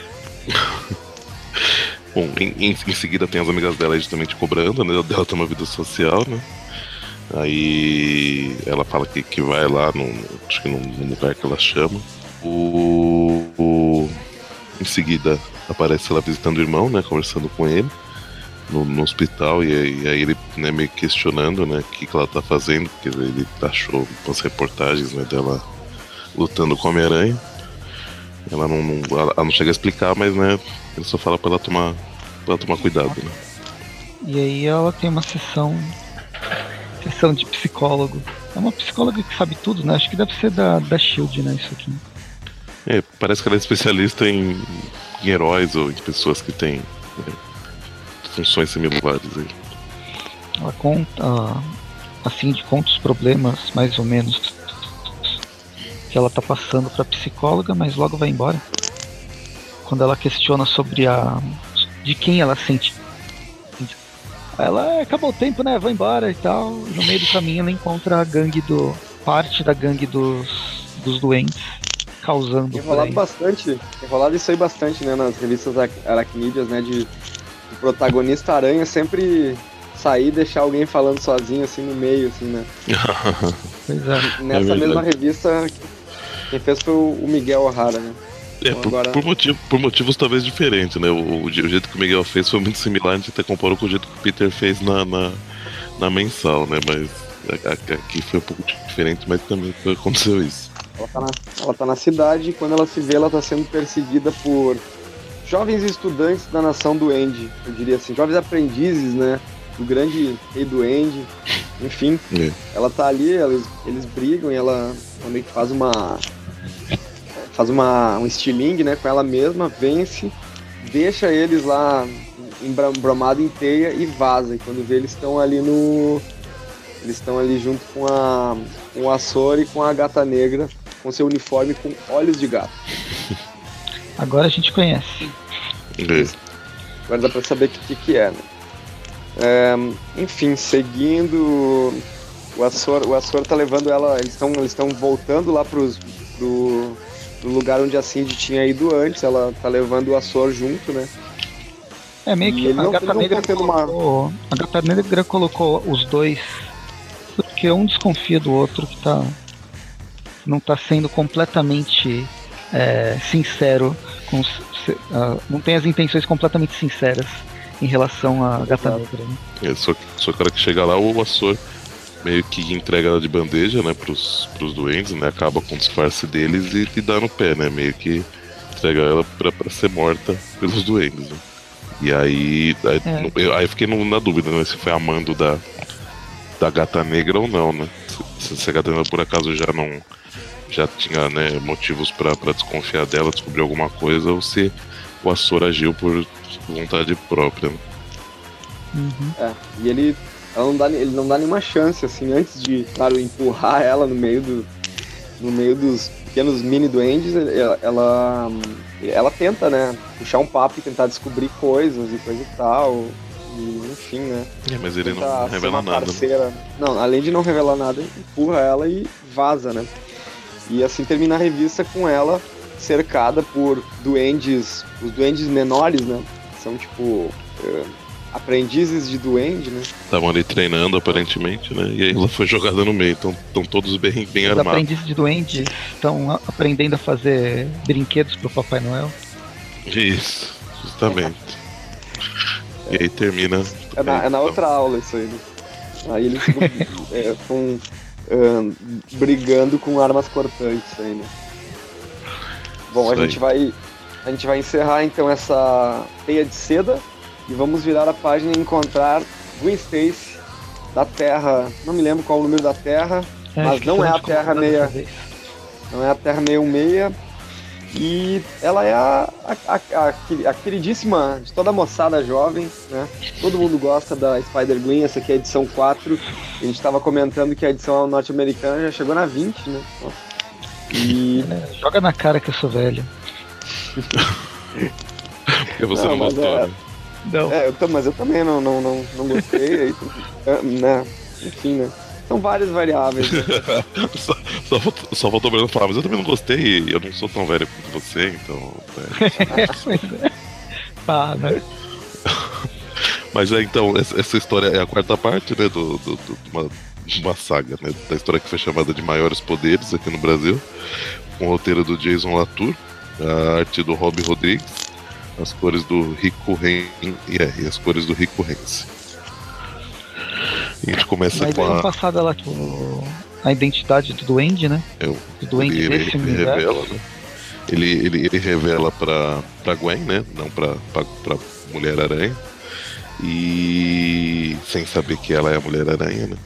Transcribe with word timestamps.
Bom, 2.13 2.29
em, 2.39 2.53
em, 2.57 2.71
em, 2.71 2.93
seguida 2.93 3.27
tem 3.27 3.41
as 3.41 3.49
amigas 3.49 3.75
dela 3.75 3.97
justamente 3.97 4.35
cobrando, 4.37 4.85
né? 4.85 5.03
Dela 5.03 5.25
tem 5.25 5.37
uma 5.37 5.45
vida 5.45 5.65
social, 5.65 6.23
né? 6.27 6.39
Aí 7.33 8.55
ela 8.65 8.85
fala 8.85 9.05
que, 9.05 9.21
que 9.21 9.41
vai 9.41 9.67
lá, 9.67 9.91
no, 9.93 10.05
acho 10.47 10.61
que 10.61 10.69
num, 10.69 11.09
lugar 11.09 11.35
que 11.35 11.45
ela 11.45 11.57
chama. 11.57 11.99
O, 12.41 13.45
o, 13.57 14.09
em 14.79 14.85
seguida 14.85 15.37
aparece 15.67 16.11
ela 16.11 16.21
visitando 16.21 16.57
o 16.57 16.61
irmão, 16.61 16.89
né? 16.89 17.01
Conversando 17.01 17.49
com 17.49 17.67
ele 17.67 17.89
no, 18.69 18.85
no 18.85 19.03
hospital. 19.03 19.63
E 19.63 19.73
aí, 19.73 20.01
e 20.01 20.07
aí 20.07 20.21
ele 20.21 20.37
né, 20.57 20.71
meio 20.71 20.89
questionando 20.89 21.65
né, 21.65 21.79
o 21.79 21.83
que, 21.83 22.05
que 22.05 22.15
ela 22.15 22.27
tá 22.27 22.41
fazendo, 22.41 22.89
porque 22.89 23.09
ele 23.09 23.47
achou 23.61 24.07
as 24.29 24.39
reportagens 24.39 25.13
né, 25.13 25.23
dela 25.23 25.61
lutando 26.35 26.75
com 26.75 26.89
Homem-Aranha. 26.89 27.39
Ela 28.51 28.67
não, 28.67 28.83
não, 28.83 29.19
ela 29.19 29.33
não 29.37 29.51
chega 29.51 29.69
a 29.69 29.73
explicar, 29.73 30.15
mas 30.15 30.35
né, 30.35 30.59
ele 30.95 31.05
só 31.05 31.17
fala 31.17 31.37
pra 31.37 31.49
ela 31.49 31.59
tomar, 31.59 31.93
pra 32.43 32.53
ela 32.53 32.57
tomar 32.57 32.77
cuidado. 32.77 33.15
Né? 33.23 33.31
E 34.27 34.39
aí 34.39 34.65
ela 34.65 34.91
tem 34.91 35.09
uma 35.09 35.21
sessão 35.21 35.75
sessão 37.03 37.33
de 37.33 37.45
psicólogo. 37.45 38.21
É 38.55 38.59
uma 38.59 38.71
psicóloga 38.71 39.21
que 39.21 39.35
sabe 39.35 39.55
tudo, 39.55 39.85
né? 39.85 39.95
Acho 39.95 40.09
que 40.09 40.15
deve 40.15 40.33
ser 40.35 40.49
da, 40.49 40.79
da 40.79 40.97
Shield, 40.97 41.41
né? 41.43 41.53
Isso 41.53 41.69
aqui. 41.71 41.91
É, 42.87 43.03
parece 43.19 43.41
que 43.41 43.47
ela 43.47 43.55
é 43.55 43.59
especialista 43.59 44.27
em, 44.27 44.59
em 45.23 45.29
heróis 45.29 45.75
ou 45.75 45.89
em 45.89 45.93
pessoas 45.93 46.41
que 46.41 46.51
têm 46.51 46.77
né, 46.77 47.33
funções 48.35 48.69
similares 48.69 49.37
aí. 49.37 49.47
Ela 50.59 50.73
conta, 50.73 51.23
assim, 52.23 52.51
de 52.51 52.63
conta 52.63 52.89
os 52.89 52.97
problemas, 52.97 53.71
mais 53.73 53.97
ou 53.97 54.05
menos, 54.05 54.53
que 56.09 56.17
ela 56.17 56.29
tá 56.29 56.41
passando 56.41 56.89
pra 56.89 57.03
psicóloga, 57.05 57.73
mas 57.75 57.95
logo 57.95 58.17
vai 58.17 58.29
embora. 58.29 58.61
Quando 59.85 60.03
ela 60.03 60.15
questiona 60.15 60.65
sobre 60.65 61.07
a. 61.07 61.39
de 62.03 62.15
quem 62.15 62.41
ela 62.41 62.55
sente 62.55 62.93
ela 64.57 64.93
é, 64.93 65.01
acabou 65.01 65.31
o 65.31 65.33
tempo, 65.33 65.63
né? 65.63 65.77
Vai 65.77 65.91
embora 65.91 66.31
e 66.31 66.35
tal. 66.35 66.71
No 66.71 67.03
meio 67.03 67.19
do 67.19 67.27
caminho 67.27 67.61
ela 67.61 67.71
encontra 67.71 68.21
a 68.21 68.23
gangue 68.23 68.61
do. 68.61 68.95
parte 69.25 69.63
da 69.63 69.73
gangue 69.73 70.05
dos, 70.05 70.47
dos 71.03 71.19
doentes 71.19 71.61
causando. 72.21 72.71
Tem 72.71 72.81
rolado 72.81 73.11
bastante, 73.11 73.79
tem 73.99 74.09
rolado 74.09 74.35
isso 74.35 74.49
aí 74.49 74.57
bastante, 74.57 75.05
né? 75.05 75.15
Nas 75.15 75.37
revistas 75.37 75.75
aracnídeas, 76.05 76.67
né? 76.67 76.81
De, 76.81 77.07
de 77.71 77.77
protagonista 77.77 78.53
aranha 78.53 78.85
sempre 78.85 79.57
sair 79.95 80.27
e 80.27 80.31
deixar 80.31 80.61
alguém 80.61 80.85
falando 80.85 81.19
sozinho 81.19 81.63
assim 81.63 81.81
no 81.81 81.95
meio, 81.95 82.27
assim, 82.27 82.45
né? 82.45 82.65
pois 83.87 84.07
é. 84.07 84.43
Nessa 84.43 84.73
é 84.73 84.75
mesma 84.75 85.01
revista, 85.01 85.67
quem 86.49 86.59
fez 86.59 86.79
foi 86.81 86.93
o 86.93 87.25
Miguel 87.27 87.61
O'Hara, 87.61 87.99
né? 87.99 88.13
É, 88.63 88.73
por, 88.73 88.87
agora... 88.87 89.11
por, 89.11 89.23
motivo, 89.23 89.57
por 89.69 89.79
motivos 89.79 90.15
talvez 90.15 90.43
diferentes, 90.43 90.99
né? 90.99 91.09
O, 91.09 91.43
o, 91.43 91.51
jeito 91.51 91.89
que 91.89 91.95
o 91.95 91.99
Miguel 91.99 92.23
fez 92.23 92.49
foi 92.49 92.59
muito 92.59 92.77
similar, 92.77 93.13
a 93.13 93.17
gente 93.17 93.29
até 93.29 93.43
comparou 93.43 93.75
com 93.75 93.85
o 93.85 93.89
jeito 93.89 94.07
que 94.07 94.13
o 94.13 94.21
Peter 94.21 94.49
fez 94.49 94.81
na, 94.81 95.03
na, 95.05 95.31
na 95.99 96.09
mensal, 96.09 96.65
né? 96.67 96.79
Mas 96.87 97.09
aqui 97.65 98.21
foi 98.21 98.39
um 98.39 98.43
pouco 98.43 98.63
diferente, 98.87 99.25
mas 99.27 99.41
também 99.41 99.73
aconteceu 99.91 100.41
isso. 100.41 100.71
Ela 100.97 101.07
tá, 101.07 101.19
na, 101.19 101.27
ela 101.61 101.73
tá 101.73 101.85
na 101.85 101.95
cidade 101.95 102.49
e 102.49 102.53
quando 102.53 102.73
ela 102.73 102.87
se 102.87 102.99
vê, 103.01 103.15
ela 103.15 103.29
tá 103.29 103.41
sendo 103.41 103.65
perseguida 103.65 104.31
por 104.31 104.77
jovens 105.55 105.83
estudantes 105.83 106.47
da 106.51 106.61
nação 106.61 106.97
do 106.97 107.13
End, 107.13 107.49
eu 107.65 107.71
diria 107.71 107.95
assim, 107.95 108.13
jovens 108.13 108.35
aprendizes, 108.35 109.13
né? 109.13 109.39
Do 109.77 109.85
grande 109.85 110.37
rei 110.53 110.65
do 110.65 110.83
End, 110.83 111.25
enfim. 111.81 112.19
É. 112.37 112.51
Ela 112.75 112.89
tá 112.89 113.07
ali, 113.07 113.29
eles, 113.31 113.63
eles 113.85 114.03
brigam 114.03 114.51
e 114.51 114.55
ela 114.55 114.93
meio 115.27 115.45
que 115.45 115.51
faz 115.51 115.71
uma 115.71 116.19
faz 117.53 117.69
uma, 117.69 118.17
um 118.17 118.27
estilingue 118.27 118.83
né, 118.83 118.97
com 118.97 119.07
ela 119.07 119.23
mesma, 119.23 119.69
vence, 119.69 120.29
deixa 120.91 121.31
eles 121.31 121.63
lá 121.63 122.05
embromado 122.61 123.41
em 123.41 123.47
teia 123.47 123.93
e 123.93 124.05
vaza. 124.05 124.55
E 124.55 124.59
quando 124.59 124.85
vê, 124.85 124.95
eles 124.95 125.11
estão 125.11 125.39
ali 125.39 125.61
no. 125.61 126.21
Eles 127.01 127.15
estão 127.15 127.39
ali 127.39 127.59
junto 127.59 127.81
com 127.93 128.05
a. 128.07 128.57
com 128.93 129.03
o 129.03 129.09
Açor 129.09 129.59
e 129.59 129.65
com 129.65 129.81
a 129.81 129.93
gata 129.93 130.25
negra, 130.25 130.67
com 131.01 131.13
seu 131.13 131.25
uniforme 131.27 131.73
com 131.75 131.93
olhos 132.09 132.37
de 132.37 132.45
gato. 132.45 132.73
Agora 134.17 134.47
a 134.47 134.49
gente 134.49 134.73
conhece. 134.73 135.29
Agora 137.05 137.21
dá 137.21 137.29
pra 137.29 137.43
saber 137.43 137.65
o 137.65 137.69
que, 137.69 137.95
que, 137.95 138.17
é, 138.17 138.31
né? 138.31 138.37
É, 139.37 139.75
enfim, 140.17 140.55
seguindo. 140.55 141.93
O 142.57 142.63
Açor, 142.63 143.05
o 143.07 143.13
Açor 143.13 143.45
tá 143.45 143.55
levando 143.55 143.91
ela. 143.91 144.17
Eles 144.17 144.33
estão 144.33 144.51
eles 144.53 144.75
voltando 144.97 145.51
lá 145.51 145.65
pros, 145.65 145.99
pro, 146.37 146.97
no 147.43 147.51
lugar 147.51 147.81
onde 147.81 147.97
a 147.97 148.01
Cindy 148.01 148.35
tinha 148.35 148.65
ido 148.65 148.95
antes, 148.95 149.23
ela 149.23 149.53
tá 149.61 149.67
levando 149.67 150.09
o 150.09 150.15
Açor 150.15 150.51
junto, 150.51 150.91
né? 150.91 151.07
É 152.25 152.35
meio 152.35 152.55
que 152.55 152.71
a 152.71 152.73
não, 152.73 152.91
Gata 152.91 153.13
Negra 153.13 153.41
colocou, 153.41 154.25
uma... 154.25 154.33
a 154.49 154.55
Gata 154.55 154.81
Negra 154.81 155.23
colocou 155.23 155.83
os 155.85 156.05
dois 156.05 156.39
porque 157.35 157.69
um 157.69 157.85
desconfia 157.85 158.39
do 158.39 158.51
outro 158.51 158.87
que 158.87 158.97
tá 158.97 159.23
não 160.45 160.59
tá 160.59 160.75
sendo 160.75 161.07
completamente 161.07 162.27
é, 162.73 163.19
sincero 163.29 163.95
com 164.29 164.41
uh, 164.41 165.41
não 165.49 165.59
tem 165.59 165.75
as 165.75 165.85
intenções 165.85 166.25
completamente 166.25 166.73
sinceras 166.73 167.27
em 167.81 167.85
relação 167.85 168.43
à 168.43 168.65
Gata 168.65 168.91
Negra. 168.91 169.23
Né? 169.23 169.37
É, 169.63 169.75
só, 169.75 169.93
só 170.17 170.31
que 170.31 170.41
hora 170.41 170.51
que 170.51 170.59
chega 170.59 170.85
lá 170.85 170.97
o 170.97 171.21
Açor 171.21 171.57
meio 172.23 172.43
que 172.43 172.73
entrega 172.73 173.09
ela 173.09 173.21
de 173.21 173.27
bandeja, 173.27 173.83
né, 173.83 173.93
pros, 173.93 174.49
pros 174.57 174.73
doentes, 174.73 175.11
né, 175.11 175.27
acaba 175.27 175.61
com 175.61 175.75
o 175.75 175.77
disfarce 175.77 176.25
deles 176.25 176.73
e, 176.73 176.89
e 176.97 177.01
dá 177.01 177.19
no 177.19 177.29
pé, 177.29 177.53
né, 177.53 177.69
meio 177.69 177.93
que 177.93 178.23
entrega 178.75 179.01
ela 179.01 179.23
pra, 179.37 179.51
pra 179.51 179.69
ser 179.69 179.91
morta 179.91 180.35
pelos 180.59 180.83
doentes, 180.83 181.29
né. 181.29 181.37
E 182.01 182.11
aí, 182.11 182.75
aí, 182.83 183.01
é. 183.05 183.31
eu, 183.35 183.53
aí 183.53 183.67
fiquei 183.67 183.85
na 183.85 184.17
dúvida, 184.17 184.49
né, 184.49 184.65
se 184.65 184.75
foi 184.75 184.91
amando 184.91 185.35
da, 185.35 185.57
da 186.59 186.69
gata 186.71 187.03
negra 187.03 187.39
ou 187.39 187.47
não, 187.47 187.71
né, 187.71 187.87
se, 188.39 188.57
se 188.57 188.69
a 188.71 188.73
gata 188.73 188.89
negra 188.89 189.05
por 189.07 189.21
acaso 189.21 189.55
já 189.55 189.71
não 189.71 190.01
já 190.69 190.87
tinha, 190.87 191.29
né, 191.29 191.59
motivos 191.59 192.11
para 192.11 192.33
desconfiar 192.53 193.05
dela, 193.05 193.31
descobrir 193.31 193.61
alguma 193.61 193.89
coisa, 193.89 194.31
ou 194.31 194.41
se 194.41 194.71
o 195.23 195.29
Açor 195.29 195.63
agiu 195.63 195.93
por 195.93 196.25
vontade 196.67 197.15
própria, 197.29 197.69
né. 197.69 197.77
Uhum. 198.93 199.31
É, 199.39 199.51
e 199.81 199.89
ele 199.89 200.15
ela 200.55 200.67
não 200.67 200.77
dá, 200.77 200.89
ele 200.89 201.11
não 201.11 201.27
dá 201.27 201.37
nenhuma 201.37 201.59
chance, 201.59 202.05
assim, 202.05 202.31
antes 202.31 202.61
de, 202.61 202.85
claro, 202.95 203.19
empurrar 203.19 203.81
ela 203.81 204.07
no 204.07 204.15
meio 204.15 204.41
do. 204.41 204.65
no 205.41 205.51
meio 205.51 205.75
dos 205.75 206.09
pequenos 206.25 206.61
mini 206.61 206.87
duendes, 206.87 207.35
ela, 207.35 207.79
ela, 207.81 208.51
ela 209.03 209.31
tenta, 209.31 209.69
né, 209.69 209.97
puxar 210.17 210.39
um 210.39 210.45
papo 210.45 210.75
e 210.77 210.81
tentar 210.81 211.07
descobrir 211.07 211.49
coisas 211.59 212.11
e 212.13 212.17
coisa 212.19 212.41
e 212.41 212.57
tal. 212.57 213.05
E, 213.57 213.89
enfim, 213.91 214.19
né? 214.19 214.45
É, 214.71 214.77
mas 214.77 214.97
ele 214.97 215.13
não 215.13 215.47
revela 215.47 215.81
nada. 215.81 216.05
Né? 216.05 216.53
Não, 216.79 216.99
além 216.99 217.21
de 217.21 217.31
não 217.31 217.41
revelar 217.41 217.75
nada, 217.75 218.01
empurra 218.01 218.59
ela 218.59 218.87
e 218.87 219.07
vaza, 219.33 219.71
né? 219.73 219.85
E 220.69 220.83
assim 220.83 221.03
termina 221.03 221.35
a 221.35 221.37
revista 221.37 221.83
com 221.83 222.07
ela 222.07 222.41
cercada 222.77 223.41
por 223.41 223.83
duendes, 224.03 224.85
os 225.01 225.11
duendes 225.11 225.47
menores, 225.47 226.01
né? 226.01 226.21
São 226.61 226.77
tipo. 226.77 227.03
Uh, 227.03 227.85
aprendizes 228.35 229.09
de 229.09 229.17
duende, 229.17 229.69
né? 229.69 229.81
Estavam 229.81 230.29
ali 230.29 230.43
treinando 230.43 230.97
aparentemente, 230.97 231.73
né? 231.73 231.87
E 231.95 232.03
aí 232.03 232.11
ela 232.11 232.27
foi 232.27 232.45
jogada 232.45 232.83
no 232.83 232.91
meio, 232.91 233.13
então 233.13 233.31
estão 233.31 233.63
todos 233.63 233.95
bem, 233.95 234.27
bem 234.27 234.45
Os 234.45 234.51
armados. 234.51 234.65
Os 234.65 234.67
aprendizes 234.67 235.05
de 235.05 235.13
duende 235.13 235.63
estão 235.93 236.31
aprendendo 236.31 236.95
a 236.95 236.97
fazer 236.97 237.65
brinquedos 237.87 238.35
pro 238.35 238.49
Papai 238.49 238.81
Noel. 238.81 239.09
Isso, 239.85 240.53
justamente. 240.83 241.37
e 242.91 243.03
aí 243.03 243.07
termina. 243.07 243.63
É 243.95 244.03
na, 244.03 244.25
é 244.25 244.29
na, 244.29 244.41
outra 244.41 244.67
aula 244.67 244.97
isso 244.97 245.15
aí, 245.15 245.23
né? 245.23 245.39
Aí 246.09 246.25
eles 246.25 246.41
estão 247.15 247.57
é, 247.63 247.75
brigando 249.13 249.77
com 249.77 249.99
armas 249.99 250.27
cortantes 250.27 250.99
aí, 250.99 251.13
né? 251.13 251.25
Bom, 252.93 253.11
isso 253.11 253.21
a 253.21 253.25
gente 253.25 253.39
vai. 253.39 253.73
A 254.25 254.31
gente 254.31 254.47
vai 254.47 254.57
encerrar 254.57 255.03
então 255.03 255.29
essa 255.29 256.03
teia 256.25 256.43
de 256.43 256.55
seda 256.55 256.99
e 257.47 257.53
vamos 257.53 257.83
virar 257.83 258.09
a 258.09 258.13
página 258.13 258.53
e 258.55 258.59
encontrar 258.59 259.21
Gwen 259.61 259.75
Stacy 259.75 260.37
da 260.95 261.05
Terra. 261.05 261.71
Não 261.85 261.93
me 261.93 262.01
lembro 262.01 262.23
qual 262.23 262.39
o 262.39 262.43
número 262.43 262.63
da 262.63 262.73
Terra, 262.73 263.23
é, 263.55 263.63
mas 263.63 263.81
não 263.81 264.03
é 264.03 264.09
a 264.09 264.19
Terra 264.19 264.55
meia. 264.55 264.91
Não 265.91 266.03
é 266.03 266.09
a 266.09 266.15
Terra 266.15 266.39
66. 266.39 267.24
E 267.93 268.41
ela 268.61 268.83
é 268.83 268.93
a, 268.93 269.29
a, 269.67 269.75
a, 269.75 270.49
a, 270.49 270.53
queridíssima 270.53 271.41
de 271.43 271.53
toda 271.53 271.69
a 271.69 271.73
moçada 271.73 272.23
jovem, 272.23 272.69
né? 272.89 273.07
Todo 273.39 273.57
mundo 273.57 273.77
gosta 273.77 274.15
da 274.15 274.41
Spider-Gwen, 274.41 275.03
essa 275.03 275.19
aqui 275.19 275.31
é 275.31 275.35
a 275.35 275.37
edição 275.37 275.65
4. 275.65 276.19
A 276.61 276.65
gente 276.65 276.75
estava 276.75 276.99
comentando 276.99 277.55
que 277.55 277.65
a 277.65 277.69
edição 277.69 278.07
norte-americana 278.07 278.81
já 278.81 278.91
chegou 278.91 279.15
na 279.15 279.25
20, 279.25 279.69
né? 279.69 279.81
E... 280.93 281.45
É, 281.49 281.73
joga 281.75 282.01
na 282.01 282.11
cara 282.11 282.39
que 282.39 282.49
eu 282.49 282.53
sou 282.53 282.69
velho. 282.69 283.05
Porque 285.69 285.85
você 285.85 286.03
não, 286.03 286.11
não 286.11 286.25
gostou, 286.25 286.43
é... 286.43 286.67
né? 286.67 286.73
Não. 287.31 287.51
É, 287.51 287.67
eu, 287.67 287.87
mas 287.89 288.05
eu 288.05 288.13
também 288.13 288.43
não, 288.43 288.61
não, 288.61 288.81
não, 288.81 289.05
não 289.15 289.27
gostei. 289.27 289.81
aí, 289.81 289.95
é, 290.45 290.61
né? 290.63 291.05
Enfim, 291.41 291.75
né? 291.75 291.91
São 292.27 292.39
várias 292.39 292.69
variáveis. 292.69 293.31
Né? 293.31 293.43
só, 294.17 294.35
só, 294.67 294.79
faltou, 294.79 295.09
só 295.13 295.31
faltou 295.31 295.51
mesmo 295.51 295.67
falar, 295.67 295.87
mas 295.87 295.97
eu 295.97 296.03
também 296.03 296.17
não 296.17 296.25
gostei 296.25 296.79
e 296.79 296.91
eu 296.91 296.99
não 296.99 297.13
sou 297.13 297.29
tão 297.29 297.45
velho 297.45 297.67
quanto 297.67 297.93
você, 297.93 298.29
então. 298.29 298.73
É. 299.55 300.31
Pá, 301.05 301.35
né? 301.35 301.61
Mas 303.33 303.51
é 303.51 303.61
então, 303.61 303.93
essa 303.97 304.37
história 304.37 304.67
é 304.67 304.81
a 304.81 304.85
quarta 304.85 305.17
parte, 305.17 305.51
né? 305.59 305.67
Do, 305.67 305.97
do, 305.97 306.15
do 306.15 306.37
uma, 306.51 306.69
uma 307.17 307.35
saga, 307.35 307.77
né? 307.81 307.93
Da 308.09 308.15
história 308.15 308.39
que 308.39 308.47
foi 308.47 308.57
chamada 308.57 308.93
de 308.93 309.01
Maiores 309.01 309.39
Poderes 309.41 309.93
aqui 309.93 310.09
no 310.09 310.17
Brasil, 310.17 310.59
com 311.37 311.47
o 311.47 311.49
roteiro 311.49 311.83
do 311.83 311.97
Jason 311.97 312.33
Latour, 312.33 312.73
a 313.19 313.59
arte 313.59 313.83
do 313.83 313.93
Rob 313.93 314.21
Rodrigues, 314.23 314.89
as 315.39 315.53
cores 315.53 315.83
do 315.83 316.13
Rico 316.13 316.53
Ren 316.53 316.85
yeah, 317.27 317.53
e 317.61 317.67
as 317.67 317.77
cores 317.77 318.05
do 318.05 318.13
Rico 318.13 318.41
Rense. 318.41 318.85
A 320.87 320.91
gente 320.91 321.05
começa 321.05 321.43
Mas 321.45 321.55
com 321.55 321.65
a. 321.65 321.81
passada 321.81 322.21
lá, 322.21 322.33
tipo, 322.33 323.03
a 323.43 323.51
identidade 323.51 324.13
do 324.13 324.25
Duende, 324.25 324.67
né? 324.69 324.81
É, 324.99 325.07
o- 325.07 325.17
Do 325.39 325.45
Duende 325.47 325.77
ele, 325.79 325.89
nesse 325.97 326.15
ele 326.17 326.23
universo. 326.23 326.55
revela, 326.57 326.81
né? 326.87 326.99
Ele, 327.71 327.89
ele, 327.91 328.25
ele 328.27 328.37
revela 328.39 328.91
pra, 328.91 329.39
pra 329.63 329.73
Gwen, 329.75 329.97
né? 329.99 330.23
Não 330.35 330.49
pra, 330.49 330.75
pra, 330.93 331.03
pra 331.23 331.37
Mulher 331.73 331.99
Aranha. 331.99 332.35
E 333.23 334.55
sem 334.67 334.85
saber 334.85 335.17
que 335.17 335.33
ela 335.33 335.51
é 335.51 335.57
a 335.57 335.61
Mulher 335.61 335.89
Aranha, 335.89 336.27
né? 336.27 336.37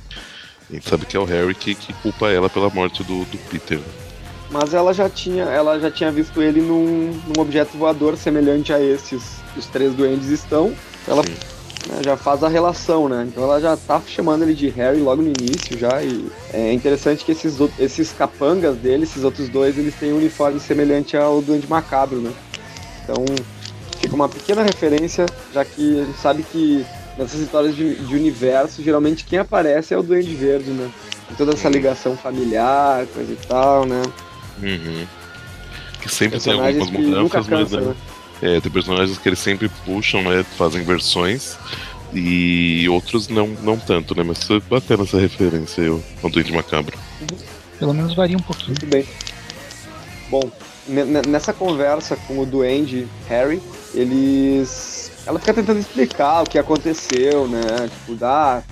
A 0.69 0.73
gente 0.73 0.87
sabe 0.87 1.05
que 1.05 1.17
é 1.17 1.19
o 1.19 1.25
Harry 1.25 1.53
que, 1.55 1.73
que 1.75 1.91
culpa 1.93 2.29
ela 2.29 2.49
pela 2.49 2.69
morte 2.69 3.03
do, 3.03 3.25
do 3.25 3.37
Peter. 3.49 3.79
Mas 4.51 4.73
ela 4.73 4.93
já 4.93 5.09
tinha, 5.09 5.43
ela 5.43 5.79
já 5.79 5.91
tinha 5.91 6.11
visto 6.11 6.41
ele 6.41 6.61
num, 6.61 7.19
num 7.35 7.41
objeto 7.41 7.77
voador 7.77 8.15
semelhante 8.17 8.71
a 8.71 8.79
esses 8.81 9.23
que 9.53 9.59
os 9.59 9.65
três 9.65 9.93
duendes 9.93 10.29
estão. 10.29 10.73
Ela 11.07 11.23
Sim. 11.23 11.33
Né, 11.87 12.01
já 12.03 12.17
faz 12.17 12.43
a 12.43 12.47
relação, 12.47 13.07
né? 13.07 13.25
Então 13.27 13.43
ela 13.43 13.59
já 13.59 13.77
tá 13.77 14.01
chamando 14.05 14.43
ele 14.43 14.53
de 14.53 14.69
Harry 14.69 14.99
logo 14.99 15.21
no 15.21 15.29
início 15.29 15.77
já. 15.77 16.01
E 16.01 16.27
é 16.53 16.73
interessante 16.73 17.23
que 17.23 17.31
esses, 17.31 17.57
esses 17.77 18.11
capangas 18.11 18.75
dele, 18.77 19.03
esses 19.03 19.23
outros 19.23 19.49
dois, 19.49 19.77
eles 19.77 19.95
têm 19.95 20.13
um 20.13 20.17
uniforme 20.17 20.59
semelhante 20.59 21.15
ao 21.15 21.41
Duende 21.41 21.67
Macabro, 21.67 22.17
né? 22.17 22.31
Então 23.03 23.25
fica 23.99 24.15
uma 24.15 24.29
pequena 24.29 24.63
referência, 24.63 25.25
já 25.53 25.63
que 25.63 26.01
a 26.01 26.05
gente 26.05 26.19
sabe 26.19 26.43
que 26.43 26.85
nessas 27.17 27.39
histórias 27.39 27.75
de, 27.75 27.95
de 27.95 28.15
universo, 28.15 28.81
geralmente 28.81 29.25
quem 29.25 29.39
aparece 29.39 29.93
é 29.93 29.97
o 29.97 30.03
Duende 30.03 30.33
Verde, 30.35 30.71
né? 30.71 30.89
Tem 31.27 31.37
toda 31.37 31.53
essa 31.53 31.69
ligação 31.69 32.17
familiar, 32.17 33.05
coisa 33.07 33.31
e 33.31 33.47
tal, 33.47 33.85
né? 33.85 34.01
Uhum. 34.61 35.05
Que 36.01 36.09
sempre 36.09 36.39
tem 36.39 36.53
algumas 36.53 36.89
mudanças, 36.89 37.33
mas 37.33 37.47
cansam, 37.47 37.81
né? 37.81 37.95
É, 38.41 38.59
tem 38.61 38.71
personagens 38.71 39.17
que 39.17 39.27
eles 39.29 39.39
sempre 39.39 39.69
puxam, 39.85 40.21
né? 40.23 40.45
Fazem 40.57 40.83
versões. 40.83 41.57
E 42.13 42.87
outros 42.89 43.27
não, 43.27 43.47
não 43.61 43.77
tanto, 43.77 44.15
né? 44.15 44.23
Mas 44.23 44.43
foi 44.43 44.59
bacana 44.61 45.03
essa 45.03 45.19
referência 45.19 45.83
aí, 45.83 46.01
ao 46.23 46.29
Duende 46.29 46.51
Macabro. 46.51 46.97
Pelo 47.77 47.93
menos 47.93 48.15
varia 48.15 48.37
um 48.37 48.41
pouquinho. 48.41 48.69
Muito 48.69 48.85
bem. 48.87 49.05
Bom, 50.29 50.49
ne- 50.87 51.05
ne- 51.05 51.21
nessa 51.27 51.53
conversa 51.53 52.15
com 52.15 52.39
o 52.39 52.45
Duende 52.45 53.07
Harry, 53.27 53.61
eles. 53.93 55.11
Ela 55.25 55.37
fica 55.39 55.53
tentando 55.53 55.79
explicar 55.79 56.41
o 56.41 56.45
que 56.49 56.57
aconteceu, 56.57 57.47
né? 57.47 57.61
Tipo, 57.89 58.15
dar 58.15 58.63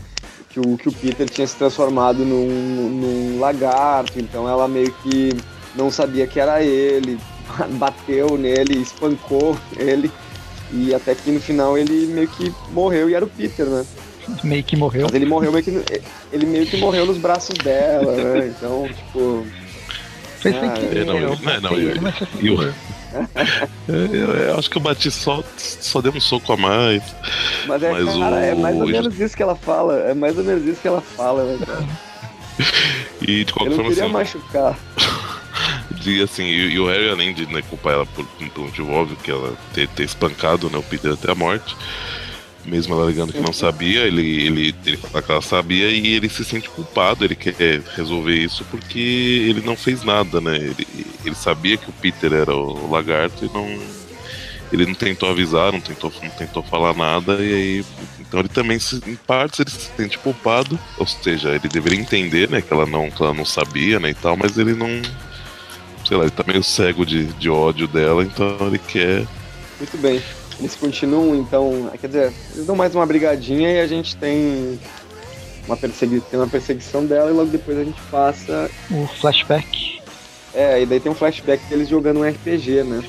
que 0.50 0.60
o, 0.60 0.78
que 0.78 0.90
o 0.90 0.92
Peter 0.92 1.30
tinha 1.30 1.46
se 1.46 1.56
transformado 1.56 2.26
num, 2.26 2.90
num 2.90 3.40
lagarto, 3.40 4.20
então 4.20 4.50
ela 4.50 4.68
meio 4.68 4.92
que 5.04 5.30
não 5.76 5.92
sabia 5.92 6.26
que 6.26 6.40
era 6.40 6.64
ele, 6.64 7.20
bateu 7.78 8.38
nele, 8.38 8.82
espancou 8.82 9.58
ele, 9.78 10.12
e 10.72 10.94
até 10.94 11.16
que 11.16 11.32
no 11.32 11.40
final 11.40 11.78
ele 11.78 12.08
meio 12.08 12.28
que 12.28 12.54
morreu 12.72 13.10
e 13.10 13.14
era 13.14 13.24
o 13.26 13.30
Peter, 13.30 13.66
né? 13.66 13.86
Meio 14.44 14.64
que 14.64 14.76
morreu. 14.76 15.04
Mas 15.04 15.14
ele 15.14 15.26
morreu 15.26 15.52
meio 15.54 15.64
que. 15.64 15.72
Ele 16.34 16.46
meio 16.46 16.66
que 16.66 16.76
morreu 16.78 17.06
nos 17.06 17.18
braços 17.18 17.58
dela, 17.60 18.12
né? 18.18 18.48
Então, 18.48 18.90
tipo. 18.90 19.48
Foi 20.42 20.52
sem 20.52 20.70
Ah, 20.70 20.74
querer. 20.74 20.98
é, 21.02 21.06
não, 21.06 21.18
eu 21.18 21.30
não, 21.42 21.62
não, 21.62 21.78
eu- 21.78 21.96
eu-. 22.42 22.74
Eu, 23.88 24.34
eu 24.36 24.60
acho 24.60 24.70
que 24.70 24.78
eu 24.78 24.82
bati 24.82 25.10
só, 25.10 25.42
só 25.58 26.02
dei 26.02 26.12
um 26.12 26.20
soco 26.20 26.52
a 26.54 26.58
mais. 26.58 27.02
Mas 27.66 27.82
é, 27.82 27.92
Mas 27.94 28.06
cara, 28.06 28.36
o- 28.36 28.40
é 28.40 28.54
mais 28.54 28.76
ou 28.76 28.86
menos 28.88 29.20
isso 29.20 29.36
que 29.36 29.42
ela 29.44 29.56
fala. 29.56 30.00
É 30.02 30.14
mais 30.14 30.38
ou 30.38 30.44
menos 30.44 30.66
isso 30.66 30.82
que 30.82 30.88
ela 30.90 31.02
fala, 31.02 31.46
né, 31.46 31.58
cara? 31.66 31.86
E 33.22 33.44
de 33.46 33.52
Eu 33.52 33.54
qualquer 33.56 33.70
não 33.70 33.76
forma, 33.78 33.90
queria 33.90 34.04
assim, 34.04 34.14
machucar. 34.14 34.78
de, 35.92 36.22
assim 36.22 36.44
e, 36.44 36.74
e 36.74 36.80
o 36.80 36.88
Harry, 36.88 37.10
além 37.10 37.34
de 37.34 37.46
né, 37.48 37.62
culpar 37.62 37.94
ela 37.94 38.06
por, 38.06 38.26
por 38.26 38.62
um 38.62 38.66
motivo 38.66 38.92
óbvio, 38.92 39.18
que 39.18 39.32
ela 39.32 39.56
ter, 39.74 39.88
ter 39.90 40.04
espancado 40.04 40.70
né, 40.70 40.78
o 40.78 40.84
Peter 40.84 41.12
até 41.14 41.32
a 41.32 41.36
morte, 41.36 41.76
mesmo 42.68 42.94
ela 42.94 43.04
alegando 43.04 43.32
que 43.32 43.40
não 43.40 43.54
sabia, 43.54 44.02
ele, 44.02 44.46
ele, 44.46 44.76
ele 44.86 44.98
fala 44.98 45.22
que 45.22 45.32
ela 45.32 45.42
sabia 45.42 45.90
e 45.90 46.08
ele 46.08 46.30
se 46.30 46.44
sente 46.44 46.70
culpado, 46.70 47.24
ele 47.24 47.36
quer 47.36 47.82
resolver 47.96 48.36
isso 48.36 48.66
porque 48.70 49.00
ele 49.50 49.62
não 49.62 49.76
fez 49.76 50.04
nada, 50.04 50.42
né? 50.42 50.58
Ele, 50.58 50.88
ele 51.24 51.36
sabia 51.36 51.78
que 51.78 51.90
o 51.90 51.94
Peter 51.94 52.34
era 52.34 52.54
o 52.54 52.92
lagarto 52.92 53.46
e 53.46 53.54
não. 53.54 53.98
Ele 54.70 54.86
não 54.86 54.94
tentou 54.94 55.30
avisar, 55.30 55.72
não 55.72 55.80
tentou, 55.80 56.12
não 56.22 56.30
tentou 56.30 56.62
falar 56.62 56.94
nada, 56.94 57.36
e 57.42 57.54
aí. 57.54 57.86
Então 58.20 58.42
ele 58.42 58.50
também, 58.50 58.78
se, 58.78 59.02
em 59.08 59.16
partes, 59.16 59.62
ele 59.62 59.70
se 59.70 59.90
sente 59.96 60.18
culpado, 60.18 60.78
ou 60.98 61.08
seja, 61.08 61.56
ele 61.56 61.70
deveria 61.70 61.98
entender, 61.98 62.50
né, 62.50 62.62
que 62.62 62.74
ela 62.74 62.86
não, 62.86 63.10
que 63.10 63.24
ela 63.24 63.34
não 63.34 63.46
sabia, 63.46 63.98
né, 63.98 64.10
e 64.10 64.14
tal, 64.14 64.36
mas 64.36 64.58
ele 64.58 64.74
não. 64.74 64.90
Sei 66.08 66.16
lá, 66.16 66.24
ele 66.24 66.32
tá 66.32 66.44
meio 66.48 66.64
cego 66.64 67.06
de, 67.06 67.26
de 67.26 67.50
ódio 67.50 67.86
dela, 67.86 68.24
então 68.24 68.56
ele 68.62 68.80
quer. 68.80 69.28
Muito 69.78 69.98
bem. 69.98 70.22
Eles 70.58 70.76
continuam, 70.76 71.36
então. 71.36 71.92
Quer 72.00 72.08
dizer, 72.08 72.34
eles 72.54 72.66
dão 72.66 72.78
mais 72.78 72.96
uma 72.96 73.06
brigadinha 73.06 73.70
e 73.74 73.82
a 73.82 73.88
gente 73.88 74.16
tem. 74.16 74.80
Uma, 75.68 75.76
persegui 75.76 76.22
tem 76.22 76.40
uma 76.40 76.48
perseguição 76.48 77.06
dela 77.06 77.30
e 77.30 77.34
logo 77.34 77.52
depois 77.52 77.78
a 77.78 77.84
gente 77.84 78.00
passa. 78.10 78.72
O 78.90 79.06
flashback. 79.20 80.00
É, 80.54 80.82
e 80.82 80.86
daí 80.86 81.02
tem 81.02 81.12
um 81.12 81.16
flashback 81.16 81.62
deles 81.66 81.90
jogando 81.90 82.22
um 82.22 82.28
RPG, 82.28 82.84
né? 82.84 83.04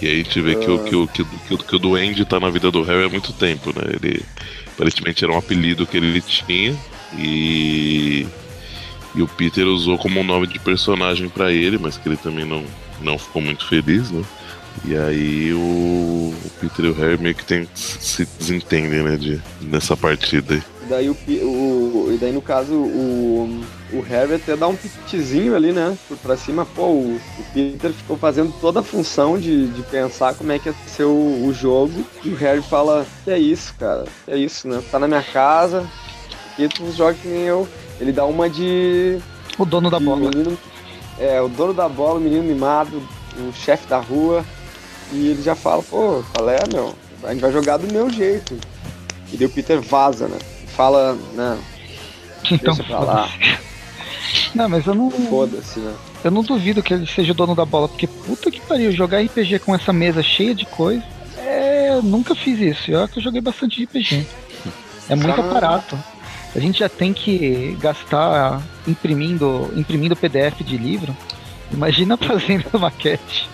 E 0.00 0.06
aí 0.06 0.12
a 0.14 0.16
gente 0.16 0.40
vê 0.40 0.54
que, 0.56 0.70
o, 0.70 0.78
que, 0.78 0.96
o, 0.96 1.06
que, 1.06 1.22
o, 1.22 1.26
que, 1.26 1.54
o, 1.54 1.58
que 1.58 1.76
o 1.76 1.78
Duende 1.78 2.24
tá 2.24 2.40
na 2.40 2.48
vida 2.48 2.70
do 2.70 2.82
Harry 2.82 3.04
há 3.04 3.10
muito 3.10 3.34
tempo, 3.34 3.78
né? 3.78 3.92
Ele 4.02 4.24
aparentemente 4.74 5.22
era 5.22 5.34
um 5.34 5.36
apelido 5.36 5.86
que 5.86 5.98
ele 5.98 6.20
tinha 6.22 6.74
e. 7.18 8.26
E 9.14 9.22
o 9.22 9.28
Peter 9.28 9.66
usou 9.66 9.98
como 9.98 10.20
um 10.20 10.24
nome 10.24 10.46
de 10.46 10.58
personagem 10.58 11.28
pra 11.28 11.52
ele, 11.52 11.78
mas 11.78 11.96
que 11.98 12.08
ele 12.08 12.16
também 12.16 12.44
não, 12.44 12.64
não 13.00 13.18
ficou 13.18 13.42
muito 13.42 13.66
feliz, 13.68 14.10
né? 14.10 14.22
E 14.84 14.96
aí 14.96 15.52
o, 15.52 15.58
o 15.58 16.50
Peter 16.60 16.86
e 16.86 16.88
o 16.88 16.94
Harry 16.94 17.18
meio 17.18 17.34
que 17.34 17.44
tem, 17.44 17.68
se 17.74 18.26
desentendem, 18.38 19.02
né? 19.02 19.16
De, 19.16 19.40
nessa 19.60 19.96
partida 19.96 20.54
aí. 20.54 20.62
Daí, 20.88 21.08
o, 21.08 21.12
o, 21.12 22.10
e 22.12 22.18
daí 22.18 22.32
no 22.32 22.42
caso, 22.42 22.74
o, 22.74 23.64
o 23.92 24.00
Harry 24.00 24.34
até 24.34 24.56
dá 24.56 24.66
um 24.66 24.74
pitizinho 24.74 25.54
ali, 25.54 25.72
né? 25.72 25.96
Pra 26.22 26.36
cima, 26.36 26.66
pô, 26.66 26.86
o, 26.86 27.16
o 27.16 27.44
Peter 27.54 27.92
ficou 27.92 28.16
fazendo 28.16 28.52
toda 28.60 28.80
a 28.80 28.82
função 28.82 29.38
de, 29.38 29.68
de 29.68 29.82
pensar 29.82 30.34
como 30.34 30.50
é 30.52 30.58
que 30.58 30.68
ia 30.68 30.74
ser 30.86 31.04
o, 31.04 31.46
o 31.46 31.54
jogo. 31.54 32.04
E 32.24 32.30
o 32.30 32.36
Harry 32.36 32.62
fala, 32.62 33.06
é 33.26 33.38
isso, 33.38 33.74
cara? 33.78 34.04
É 34.26 34.36
isso, 34.36 34.66
né? 34.66 34.82
Tá 34.90 34.98
na 34.98 35.06
minha 35.06 35.22
casa, 35.22 35.88
e 36.58 36.68
tu 36.68 36.90
joga 36.92 37.14
que 37.14 37.28
nem 37.28 37.42
eu. 37.42 37.68
Ele 38.02 38.10
dá 38.12 38.24
uma 38.26 38.50
de. 38.50 39.18
O 39.56 39.64
dono 39.64 39.88
da 39.88 39.98
de 39.98 40.04
bola. 40.04 40.20
menino- 40.28 40.58
é, 41.18 41.40
o 41.40 41.48
dono 41.48 41.72
da 41.72 41.88
bola, 41.88 42.18
o 42.18 42.20
menino 42.20 42.42
mimado, 42.42 43.00
o 43.38 43.52
chefe 43.54 43.86
da 43.86 43.98
rua. 43.98 44.44
E 45.12 45.28
ele 45.28 45.42
já 45.42 45.54
fala, 45.54 45.82
pô, 45.82 46.24
qual 46.34 46.50
é, 46.50 46.58
meu? 46.72 46.94
A 47.22 47.32
gente 47.32 47.40
vai 47.40 47.52
jogar 47.52 47.76
do 47.76 47.90
meu 47.92 48.10
jeito. 48.10 48.58
E 49.32 49.36
daí 49.36 49.46
o 49.46 49.50
Peter 49.50 49.80
vaza, 49.80 50.26
né? 50.26 50.38
Fala, 50.74 51.16
né? 51.34 51.58
Então, 52.50 52.74
Deixa 52.74 52.82
pra 52.82 52.98
lá. 53.00 53.30
Não, 54.54 54.68
mas 54.68 54.86
eu 54.86 54.94
não, 54.94 55.10
Foda-se, 55.10 55.78
né? 55.80 55.94
eu 56.24 56.30
não 56.30 56.42
duvido 56.42 56.82
que 56.82 56.92
ele 56.92 57.06
seja 57.06 57.32
o 57.32 57.34
dono 57.34 57.54
da 57.54 57.64
bola, 57.64 57.88
porque 57.88 58.06
puta 58.06 58.50
que 58.50 58.60
pariu, 58.60 58.90
jogar 58.92 59.20
RPG 59.22 59.58
com 59.60 59.74
essa 59.74 59.92
mesa 59.92 60.22
cheia 60.22 60.54
de 60.54 60.64
coisa. 60.66 61.02
É, 61.38 61.98
nunca 62.02 62.34
fiz 62.34 62.58
isso. 62.58 62.90
Eu 62.90 63.02
acho 63.02 63.12
que 63.14 63.18
eu 63.18 63.22
joguei 63.22 63.40
bastante 63.40 63.82
RPG. 63.84 64.26
É 65.08 65.14
muito 65.14 65.28
Caramba. 65.34 65.50
aparato. 65.50 65.98
A 66.54 66.58
gente 66.60 66.78
já 66.80 66.88
tem 66.88 67.12
que 67.12 67.76
gastar 67.80 68.62
imprimindo, 68.86 69.72
imprimindo 69.74 70.14
PDF 70.16 70.60
de 70.62 70.76
livro. 70.76 71.16
Imagina 71.72 72.16
fazendo 72.18 72.78
maquete. 72.78 73.48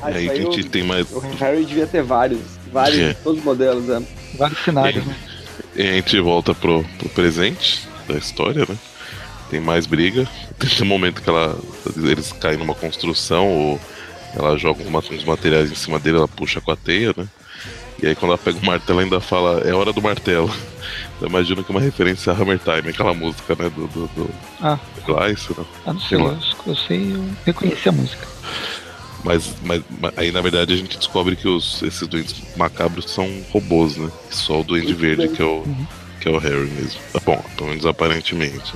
Ah, 0.00 0.10
e 0.10 0.14
aí 0.14 0.30
aí 0.30 0.36
gente 0.42 0.60
o, 0.60 0.68
tem 0.68 0.82
mais. 0.82 1.10
o 1.12 1.20
Harry 1.40 1.64
devia 1.64 1.86
ter 1.86 2.02
vários. 2.02 2.40
Vários, 2.72 2.98
É. 3.00 3.14
todos 3.14 3.38
os 3.40 3.44
modelos, 3.44 3.84
né? 3.84 4.02
Vários 4.38 4.58
cenários, 4.64 5.04
né? 5.04 5.14
E 5.76 5.82
a 5.82 5.92
gente 5.94 6.18
volta 6.20 6.54
pro, 6.54 6.84
pro 6.98 7.08
presente 7.10 7.86
da 8.08 8.14
história, 8.16 8.64
né? 8.68 8.76
Tem 9.50 9.60
mais 9.60 9.86
briga. 9.86 10.26
Tem 10.58 10.82
um 10.82 10.86
momento 10.86 11.20
que 11.22 11.28
ela, 11.28 11.58
eles 11.96 12.32
caem 12.32 12.56
numa 12.58 12.74
construção, 12.74 13.46
ou 13.48 13.80
ela 14.34 14.56
joga 14.56 14.82
uma- 14.84 15.00
uns 15.00 15.24
materiais 15.24 15.70
em 15.70 15.74
cima 15.74 15.98
dele, 15.98 16.16
ela 16.18 16.28
puxa 16.28 16.60
com 16.60 16.70
a 16.70 16.76
teia, 16.76 17.12
né? 17.16 17.26
E 18.02 18.06
aí 18.08 18.14
quando 18.16 18.32
ela 18.32 18.38
pega 18.38 18.58
o 18.58 18.66
martelo 18.66 18.98
ainda 18.98 19.20
fala, 19.20 19.60
é 19.60 19.72
hora 19.72 19.92
do 19.92 20.02
martelo. 20.02 20.52
Eu 21.20 21.28
imagino 21.28 21.62
que 21.62 21.70
é 21.70 21.74
uma 21.74 21.80
referência 21.80 22.32
a 22.32 22.36
Hammer 22.36 22.58
Time, 22.58 22.88
aquela 22.90 23.14
música, 23.14 23.54
né? 23.54 23.70
Do, 23.70 23.86
do, 23.86 24.06
do 24.08 24.30
Ah. 24.60 24.76
Né? 25.06 25.64
Ah, 25.86 25.92
não 25.92 26.00
sei, 26.00 26.08
Sei 26.08 26.18
lá. 26.18 26.32
eu, 26.32 26.72
eu 26.72 26.76
sei, 26.76 27.12
eu 27.14 27.24
reconheci 27.46 27.88
a 27.88 27.92
música. 27.92 28.26
Mas, 29.24 29.54
mas, 29.64 29.82
mas 30.00 30.12
aí 30.18 30.32
na 30.32 30.40
verdade 30.40 30.72
a 30.72 30.76
gente 30.76 30.98
descobre 30.98 31.36
que 31.36 31.46
os, 31.46 31.80
esses 31.82 32.08
doentes 32.08 32.42
macabros 32.56 33.08
são 33.08 33.28
robôs, 33.52 33.96
né? 33.96 34.10
Só 34.30 34.60
o 34.60 34.64
Duende 34.64 34.88
Muito 34.88 34.98
Verde 35.00 35.28
que 35.28 35.40
é 35.40 35.44
o, 35.44 35.58
Uhum. 35.64 35.86
que 36.20 36.28
é 36.28 36.30
o 36.32 36.38
Harry 36.38 36.68
mesmo. 36.70 37.00
Tá 37.12 37.20
bom, 37.24 37.40
pelo 37.56 37.70
menos 37.70 37.86
aparentemente. 37.86 38.74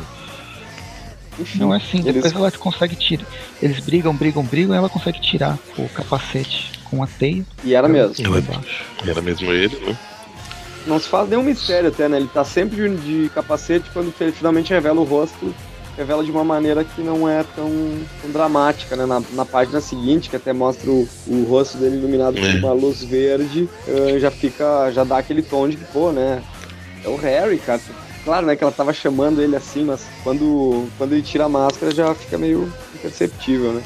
Enfim, 1.38 1.58
Não 1.58 1.74
é 1.74 1.76
assim, 1.76 1.98
eles- 2.00 2.14
depois 2.14 2.32
ela 2.32 2.50
consegue 2.52 2.96
tirar. 2.96 3.26
Eles 3.62 3.80
brigam, 3.80 4.14
brigam, 4.14 4.42
brigam 4.42 4.74
e 4.74 4.78
ela 4.78 4.88
consegue 4.88 5.20
tirar 5.20 5.58
o 5.76 5.88
capacete 5.88 6.72
com 6.84 7.02
a 7.02 7.06
teia. 7.06 7.44
E 7.64 7.74
era 7.74 7.88
mesmo. 7.88 8.14
e. 8.18 9.08
Era 9.10 9.20
mesmo 9.20 9.52
ele, 9.52 9.76
né? 9.86 9.96
não 10.86 11.00
se 11.00 11.08
faz 11.08 11.28
nenhum 11.28 11.42
mistério 11.42 11.88
até, 11.88 12.08
né? 12.08 12.16
Ele 12.16 12.30
tá 12.32 12.44
sempre 12.44 12.88
de, 12.88 13.24
de 13.24 13.28
capacete 13.30 13.90
quando 13.92 14.14
ele 14.20 14.30
finalmente 14.30 14.72
revela 14.72 15.00
o 15.00 15.04
rosto 15.04 15.52
revela 15.96 16.22
de 16.22 16.30
uma 16.30 16.44
maneira 16.44 16.84
que 16.84 17.00
não 17.00 17.28
é 17.28 17.42
tão, 17.42 17.70
tão 18.20 18.30
dramática, 18.30 18.94
né? 18.94 19.06
Na, 19.06 19.22
na, 19.32 19.44
página 19.44 19.80
seguinte, 19.80 20.28
que 20.28 20.36
até 20.36 20.52
mostra 20.52 20.90
o, 20.90 21.08
o 21.26 21.44
rosto 21.44 21.78
dele 21.78 21.96
iluminado 21.96 22.34
por 22.34 22.54
uma 22.56 22.72
luz 22.72 23.02
verde, 23.02 23.68
uh, 23.88 24.18
já 24.18 24.30
fica, 24.30 24.90
já 24.92 25.04
dá 25.04 25.18
aquele 25.18 25.42
tom 25.42 25.68
de 25.68 25.76
que, 25.76 25.84
pô, 25.86 26.12
né? 26.12 26.42
É 27.02 27.08
o 27.08 27.16
Harry, 27.16 27.58
cara. 27.58 27.80
Claro, 28.26 28.44
né, 28.44 28.56
que 28.56 28.64
ela 28.64 28.72
tava 28.72 28.92
chamando 28.92 29.40
ele 29.40 29.54
assim, 29.54 29.84
mas 29.84 30.04
quando, 30.24 30.88
quando 30.98 31.12
ele 31.12 31.22
tira 31.22 31.44
a 31.44 31.48
máscara 31.48 31.94
já 31.94 32.12
fica 32.12 32.36
meio 32.36 32.72
imperceptível, 32.92 33.72
né? 33.72 33.80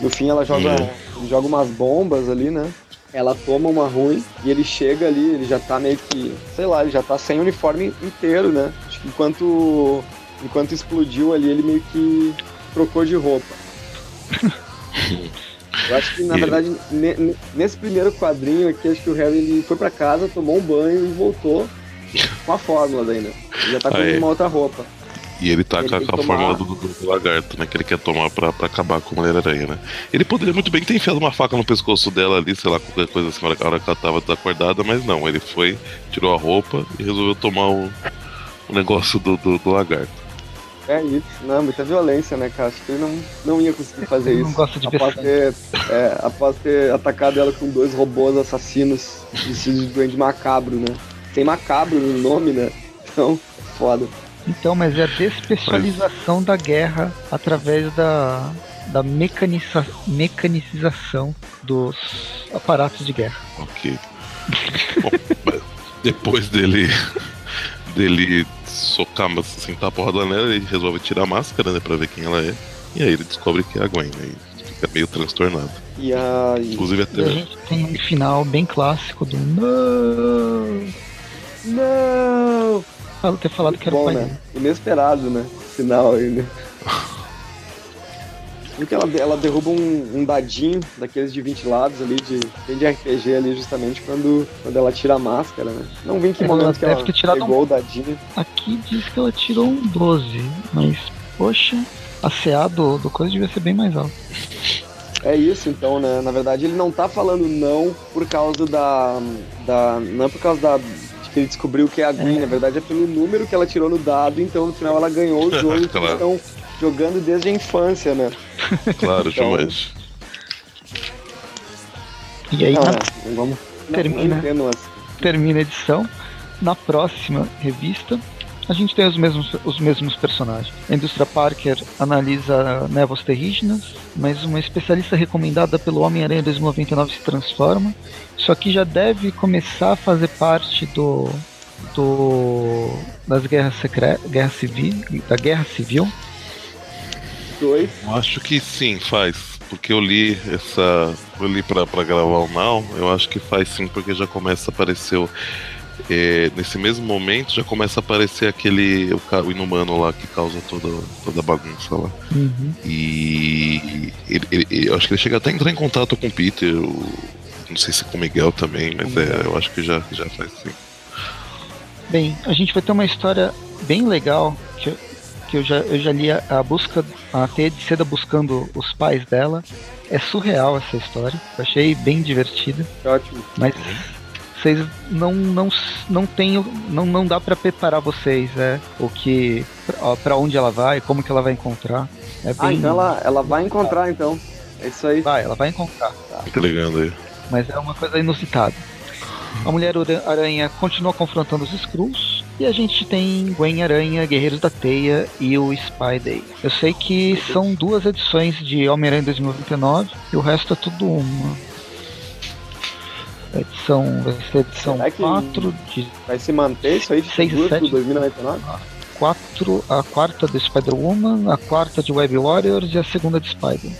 No 0.00 0.08
fim 0.08 0.30
ela 0.30 0.46
joga, 0.46 0.70
uhum. 0.70 1.28
joga 1.28 1.46
umas 1.46 1.68
bombas 1.68 2.26
ali, 2.30 2.50
né? 2.50 2.72
Ela 3.12 3.34
toma 3.34 3.68
uma 3.68 3.86
ruim 3.86 4.24
e 4.42 4.50
ele 4.50 4.64
chega 4.64 5.06
ali, 5.06 5.34
ele 5.34 5.44
já 5.44 5.58
tá 5.58 5.78
meio 5.78 5.98
que, 5.98 6.34
sei 6.56 6.64
lá, 6.64 6.80
ele 6.80 6.90
já 6.90 7.02
tá 7.02 7.18
sem 7.18 7.38
uniforme 7.38 7.92
inteiro, 8.02 8.48
né? 8.48 8.72
Acho 8.86 8.98
que 8.98 9.08
enquanto 9.08 10.02
enquanto 10.42 10.72
explodiu 10.72 11.34
ali, 11.34 11.50
ele 11.50 11.62
meio 11.62 11.82
que 11.92 12.34
trocou 12.72 13.04
de 13.04 13.14
roupa. 13.14 13.54
Eu 15.90 15.96
acho 15.96 16.16
que, 16.16 16.22
na 16.22 16.36
verdade, 16.36 16.74
nesse 17.54 17.76
primeiro 17.76 18.10
quadrinho 18.12 18.70
aqui, 18.70 18.88
acho 18.88 19.02
que 19.02 19.10
o 19.10 19.14
Harry 19.14 19.36
ele 19.36 19.62
foi 19.62 19.76
para 19.76 19.90
casa, 19.90 20.30
tomou 20.32 20.56
um 20.56 20.60
banho 20.60 21.04
e 21.04 21.12
voltou 21.12 21.68
com 22.44 22.52
a 22.52 22.58
fórmula 22.58 23.04
né? 23.04 23.18
Ele 23.18 23.34
já 23.72 23.78
tá 23.80 23.90
com 23.90 24.18
uma 24.18 24.26
outra 24.26 24.46
roupa. 24.46 24.84
E 25.40 25.50
ele 25.50 25.64
tá 25.64 25.80
ele 25.80 25.88
com 25.88 25.96
a, 25.96 26.00
tomar... 26.00 26.22
fórmula 26.22 26.54
do, 26.54 26.64
do, 26.64 26.88
do, 26.88 27.06
lagarto, 27.08 27.58
né? 27.58 27.66
Que 27.66 27.76
ele 27.76 27.84
quer 27.84 27.98
tomar 27.98 28.30
pra, 28.30 28.52
pra 28.52 28.66
acabar 28.66 29.00
com 29.00 29.16
a 29.16 29.22
mulher-aranha, 29.22 29.66
né? 29.66 29.78
Ele 30.12 30.24
poderia 30.24 30.54
muito 30.54 30.70
bem 30.70 30.84
ter 30.84 30.94
enfiado 30.94 31.18
uma 31.18 31.32
faca 31.32 31.56
no 31.56 31.64
pescoço 31.64 32.12
dela 32.12 32.38
ali, 32.38 32.54
sei 32.54 32.70
lá, 32.70 32.78
qualquer 32.78 33.12
coisa 33.12 33.28
assim, 33.28 33.40
na 33.42 33.66
hora 33.66 33.80
que 33.80 33.90
ela 33.90 33.96
tava 33.96 34.20
desacordada, 34.20 34.84
mas 34.84 35.04
não, 35.04 35.28
ele 35.28 35.40
foi, 35.40 35.76
tirou 36.12 36.32
a 36.32 36.38
roupa 36.38 36.86
e 36.96 37.02
resolveu 37.02 37.34
tomar 37.34 37.68
o, 37.70 37.90
o 38.68 38.72
negócio 38.72 39.18
do, 39.18 39.36
do, 39.36 39.58
do 39.58 39.70
lagarto. 39.70 40.22
É 40.88 41.02
isso, 41.02 41.24
não, 41.44 41.62
muita 41.62 41.84
violência, 41.84 42.36
né, 42.36 42.50
cara? 42.56 42.68
Acho 42.68 42.80
que 42.82 42.92
ele 42.92 43.00
não, 43.00 43.18
não 43.44 43.60
ia 43.60 43.72
conseguir 43.72 44.06
fazer 44.06 44.34
isso. 44.34 44.44
Não 44.44 44.52
gosta 44.52 44.78
de 44.78 44.86
após 44.86 45.14
ter, 45.14 45.54
é, 45.90 46.18
após 46.20 46.56
ter 46.56 46.92
atacado 46.92 47.40
ela 47.40 47.52
com 47.52 47.68
dois 47.68 47.94
robôs 47.94 48.36
assassinos 48.36 49.18
vestidos 49.32 49.80
de 49.80 49.86
duende 49.86 50.16
macabro, 50.16 50.76
né? 50.76 50.94
Tem 51.34 51.44
macabro 51.44 51.98
no 51.98 52.18
nome, 52.18 52.52
né? 52.52 52.70
Então, 53.10 53.38
foda. 53.78 54.06
Então, 54.46 54.74
mas 54.74 54.98
é 54.98 55.04
a 55.04 55.06
despecialização 55.06 56.36
mas... 56.36 56.44
da 56.44 56.56
guerra 56.56 57.12
através 57.30 57.94
da, 57.94 58.52
da 58.88 59.02
mecaniza, 59.02 59.86
mecanização 60.06 61.34
dos 61.62 61.96
aparatos 62.52 63.06
de 63.06 63.12
guerra. 63.12 63.40
Ok. 63.58 63.98
Bom, 65.00 65.10
depois 66.02 66.48
dele 66.48 66.88
dele 67.94 68.46
socar, 68.66 69.28
sentar 69.42 69.88
a 69.88 69.92
porra 69.92 70.24
nela, 70.24 70.54
ele 70.54 70.66
resolve 70.66 70.98
tirar 70.98 71.22
a 71.22 71.26
máscara, 71.26 71.72
né, 71.72 71.80
pra 71.80 71.96
ver 71.96 72.08
quem 72.08 72.24
ela 72.24 72.40
é. 72.40 72.54
E 72.94 73.02
aí 73.02 73.08
ele 73.08 73.24
descobre 73.24 73.62
que 73.62 73.78
é 73.78 73.84
a 73.84 73.86
Gwen, 73.86 74.10
né? 74.18 74.32
E 74.58 74.64
fica 74.64 74.88
meio 74.92 75.06
transtornado. 75.06 75.70
E 75.98 76.12
a... 76.12 76.54
Inclusive 76.58 77.02
até... 77.02 77.20
E 77.20 77.24
a 77.24 77.28
gente 77.28 77.56
tem 77.68 77.84
um 77.84 77.98
final 77.98 78.44
bem 78.44 78.64
clássico 78.64 79.24
do 79.24 79.36
Não! 79.36 81.11
Não! 81.64 82.84
Falo 83.20 83.36
ter 83.36 83.48
falado 83.48 83.74
Muito 83.74 83.82
que 83.82 83.88
era 83.88 83.96
bom, 83.96 84.04
pai 84.06 84.14
né? 84.14 84.38
Inesperado, 84.54 85.30
né? 85.30 85.46
Final 85.76 86.14
aí, 86.14 86.28
né? 86.28 86.46
Porque 88.76 88.94
ela, 88.94 89.08
ela 89.16 89.36
derruba 89.36 89.70
um, 89.70 90.10
um, 90.14 90.24
dadinho 90.24 90.80
daqueles 90.96 91.32
de 91.32 91.40
20 91.40 91.68
lados 91.68 92.00
ali, 92.00 92.16
de, 92.16 92.40
de 92.40 92.86
RPG 92.86 93.34
ali, 93.36 93.54
justamente 93.54 94.00
quando, 94.02 94.48
quando 94.62 94.76
ela 94.76 94.90
tira 94.90 95.14
a 95.14 95.18
máscara, 95.18 95.70
né? 95.70 95.86
Não 96.04 96.18
vi 96.18 96.28
em 96.28 96.32
que 96.32 96.44
momento 96.44 96.78
que 96.78 96.84
ela 96.84 97.34
pegou 97.34 97.60
um... 97.60 97.62
o 97.62 97.66
dadinho. 97.66 98.18
Aqui 98.34 98.80
diz 98.90 99.08
que 99.08 99.18
ela 99.18 99.30
tirou 99.30 99.66
um 99.66 99.86
12, 99.86 100.42
mas, 100.72 100.98
poxa, 101.38 101.78
a 102.22 102.30
CA 102.30 102.66
do, 102.66 102.98
do 102.98 103.10
coisa 103.10 103.30
devia 103.32 103.48
ser 103.48 103.60
bem 103.60 103.74
mais 103.74 103.96
alto. 103.96 104.12
É 105.22 105.36
isso, 105.36 105.68
então, 105.68 106.00
né? 106.00 106.20
Na 106.20 106.32
verdade, 106.32 106.64
ele 106.64 106.74
não 106.74 106.90
tá 106.90 107.08
falando 107.08 107.46
não 107.46 107.94
por 108.12 108.26
causa 108.26 108.66
da. 108.66 109.20
da 109.64 110.00
não 110.00 110.24
é 110.24 110.28
por 110.28 110.40
causa 110.40 110.60
da, 110.60 110.80
que 111.32 111.40
ele 111.40 111.46
descobriu 111.46 111.88
que 111.88 112.02
é 112.02 112.04
a 112.04 112.12
Gwen, 112.12 112.36
é. 112.36 112.40
na 112.40 112.46
verdade 112.46 112.78
é 112.78 112.80
pelo 112.80 113.06
número 113.06 113.46
que 113.46 113.54
ela 113.54 113.66
tirou 113.66 113.88
no 113.88 113.98
dado, 113.98 114.40
então 114.40 114.66
no 114.66 114.72
final 114.72 114.96
ela 114.96 115.10
ganhou 115.10 115.46
o 115.46 115.50
jogo. 115.58 115.88
claro. 115.88 116.14
Então 116.14 116.40
jogando 116.80 117.24
desde 117.24 117.48
a 117.48 117.52
infância, 117.52 118.14
né? 118.14 118.30
Claro, 118.98 119.28
então, 119.28 119.56
demais. 119.56 119.92
E 122.50 122.66
aí, 122.66 122.74
na... 122.74 122.98
vamos 123.34 123.56
termina, 123.92 124.42
termina 125.20 125.58
a 125.58 125.62
edição. 125.62 126.08
Na 126.60 126.76
próxima 126.76 127.48
revista, 127.60 128.20
a 128.68 128.72
gente 128.72 128.94
tem 128.94 129.06
os 129.06 129.16
mesmos, 129.16 129.54
os 129.64 129.80
mesmos 129.80 130.14
personagens. 130.16 130.72
A 130.88 130.94
indústria 130.94 131.26
Parker 131.26 131.82
analisa 131.98 132.86
névoas 132.88 133.22
terrígenas, 133.22 133.94
mas 134.14 134.44
uma 134.44 134.60
especialista 134.60 135.16
recomendada 135.16 135.78
pelo 135.78 136.00
Homem-Aranha 136.00 136.42
2099 136.42 137.12
se 137.12 137.18
transforma. 137.20 137.92
Isso 138.42 138.50
aqui 138.50 138.72
já 138.72 138.82
deve 138.82 139.30
começar 139.30 139.92
a 139.92 139.96
fazer 139.96 140.26
parte 140.26 140.84
do, 140.86 141.30
do 141.94 142.90
das 143.24 143.46
guerras 143.46 143.76
secretas, 143.76 144.28
guerra 144.28 144.50
civil, 144.50 144.94
da 145.28 145.36
guerra 145.36 145.64
civil, 145.64 146.10
2. 147.60 147.88
Acho 148.08 148.40
que 148.40 148.58
sim, 148.58 148.98
faz. 148.98 149.36
Porque 149.70 149.92
eu 149.92 150.00
li 150.00 150.36
essa. 150.52 151.14
Eu 151.40 151.46
li 151.46 151.62
pra, 151.62 151.86
pra 151.86 152.02
gravar 152.02 152.38
o 152.38 152.48
Now, 152.48 152.84
eu 152.96 153.12
acho 153.12 153.28
que 153.28 153.38
faz 153.38 153.68
sim, 153.68 153.86
porque 153.86 154.12
já 154.12 154.26
começa 154.26 154.72
a 154.72 154.74
aparecer. 154.74 155.16
O, 155.18 155.30
é, 156.10 156.50
nesse 156.56 156.78
mesmo 156.78 157.06
momento 157.06 157.54
já 157.54 157.62
começa 157.62 158.00
a 158.00 158.02
aparecer 158.02 158.48
aquele. 158.48 159.14
O, 159.14 159.20
o 159.46 159.50
inumano 159.52 160.00
lá 160.00 160.12
que 160.12 160.26
causa 160.26 160.60
toda, 160.68 160.88
toda 161.24 161.38
a 161.38 161.42
bagunça 161.44 161.94
lá. 161.94 162.10
Uhum. 162.34 162.74
E 162.84 164.12
ele, 164.28 164.48
ele, 164.50 164.66
eu 164.88 164.96
acho 164.96 165.06
que 165.06 165.14
ele 165.14 165.20
chega 165.22 165.36
até 165.36 165.50
a 165.50 165.52
entrar 165.52 165.70
em 165.70 165.76
contato 165.76 166.16
com 166.16 166.26
o 166.26 166.30
Peter. 166.30 166.74
O, 166.74 167.06
não 167.72 167.78
sei 167.78 167.92
se 167.92 168.04
com 168.04 168.16
o 168.16 168.20
Miguel 168.20 168.52
também, 168.52 168.94
mas 168.94 169.16
é, 169.16 169.42
eu 169.44 169.56
acho 169.56 169.70
que 169.70 169.82
já, 169.82 170.00
já 170.12 170.26
faz 170.30 170.50
sim. 170.62 170.70
Bem, 172.08 172.36
a 172.44 172.52
gente 172.52 172.72
vai 172.72 172.82
ter 172.82 172.92
uma 172.92 173.04
história 173.04 173.52
bem 173.86 174.06
legal 174.06 174.56
que 174.78 174.94
que 175.52 175.58
eu 175.58 175.62
já, 175.62 175.76
eu 175.80 176.00
já 176.00 176.10
li 176.10 176.32
a, 176.32 176.42
a 176.48 176.62
busca, 176.62 177.04
a 177.30 177.46
Teia 177.46 177.70
de 177.70 177.84
Seda 177.84 178.06
buscando 178.06 178.70
os 178.74 178.94
pais 178.94 179.22
dela. 179.26 179.62
É 180.10 180.18
surreal 180.18 180.78
essa 180.78 180.96
história. 180.96 181.38
Eu 181.58 181.62
achei 181.62 181.94
bem 181.94 182.22
divertida. 182.22 182.86
Ótimo. 183.04 183.44
Mas 183.58 183.74
vocês 184.56 184.86
não 185.10 185.34
não 185.34 185.68
não 186.08 186.24
tem 186.24 186.64
não 186.88 187.04
não 187.04 187.26
dá 187.26 187.38
para 187.38 187.54
preparar 187.54 188.00
vocês 188.00 188.50
é 188.56 188.80
o 188.98 189.08
que 189.10 189.66
para 190.22 190.36
onde 190.36 190.56
ela 190.56 190.70
vai 190.70 191.00
como 191.00 191.22
que 191.22 191.32
ela 191.32 191.42
vai 191.42 191.52
encontrar 191.52 192.08
é 192.44 192.50
ah, 192.50 192.54
bem... 192.54 192.56
ah 192.60 192.72
então 192.72 192.90
ela 192.90 193.20
ela 193.24 193.42
vai 193.42 193.64
encontrar 193.64 194.08
então 194.08 194.38
é 194.80 194.86
isso 194.86 195.04
aí 195.04 195.20
vai 195.20 195.42
ela 195.42 195.56
vai 195.56 195.70
encontrar 195.70 196.12
tá. 196.30 196.44
tá 196.48 196.60
ligando 196.60 197.00
aí 197.00 197.12
mas 197.52 197.70
é 197.70 197.78
uma 197.78 197.94
coisa 197.94 198.18
inusitada 198.18 198.74
a 199.64 199.70
mulher 199.70 199.94
aranha 200.26 200.68
continua 200.68 201.12
confrontando 201.12 201.62
os 201.62 201.72
Skrulls 201.72 202.42
e 202.58 202.66
a 202.66 202.72
gente 202.72 203.04
tem 203.04 203.52
Gwen 203.52 203.82
Aranha, 203.82 204.26
Guerreiros 204.26 204.58
da 204.58 204.68
Teia 204.68 205.28
e 205.40 205.56
o 205.56 205.72
Spy 205.72 206.18
Day. 206.22 206.44
Eu 206.64 206.70
sei 206.70 206.92
que 206.92 207.40
são 207.52 207.74
duas 207.74 208.04
edições 208.04 208.56
de 208.56 208.88
Homem-Aranha 208.88 209.22
2099 209.22 210.10
e 210.32 210.36
o 210.36 210.40
resto 210.40 210.72
é 210.72 210.76
tudo 210.76 211.06
uma. 211.06 211.56
A 213.54 213.60
edição, 213.60 214.22
vai 214.22 214.34
ser 214.50 214.58
a 214.58 214.60
edição 214.60 214.98
4 215.16 215.74
de. 215.94 216.08
Vai 216.26 216.38
se 216.38 216.52
manter 216.52 216.96
isso 216.96 217.12
aí 217.12 217.20
de 217.20 217.30
6 217.30 217.52
e 217.52 217.68
7 217.68 217.90
2099? 217.90 218.60
Quatro, 219.18 219.84
a 219.88 220.02
quarta 220.02 220.48
de 220.48 220.58
Spider-Woman, 220.58 221.52
a 221.52 221.56
quarta 221.56 222.02
de 222.02 222.10
Web 222.10 222.36
Warriors 222.38 222.92
e 222.92 222.98
a 222.98 223.04
segunda 223.04 223.38
de 223.38 223.50
Spider. 223.50 223.92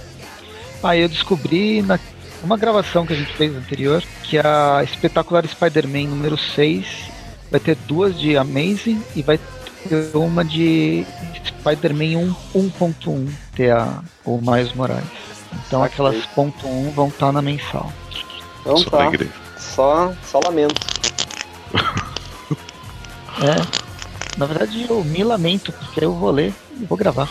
Aí 0.82 1.00
eu 1.00 1.09
descobri 1.09 1.80
na 1.82 1.96
uma 2.43 2.57
gravação 2.57 3.07
que 3.07 3.12
a 3.12 3.16
gente 3.16 3.32
fez 3.34 3.54
anterior 3.54 4.03
que 4.25 4.38
a 4.38 4.83
espetacular 4.84 5.46
Spider-Man 5.46 6.08
número 6.08 6.37
6 6.37 6.87
vai 7.50 7.61
ter 7.61 7.76
duas 7.87 8.18
de 8.18 8.37
Amazing 8.37 9.03
e 9.14 9.22
vai 9.22 9.38
ter 9.38 10.16
uma 10.16 10.45
de 10.45 11.07
Spider-Man 11.45 12.34
1.1, 12.54 13.29
ter 13.54 13.71
a, 13.71 14.03
o 14.25 14.41
Miles 14.41 14.72
Morales. 14.75 15.04
Então 15.66 15.80
okay. 15.80 15.92
aquelas 15.92 16.26
ponto 16.26 16.66
.1 16.66 16.91
vão 16.92 17.08
estar 17.08 17.26
tá 17.26 17.33
na 17.33 17.42
mensal. 17.42 17.92
Então 18.61 18.76
só 18.79 18.91
tá. 18.91 19.11
Só, 19.58 20.14
só 20.25 20.41
lamento. 20.41 20.80
é. 23.42 23.83
Na 24.38 24.46
verdade 24.46 24.87
eu 24.88 25.04
me 25.04 25.22
lamento, 25.22 25.72
porque 25.72 26.04
eu 26.04 26.14
vou 26.14 26.30
ler 26.30 26.54
e 26.80 26.84
vou 26.84 26.96
gravar. 26.96 27.29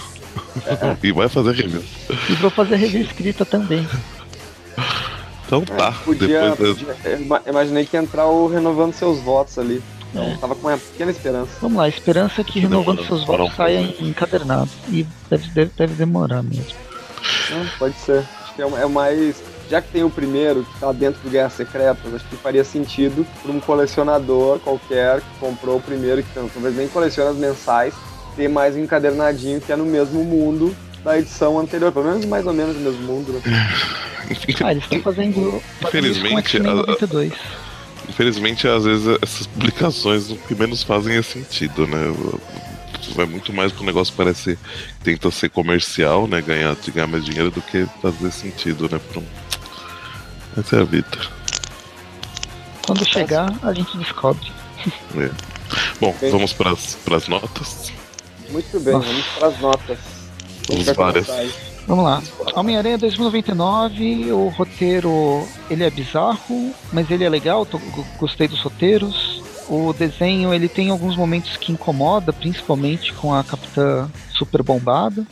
É. 0.66 0.98
e 1.08 1.12
vai 1.12 1.28
fazer 1.28 1.54
review. 1.54 1.84
E 2.30 2.34
vou 2.34 2.52
fazer 2.52 2.76
review 2.76 3.02
escrita 3.02 3.44
também. 3.44 3.88
Então 5.52 5.66
tá. 5.66 5.90
É, 5.90 6.06
podia, 6.06 6.50
Depois 6.52 6.78
podia, 6.78 7.42
imaginei 7.46 7.86
que 7.86 7.98
ia 7.98 8.02
entrar 8.02 8.26
o 8.26 8.48
renovando 8.48 8.94
seus 8.94 9.20
votos 9.20 9.60
ali. 9.60 9.84
É. 10.16 10.38
Tava 10.38 10.56
com 10.56 10.68
uma 10.68 10.78
pequena 10.78 11.12
esperança. 11.12 11.52
Vamos 11.62 11.78
lá, 11.78 11.84
a 11.84 11.90
esperança 11.90 12.40
é 12.40 12.44
que 12.44 12.60
renovando 12.60 13.06
seus 13.06 13.26
votos 13.26 13.54
saia 13.56 13.82
encadernado. 14.00 14.70
E 14.88 15.06
deve, 15.30 15.50
deve, 15.50 15.72
deve 15.78 15.94
demorar 15.96 16.42
mesmo. 16.42 16.74
Não, 17.50 17.66
pode 17.78 17.96
ser. 17.96 18.26
Acho 18.44 18.54
que 18.56 18.62
é, 18.62 18.66
é 18.66 18.86
mais. 18.86 19.44
já 19.70 19.82
que 19.82 19.90
tem 19.90 20.04
o 20.06 20.10
primeiro 20.10 20.64
que 20.64 20.80
tá 20.80 20.92
dentro 20.94 21.22
do 21.22 21.30
Guerra 21.30 21.50
Secretas, 21.50 22.14
acho 22.14 22.26
que 22.26 22.38
faria 22.38 22.64
sentido 22.64 23.28
para 23.42 23.52
um 23.52 23.60
colecionador 23.60 24.60
qualquer 24.60 25.20
que 25.20 25.40
comprou 25.40 25.78
o 25.78 25.82
primeiro, 25.82 26.24
que 26.24 26.30
talvez 26.34 26.76
nem 26.76 26.88
coleciona 26.88 27.32
as 27.32 27.38
mensais, 27.38 27.94
ter 28.38 28.48
mais 28.48 28.76
um 28.76 28.80
encadernadinho 28.80 29.60
que 29.60 29.72
é 29.72 29.76
no 29.76 29.86
mesmo 29.86 30.24
mundo 30.24 30.74
da 31.04 31.18
edição 31.18 31.60
anterior, 31.60 31.92
pelo 31.92 32.06
menos 32.06 32.26
mais 32.26 32.46
ou 32.46 32.54
menos 32.54 32.76
no 32.76 32.82
mesmo 32.82 33.02
mundo. 33.02 33.34
Né? 33.34 33.42
ah, 34.64 34.72
eles 34.72 34.84
estão 34.84 35.02
fazendo, 35.02 35.62
Infelizmente, 35.82 36.58
fazendo 36.60 37.34
Infelizmente, 38.10 38.68
às 38.68 38.84
vezes 38.84 39.08
essas 39.22 39.48
publicações 39.48 40.30
o 40.30 40.36
que 40.36 40.56
menos 40.56 40.84
fazem 40.84 41.18
é 41.18 41.22
sentido, 41.22 41.88
né? 41.88 42.14
Vai 43.16 43.26
muito 43.26 43.52
mais 43.52 43.72
pro 43.72 43.84
negócio 43.84 44.14
parecer 44.14 44.58
tenta 45.04 45.32
ser 45.32 45.50
comercial, 45.50 46.28
né? 46.28 46.42
Ganhar, 46.42 46.76
de 46.76 46.92
ganhar 46.92 47.08
mais 47.08 47.26
dinheiro 47.26 47.50
do 47.50 47.62
que 47.62 47.88
fazer 48.02 48.32
sentido, 48.32 48.90
né? 48.92 49.00
Pra 49.12 49.22
Essa 50.58 50.78
é 50.78 50.82
a 50.82 50.84
vida. 50.84 51.18
Quando 52.86 53.06
chegar, 53.06 53.54
a 53.64 53.74
gente 53.74 53.98
descobre. 53.98 54.52
É. 55.16 55.30
Bom, 56.00 56.16
vamos 56.32 56.54
para 56.54 56.72
as 56.72 57.28
notas. 57.28 57.92
Muito 58.50 58.80
bem, 58.80 58.94
Nossa. 58.94 59.08
vamos 59.08 59.26
para 59.26 59.48
as 59.48 59.60
notas. 59.60 60.21
Vamos 60.68 60.86
várias. 60.96 61.28
Vamos 61.88 62.06
lá. 62.06 62.22
Homem-Aranha 62.56 62.98
2099, 62.98 64.32
o 64.32 64.50
roteiro 64.50 65.48
ele 65.70 65.84
é 65.84 65.90
bizarro, 65.90 66.74
mas 66.92 67.10
ele 67.10 67.24
é 67.24 67.30
legal, 67.30 67.66
tô, 67.66 67.80
gostei 68.18 68.48
dos 68.48 68.62
roteiros. 68.62 69.42
O 69.68 69.94
desenho 69.94 70.54
ele 70.54 70.68
tem 70.68 70.90
alguns 70.90 71.16
momentos 71.16 71.56
que 71.58 71.72
incomoda, 71.72 72.34
principalmente 72.34 73.14
com 73.14 73.34
a 73.34 73.44
Capitã 73.44 74.10
super 74.34 74.62
bombada. 74.62 75.26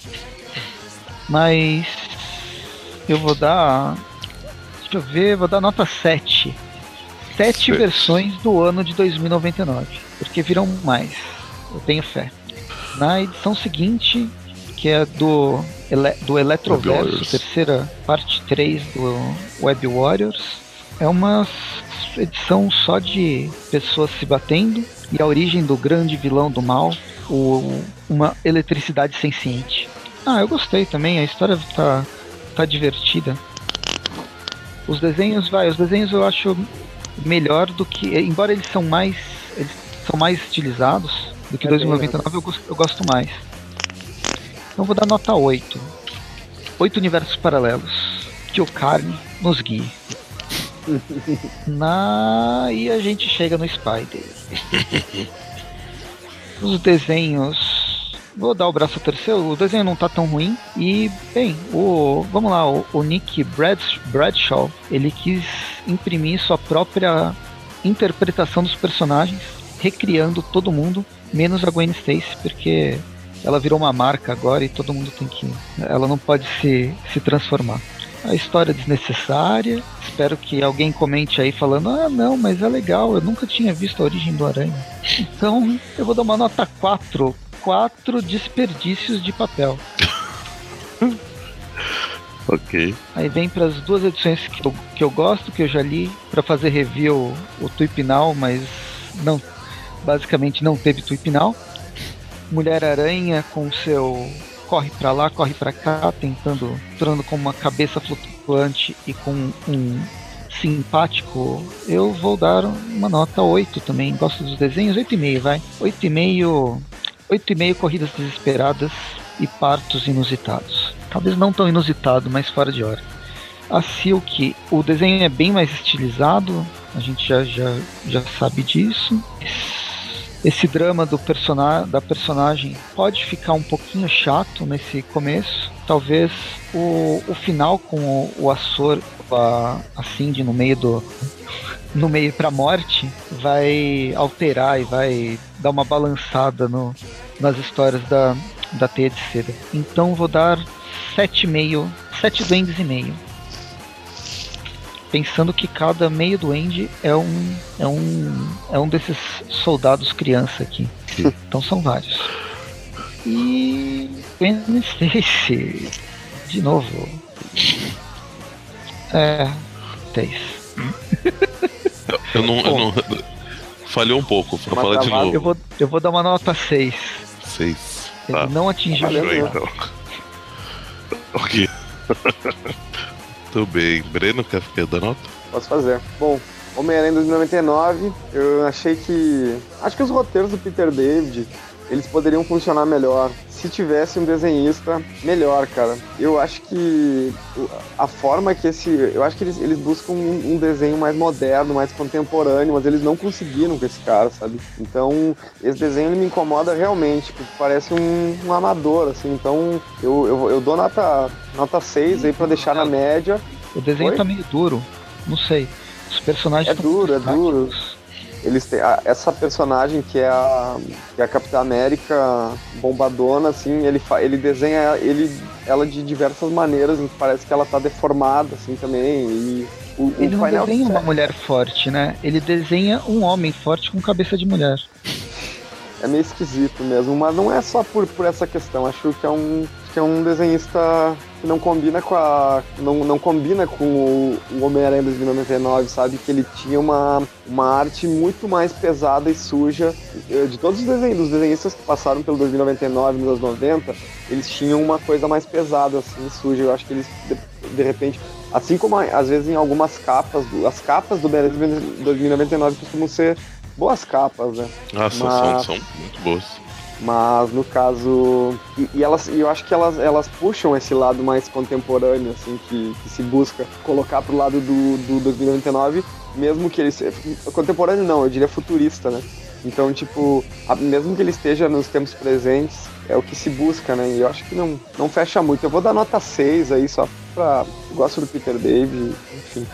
Mas 1.28 1.86
eu 3.08 3.18
vou 3.18 3.36
dar. 3.36 3.98
Deixa 4.82 4.98
eu 4.98 5.02
ver, 5.02 5.36
vou 5.36 5.48
dar 5.48 5.62
nota 5.62 5.86
7. 5.86 6.56
Sete 7.36 7.72
versões 7.72 8.34
do 8.42 8.62
ano 8.62 8.84
de 8.84 8.94
2099. 8.94 9.88
Porque 10.18 10.42
virão 10.42 10.68
mais. 10.84 11.12
Eu 11.74 11.80
tenho 11.82 12.04
fé. 12.04 12.32
Na 12.98 13.22
edição 13.22 13.56
seguinte, 13.56 14.30
que 14.80 14.88
é 14.88 15.06
do, 15.06 15.60
do 16.22 16.40
Eletroverso, 16.40 17.30
terceira 17.30 17.92
parte 18.06 18.42
3 18.44 18.82
do 18.96 19.36
Web 19.62 19.88
Warriors. 19.88 20.58
É 21.02 21.08
uma 21.08 21.46
edição 22.18 22.72
só 22.72 22.98
de 22.98 23.50
pessoas 23.70 24.10
se 24.18 24.26
batendo 24.26 24.84
e 25.12 25.22
a 25.22 25.26
origem 25.26 25.64
do 25.64 25.76
grande 25.76 26.16
vilão 26.16 26.50
do 26.50 26.62
mal, 26.62 26.94
o, 27.30 27.84
uma 28.10 28.36
eletricidade 28.44 29.18
senciente. 29.18 29.90
Ah, 30.26 30.40
eu 30.40 30.48
gostei 30.48 30.86
também, 30.86 31.20
a 31.20 31.24
história 31.24 31.60
tá, 31.76 32.06
tá 32.56 32.66
divertida. 32.66 33.38
Os 34.88 35.02
desenhos, 35.02 35.50
vai, 35.50 35.68
os 35.68 35.76
desenhos 35.76 36.12
eu 36.14 36.26
acho 36.26 36.58
melhor 37.26 37.68
do 37.68 37.86
que, 37.86 38.18
embora 38.18 38.54
eles 38.54 38.66
são 38.72 38.84
mais, 38.84 39.18
eles 39.58 39.72
são 40.10 40.18
mais 40.18 40.42
estilizados 40.42 41.34
do 41.52 41.58
que 41.58 41.68
é 41.68 41.70
2099, 41.70 42.38
eu 42.38 42.42
gosto, 42.42 42.62
eu 42.70 42.76
gosto 42.76 43.04
mais. 43.06 43.30
Então 44.80 44.86
vou 44.86 44.96
dar 44.96 45.06
nota 45.06 45.34
8. 45.34 45.78
Oito 46.80 46.98
universos 47.02 47.36
paralelos. 47.36 47.92
Que 48.54 48.62
o 48.62 48.66
carne 48.66 49.14
nos 49.42 49.60
guie. 49.60 49.92
Na... 51.68 52.70
E 52.72 52.90
a 52.90 52.98
gente 52.98 53.28
chega 53.28 53.58
no 53.58 53.68
Spider. 53.68 54.24
Os 56.62 56.80
desenhos. 56.80 57.58
Vou 58.38 58.54
dar 58.54 58.70
o 58.70 58.72
braço 58.72 59.00
a 59.00 59.02
terceiro. 59.02 59.50
O 59.50 59.58
desenho 59.58 59.84
não 59.84 59.98
tá 59.98 60.08
tão 60.08 60.26
ruim. 60.26 60.58
E, 60.78 61.12
bem, 61.34 61.58
o. 61.74 62.26
Vamos 62.32 62.50
lá, 62.50 62.66
o, 62.66 62.86
o 62.94 63.04
Nick 63.04 63.44
Brad, 63.44 63.82
Bradshaw, 64.06 64.72
ele 64.90 65.12
quis 65.12 65.44
imprimir 65.86 66.40
sua 66.40 66.58
própria 66.58 67.36
interpretação 67.84 68.64
dos 68.64 68.76
personagens, 68.76 69.42
recriando 69.82 70.42
todo 70.42 70.72
mundo, 70.72 71.06
menos 71.34 71.66
a 71.66 71.70
Gwen 71.70 71.92
Stacy, 71.92 72.38
porque 72.42 72.98
ela 73.44 73.60
virou 73.60 73.80
uma 73.80 73.94
marca 73.94 74.32
agora 74.32 74.64
e 74.64 74.70
todo 74.70 74.94
mundo 74.94 75.12
tem 75.12 75.28
que. 75.28 75.50
Ela 75.80 76.08
não 76.08 76.18
pode 76.18 76.46
se, 76.60 76.94
se 77.14 77.20
transformar. 77.20 77.80
A 78.24 78.36
história 78.36 78.72
é 78.72 78.74
desnecessária. 78.74 79.82
Espero 80.02 80.36
que 80.36 80.62
alguém 80.62 80.92
comente 80.92 81.42
aí 81.42 81.52
falando: 81.52 81.90
ah, 81.90 82.10
não, 82.10 82.36
mas 82.36 82.62
é 82.62 82.68
legal, 82.68 83.14
eu 83.14 83.22
nunca 83.22 83.48
tinha 83.48 83.74
visto 83.74 84.02
a 84.02 84.06
origem 84.06 84.34
do 84.34 84.46
Aranha. 84.46 84.74
Então, 85.20 85.80
eu 85.98 86.06
vou 86.06 86.14
dar 86.14 86.22
uma 86.22 86.38
nota 86.38 86.68
4. 86.80 87.36
Quatro 87.62 88.22
desperdícios 88.22 89.24
de 89.24 89.32
papel. 89.32 89.78
ok. 92.48 92.96
Aí 93.16 93.28
vem 93.28 93.50
para 93.50 93.66
as 93.66 93.76
duas 93.82 94.04
edições 94.04 94.48
que 94.48 94.66
eu, 94.66 94.74
que 94.96 95.04
eu 95.04 95.10
gosto, 95.10 95.52
que 95.52 95.64
eu 95.64 95.68
já 95.68 95.82
li 95.82 96.10
para 96.30 96.42
fazer 96.42 96.70
review 96.70 97.34
o 97.60 97.70
Tuipinal, 97.70 98.34
mas 98.34 98.62
não 99.24 99.42
basicamente 100.06 100.64
não 100.64 100.78
teve 100.78 101.02
Tuipinal. 101.02 101.56
Mulher-Aranha 102.52 103.44
com 103.54 103.72
seu 103.72 104.30
corre 104.70 104.92
para 104.92 105.12
lá, 105.12 105.30
corre 105.32 105.54
para 105.54 105.74
cá, 105.74 106.12
tentando, 106.12 106.80
entrando 106.94 107.24
com 107.24 107.36
uma 107.36 107.54
cabeça 107.54 108.00
flutuante 108.00 108.96
e 109.08 109.14
com 109.14 109.52
um 109.68 110.00
simpático, 110.62 111.64
eu 111.88 112.14
vou 112.14 112.38
dar 112.38 112.66
uma 112.66 113.10
nota 113.10 113.42
8 113.42 113.80
também. 113.82 114.16
Gosto 114.16 114.44
dos 114.44 114.58
desenhos, 114.58 114.96
8,5, 114.96 115.40
vai. 115.40 115.62
8,5, 115.82 116.82
8,5 117.32 117.76
corridas 117.76 118.10
desesperadas 118.16 118.92
e 119.40 119.48
partos 119.48 120.08
inusitados. 120.08 120.94
Talvez 121.10 121.36
não 121.38 121.52
tão 121.52 121.68
inusitado, 121.68 122.30
mas 122.30 122.48
fora 122.50 122.72
de 122.72 122.84
hora. 122.84 123.02
A 123.70 123.82
Silk, 123.82 124.56
o 124.70 124.84
desenho 124.84 125.24
é 125.24 125.30
bem 125.30 125.52
mais 125.52 125.72
estilizado, 125.72 126.66
a 126.96 127.00
gente 127.00 127.28
já, 127.28 127.44
já, 127.44 127.76
já 128.08 128.22
sabe 128.22 128.64
disso 128.64 129.24
esse 130.44 130.68
drama 130.68 131.06
do 131.06 131.20
persona 131.20 131.86
da 131.86 132.00
personagem 132.00 132.76
pode 132.96 133.26
ficar 133.26 133.54
um 133.54 133.62
pouquinho 133.62 134.08
chato 134.08 134.66
nesse 134.66 135.02
começo. 135.02 135.72
Talvez 135.86 136.32
o, 136.74 137.22
o 137.28 137.36
final 137.36 137.78
com 137.78 137.98
o, 138.00 138.34
o 138.38 138.52
Açor, 138.52 139.00
a, 139.32 139.80
a 139.96 140.04
Cindy 140.04 140.44
no 140.44 140.54
meio 140.54 140.76
do. 140.76 141.04
no 141.94 142.08
meio 142.08 142.32
pra 142.32 142.50
morte, 142.50 143.10
vai 143.32 144.14
alterar 144.16 144.80
e 144.80 144.84
vai 144.84 145.40
dar 145.60 145.72
uma 145.72 145.84
balançada 145.84 146.68
no, 146.68 146.96
nas 147.40 147.58
histórias 147.58 148.02
da, 148.08 148.36
da 148.74 148.88
teia 148.88 149.10
de 149.10 149.22
seda. 149.32 149.54
Então 149.74 150.16
vou 150.16 150.28
dar 150.28 150.58
7,5, 151.16 151.88
7 152.22 152.44
duendes 152.46 152.80
e 152.80 152.84
meio 152.84 153.29
pensando 155.12 155.54
que 155.54 155.68
cada 155.68 156.10
meio 156.10 156.38
duende 156.38 156.90
é 157.04 157.16
um 157.16 157.56
é 157.80 157.88
um 157.88 158.50
é 158.72 158.80
um 158.80 158.88
desses 158.88 159.18
soldados 159.50 160.14
criança 160.14 160.64
aqui. 160.64 160.88
Então 161.48 161.62
são 161.62 161.82
vários. 161.82 162.18
E 163.26 164.10
Gwen 164.38 164.64
Stacy 164.80 165.90
de 166.48 166.62
novo. 166.62 167.10
É, 169.14 169.52
10. 170.14 170.32
Eu 172.34 172.44
não, 172.44 172.60
eu 172.60 172.78
não 172.78 172.94
falhou 173.86 174.20
um 174.20 174.24
pouco, 174.24 174.58
vou 174.58 174.76
falar 174.76 175.00
de 175.00 175.10
novo. 175.10 175.34
Eu 175.34 175.42
vou, 175.42 175.58
eu 175.80 175.88
vou 175.88 176.00
dar 176.00 176.10
uma 176.10 176.24
nota 176.24 176.54
6. 176.54 176.94
6. 177.44 178.12
Ele 178.30 178.38
tá. 178.38 178.48
não 178.48 178.70
atingiu 178.70 179.08
Valeu, 179.08 179.48
então. 179.48 179.68
ok. 181.34 181.70
Muito 183.54 183.72
bem. 183.72 184.04
Breno, 184.04 184.44
quer, 184.44 184.62
quer 184.76 184.86
dar 184.86 185.00
nota? 185.00 185.20
Posso 185.52 185.68
fazer. 185.68 186.00
Bom, 186.20 186.40
Homem-Aranha 186.76 187.14
2099, 187.14 188.14
eu 188.32 188.68
achei 188.68 188.96
que. 188.96 189.58
Acho 189.82 189.98
que 189.98 190.04
os 190.04 190.10
roteiros 190.10 190.52
do 190.52 190.58
Peter 190.58 190.92
David 190.92 191.48
eles 191.90 192.08
poderiam 192.08 192.44
funcionar 192.44 192.86
melhor 192.86 193.32
se 193.50 193.68
tivesse 193.68 194.18
um 194.18 194.24
desenhista 194.24 195.02
melhor, 195.22 195.68
cara. 195.68 195.98
Eu 196.18 196.40
acho 196.40 196.62
que 196.62 197.34
a 197.98 198.08
forma 198.08 198.56
que 198.56 198.68
esse. 198.68 198.90
Eu 198.90 199.22
acho 199.22 199.36
que 199.36 199.44
eles, 199.44 199.60
eles 199.60 199.78
buscam 199.78 200.14
um, 200.14 200.54
um, 200.54 200.58
desenho 200.58 200.98
mais 200.98 201.16
moderno, 201.16 201.74
mais 201.74 201.92
contemporâneo, 201.92 202.74
mas 202.74 202.86
eles 202.86 203.04
não 203.04 203.18
conseguiram 203.18 203.78
com 203.78 203.86
esse 203.86 204.00
cara, 204.00 204.30
sabe? 204.30 204.60
Então, 204.80 205.36
esse 205.62 205.78
desenho 205.78 206.12
me 206.12 206.26
incomoda 206.26 206.74
realmente, 206.74 207.34
porque 207.34 207.52
parece 207.58 207.94
um, 207.94 208.38
um 208.46 208.54
amador, 208.54 209.10
assim. 209.10 209.34
Então, 209.34 209.82
eu, 210.02 210.26
eu, 210.26 210.50
eu 210.52 210.62
dou 210.62 210.78
nota, 210.78 211.30
nota 211.56 211.82
6 211.82 212.24
aí 212.24 212.34
pra 212.34 212.48
deixar 212.48 212.74
na 212.74 212.86
média. 212.86 213.42
O 213.76 213.82
desenho 213.82 214.12
Oi? 214.12 214.16
tá 214.16 214.24
meio 214.24 214.44
duro, 214.50 214.82
não 215.28 215.38
sei. 215.38 215.68
Os 216.10 216.20
personagens 216.22 216.78
é 216.78 216.82
duro, 216.82 217.14
é 217.14 217.20
duro 217.20 217.70
eles 218.44 218.66
têm 218.66 218.80
a, 218.80 219.02
essa 219.06 219.32
personagem 219.32 220.02
que 220.02 220.20
é 220.20 220.28
a 220.28 220.78
que 221.16 221.22
é 221.22 221.26
a 221.26 221.28
Capitã 221.28 221.60
América 221.60 222.52
bombadona 222.76 223.50
assim 223.50 223.86
ele 223.86 224.02
ele 224.20 224.38
desenha 224.38 224.98
ele 224.98 225.30
ela 225.66 225.86
de 225.86 226.02
diversas 226.02 226.52
maneiras 226.52 227.00
parece 227.18 227.46
que 227.46 227.54
ela 227.54 227.66
tá 227.66 227.80
deformada 227.80 228.56
assim 228.56 228.76
também 228.76 229.28
e 229.28 229.68
o, 229.98 230.14
ele 230.18 230.36
o 230.36 230.40
não 230.40 230.50
desenha 230.50 230.88
uma 230.88 231.02
mulher 231.02 231.34
forte 231.34 231.92
né? 231.92 232.16
Ele 232.24 232.40
desenha 232.40 233.02
um 233.08 233.24
homem 233.24 233.52
forte 233.52 233.92
com 233.92 234.02
cabeça 234.02 234.38
de 234.38 234.46
mulher. 234.46 234.78
É 236.02 236.08
meio 236.08 236.22
esquisito 236.22 236.84
mesmo 236.84 237.16
mas 237.16 237.36
não 237.36 237.54
é 237.54 237.62
só 237.62 237.84
por, 237.84 238.08
por 238.08 238.26
essa 238.26 238.48
questão 238.48 238.86
acho 238.86 239.14
que 239.20 239.26
é 239.26 239.30
um 239.30 239.68
que 239.92 240.00
é 240.00 240.02
um 240.02 240.24
desenhista 240.24 241.16
que 241.40 241.48
não 241.48 241.58
combina 241.58 242.02
com 242.02 242.16
a. 242.16 242.62
não, 242.80 243.04
não 243.04 243.18
combina 243.18 243.66
com 243.66 243.84
o, 243.86 244.38
o 244.52 244.66
Homem-Aranha 244.66 245.04
2099, 245.04 245.90
sabe? 245.90 246.18
Que 246.18 246.32
ele 246.32 246.46
tinha 246.56 246.80
uma, 246.80 247.24
uma 247.48 247.66
arte 247.66 248.08
muito 248.08 248.48
mais 248.48 248.72
pesada 248.72 249.30
e 249.30 249.36
suja. 249.36 249.94
Eh, 250.30 250.46
de 250.46 250.58
todos 250.58 250.80
os 250.80 250.86
desenhos, 250.86 251.20
os 251.20 251.30
desenhistas 251.30 251.74
que 251.74 251.84
passaram 251.84 252.22
pelo 252.22 252.38
2099 252.38 253.18
nos 253.18 253.28
anos 253.28 253.42
90, 253.42 253.96
eles 254.30 254.50
tinham 254.50 254.82
uma 254.82 255.00
coisa 255.00 255.28
mais 255.28 255.46
pesada, 255.46 256.00
assim, 256.00 256.30
suja. 256.30 256.64
Eu 256.64 256.74
acho 256.74 256.86
que 256.86 256.94
eles, 256.94 257.08
de, 257.28 257.38
de 257.76 257.84
repente. 257.84 258.20
Assim 258.52 258.78
como 258.80 258.98
às 258.98 259.30
vezes 259.30 259.48
em 259.48 259.56
algumas 259.56 260.00
capas, 260.00 260.44
as 260.66 260.82
capas 260.82 261.20
do 261.20 261.28
Homem-Aranha 261.28 261.80
2099 262.00 262.78
costumam 262.78 263.08
ser 263.08 263.38
boas 263.78 264.04
capas, 264.04 264.58
né? 264.58 264.68
Nossa, 264.92 265.24
Mas... 265.24 265.66
são, 265.66 265.76
são 265.76 265.86
muito 266.00 266.20
boas. 266.22 266.69
Mas 267.02 267.52
no 267.54 267.64
caso. 267.64 268.58
E, 268.78 268.90
e 268.96 269.04
elas, 269.04 269.28
eu 269.30 269.50
acho 269.50 269.66
que 269.66 269.74
elas, 269.74 269.98
elas 269.98 270.28
puxam 270.28 270.76
esse 270.76 270.94
lado 270.94 271.24
mais 271.24 271.48
contemporâneo, 271.48 272.32
assim, 272.32 272.60
que, 272.68 272.94
que 273.02 273.10
se 273.10 273.24
busca 273.24 273.66
colocar 273.84 274.22
pro 274.22 274.36
lado 274.36 274.60
do, 274.60 274.98
do 275.08 275.20
2099, 275.24 276.04
mesmo 276.36 276.70
que 276.70 276.82
ele 276.82 276.92
seja. 276.92 277.16
Contemporâneo 277.54 278.04
não, 278.04 278.24
eu 278.24 278.30
diria 278.30 278.48
futurista, 278.48 279.10
né? 279.10 279.22
Então, 279.64 279.92
tipo, 279.94 280.44
a, 280.68 280.76
mesmo 280.76 281.16
que 281.16 281.22
ele 281.22 281.32
esteja 281.32 281.68
nos 281.68 281.88
tempos 281.88 282.14
presentes, 282.14 282.88
é 283.08 283.16
o 283.16 283.22
que 283.22 283.36
se 283.36 283.50
busca, 283.50 283.96
né? 283.96 284.10
E 284.10 284.20
eu 284.20 284.28
acho 284.28 284.46
que 284.46 284.56
não, 284.56 284.80
não 284.98 285.10
fecha 285.10 285.42
muito. 285.42 285.64
Eu 285.64 285.70
vou 285.70 285.82
dar 285.82 285.94
nota 285.94 286.20
6 286.20 286.72
aí, 286.72 286.88
só 286.88 287.08
pra. 287.34 287.66
Gosto 287.94 288.22
do 288.22 288.28
Peter 288.28 288.56
David, 288.56 289.16
enfim. 289.34 289.68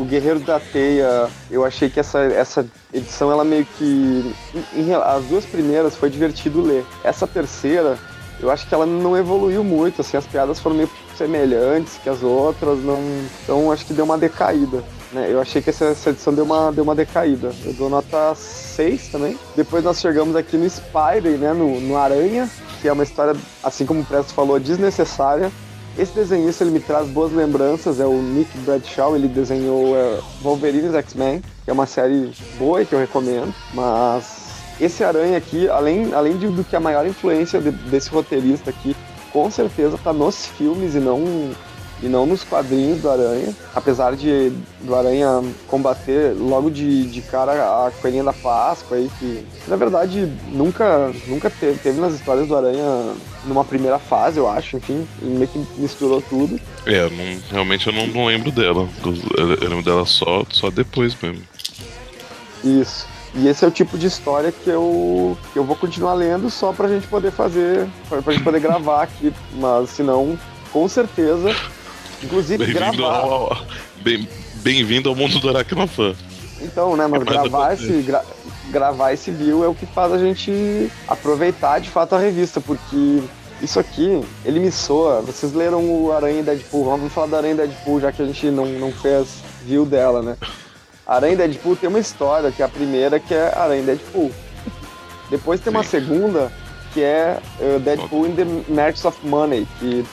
O 0.00 0.04
Guerreiro 0.04 0.40
da 0.40 0.58
Teia, 0.58 1.28
eu 1.50 1.62
achei 1.62 1.90
que 1.90 2.00
essa, 2.00 2.20
essa 2.20 2.66
edição, 2.92 3.30
ela 3.30 3.44
meio 3.44 3.66
que. 3.66 4.34
Em, 4.74 4.94
as 4.94 5.24
duas 5.24 5.44
primeiras 5.44 5.94
foi 5.94 6.08
divertido 6.08 6.62
ler. 6.62 6.86
Essa 7.04 7.26
terceira, 7.26 7.98
eu 8.40 8.50
acho 8.50 8.66
que 8.66 8.74
ela 8.74 8.86
não 8.86 9.14
evoluiu 9.14 9.62
muito, 9.62 10.00
assim, 10.00 10.16
as 10.16 10.26
piadas 10.26 10.58
foram 10.58 10.76
meio 10.76 10.90
semelhantes 11.18 11.98
que 12.02 12.08
as 12.08 12.22
outras, 12.22 12.78
não. 12.82 12.98
Então 13.44 13.70
acho 13.70 13.84
que 13.84 13.92
deu 13.92 14.06
uma 14.06 14.16
decaída. 14.16 14.82
Né? 15.12 15.26
Eu 15.30 15.38
achei 15.38 15.60
que 15.60 15.68
essa, 15.68 15.84
essa, 15.84 16.08
edição 16.08 16.32
deu 16.32 16.46
uma, 16.46 16.72
deu 16.72 16.82
uma 16.82 16.94
decaída. 16.94 17.52
Eu 17.62 17.74
dou 17.74 17.90
nota 17.90 18.34
6 18.34 19.08
também. 19.08 19.38
Depois 19.54 19.84
nós 19.84 20.00
chegamos 20.00 20.34
aqui 20.34 20.56
no 20.56 20.68
Spider, 20.68 21.36
né? 21.38 21.52
No, 21.52 21.78
no 21.78 21.98
Aranha, 21.98 22.48
que 22.80 22.88
é 22.88 22.92
uma 22.92 23.02
história, 23.02 23.38
assim 23.62 23.84
como 23.84 24.00
o 24.00 24.04
Presto 24.04 24.32
falou, 24.32 24.58
desnecessária. 24.58 25.52
Esse 25.98 26.12
desenhista 26.12 26.64
ele 26.64 26.70
me 26.70 26.80
traz 26.80 27.08
boas 27.08 27.32
lembranças, 27.32 28.00
é 28.00 28.06
o 28.06 28.22
Nick 28.22 28.56
Bradshaw, 28.58 29.16
ele 29.16 29.28
desenhou 29.28 29.96
é, 29.96 30.20
Wolverine's 30.40 30.94
X-Men, 30.94 31.42
que 31.64 31.70
é 31.70 31.72
uma 31.72 31.86
série 31.86 32.32
boa 32.58 32.80
e 32.80 32.86
que 32.86 32.94
eu 32.94 32.98
recomendo, 32.98 33.52
mas 33.74 34.50
esse 34.80 35.04
Aranha 35.04 35.36
aqui, 35.36 35.68
além, 35.68 36.14
além 36.14 36.38
de, 36.38 36.48
do 36.48 36.64
que 36.64 36.74
a 36.74 36.80
maior 36.80 37.06
influência 37.06 37.60
de, 37.60 37.70
desse 37.70 38.08
roteirista 38.08 38.70
aqui, 38.70 38.96
com 39.32 39.50
certeza 39.50 39.98
tá 40.02 40.12
nos 40.12 40.46
filmes 40.46 40.94
e 40.94 41.00
não 41.00 41.50
e 42.02 42.06
não 42.06 42.26
nos 42.26 42.44
quadrinhos 42.44 43.00
do 43.00 43.10
Aranha. 43.10 43.54
Apesar 43.74 44.16
de 44.16 44.52
do 44.80 44.94
Aranha 44.94 45.42
combater 45.68 46.34
logo 46.36 46.70
de, 46.70 47.04
de 47.10 47.20
cara 47.22 47.52
a 47.52 47.90
Coelhinha 47.90 48.24
da 48.24 48.32
Páscoa 48.32 48.96
aí, 48.96 49.10
que 49.18 49.44
na 49.68 49.76
verdade 49.76 50.30
nunca, 50.52 51.12
nunca 51.26 51.50
teve, 51.50 51.78
teve 51.78 52.00
nas 52.00 52.14
histórias 52.14 52.48
do 52.48 52.56
Aranha 52.56 53.14
numa 53.44 53.64
primeira 53.64 53.98
fase, 53.98 54.38
eu 54.38 54.48
acho, 54.48 54.76
enfim, 54.76 55.06
meio 55.22 55.48
que 55.48 55.58
misturou 55.78 56.22
tudo. 56.22 56.60
É, 56.86 57.08
não, 57.08 57.40
realmente 57.50 57.86
eu 57.86 57.92
não, 57.92 58.06
não 58.06 58.26
lembro 58.26 58.50
dela. 58.50 58.88
Eu, 59.04 59.46
eu 59.62 59.68
lembro 59.68 59.84
dela 59.84 60.04
só, 60.04 60.44
só 60.50 60.70
depois 60.70 61.16
mesmo. 61.20 61.42
Isso. 62.62 63.06
E 63.34 63.46
esse 63.46 63.64
é 63.64 63.68
o 63.68 63.70
tipo 63.70 63.96
de 63.96 64.06
história 64.06 64.52
que 64.52 64.68
eu, 64.68 65.38
que 65.52 65.58
eu 65.58 65.64
vou 65.64 65.76
continuar 65.76 66.14
lendo 66.14 66.50
só 66.50 66.72
pra 66.72 66.88
gente 66.88 67.06
poder 67.06 67.30
fazer, 67.30 67.88
pra, 68.08 68.20
pra 68.20 68.32
gente 68.32 68.42
poder 68.42 68.60
gravar 68.60 69.04
aqui. 69.04 69.32
Mas 69.54 69.90
senão, 69.90 70.38
com 70.72 70.88
certeza, 70.88 71.54
Inclusive, 72.22 72.64
bem 72.64 72.74
gravar. 72.74 73.18
Ao, 73.18 73.56
bem-vindo 74.56 75.08
ao 75.08 75.14
mundo 75.14 75.38
do 75.38 75.48
Aracnofã. 75.48 76.14
Então, 76.60 76.96
né, 76.96 77.06
mas 77.06 77.22
é 77.22 77.24
gravar 77.24 77.72
esse, 77.72 78.02
gra, 78.02 78.24
gravar 78.70 79.12
esse 79.12 79.30
view 79.30 79.64
é 79.64 79.68
o 79.68 79.74
que 79.74 79.86
faz 79.86 80.12
a 80.12 80.18
gente 80.18 80.90
aproveitar 81.08 81.80
de 81.80 81.88
fato 81.88 82.14
a 82.14 82.18
revista, 82.18 82.60
porque 82.60 83.22
isso 83.62 83.78
aqui, 83.78 84.22
ele 84.44 84.60
me 84.60 84.70
soa. 84.70 85.20
Vocês 85.22 85.52
leram 85.52 85.84
o 85.84 86.12
Aranha 86.12 86.40
e 86.40 86.42
Deadpool, 86.42 86.84
vamos 86.84 87.12
falar 87.12 87.28
da 87.28 87.36
Aranha 87.38 87.54
e 87.54 87.56
Deadpool, 87.56 88.00
já 88.00 88.12
que 88.12 88.22
a 88.22 88.26
gente 88.26 88.46
não, 88.46 88.66
não 88.66 88.92
fez 88.92 89.42
view 89.64 89.84
dela, 89.84 90.22
né? 90.22 90.36
Aranha 91.06 91.32
e 91.32 91.36
Deadpool 91.36 91.76
tem 91.76 91.88
uma 91.88 91.98
história, 91.98 92.52
que 92.52 92.62
é 92.62 92.64
a 92.64 92.68
primeira, 92.68 93.18
que 93.18 93.34
é 93.34 93.52
Aranha 93.56 93.82
e 93.82 93.86
Deadpool. 93.86 94.30
Depois 95.30 95.60
tem 95.60 95.72
Sim. 95.72 95.76
uma 95.76 95.84
segunda, 95.84 96.52
que 96.92 97.02
é 97.02 97.38
uh, 97.60 97.80
Deadpool 97.80 98.26
in 98.26 98.34
the 98.34 98.44
Merchants 98.68 99.04
of 99.04 99.18
Money, 99.26 99.66
que 99.78 100.04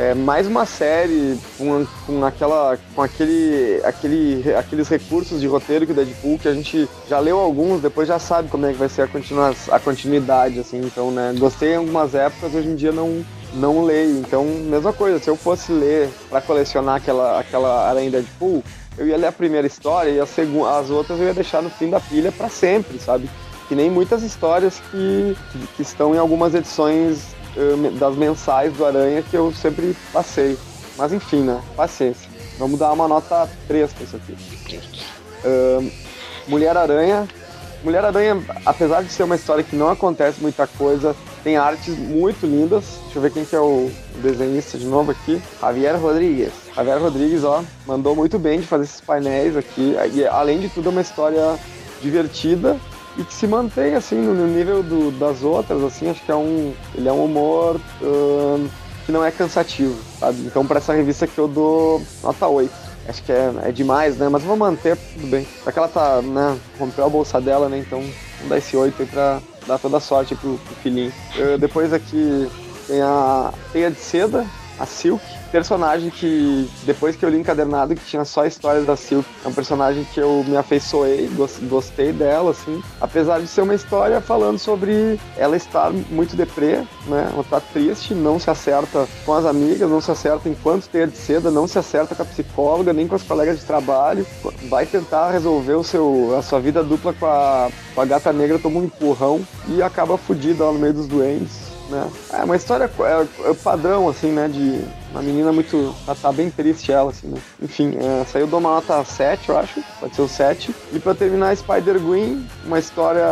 é 0.00 0.14
mais 0.14 0.46
uma 0.46 0.64
série 0.64 1.38
com, 1.58 1.86
com, 2.06 2.24
aquela, 2.24 2.78
com 2.94 3.02
aquele, 3.02 3.82
aquele, 3.84 4.54
aqueles 4.54 4.88
recursos 4.88 5.42
de 5.42 5.46
roteiro 5.46 5.84
que 5.84 5.92
o 5.92 5.94
Deadpool, 5.94 6.38
que 6.38 6.48
a 6.48 6.54
gente 6.54 6.88
já 7.06 7.18
leu 7.18 7.38
alguns, 7.38 7.82
depois 7.82 8.08
já 8.08 8.18
sabe 8.18 8.48
como 8.48 8.64
é 8.64 8.72
que 8.72 8.78
vai 8.78 8.88
ser 8.88 9.02
a, 9.02 9.06
continua, 9.06 9.54
a 9.70 9.78
continuidade, 9.78 10.58
assim, 10.58 10.78
então, 10.78 11.10
né, 11.10 11.34
gostei 11.38 11.74
em 11.74 11.76
algumas 11.76 12.14
épocas, 12.14 12.54
hoje 12.54 12.68
em 12.68 12.76
dia 12.76 12.92
não, 12.92 13.22
não 13.52 13.84
leio, 13.84 14.16
então, 14.16 14.42
mesma 14.44 14.90
coisa, 14.90 15.18
se 15.18 15.28
eu 15.28 15.36
fosse 15.36 15.70
ler 15.70 16.08
para 16.30 16.40
colecionar 16.40 16.96
aquela, 16.96 17.38
aquela 17.38 17.86
Aranha 17.86 18.10
Deadpool, 18.10 18.64
eu 18.96 19.06
ia 19.06 19.18
ler 19.18 19.26
a 19.26 19.32
primeira 19.32 19.66
história 19.66 20.10
e 20.10 20.18
a 20.18 20.24
segunda, 20.24 20.78
as 20.78 20.88
outras 20.88 21.20
eu 21.20 21.26
ia 21.26 21.34
deixar 21.34 21.60
no 21.60 21.68
fim 21.68 21.90
da 21.90 22.00
pilha 22.00 22.32
para 22.32 22.48
sempre, 22.48 22.98
sabe? 22.98 23.28
Que 23.68 23.74
nem 23.74 23.90
muitas 23.90 24.22
histórias 24.22 24.80
que, 24.90 25.36
que, 25.76 25.82
estão 25.82 26.14
em 26.14 26.18
algumas 26.18 26.54
edições 26.54 27.36
das 27.98 28.16
mensais 28.16 28.72
do 28.72 28.84
Aranha 28.84 29.22
que 29.22 29.36
eu 29.36 29.52
sempre 29.52 29.96
passei. 30.12 30.58
Mas 30.96 31.12
enfim, 31.12 31.42
né? 31.42 31.60
Paciência. 31.76 32.28
Vamos 32.58 32.78
dar 32.78 32.92
uma 32.92 33.08
nota 33.08 33.48
3 33.66 33.92
pra 33.92 34.04
isso 34.04 34.16
aqui. 34.16 34.36
Uh, 35.44 35.90
Mulher-Aranha. 36.46 37.26
Mulher-Aranha, 37.82 38.44
apesar 38.66 39.02
de 39.02 39.10
ser 39.10 39.22
uma 39.22 39.36
história 39.36 39.64
que 39.64 39.74
não 39.74 39.88
acontece 39.88 40.42
muita 40.42 40.66
coisa, 40.66 41.16
tem 41.42 41.56
artes 41.56 41.96
muito 41.96 42.44
lindas. 42.44 42.98
Deixa 43.04 43.18
eu 43.18 43.22
ver 43.22 43.32
quem 43.32 43.44
que 43.46 43.56
é 43.56 43.60
o 43.60 43.90
desenhista 44.16 44.76
de 44.76 44.84
novo 44.84 45.10
aqui. 45.10 45.40
Javier 45.58 45.98
Rodrigues. 45.98 46.52
Javier 46.76 47.00
Rodrigues, 47.00 47.42
ó, 47.42 47.64
mandou 47.86 48.14
muito 48.14 48.38
bem 48.38 48.60
de 48.60 48.66
fazer 48.66 48.84
esses 48.84 49.00
painéis 49.00 49.56
aqui. 49.56 49.96
E 50.12 50.26
além 50.26 50.60
de 50.60 50.68
tudo, 50.68 50.90
é 50.90 50.92
uma 50.92 51.00
história 51.00 51.58
divertida 52.02 52.76
e 53.16 53.24
que 53.24 53.34
se 53.34 53.46
mantém 53.46 53.94
assim 53.94 54.16
no 54.16 54.46
nível 54.46 54.82
do, 54.82 55.10
das 55.12 55.42
outras, 55.42 55.82
assim, 55.82 56.08
acho 56.08 56.22
que 56.24 56.30
é 56.30 56.34
um. 56.34 56.72
Ele 56.94 57.08
é 57.08 57.12
um 57.12 57.24
humor 57.24 57.76
uh, 58.00 58.70
que 59.04 59.12
não 59.12 59.24
é 59.24 59.30
cansativo, 59.30 59.98
sabe? 60.18 60.40
Então 60.46 60.66
para 60.66 60.78
essa 60.78 60.92
revista 60.92 61.26
que 61.26 61.38
eu 61.38 61.48
dou 61.48 62.02
nota 62.22 62.46
8. 62.46 62.90
Acho 63.08 63.22
que 63.24 63.32
é, 63.32 63.52
é 63.64 63.72
demais, 63.72 64.16
né? 64.16 64.28
Mas 64.28 64.42
vou 64.42 64.56
manter, 64.56 64.96
tudo 64.96 65.26
bem. 65.26 65.46
Já 65.64 65.72
que 65.72 65.78
ela 65.78 65.88
tá, 65.88 66.22
né, 66.22 66.56
rompeu 66.78 67.04
a 67.04 67.08
bolsa 67.08 67.40
dela, 67.40 67.68
né? 67.68 67.78
Então 67.78 68.00
vamos 68.00 68.48
dar 68.48 68.58
esse 68.58 68.76
8 68.76 69.02
aí 69.02 69.08
pra 69.08 69.40
dar 69.66 69.78
toda 69.78 69.96
a 69.96 70.00
sorte 70.00 70.34
pro, 70.36 70.56
pro 70.58 70.74
filhinho. 70.76 71.12
Uh, 71.36 71.58
depois 71.58 71.92
aqui 71.92 72.48
tem 72.86 73.00
a 73.00 73.52
Teia 73.72 73.90
de 73.90 73.98
Seda, 73.98 74.46
a 74.78 74.86
Silk, 74.86 75.24
personagem 75.50 76.10
que, 76.10 76.68
depois 76.84 77.16
que 77.16 77.24
eu 77.24 77.28
li 77.28 77.38
encadernado, 77.38 77.94
que 77.94 78.04
tinha 78.04 78.24
só 78.24 78.46
histórias 78.46 78.86
da 78.86 78.96
Silk, 78.96 79.28
é 79.44 79.48
um 79.48 79.52
personagem 79.52 80.04
que 80.12 80.20
eu 80.20 80.44
me 80.46 80.56
afeiçoei, 80.56 81.30
gostei 81.68 82.12
dela, 82.12 82.52
assim. 82.52 82.82
Apesar 83.00 83.40
de 83.40 83.46
ser 83.46 83.62
uma 83.62 83.74
história 83.74 84.20
falando 84.20 84.58
sobre 84.58 85.18
ela 85.36 85.56
estar 85.56 85.90
muito 86.10 86.36
deprê, 86.36 86.76
né? 87.06 87.30
Ela 87.32 87.44
tá 87.44 87.60
triste, 87.60 88.14
não 88.14 88.38
se 88.38 88.50
acerta 88.50 89.06
com 89.24 89.34
as 89.34 89.44
amigas, 89.44 89.90
não 89.90 90.00
se 90.00 90.10
acerta 90.10 90.48
enquanto 90.48 90.88
tem 90.88 91.06
de 91.06 91.16
seda, 91.16 91.50
não 91.50 91.66
se 91.66 91.78
acerta 91.78 92.14
com 92.14 92.22
a 92.22 92.26
psicóloga, 92.26 92.92
nem 92.92 93.08
com 93.08 93.14
as 93.14 93.22
colegas 93.22 93.58
de 93.58 93.64
trabalho. 93.64 94.26
Vai 94.68 94.86
tentar 94.86 95.30
resolver 95.30 95.74
o 95.74 95.84
seu, 95.84 96.36
a 96.38 96.42
sua 96.42 96.60
vida 96.60 96.82
dupla 96.82 97.12
com 97.12 97.26
a, 97.26 97.70
com 97.94 98.00
a 98.00 98.04
gata 98.04 98.32
negra, 98.32 98.58
toma 98.58 98.80
um 98.80 98.84
empurrão 98.84 99.40
e 99.68 99.82
acaba 99.82 100.16
fodida 100.16 100.64
lá 100.64 100.72
no 100.72 100.78
meio 100.78 100.94
dos 100.94 101.06
doentes 101.06 101.70
né? 101.90 102.08
É 102.32 102.44
uma 102.44 102.56
história 102.56 102.84
é, 103.00 103.50
é 103.50 103.54
padrão, 103.54 104.08
assim, 104.08 104.30
né? 104.30 104.48
De 104.48 104.82
uma 105.10 105.22
menina 105.22 105.52
muito. 105.52 105.94
Ela 106.06 106.16
tá 106.16 106.32
bem 106.32 106.50
triste, 106.50 106.92
ela, 106.92 107.10
assim, 107.10 107.28
né? 107.28 107.40
Enfim, 107.60 107.96
é, 107.98 108.24
saiu 108.24 108.46
de 108.46 108.54
uma 108.54 108.70
nota 108.70 109.04
7, 109.04 109.48
eu 109.48 109.58
acho. 109.58 109.82
Pode 109.98 110.14
ser 110.14 110.22
o 110.22 110.28
7. 110.28 110.74
E 110.92 110.98
pra 110.98 111.14
terminar, 111.14 111.56
Spider-Gwen, 111.56 112.46
uma 112.64 112.78
história 112.78 113.26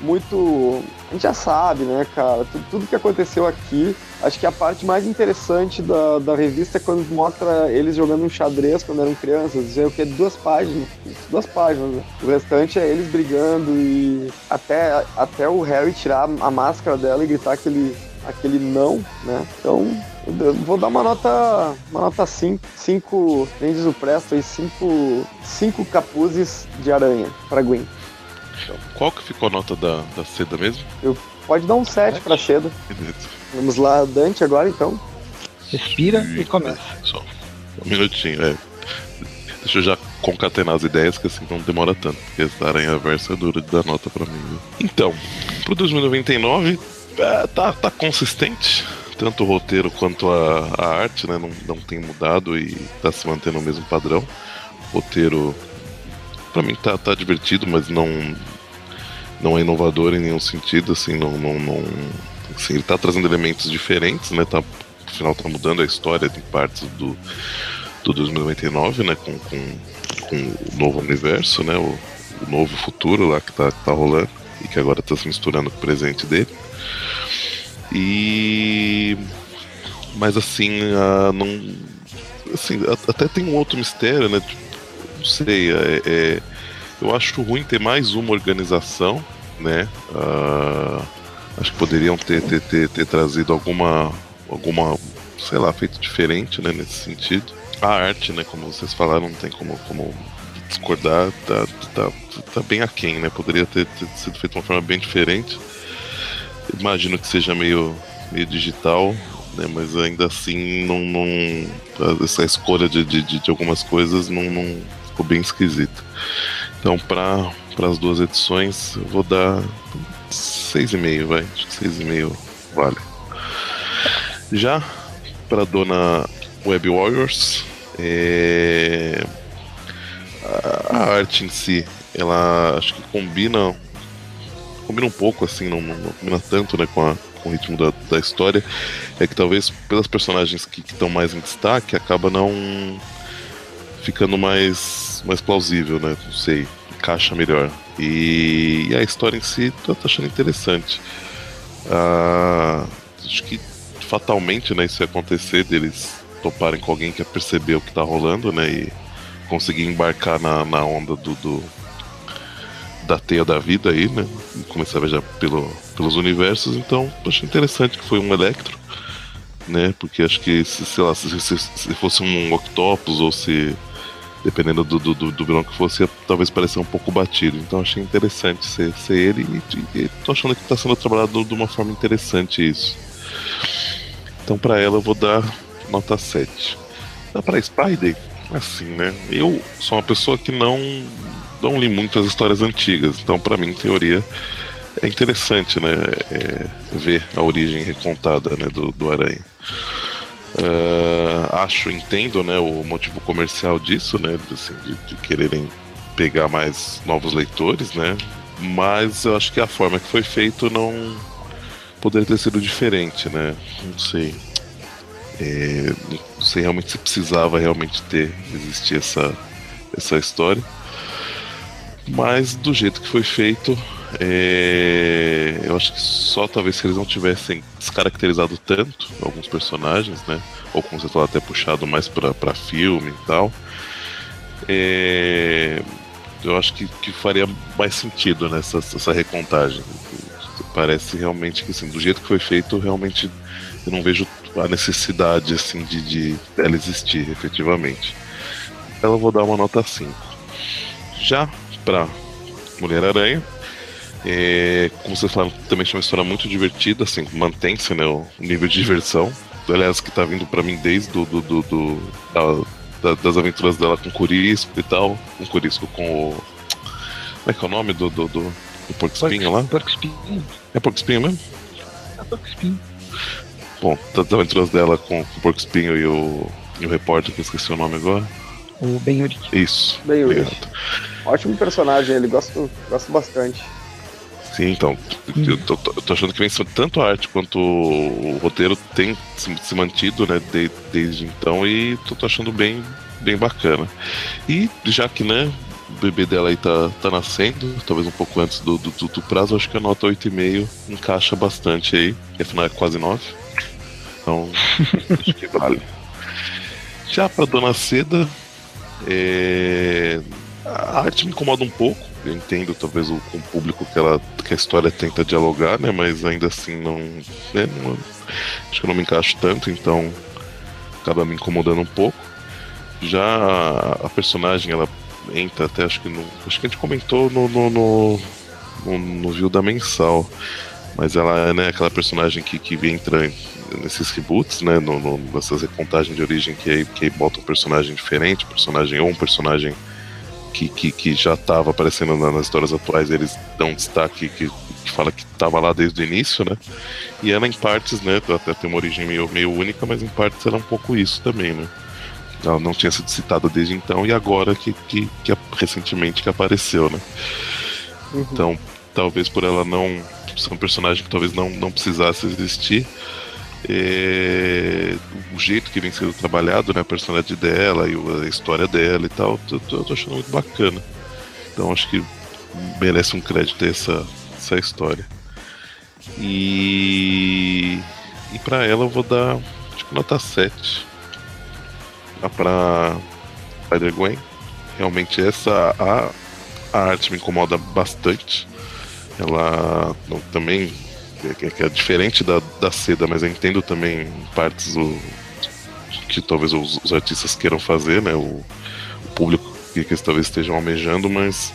muito. 0.00 0.82
A 1.08 1.12
gente 1.12 1.22
já 1.22 1.32
sabe, 1.32 1.84
né, 1.84 2.06
cara? 2.14 2.44
Tudo, 2.52 2.64
tudo 2.70 2.86
que 2.86 2.96
aconteceu 2.96 3.46
aqui. 3.46 3.96
Acho 4.20 4.40
que 4.40 4.46
a 4.46 4.52
parte 4.52 4.84
mais 4.84 5.06
interessante 5.06 5.80
da, 5.80 6.18
da 6.18 6.34
revista 6.34 6.78
é 6.78 6.80
quando 6.80 7.08
mostra 7.14 7.70
eles 7.70 7.94
jogando 7.94 8.24
um 8.24 8.28
xadrez 8.28 8.82
quando 8.82 9.02
eram 9.02 9.14
crianças. 9.14 9.78
É 9.78 9.86
o 9.86 9.90
que? 9.90 10.04
Duas 10.04 10.34
páginas. 10.34 10.88
Duas 11.30 11.46
páginas. 11.46 11.94
Né? 11.94 12.02
O 12.22 12.26
restante 12.26 12.78
é 12.78 12.88
eles 12.88 13.10
brigando 13.10 13.70
e 13.70 14.30
até, 14.50 15.04
até 15.16 15.48
o 15.48 15.60
Harry 15.60 15.92
tirar 15.92 16.28
a 16.40 16.50
máscara 16.50 16.96
dela 16.96 17.22
e 17.22 17.28
gritar 17.28 17.52
aquele, 17.52 17.96
aquele 18.26 18.58
não, 18.58 18.96
né? 19.24 19.46
Então, 19.60 19.86
vou 20.64 20.76
dar 20.76 20.88
uma 20.88 21.02
nota 21.02 21.74
uma 21.90 22.00
nota 22.02 22.26
5, 22.26 22.64
5, 22.76 23.48
nem 23.60 23.72
diz 23.72 23.84
o 23.84 23.92
Presto 23.92 24.34
aí, 24.34 24.42
5 24.42 25.26
cinco 25.44 25.84
capuzes 25.84 26.66
de 26.80 26.92
aranha 26.92 27.28
para 27.48 27.62
Gwen. 27.62 27.86
Qual 28.94 29.12
que 29.12 29.22
ficou 29.22 29.48
a 29.48 29.52
nota 29.52 29.76
da, 29.76 30.02
da 30.16 30.24
seda 30.24 30.56
mesmo? 30.56 30.84
Eu, 31.02 31.16
pode 31.46 31.66
dar 31.66 31.74
um 31.74 31.84
7 31.84 32.20
para 32.20 32.36
seda. 32.36 32.70
Beleza. 32.88 33.28
Vamos 33.54 33.76
lá, 33.76 34.04
Dante 34.04 34.44
agora 34.44 34.68
então. 34.68 34.98
Respira 35.70 36.20
e, 36.20 36.40
e 36.40 36.44
começa. 36.44 36.80
Só 37.02 37.24
um 37.84 37.88
minutinho, 37.88 38.42
é. 38.42 38.56
Deixa 39.62 39.78
eu 39.78 39.82
já 39.82 39.98
concatenar 40.22 40.74
as 40.74 40.82
ideias, 40.82 41.18
que 41.18 41.26
assim 41.26 41.46
não 41.50 41.58
demora 41.58 41.94
tanto, 41.94 42.16
porque 42.16 42.42
essa 42.42 42.66
aranha 42.66 42.96
versa 42.98 43.32
é 43.32 43.36
dura 43.36 43.60
de 43.60 43.70
dar 43.70 43.84
nota 43.84 44.08
pra 44.08 44.24
mim. 44.24 44.40
Viu? 44.48 44.58
Então, 44.80 45.14
pro 45.64 45.74
2099, 45.74 46.78
é, 47.18 47.46
tá, 47.48 47.72
tá 47.72 47.90
consistente. 47.90 48.84
Tanto 49.18 49.42
o 49.42 49.46
roteiro 49.46 49.90
quanto 49.90 50.30
a, 50.30 50.68
a 50.78 50.86
arte, 51.02 51.26
né? 51.26 51.38
Não, 51.38 51.50
não 51.66 51.80
tem 51.80 51.98
mudado 51.98 52.56
e 52.56 52.74
tá 53.02 53.10
se 53.10 53.26
mantendo 53.26 53.58
o 53.58 53.62
mesmo 53.62 53.84
padrão. 53.86 54.26
O 54.92 55.00
roteiro, 55.00 55.54
pra 56.52 56.62
mim, 56.62 56.76
tá, 56.76 56.96
tá 56.96 57.14
divertido, 57.14 57.66
mas 57.66 57.88
não, 57.88 58.06
não 59.40 59.58
é 59.58 59.60
inovador 59.60 60.14
em 60.14 60.20
nenhum 60.20 60.40
sentido, 60.40 60.92
assim, 60.92 61.18
não, 61.18 61.32
não, 61.36 61.58
não 61.58 61.84
assim, 62.54 62.74
ele 62.74 62.82
tá 62.82 62.96
trazendo 62.96 63.26
elementos 63.26 63.70
diferentes, 63.70 64.30
né? 64.30 64.44
Tá, 64.44 64.62
afinal, 65.06 65.34
tá 65.34 65.48
mudando 65.48 65.82
a 65.82 65.84
história 65.84 66.28
de 66.28 66.40
partes 66.40 66.82
do, 66.98 67.16
do 68.04 68.12
2099, 68.12 69.02
né? 69.04 69.14
Com, 69.14 69.38
com, 69.38 69.78
com 70.28 70.36
o 70.36 70.78
novo 70.78 71.00
universo, 71.00 71.62
né? 71.62 71.76
O, 71.76 71.98
o 72.46 72.50
novo 72.50 72.76
futuro 72.76 73.28
lá 73.28 73.40
que 73.40 73.52
tá, 73.52 73.70
tá 73.70 73.92
rolando 73.92 74.28
e 74.62 74.68
que 74.68 74.78
agora 74.78 75.02
tá 75.02 75.16
se 75.16 75.26
misturando 75.26 75.70
com 75.70 75.76
o 75.76 75.80
presente 75.80 76.26
dele. 76.26 76.48
E. 77.92 79.16
Mas 80.16 80.36
assim, 80.36 80.80
uh, 80.82 81.32
não. 81.32 81.74
Assim, 82.52 82.80
até 83.06 83.28
tem 83.28 83.44
um 83.44 83.54
outro 83.54 83.78
mistério, 83.78 84.28
né? 84.28 84.42
Não 85.18 85.24
sei, 85.24 85.70
é, 85.70 86.02
é, 86.06 86.42
eu 87.00 87.14
acho 87.14 87.42
ruim 87.42 87.62
ter 87.62 87.78
mais 87.78 88.14
uma 88.14 88.32
organização, 88.32 89.22
né? 89.60 89.88
Uh, 90.10 91.02
acho 91.60 91.72
que 91.72 91.78
poderiam 91.78 92.16
ter, 92.16 92.40
ter, 92.42 92.60
ter, 92.62 92.88
ter 92.88 93.06
trazido 93.06 93.52
alguma, 93.52 94.12
alguma, 94.48 94.96
sei 95.38 95.58
lá, 95.58 95.72
feito 95.72 96.00
diferente, 96.00 96.62
né? 96.62 96.72
Nesse 96.72 97.04
sentido. 97.04 97.52
A 97.80 97.88
arte, 97.88 98.32
né? 98.32 98.44
Como 98.44 98.66
vocês 98.66 98.94
falaram, 98.94 99.28
não 99.28 99.34
tem 99.34 99.50
como, 99.50 99.78
como 99.86 100.14
discordar, 100.68 101.32
tá, 101.46 101.66
tá, 101.94 102.12
tá 102.54 102.62
bem 102.62 102.82
aquém, 102.82 103.18
né? 103.20 103.30
Poderia 103.30 103.66
ter, 103.66 103.86
ter 103.86 104.06
sido 104.16 104.38
feito 104.38 104.52
de 104.52 104.58
uma 104.58 104.64
forma 104.64 104.82
bem 104.82 104.98
diferente. 104.98 105.58
Imagino 106.78 107.18
que 107.18 107.26
seja 107.26 107.54
meio, 107.54 107.94
meio 108.32 108.46
digital, 108.46 109.14
né? 109.54 109.66
Mas 109.72 109.96
ainda 109.96 110.26
assim, 110.26 110.84
não, 110.86 110.98
não 111.00 112.24
essa 112.24 112.44
escolha 112.44 112.88
de, 112.88 113.04
de, 113.04 113.22
de 113.22 113.50
algumas 113.50 113.82
coisas 113.82 114.28
não, 114.28 114.44
não 114.44 114.80
ficou 115.08 115.26
bem 115.26 115.40
esquisita. 115.40 116.04
Então, 116.80 116.98
para 116.98 117.50
as 117.88 117.98
duas 117.98 118.20
edições, 118.20 118.96
eu 118.96 119.04
vou 119.06 119.22
dar 119.22 119.62
6,5, 120.30 121.24
vai. 121.24 121.40
Acho 121.40 121.66
que 121.66 121.84
6,5 121.84 122.36
vale. 122.74 122.96
Já 124.52 124.82
para 125.48 125.64
dona 125.64 126.24
Web 126.64 126.88
Warriors, 126.88 127.64
é... 127.98 129.24
a 130.90 131.14
arte 131.14 131.44
em 131.44 131.48
si, 131.48 131.84
ela 132.14 132.76
acho 132.78 132.94
que 132.94 133.02
combina 133.10 133.74
combina 134.88 135.06
um 135.06 135.10
pouco 135.10 135.44
assim, 135.44 135.68
não, 135.68 135.82
não 135.82 136.12
combina 136.12 136.40
tanto 136.40 136.78
né, 136.78 136.88
com, 136.94 137.06
a, 137.06 137.14
com 137.42 137.50
o 137.50 137.52
ritmo 137.52 137.76
da, 137.76 137.92
da 138.10 138.18
história. 138.18 138.64
É 139.20 139.26
que 139.26 139.36
talvez 139.36 139.68
pelas 139.86 140.06
personagens 140.06 140.64
que 140.64 140.80
estão 140.80 141.10
mais 141.10 141.34
em 141.34 141.40
destaque 141.40 141.94
acaba 141.94 142.30
não 142.30 142.50
ficando 144.02 144.38
mais 144.38 145.22
mais 145.26 145.40
plausível, 145.42 146.00
né? 146.00 146.16
Não 146.24 146.32
sei, 146.32 146.66
encaixa 146.96 147.34
melhor. 147.34 147.70
E, 147.98 148.86
e 148.88 148.96
a 148.96 149.02
história 149.02 149.36
em 149.36 149.42
si 149.42 149.70
tô, 149.84 149.94
tô 149.94 150.06
achando 150.06 150.26
interessante. 150.26 151.00
Ah, 151.90 152.86
acho 153.22 153.42
que 153.44 153.60
fatalmente, 154.00 154.74
né, 154.74 154.86
isso 154.86 155.02
ia 155.02 155.04
acontecer 155.04 155.64
deles 155.64 156.14
toparem 156.42 156.80
com 156.80 156.92
alguém 156.92 157.12
que 157.12 157.20
ia 157.20 157.26
perceber 157.26 157.74
o 157.74 157.80
que 157.80 157.92
tá 157.92 158.00
rolando, 158.00 158.50
né, 158.50 158.66
e 158.70 158.92
conseguir 159.48 159.84
embarcar 159.84 160.40
na, 160.40 160.64
na 160.64 160.82
onda 160.82 161.14
do, 161.14 161.34
do 161.34 161.62
da 163.08 163.18
teia 163.18 163.42
da 163.42 163.58
vida 163.58 163.90
aí, 163.90 164.06
né, 164.06 164.26
e 164.54 164.62
começar 164.64 164.98
a 164.98 165.00
viajar 165.00 165.22
pelo, 165.40 165.66
pelos 165.96 166.14
universos, 166.14 166.76
então 166.76 167.10
achei 167.26 167.48
interessante 167.48 167.96
que 167.96 168.04
foi 168.04 168.18
um 168.18 168.34
Electro, 168.34 168.78
né, 169.66 169.94
porque 169.98 170.22
acho 170.22 170.38
que, 170.40 170.62
se, 170.62 170.84
sei 170.84 171.02
lá, 171.02 171.14
se, 171.14 171.40
se, 171.40 171.58
se 171.58 171.94
fosse 171.94 172.22
um 172.22 172.52
Octopus 172.52 173.18
ou 173.18 173.32
se 173.32 173.74
dependendo 174.44 174.84
do, 174.84 174.98
do, 174.98 175.32
do, 175.32 175.44
vilão 175.44 175.64
que 175.64 175.74
fosse, 175.74 176.08
talvez 176.26 176.48
parecer 176.48 176.78
um 176.78 176.84
pouco 176.84 177.10
batido. 177.10 177.56
Então 177.56 177.80
achei 177.80 178.00
interessante 178.00 178.64
ser, 178.64 178.92
ser 178.92 179.16
ele 179.16 179.62
e, 179.94 179.98
e 179.98 180.08
tô 180.24 180.30
achando 180.30 180.54
que 180.54 180.62
está 180.62 180.76
sendo 180.76 180.94
trabalhado 180.94 181.44
de 181.44 181.54
uma 181.54 181.66
forma 181.66 181.90
interessante 181.90 182.66
isso. 182.66 182.96
Então 184.44 184.56
para 184.56 184.78
ela 184.78 184.96
eu 184.96 185.00
vou 185.00 185.14
dar 185.14 185.42
nota 185.90 186.16
7. 186.16 186.78
Dá 187.34 187.42
para 187.42 187.60
Spider, 187.60 188.16
assim, 188.52 188.84
né? 188.84 189.12
Eu 189.28 189.60
sou 189.80 189.98
uma 189.98 190.04
pessoa 190.04 190.38
que 190.38 190.52
não 190.52 190.78
não 191.62 191.78
li 191.78 191.88
muitas 191.88 192.26
histórias 192.26 192.62
antigas, 192.62 193.18
então 193.20 193.38
para 193.38 193.56
mim, 193.56 193.68
em 193.68 193.74
teoria, 193.74 194.24
é 195.02 195.06
interessante, 195.06 195.80
né? 195.80 195.94
É, 196.30 196.66
ver 196.92 197.24
a 197.36 197.42
origem 197.42 197.82
recontada 197.82 198.50
né, 198.56 198.66
do, 198.66 198.92
do 198.92 199.10
Aranha. 199.10 199.44
Uh, 200.54 201.56
acho, 201.56 201.90
entendo, 201.90 202.42
né, 202.42 202.58
o 202.58 202.82
motivo 202.82 203.20
comercial 203.20 203.78
disso, 203.78 204.18
né, 204.18 204.38
assim, 204.50 204.74
de, 204.84 204.94
de, 205.06 205.14
quererem 205.16 205.68
pegar 206.16 206.48
mais 206.48 207.02
novos 207.04 207.34
leitores, 207.34 207.92
né, 207.92 208.16
mas 208.58 209.24
eu 209.24 209.36
acho 209.36 209.52
que 209.52 209.60
a 209.60 209.66
forma 209.66 210.00
que 210.00 210.08
foi 210.08 210.22
feito 210.22 210.70
não 210.70 211.16
poderia 212.00 212.26
ter 212.26 212.38
sido 212.38 212.60
diferente, 212.60 213.28
né, 213.28 213.54
não 213.84 213.98
sei. 213.98 214.34
É, 215.38 215.92
não 216.10 216.42
sei 216.42 216.62
realmente 216.62 216.90
se 216.90 216.98
precisava 216.98 217.60
realmente 217.60 218.02
ter 218.02 218.34
existir 218.52 218.96
essa 218.96 219.32
essa 219.96 220.16
história, 220.16 220.62
mas 222.10 222.54
do 222.54 222.72
jeito 222.72 223.00
que 223.00 223.08
foi 223.08 223.22
feito, 223.22 223.76
é, 224.20 225.60
eu 225.64 225.76
acho 225.76 225.92
que 225.92 226.00
só 226.00 226.48
talvez 226.48 226.76
se 226.76 226.86
eles 226.86 226.96
não 226.96 227.04
tivessem 227.04 227.62
descaracterizado 227.78 228.56
tanto 228.56 229.08
alguns 229.20 229.46
personagens, 229.46 230.24
né? 230.26 230.40
Ou 230.72 230.82
como 230.82 231.00
você 231.00 231.08
falou, 231.08 231.26
até 231.26 231.40
puxado 231.40 231.86
mais 231.86 232.08
para 232.08 232.54
filme 232.54 233.10
e 233.10 233.26
tal. 233.26 233.52
É, 234.68 235.82
eu 236.44 236.56
acho 236.56 236.72
que, 236.74 236.86
que 237.02 237.12
faria 237.12 237.48
mais 237.76 237.94
sentido 237.94 238.48
nessa 238.48 238.78
essa 238.78 239.12
recontagem. 239.12 239.82
Parece 240.74 241.16
realmente 241.16 241.64
que, 241.64 241.70
assim, 241.70 241.88
do 241.88 242.00
jeito 242.00 242.20
que 242.20 242.28
foi 242.28 242.38
feito, 242.38 242.78
realmente 242.78 243.30
eu 243.86 243.92
não 243.92 244.02
vejo 244.02 244.26
a 244.56 244.68
necessidade 244.68 245.54
assim 245.54 245.84
de, 245.84 246.00
de 246.02 246.36
ela 246.56 246.74
existir 246.74 247.28
efetivamente. 247.30 248.14
Ela 249.02 249.16
vou 249.16 249.30
dar 249.30 249.44
uma 249.44 249.56
nota 249.56 249.82
5. 249.82 250.12
Já 251.20 251.48
para 251.88 252.06
Mulher-Aranha, 252.80 253.42
é, 254.26 254.90
como 255.02 255.16
vocês 255.16 255.32
falaram, 255.32 255.50
também 255.70 255.86
tinha 255.86 255.96
uma 255.96 256.02
história 256.02 256.22
muito 256.22 256.46
divertida, 256.46 257.04
assim, 257.04 257.26
mantém-se 257.32 257.94
né, 257.94 258.04
o 258.04 258.26
nível 258.38 258.68
de 258.68 258.74
diversão. 258.74 259.32
Aliás, 259.66 259.98
que 259.98 260.10
tá 260.10 260.24
vindo 260.24 260.46
para 260.46 260.62
mim 260.62 260.76
desde 260.76 261.10
do, 261.10 261.24
do, 261.24 261.40
do, 261.40 261.62
do 261.62 262.12
da, 262.34 263.10
da, 263.10 263.14
das 263.22 263.36
aventuras 263.38 263.76
dela 263.76 263.96
com 263.96 264.10
o 264.10 264.12
Curisco 264.12 264.70
e 264.78 264.82
tal. 264.82 265.18
Com 265.36 265.44
o 265.44 265.46
Curisco 265.46 265.86
com 265.88 266.30
o. 266.30 266.32
Como 266.32 267.48
é 267.48 267.52
que 267.52 267.64
é 267.64 267.68
o 267.68 267.70
nome 267.70 267.92
do, 267.92 268.08
do, 268.08 268.28
do, 268.28 268.42
do 268.42 268.94
Porco 268.98 269.14
Espinho 269.14 269.52
lá? 269.52 269.62
Porco 269.64 269.88
Espinho. 269.88 270.44
É 270.74 270.80
Porco 270.80 270.98
Espinho 270.98 271.20
mesmo? 271.20 271.38
É 272.18 272.24
Porco 272.24 272.48
Espinho. 272.48 272.80
Bom, 273.82 273.98
das 274.14 274.32
aventuras 274.32 274.70
dela 274.70 274.96
com, 274.96 275.22
com 275.22 275.38
o 275.38 275.40
Porco 275.42 275.58
Espinho 275.58 275.96
e 275.96 276.06
o, 276.06 276.46
e 276.80 276.86
o 276.86 276.88
repórter, 276.88 277.34
que 277.34 277.40
eu 277.40 277.44
esqueci 277.44 277.70
o 277.70 277.76
nome 277.76 277.96
agora. 277.96 278.26
O 278.80 278.98
Ben 279.00 279.22
Urich. 279.22 279.38
Isso. 279.52 280.00
Ben 280.04 280.24
Urich. 280.24 280.56
Ótimo 281.24 281.56
personagem, 281.56 282.16
ele 282.16 282.28
gosto, 282.28 282.70
gosto 282.88 283.12
bastante. 283.12 283.62
Sim, 284.58 284.70
então. 284.70 284.98
Eu 285.36 285.56
tô, 285.58 285.78
eu 285.96 286.02
tô, 286.02 286.12
achando 286.12 286.32
que 286.32 286.38
vem 286.40 286.50
tanto 286.74 287.00
a 287.00 287.10
arte 287.10 287.28
quanto 287.28 287.58
o 287.60 288.38
roteiro 288.42 288.76
tem 288.94 289.16
se, 289.36 289.56
se 289.56 289.74
mantido, 289.74 290.26
né, 290.26 290.40
de, 290.52 290.68
desde 290.92 291.26
então, 291.26 291.64
e 291.64 291.96
tô, 292.08 292.16
tô, 292.16 292.26
achando 292.26 292.50
bem, 292.50 292.82
bem 293.20 293.36
bacana. 293.36 293.88
E 294.48 294.68
já 294.84 295.08
que, 295.08 295.22
né, 295.22 295.52
o 295.88 295.92
bebê 296.00 296.26
dela 296.26 296.48
aí 296.48 296.56
tá, 296.56 296.90
tá 297.00 297.08
nascendo, 297.08 297.72
talvez 297.86 298.08
um 298.08 298.10
pouco 298.10 298.40
antes 298.40 298.58
do, 298.58 298.78
do, 298.78 298.90
do 298.90 299.22
prazo, 299.22 299.54
acho 299.54 299.70
que 299.70 299.76
a 299.76 299.80
nota 299.80 300.08
8,5 300.08 300.68
encaixa 300.88 301.36
bastante 301.36 301.94
aí, 301.94 302.16
afinal 302.40 302.64
é 302.64 302.68
quase 302.68 302.98
9. 302.98 303.22
Então, 304.22 304.50
acho 305.20 305.34
que 305.34 305.46
vale. 305.46 305.80
Já 307.08 307.28
pra 307.28 307.44
Dona 307.44 307.72
Seda, 307.72 308.28
é... 309.06 310.20
a 310.64 311.00
arte 311.00 311.24
me 311.24 311.32
incomoda 311.32 311.64
um 311.64 311.70
pouco 311.70 312.08
eu 312.24 312.34
entendo 312.34 312.74
talvez 312.74 313.10
o, 313.10 313.18
com 313.30 313.38
o 313.38 313.42
público 313.42 313.84
que, 313.84 313.98
ela, 313.98 314.20
que 314.44 314.52
a 314.52 314.56
história 314.56 314.90
tenta 314.90 315.24
dialogar, 315.24 315.78
né? 315.78 315.90
Mas 315.90 316.24
ainda 316.24 316.46
assim 316.46 316.76
não, 316.76 316.98
né, 316.98 317.68
não 317.82 317.96
acho 318.70 318.80
que 318.80 318.86
eu 318.86 318.88
não 318.88 318.94
me 318.94 319.02
encaixo 319.02 319.36
tanto, 319.40 319.70
então 319.70 320.12
acaba 321.00 321.24
me 321.24 321.34
incomodando 321.34 321.80
um 321.80 321.86
pouco. 321.86 322.18
Já 323.00 323.24
a, 323.24 323.92
a 324.06 324.08
personagem 324.08 324.72
ela 324.72 324.88
entra 325.32 325.66
até 325.66 325.84
acho 325.84 326.00
que 326.00 326.08
no, 326.08 326.24
acho 326.46 326.60
que 326.60 326.66
a 326.66 326.68
gente 326.68 326.78
comentou 326.78 327.30
no 327.30 327.48
no, 327.48 327.70
no, 327.70 328.20
no, 328.84 328.98
no 328.98 329.32
Viu 329.32 329.48
da 329.48 329.62
Mensal. 329.62 330.28
Mas 330.98 331.14
ela 331.14 331.48
é 331.48 331.54
né, 331.54 331.68
aquela 331.68 331.90
personagem 331.90 332.42
que, 332.42 332.58
que 332.58 332.74
entra 332.88 333.32
nesses 333.80 334.10
reboots, 334.10 334.62
né? 334.62 334.80
No, 334.80 334.98
no, 334.98 335.16
nessas 335.32 335.62
recontagens 335.62 336.16
de 336.16 336.20
origem 336.20 336.56
que 336.56 336.68
aí, 336.68 336.84
que 336.84 337.08
bota 337.08 337.38
um 337.38 337.42
personagem 337.44 337.94
diferente, 337.94 338.44
personagem 338.44 338.98
ou 338.98 339.08
um 339.08 339.14
personagem 339.14 339.72
que, 340.52 340.68
que, 340.68 340.90
que 340.90 341.14
já 341.14 341.34
estava 341.34 341.70
aparecendo 341.70 342.16
nas 342.16 342.42
histórias 342.42 342.72
atuais, 342.72 343.12
eles 343.12 343.38
dão 343.56 343.68
um 343.68 343.74
destaque 343.74 344.28
que, 344.28 344.48
que 344.48 344.90
fala 344.90 345.12
que 345.12 345.22
estava 345.22 345.60
lá 345.60 345.72
desde 345.72 346.02
o 346.02 346.04
início, 346.04 346.44
né? 346.44 346.58
E 347.22 347.30
ela 347.30 347.46
em 347.46 347.52
partes, 347.52 348.02
né? 348.02 348.20
Até 348.34 348.52
tem 348.54 348.68
uma 348.68 348.78
origem 348.78 349.06
meio, 349.06 349.28
meio 349.28 349.52
única, 349.52 349.86
mas 349.86 350.02
em 350.02 350.08
partes 350.08 350.44
ela 350.44 350.56
é 350.56 350.58
um 350.58 350.64
pouco 350.64 350.96
isso 350.96 351.22
também, 351.22 351.52
né? 351.52 351.68
Ela 352.44 352.58
não 352.58 352.72
tinha 352.72 352.90
sido 352.90 353.08
citada 353.08 353.48
desde 353.48 353.72
então 353.72 354.04
e 354.04 354.12
agora 354.12 354.52
que, 354.52 354.72
que, 354.88 355.08
que 355.22 355.32
recentemente 355.56 356.24
que 356.24 356.28
apareceu, 356.28 356.90
né? 356.90 357.00
Uhum. 358.12 358.26
Então, 358.32 358.58
talvez 358.92 359.28
por 359.28 359.44
ela 359.44 359.64
não 359.64 360.02
ser 360.38 360.52
um 360.52 360.56
personagem 360.56 361.02
que 361.02 361.10
talvez 361.10 361.32
não, 361.32 361.50
não 361.50 361.70
precisasse 361.70 362.26
existir, 362.26 362.86
é, 363.68 364.96
o 365.34 365.38
jeito 365.38 365.70
que 365.70 365.80
vem 365.80 365.90
sendo 365.90 366.12
trabalhado, 366.12 366.72
né, 366.72 366.80
a 366.80 366.84
personalidade 366.84 367.34
dela 367.36 367.88
e 367.88 367.94
a 368.24 368.28
história 368.28 368.68
dela 368.68 369.06
e 369.06 369.08
tal, 369.08 369.38
eu 369.50 369.60
tô, 369.60 369.84
tô 369.84 369.92
achando 369.92 370.14
muito 370.14 370.30
bacana. 370.30 370.82
Então 371.52 371.72
acho 371.72 371.88
que 371.90 372.04
merece 372.80 373.16
um 373.16 373.20
crédito 373.20 373.64
essa, 373.64 374.06
essa 374.36 374.56
história. 374.56 375.04
E, 376.18 377.80
e 378.32 378.38
para 378.40 378.64
ela 378.64 378.84
eu 378.84 378.88
vou 378.88 379.02
dar 379.02 379.38
tipo 379.76 379.94
nota 379.94 380.18
7. 380.18 380.86
Dá 382.20 382.28
pra 382.28 382.96
Spider-Gwen. 383.66 384.18
Realmente 384.76 385.20
essa 385.20 385.74
a, 385.78 386.10
a 386.72 386.90
arte 386.90 387.10
me 387.10 387.18
incomoda 387.18 387.58
bastante. 387.58 388.46
Ela 389.18 389.94
também 390.32 390.72
é 391.60 391.68
diferente 391.68 392.22
da, 392.22 392.40
da 392.60 392.70
seda, 392.70 393.06
mas 393.06 393.22
eu 393.22 393.28
entendo 393.28 393.60
também 393.60 394.06
partes 394.34 394.74
do, 394.74 394.96
que 396.08 396.22
talvez 396.22 396.52
os, 396.52 396.80
os, 396.82 396.92
artistas 396.92 397.34
queiram 397.34 397.58
fazer, 397.58 398.00
né? 398.00 398.14
O, 398.14 398.44
o 399.04 399.08
público 399.14 399.44
que, 399.72 399.84
que, 399.84 399.92
eles 399.92 400.00
talvez 400.00 400.26
estejam 400.26 400.54
almejando, 400.54 401.08
mas 401.10 401.52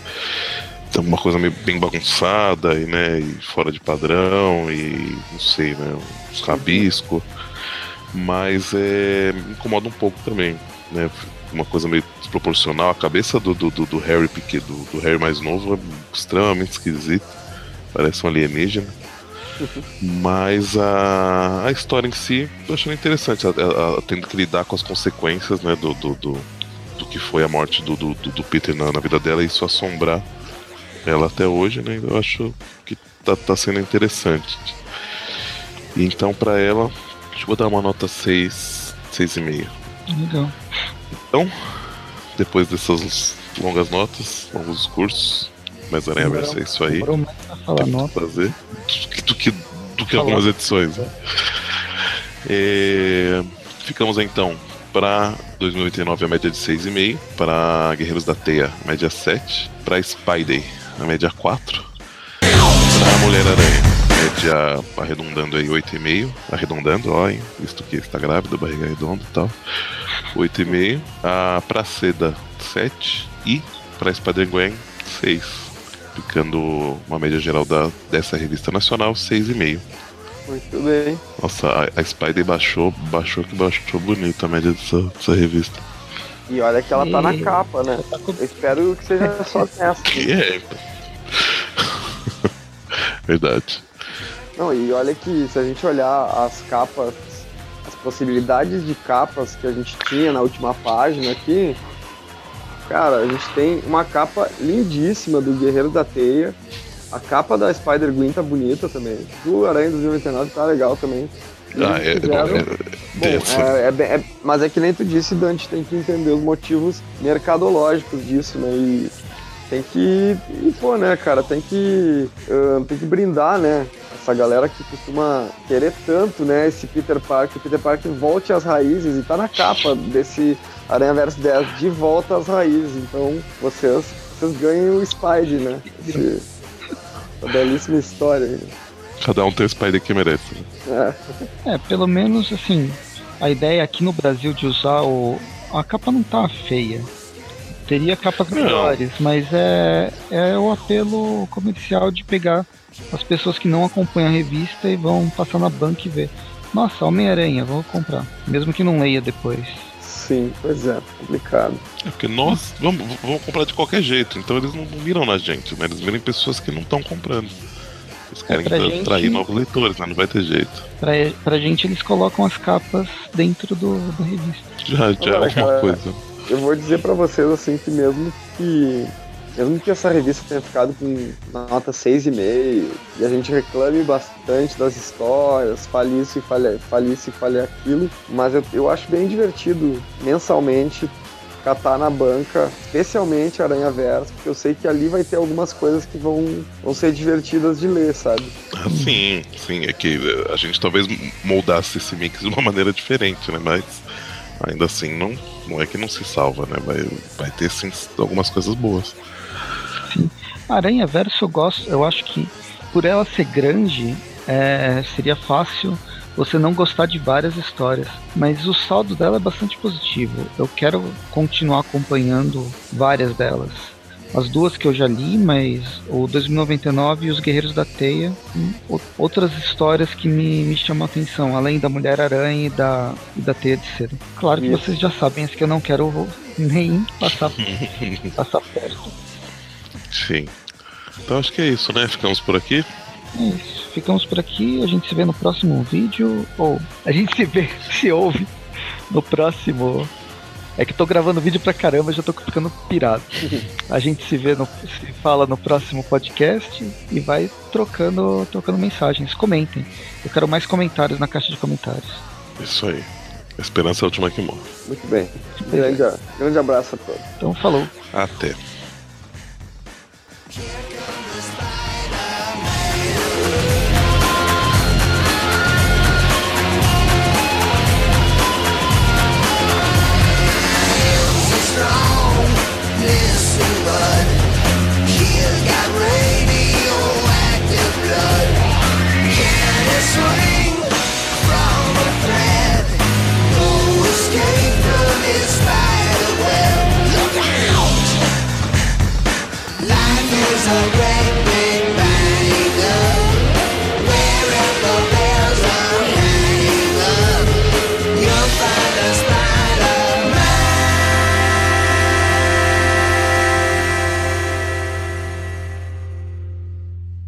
tem 0.92 1.00
alguma 1.00 1.18
coisa 1.18 1.40
meio 1.40 1.54
bem 1.66 1.80
bagunçada 1.80 2.76
e, 2.76 2.86
né, 2.86 3.20
e 3.20 3.42
fora 3.42 3.72
de 3.72 3.80
padrão 3.80 4.72
e 4.72 5.18
não 5.32 5.40
sei, 5.40 5.74
né? 5.74 5.96
Uns 6.32 6.42
rabiscos. 6.42 7.24
Mas 8.14 8.74
é, 8.76 9.34
me 9.34 9.54
incomoda 9.54 9.88
um 9.88 9.92
pouco 9.92 10.20
também, 10.24 10.56
né? 10.92 11.10
Uma 11.52 11.66
coisa 11.66 11.88
meio 11.88 12.04
desproporcional. 12.20 12.92
A 12.92 12.96
cabeça 12.96 13.40
do, 13.40 13.54
do, 13.54 13.70
do 13.70 13.98
Harry 14.00 14.28
do, 14.28 14.92
do 14.92 15.00
Harry 15.00 15.18
mais 15.18 15.40
novo 15.40 15.76
é 15.76 15.80
extremamente 16.16 16.74
esquisita. 16.74 17.43
Parece 17.94 18.26
um 18.26 18.30
alienígena. 18.30 18.88
Mas 20.02 20.76
a, 20.78 21.66
a 21.66 21.72
história 21.72 22.08
em 22.08 22.12
si 22.12 22.50
eu 22.68 22.74
achei 22.74 22.92
interessante, 22.94 23.46
ela, 23.46 24.02
tendo 24.02 24.28
que 24.28 24.36
lidar 24.36 24.66
com 24.66 24.76
as 24.76 24.82
consequências 24.82 25.62
né, 25.62 25.76
do, 25.76 25.94
do, 25.94 26.16
do, 26.16 26.38
do 26.98 27.06
que 27.06 27.20
foi 27.20 27.44
a 27.44 27.48
morte 27.48 27.84
do, 27.84 27.96
do, 27.96 28.14
do 28.14 28.44
Peter 28.44 28.76
na, 28.76 28.92
na, 28.92 29.00
vida 29.00 29.20
dela 29.20 29.44
e 29.44 29.46
isso 29.46 29.64
assombrar 29.64 30.24
ela 31.06 31.28
até 31.28 31.46
hoje, 31.46 31.82
né? 31.82 32.00
Eu 32.02 32.18
acho 32.18 32.54
que 32.86 32.98
tá, 33.24 33.36
tá 33.36 33.56
sendo 33.56 33.80
interessante. 33.80 34.58
Então 35.96 36.34
para 36.34 36.60
ela, 36.60 36.92
eu 37.40 37.46
vou 37.46 37.56
dar 37.56 37.68
uma 37.68 37.82
nota 37.82 38.08
6, 38.08 38.96
6,5. 39.14 39.68
Legal. 40.18 40.52
Então, 41.28 41.52
depois 42.38 42.68
dessas 42.68 43.36
longas 43.60 43.90
notas, 43.90 44.50
longos 44.54 44.78
discursos, 44.78 45.53
mas 45.94 46.10
Aranha 46.10 46.28
é 46.40 46.64
isso 46.64 46.84
aí. 46.84 47.00
Falar. 47.66 47.86
Nota. 47.86 48.20
fazer 48.20 48.52
do 49.28 49.36
que, 49.36 49.52
do 49.96 50.06
que 50.08 50.16
algumas 50.16 50.46
edições. 50.46 50.98
Né? 50.98 51.08
É, 52.50 53.44
ficamos 53.86 54.18
então 54.18 54.56
para 54.92 55.36
2089 55.60 56.26
a 56.26 56.28
média 56.28 56.50
de 56.50 56.58
6,5, 56.58 57.18
para 57.38 57.94
Guerreiros 57.96 58.26
da 58.26 58.34
Teia 58.34 58.72
média 58.86 59.10
7, 59.10 59.70
para 59.86 60.02
Spidey 60.02 60.64
a 61.00 61.06
média 61.06 61.32
4, 61.32 61.84
para 62.40 63.18
Mulher-Aranha 63.20 63.94
média 64.10 64.84
arredondando 64.98 65.58
aí 65.58 65.68
8,5, 65.68 66.32
arredondando, 66.52 67.12
ó, 67.12 67.30
hein, 67.30 67.40
visto 67.60 67.84
que 67.84 67.98
está 67.98 68.18
grávida, 68.18 68.58
barriga 68.58 68.88
redonda 68.88 69.24
e 69.24 69.34
tal, 69.34 69.50
8,5, 70.36 71.00
a 71.24 71.62
para 71.68 71.84
Seda 71.84 72.36
7 72.74 73.30
e 73.46 73.62
para 74.00 74.14
Spider-Gwen 74.14 74.74
6 75.22 75.63
ficando 76.16 76.98
uma 77.08 77.20
média 77.20 77.40
geral 77.40 77.66
da, 77.66 77.90
dessa 78.12 78.38
revista 78.38 78.72
nacional 78.72 79.14
6,5. 79.14 79.80
Muito 80.48 80.84
bem. 80.84 81.20
Nossa, 81.42 81.68
a, 81.68 82.00
a 82.00 82.04
Spider 82.04 82.44
baixou, 82.44 82.92
baixou 83.10 83.44
que 83.44 83.56
baixou 83.56 84.00
bonito 84.00 84.46
a 84.46 84.50
média 84.50 84.72
dessa, 84.72 85.02
dessa 85.02 85.34
revista. 85.34 85.80
E 86.50 86.60
olha 86.60 86.82
que 86.82 86.94
ela 86.94 87.10
tá 87.10 87.22
na 87.22 87.38
capa, 87.38 87.84
né? 87.84 88.00
Eu 88.12 88.46
espero 88.46 88.96
que 88.96 89.06
seja 89.06 89.44
só 89.46 89.60
nessa. 89.80 90.02
Que 90.04 90.32
é. 90.32 90.62
Verdade. 93.26 93.82
Não, 94.58 94.74
e 94.74 94.92
olha 94.92 95.16
que 95.16 95.48
se 95.48 95.58
a 95.58 95.64
gente 95.64 95.86
olhar 95.86 96.26
as 96.46 96.62
capas, 96.70 97.14
as 97.88 97.96
possibilidades 97.96 98.86
de 98.86 98.94
capas 98.94 99.56
que 99.56 99.66
a 99.66 99.72
gente 99.72 99.96
tinha 100.08 100.32
na 100.34 100.42
última 100.42 100.74
página 100.74 101.32
aqui, 101.32 101.76
Cara, 102.88 103.18
a 103.18 103.28
gente 103.28 103.48
tem 103.54 103.82
uma 103.86 104.04
capa 104.04 104.50
lindíssima 104.60 105.42
do 105.42 105.54
Guerreiro 105.54 105.90
da 105.90 106.04
Teia. 106.04 106.54
A 107.12 107.20
capa 107.20 107.58
da 107.58 107.74
Spider-Gwen 107.74 108.32
tá 108.32 108.42
bonita 108.42 108.90
também. 108.90 109.20
Do 109.46 109.66
Aranha 109.66 109.92
2099 109.92 110.52
tá 110.52 110.66
legal 110.66 110.98
também. 110.98 111.30
Ah, 111.78 112.00
é, 112.00 112.20
fizeram... 112.20 112.58
é, 112.58 112.64
bom, 113.16 113.26
é, 113.26 114.16
é, 114.16 114.24
mas 114.44 114.62
é 114.62 114.70
que 114.70 114.80
nem 114.80 114.94
tu 114.94 115.04
disse, 115.04 115.34
Dante, 115.34 115.68
tem 115.68 115.84
que 115.84 115.96
entender 115.96 116.32
os 116.32 116.42
motivos 116.42 117.02
mercadológicos 117.22 118.26
disso, 118.26 118.58
né? 118.60 118.70
E 118.70 119.12
tem 119.70 119.82
que. 119.82 120.38
E, 120.50 120.76
pô, 120.80 120.98
né, 120.98 121.18
cara, 121.18 121.42
tem 121.42 121.62
que. 121.62 122.30
Uh, 122.48 122.84
tem 122.86 122.98
que 122.98 123.06
brindar, 123.06 123.58
né? 123.58 123.88
Essa 124.14 124.34
galera 124.34 124.70
que 124.70 124.84
costuma 124.84 125.48
querer 125.68 125.92
tanto, 126.06 126.44
né? 126.46 126.68
Esse 126.68 126.86
Peter 126.86 127.20
Parker. 127.20 127.62
Peter 127.62 127.80
Parker 127.80 128.12
volte 128.12 128.54
às 128.54 128.64
raízes 128.64 129.18
e 129.18 129.24
tá 129.24 129.36
na 129.36 129.48
capa 129.48 129.96
desse 129.96 130.58
Aranha 130.90 131.14
Verso 131.14 131.40
10 131.40 131.80
de 131.80 131.90
volta 131.90 132.38
às 132.38 132.48
raízes. 132.48 132.96
Então 132.96 133.42
vocês, 133.62 134.06
vocês 134.40 134.58
ganham 134.58 134.98
o 134.98 135.06
Spidey, 135.06 135.60
né? 135.60 135.82
Esse, 136.08 136.42
essa 137.38 137.52
belíssima 137.52 138.00
história 138.00 138.46
aí. 138.46 138.60
Cada 139.24 139.46
um 139.46 139.52
tem 139.52 139.66
o 139.66 139.70
Spidey 139.70 140.00
que 140.00 140.14
merece. 140.14 140.56
Né? 140.86 141.16
É. 141.66 141.74
é, 141.74 141.78
pelo 141.78 142.08
menos 142.08 142.52
assim, 142.52 142.92
a 143.40 143.50
ideia 143.50 143.84
aqui 143.84 144.04
no 144.04 144.14
Brasil 144.14 144.54
de 144.54 144.66
usar 144.68 145.02
o. 145.02 145.40
A 145.74 145.84
capa 145.84 146.12
não 146.12 146.22
tá 146.22 146.48
feia. 146.48 147.02
Teria 147.88 148.16
capas 148.16 148.50
melhores, 148.50 149.12
mas 149.20 149.46
é, 149.52 150.12
é 150.32 150.58
o 150.58 150.72
apelo 150.72 151.46
comercial 151.48 152.12
de 152.12 152.24
pegar 152.24 152.66
as 153.12 153.24
pessoas 153.24 153.60
que 153.60 153.68
não 153.68 153.84
acompanham 153.84 154.30
a 154.30 154.32
revista 154.32 154.88
e 154.88 154.96
vão 154.96 155.30
passar 155.30 155.60
na 155.60 155.70
banca 155.70 156.02
e 156.06 156.10
ver. 156.10 156.30
Nossa, 156.74 157.06
Homem-Aranha, 157.06 157.66
vou 157.66 157.84
comprar. 157.84 158.26
Mesmo 158.48 158.72
que 158.72 158.84
não 158.84 159.00
leia 159.00 159.20
depois. 159.20 159.66
Sim, 160.28 160.54
pois 160.62 160.88
é, 160.88 161.02
complicado. 161.20 161.78
É 162.06 162.10
porque 162.10 162.28
nós 162.28 162.74
vamos, 162.80 163.06
vamos 163.22 163.42
comprar 163.44 163.66
de 163.66 163.74
qualquer 163.74 164.02
jeito, 164.02 164.40
então 164.40 164.58
eles 164.58 164.74
não, 164.74 164.86
não 164.86 165.00
miram 165.00 165.26
na 165.26 165.38
gente, 165.38 165.76
mas 165.78 165.92
eles 165.92 166.00
viram 166.00 166.20
pessoas 166.20 166.60
que 166.60 166.72
não 166.72 166.82
estão 166.82 167.04
comprando. 167.04 167.50
Eles 168.32 168.44
é, 168.44 168.46
querem 168.46 168.88
é, 168.88 168.90
gente, 168.92 169.04
trair 169.04 169.30
novos 169.30 169.56
leitores, 169.56 169.98
mas 169.98 170.08
não 170.08 170.16
vai 170.16 170.28
ter 170.28 170.44
jeito. 170.44 170.84
Pra, 171.00 171.12
pra 171.44 171.60
gente 171.60 171.86
eles 171.86 172.02
colocam 172.02 172.46
as 172.46 172.58
capas 172.58 173.08
dentro 173.34 173.76
do, 173.76 174.00
do 174.14 174.24
revista. 174.24 174.64
Já, 174.86 175.12
já 175.12 175.32
é 175.32 175.36
alguma 175.36 175.50
cara, 175.50 175.80
coisa. 175.80 176.14
Eu 176.50 176.58
vou 176.58 176.76
dizer 176.76 177.00
para 177.00 177.14
vocês 177.14 177.48
assim 177.50 177.78
que 177.78 177.92
mesmo 177.92 178.34
que 178.58 179.06
mesmo 179.56 179.80
que 179.80 179.92
essa 179.92 180.10
revista 180.10 180.44
tenha 180.48 180.62
ficado 180.62 180.96
com 180.96 181.32
nota 181.52 181.92
6,5 181.92 182.90
e 183.20 183.26
a 183.26 183.30
gente 183.30 183.52
reclame 183.52 184.04
bastante 184.04 184.78
das 184.78 184.96
histórias, 184.96 185.86
fale 185.86 186.22
isso 186.22 186.40
e 186.40 186.42
fale, 186.42 186.80
fale 186.90 187.14
isso 187.14 187.30
e 187.30 187.34
fale 187.34 187.60
aquilo, 187.60 188.10
mas 188.30 188.54
eu, 188.54 188.64
eu 188.74 188.90
acho 188.90 189.10
bem 189.10 189.28
divertido 189.28 190.02
mensalmente 190.22 191.10
catar 191.64 191.98
na 191.98 192.10
banca, 192.10 192.70
especialmente 192.86 193.62
Aranha 193.62 193.90
Verso, 193.90 194.34
porque 194.34 194.50
eu 194.50 194.54
sei 194.54 194.76
que 194.76 194.88
ali 194.88 195.08
vai 195.08 195.24
ter 195.24 195.38
algumas 195.38 195.72
coisas 195.72 196.06
que 196.06 196.18
vão, 196.18 196.64
vão 196.84 196.94
ser 196.94 197.14
divertidas 197.14 197.80
de 197.80 197.88
ler, 197.88 198.14
sabe? 198.14 198.44
Ah, 198.76 198.90
sim, 198.90 199.44
sim, 199.58 199.86
é 199.86 199.94
que 199.94 200.20
a 200.52 200.58
gente 200.58 200.80
talvez 200.80 201.08
moldasse 201.44 202.00
esse 202.00 202.16
mix 202.16 202.42
de 202.42 202.48
uma 202.48 202.62
maneira 202.62 202.92
diferente, 202.92 203.50
né? 203.50 203.60
Mas 203.64 203.84
ainda 204.62 204.86
assim 204.86 205.18
não, 205.18 205.38
não 205.68 205.82
é 205.82 205.86
que 205.86 205.98
não 205.98 206.10
se 206.10 206.24
salva, 206.26 206.66
né? 206.66 206.78
Vai, 206.86 207.08
vai 207.38 207.52
ter 207.52 207.72
sim 207.72 207.92
algumas 208.18 208.50
coisas 208.50 208.76
boas. 208.76 209.16
Aranha 210.70 211.06
Verso 211.06 211.44
eu 211.44 211.50
gosto, 211.50 211.90
eu 211.90 212.04
acho 212.04 212.24
que 212.26 212.48
por 212.94 213.06
ela 213.06 213.26
ser 213.26 213.46
grande, 213.46 214.16
é, 214.48 215.04
seria 215.16 215.36
fácil 215.36 215.98
você 216.38 216.58
não 216.58 216.74
gostar 216.74 217.08
de 217.08 217.18
várias 217.18 217.58
histórias. 217.58 218.08
Mas 218.36 218.66
o 218.68 218.74
saldo 218.74 219.16
dela 219.16 219.38
é 219.38 219.40
bastante 219.40 219.78
positivo. 219.78 220.46
Eu 220.58 220.68
quero 220.68 221.04
continuar 221.32 221.82
acompanhando 221.82 222.66
várias 222.92 223.36
delas. 223.36 223.72
as 224.36 224.50
duas 224.50 224.76
que 224.76 224.88
eu 224.88 224.94
já 224.94 225.08
li, 225.08 225.38
mas 225.38 226.02
o 226.08 226.28
2099 226.28 227.28
e 227.28 227.30
os 227.30 227.40
Guerreiros 227.40 227.72
da 227.72 227.86
Teia, 227.86 228.34
hum, 228.56 228.74
outras 229.16 229.56
histórias 229.60 230.12
que 230.16 230.28
me, 230.28 230.64
me 230.64 230.76
chamam 230.76 231.04
a 231.04 231.06
atenção, 231.06 231.56
além 231.56 231.78
da 231.78 231.88
Mulher-Aranha 231.88 232.66
e 232.66 232.70
da, 232.72 233.14
e 233.38 233.42
da 233.42 233.54
Teia 233.54 233.78
de 233.78 233.86
Cedo. 233.96 234.18
Claro 234.36 234.60
que 234.60 234.68
Isso. 234.68 234.86
vocês 234.86 235.00
já 235.00 235.12
sabem, 235.12 235.44
as 235.44 235.52
que 235.52 235.64
eu 235.64 235.68
não 235.68 235.80
quero 235.80 236.28
nem 236.58 237.06
passar, 237.20 237.52
passar 238.36 238.62
perto. 238.74 239.23
Sim. 240.14 240.48
Então 241.20 241.38
acho 241.38 241.52
que 241.52 241.62
é 241.62 241.68
isso, 241.68 241.92
né? 241.94 242.08
Ficamos 242.08 242.40
por 242.40 242.56
aqui. 242.56 242.86
É 243.40 243.44
isso. 243.44 243.90
Ficamos 243.94 244.26
por 244.26 244.40
aqui. 244.40 244.84
A 244.84 244.88
gente 244.88 245.08
se 245.08 245.16
vê 245.16 245.26
no 245.26 245.34
próximo 245.34 245.84
vídeo. 245.84 246.48
Ou 246.58 246.80
a 247.06 247.12
gente 247.12 247.36
se 247.36 247.46
vê, 247.46 247.70
se 247.92 248.12
ouve 248.12 248.48
no 249.12 249.22
próximo. 249.22 250.08
É 250.76 250.84
que 250.84 250.94
tô 250.94 251.06
gravando 251.06 251.40
vídeo 251.40 251.60
pra 251.60 251.72
caramba, 251.72 252.12
já 252.12 252.24
tô 252.24 252.34
ficando 252.34 252.72
pirado. 252.90 253.22
A 253.92 254.00
gente 254.00 254.28
se 254.28 254.36
vê, 254.38 254.56
no, 254.56 254.66
se 254.66 255.14
fala 255.22 255.46
no 255.46 255.56
próximo 255.56 256.04
podcast 256.04 256.84
e 257.12 257.20
vai 257.20 257.50
trocando, 257.72 258.48
trocando 258.52 258.80
mensagens. 258.80 259.36
Comentem. 259.36 259.86
Eu 260.26 260.32
quero 260.32 260.48
mais 260.48 260.66
comentários 260.66 261.20
na 261.20 261.28
caixa 261.28 261.52
de 261.52 261.58
comentários. 261.58 262.12
Isso 262.60 262.88
aí. 262.88 263.04
A 263.56 263.62
esperança 263.62 264.04
é 264.04 264.04
a 264.06 264.08
última 264.08 264.32
que 264.32 264.42
morre. 264.42 264.62
Muito 264.88 265.08
bem. 265.08 265.30
Grande, 265.70 266.02
grande 266.40 266.58
abraço 266.58 266.96
a 266.96 266.98
todos. 266.98 267.22
Então 267.38 267.54
falou. 267.54 267.88
Até. 268.12 268.56
care. 270.56 270.93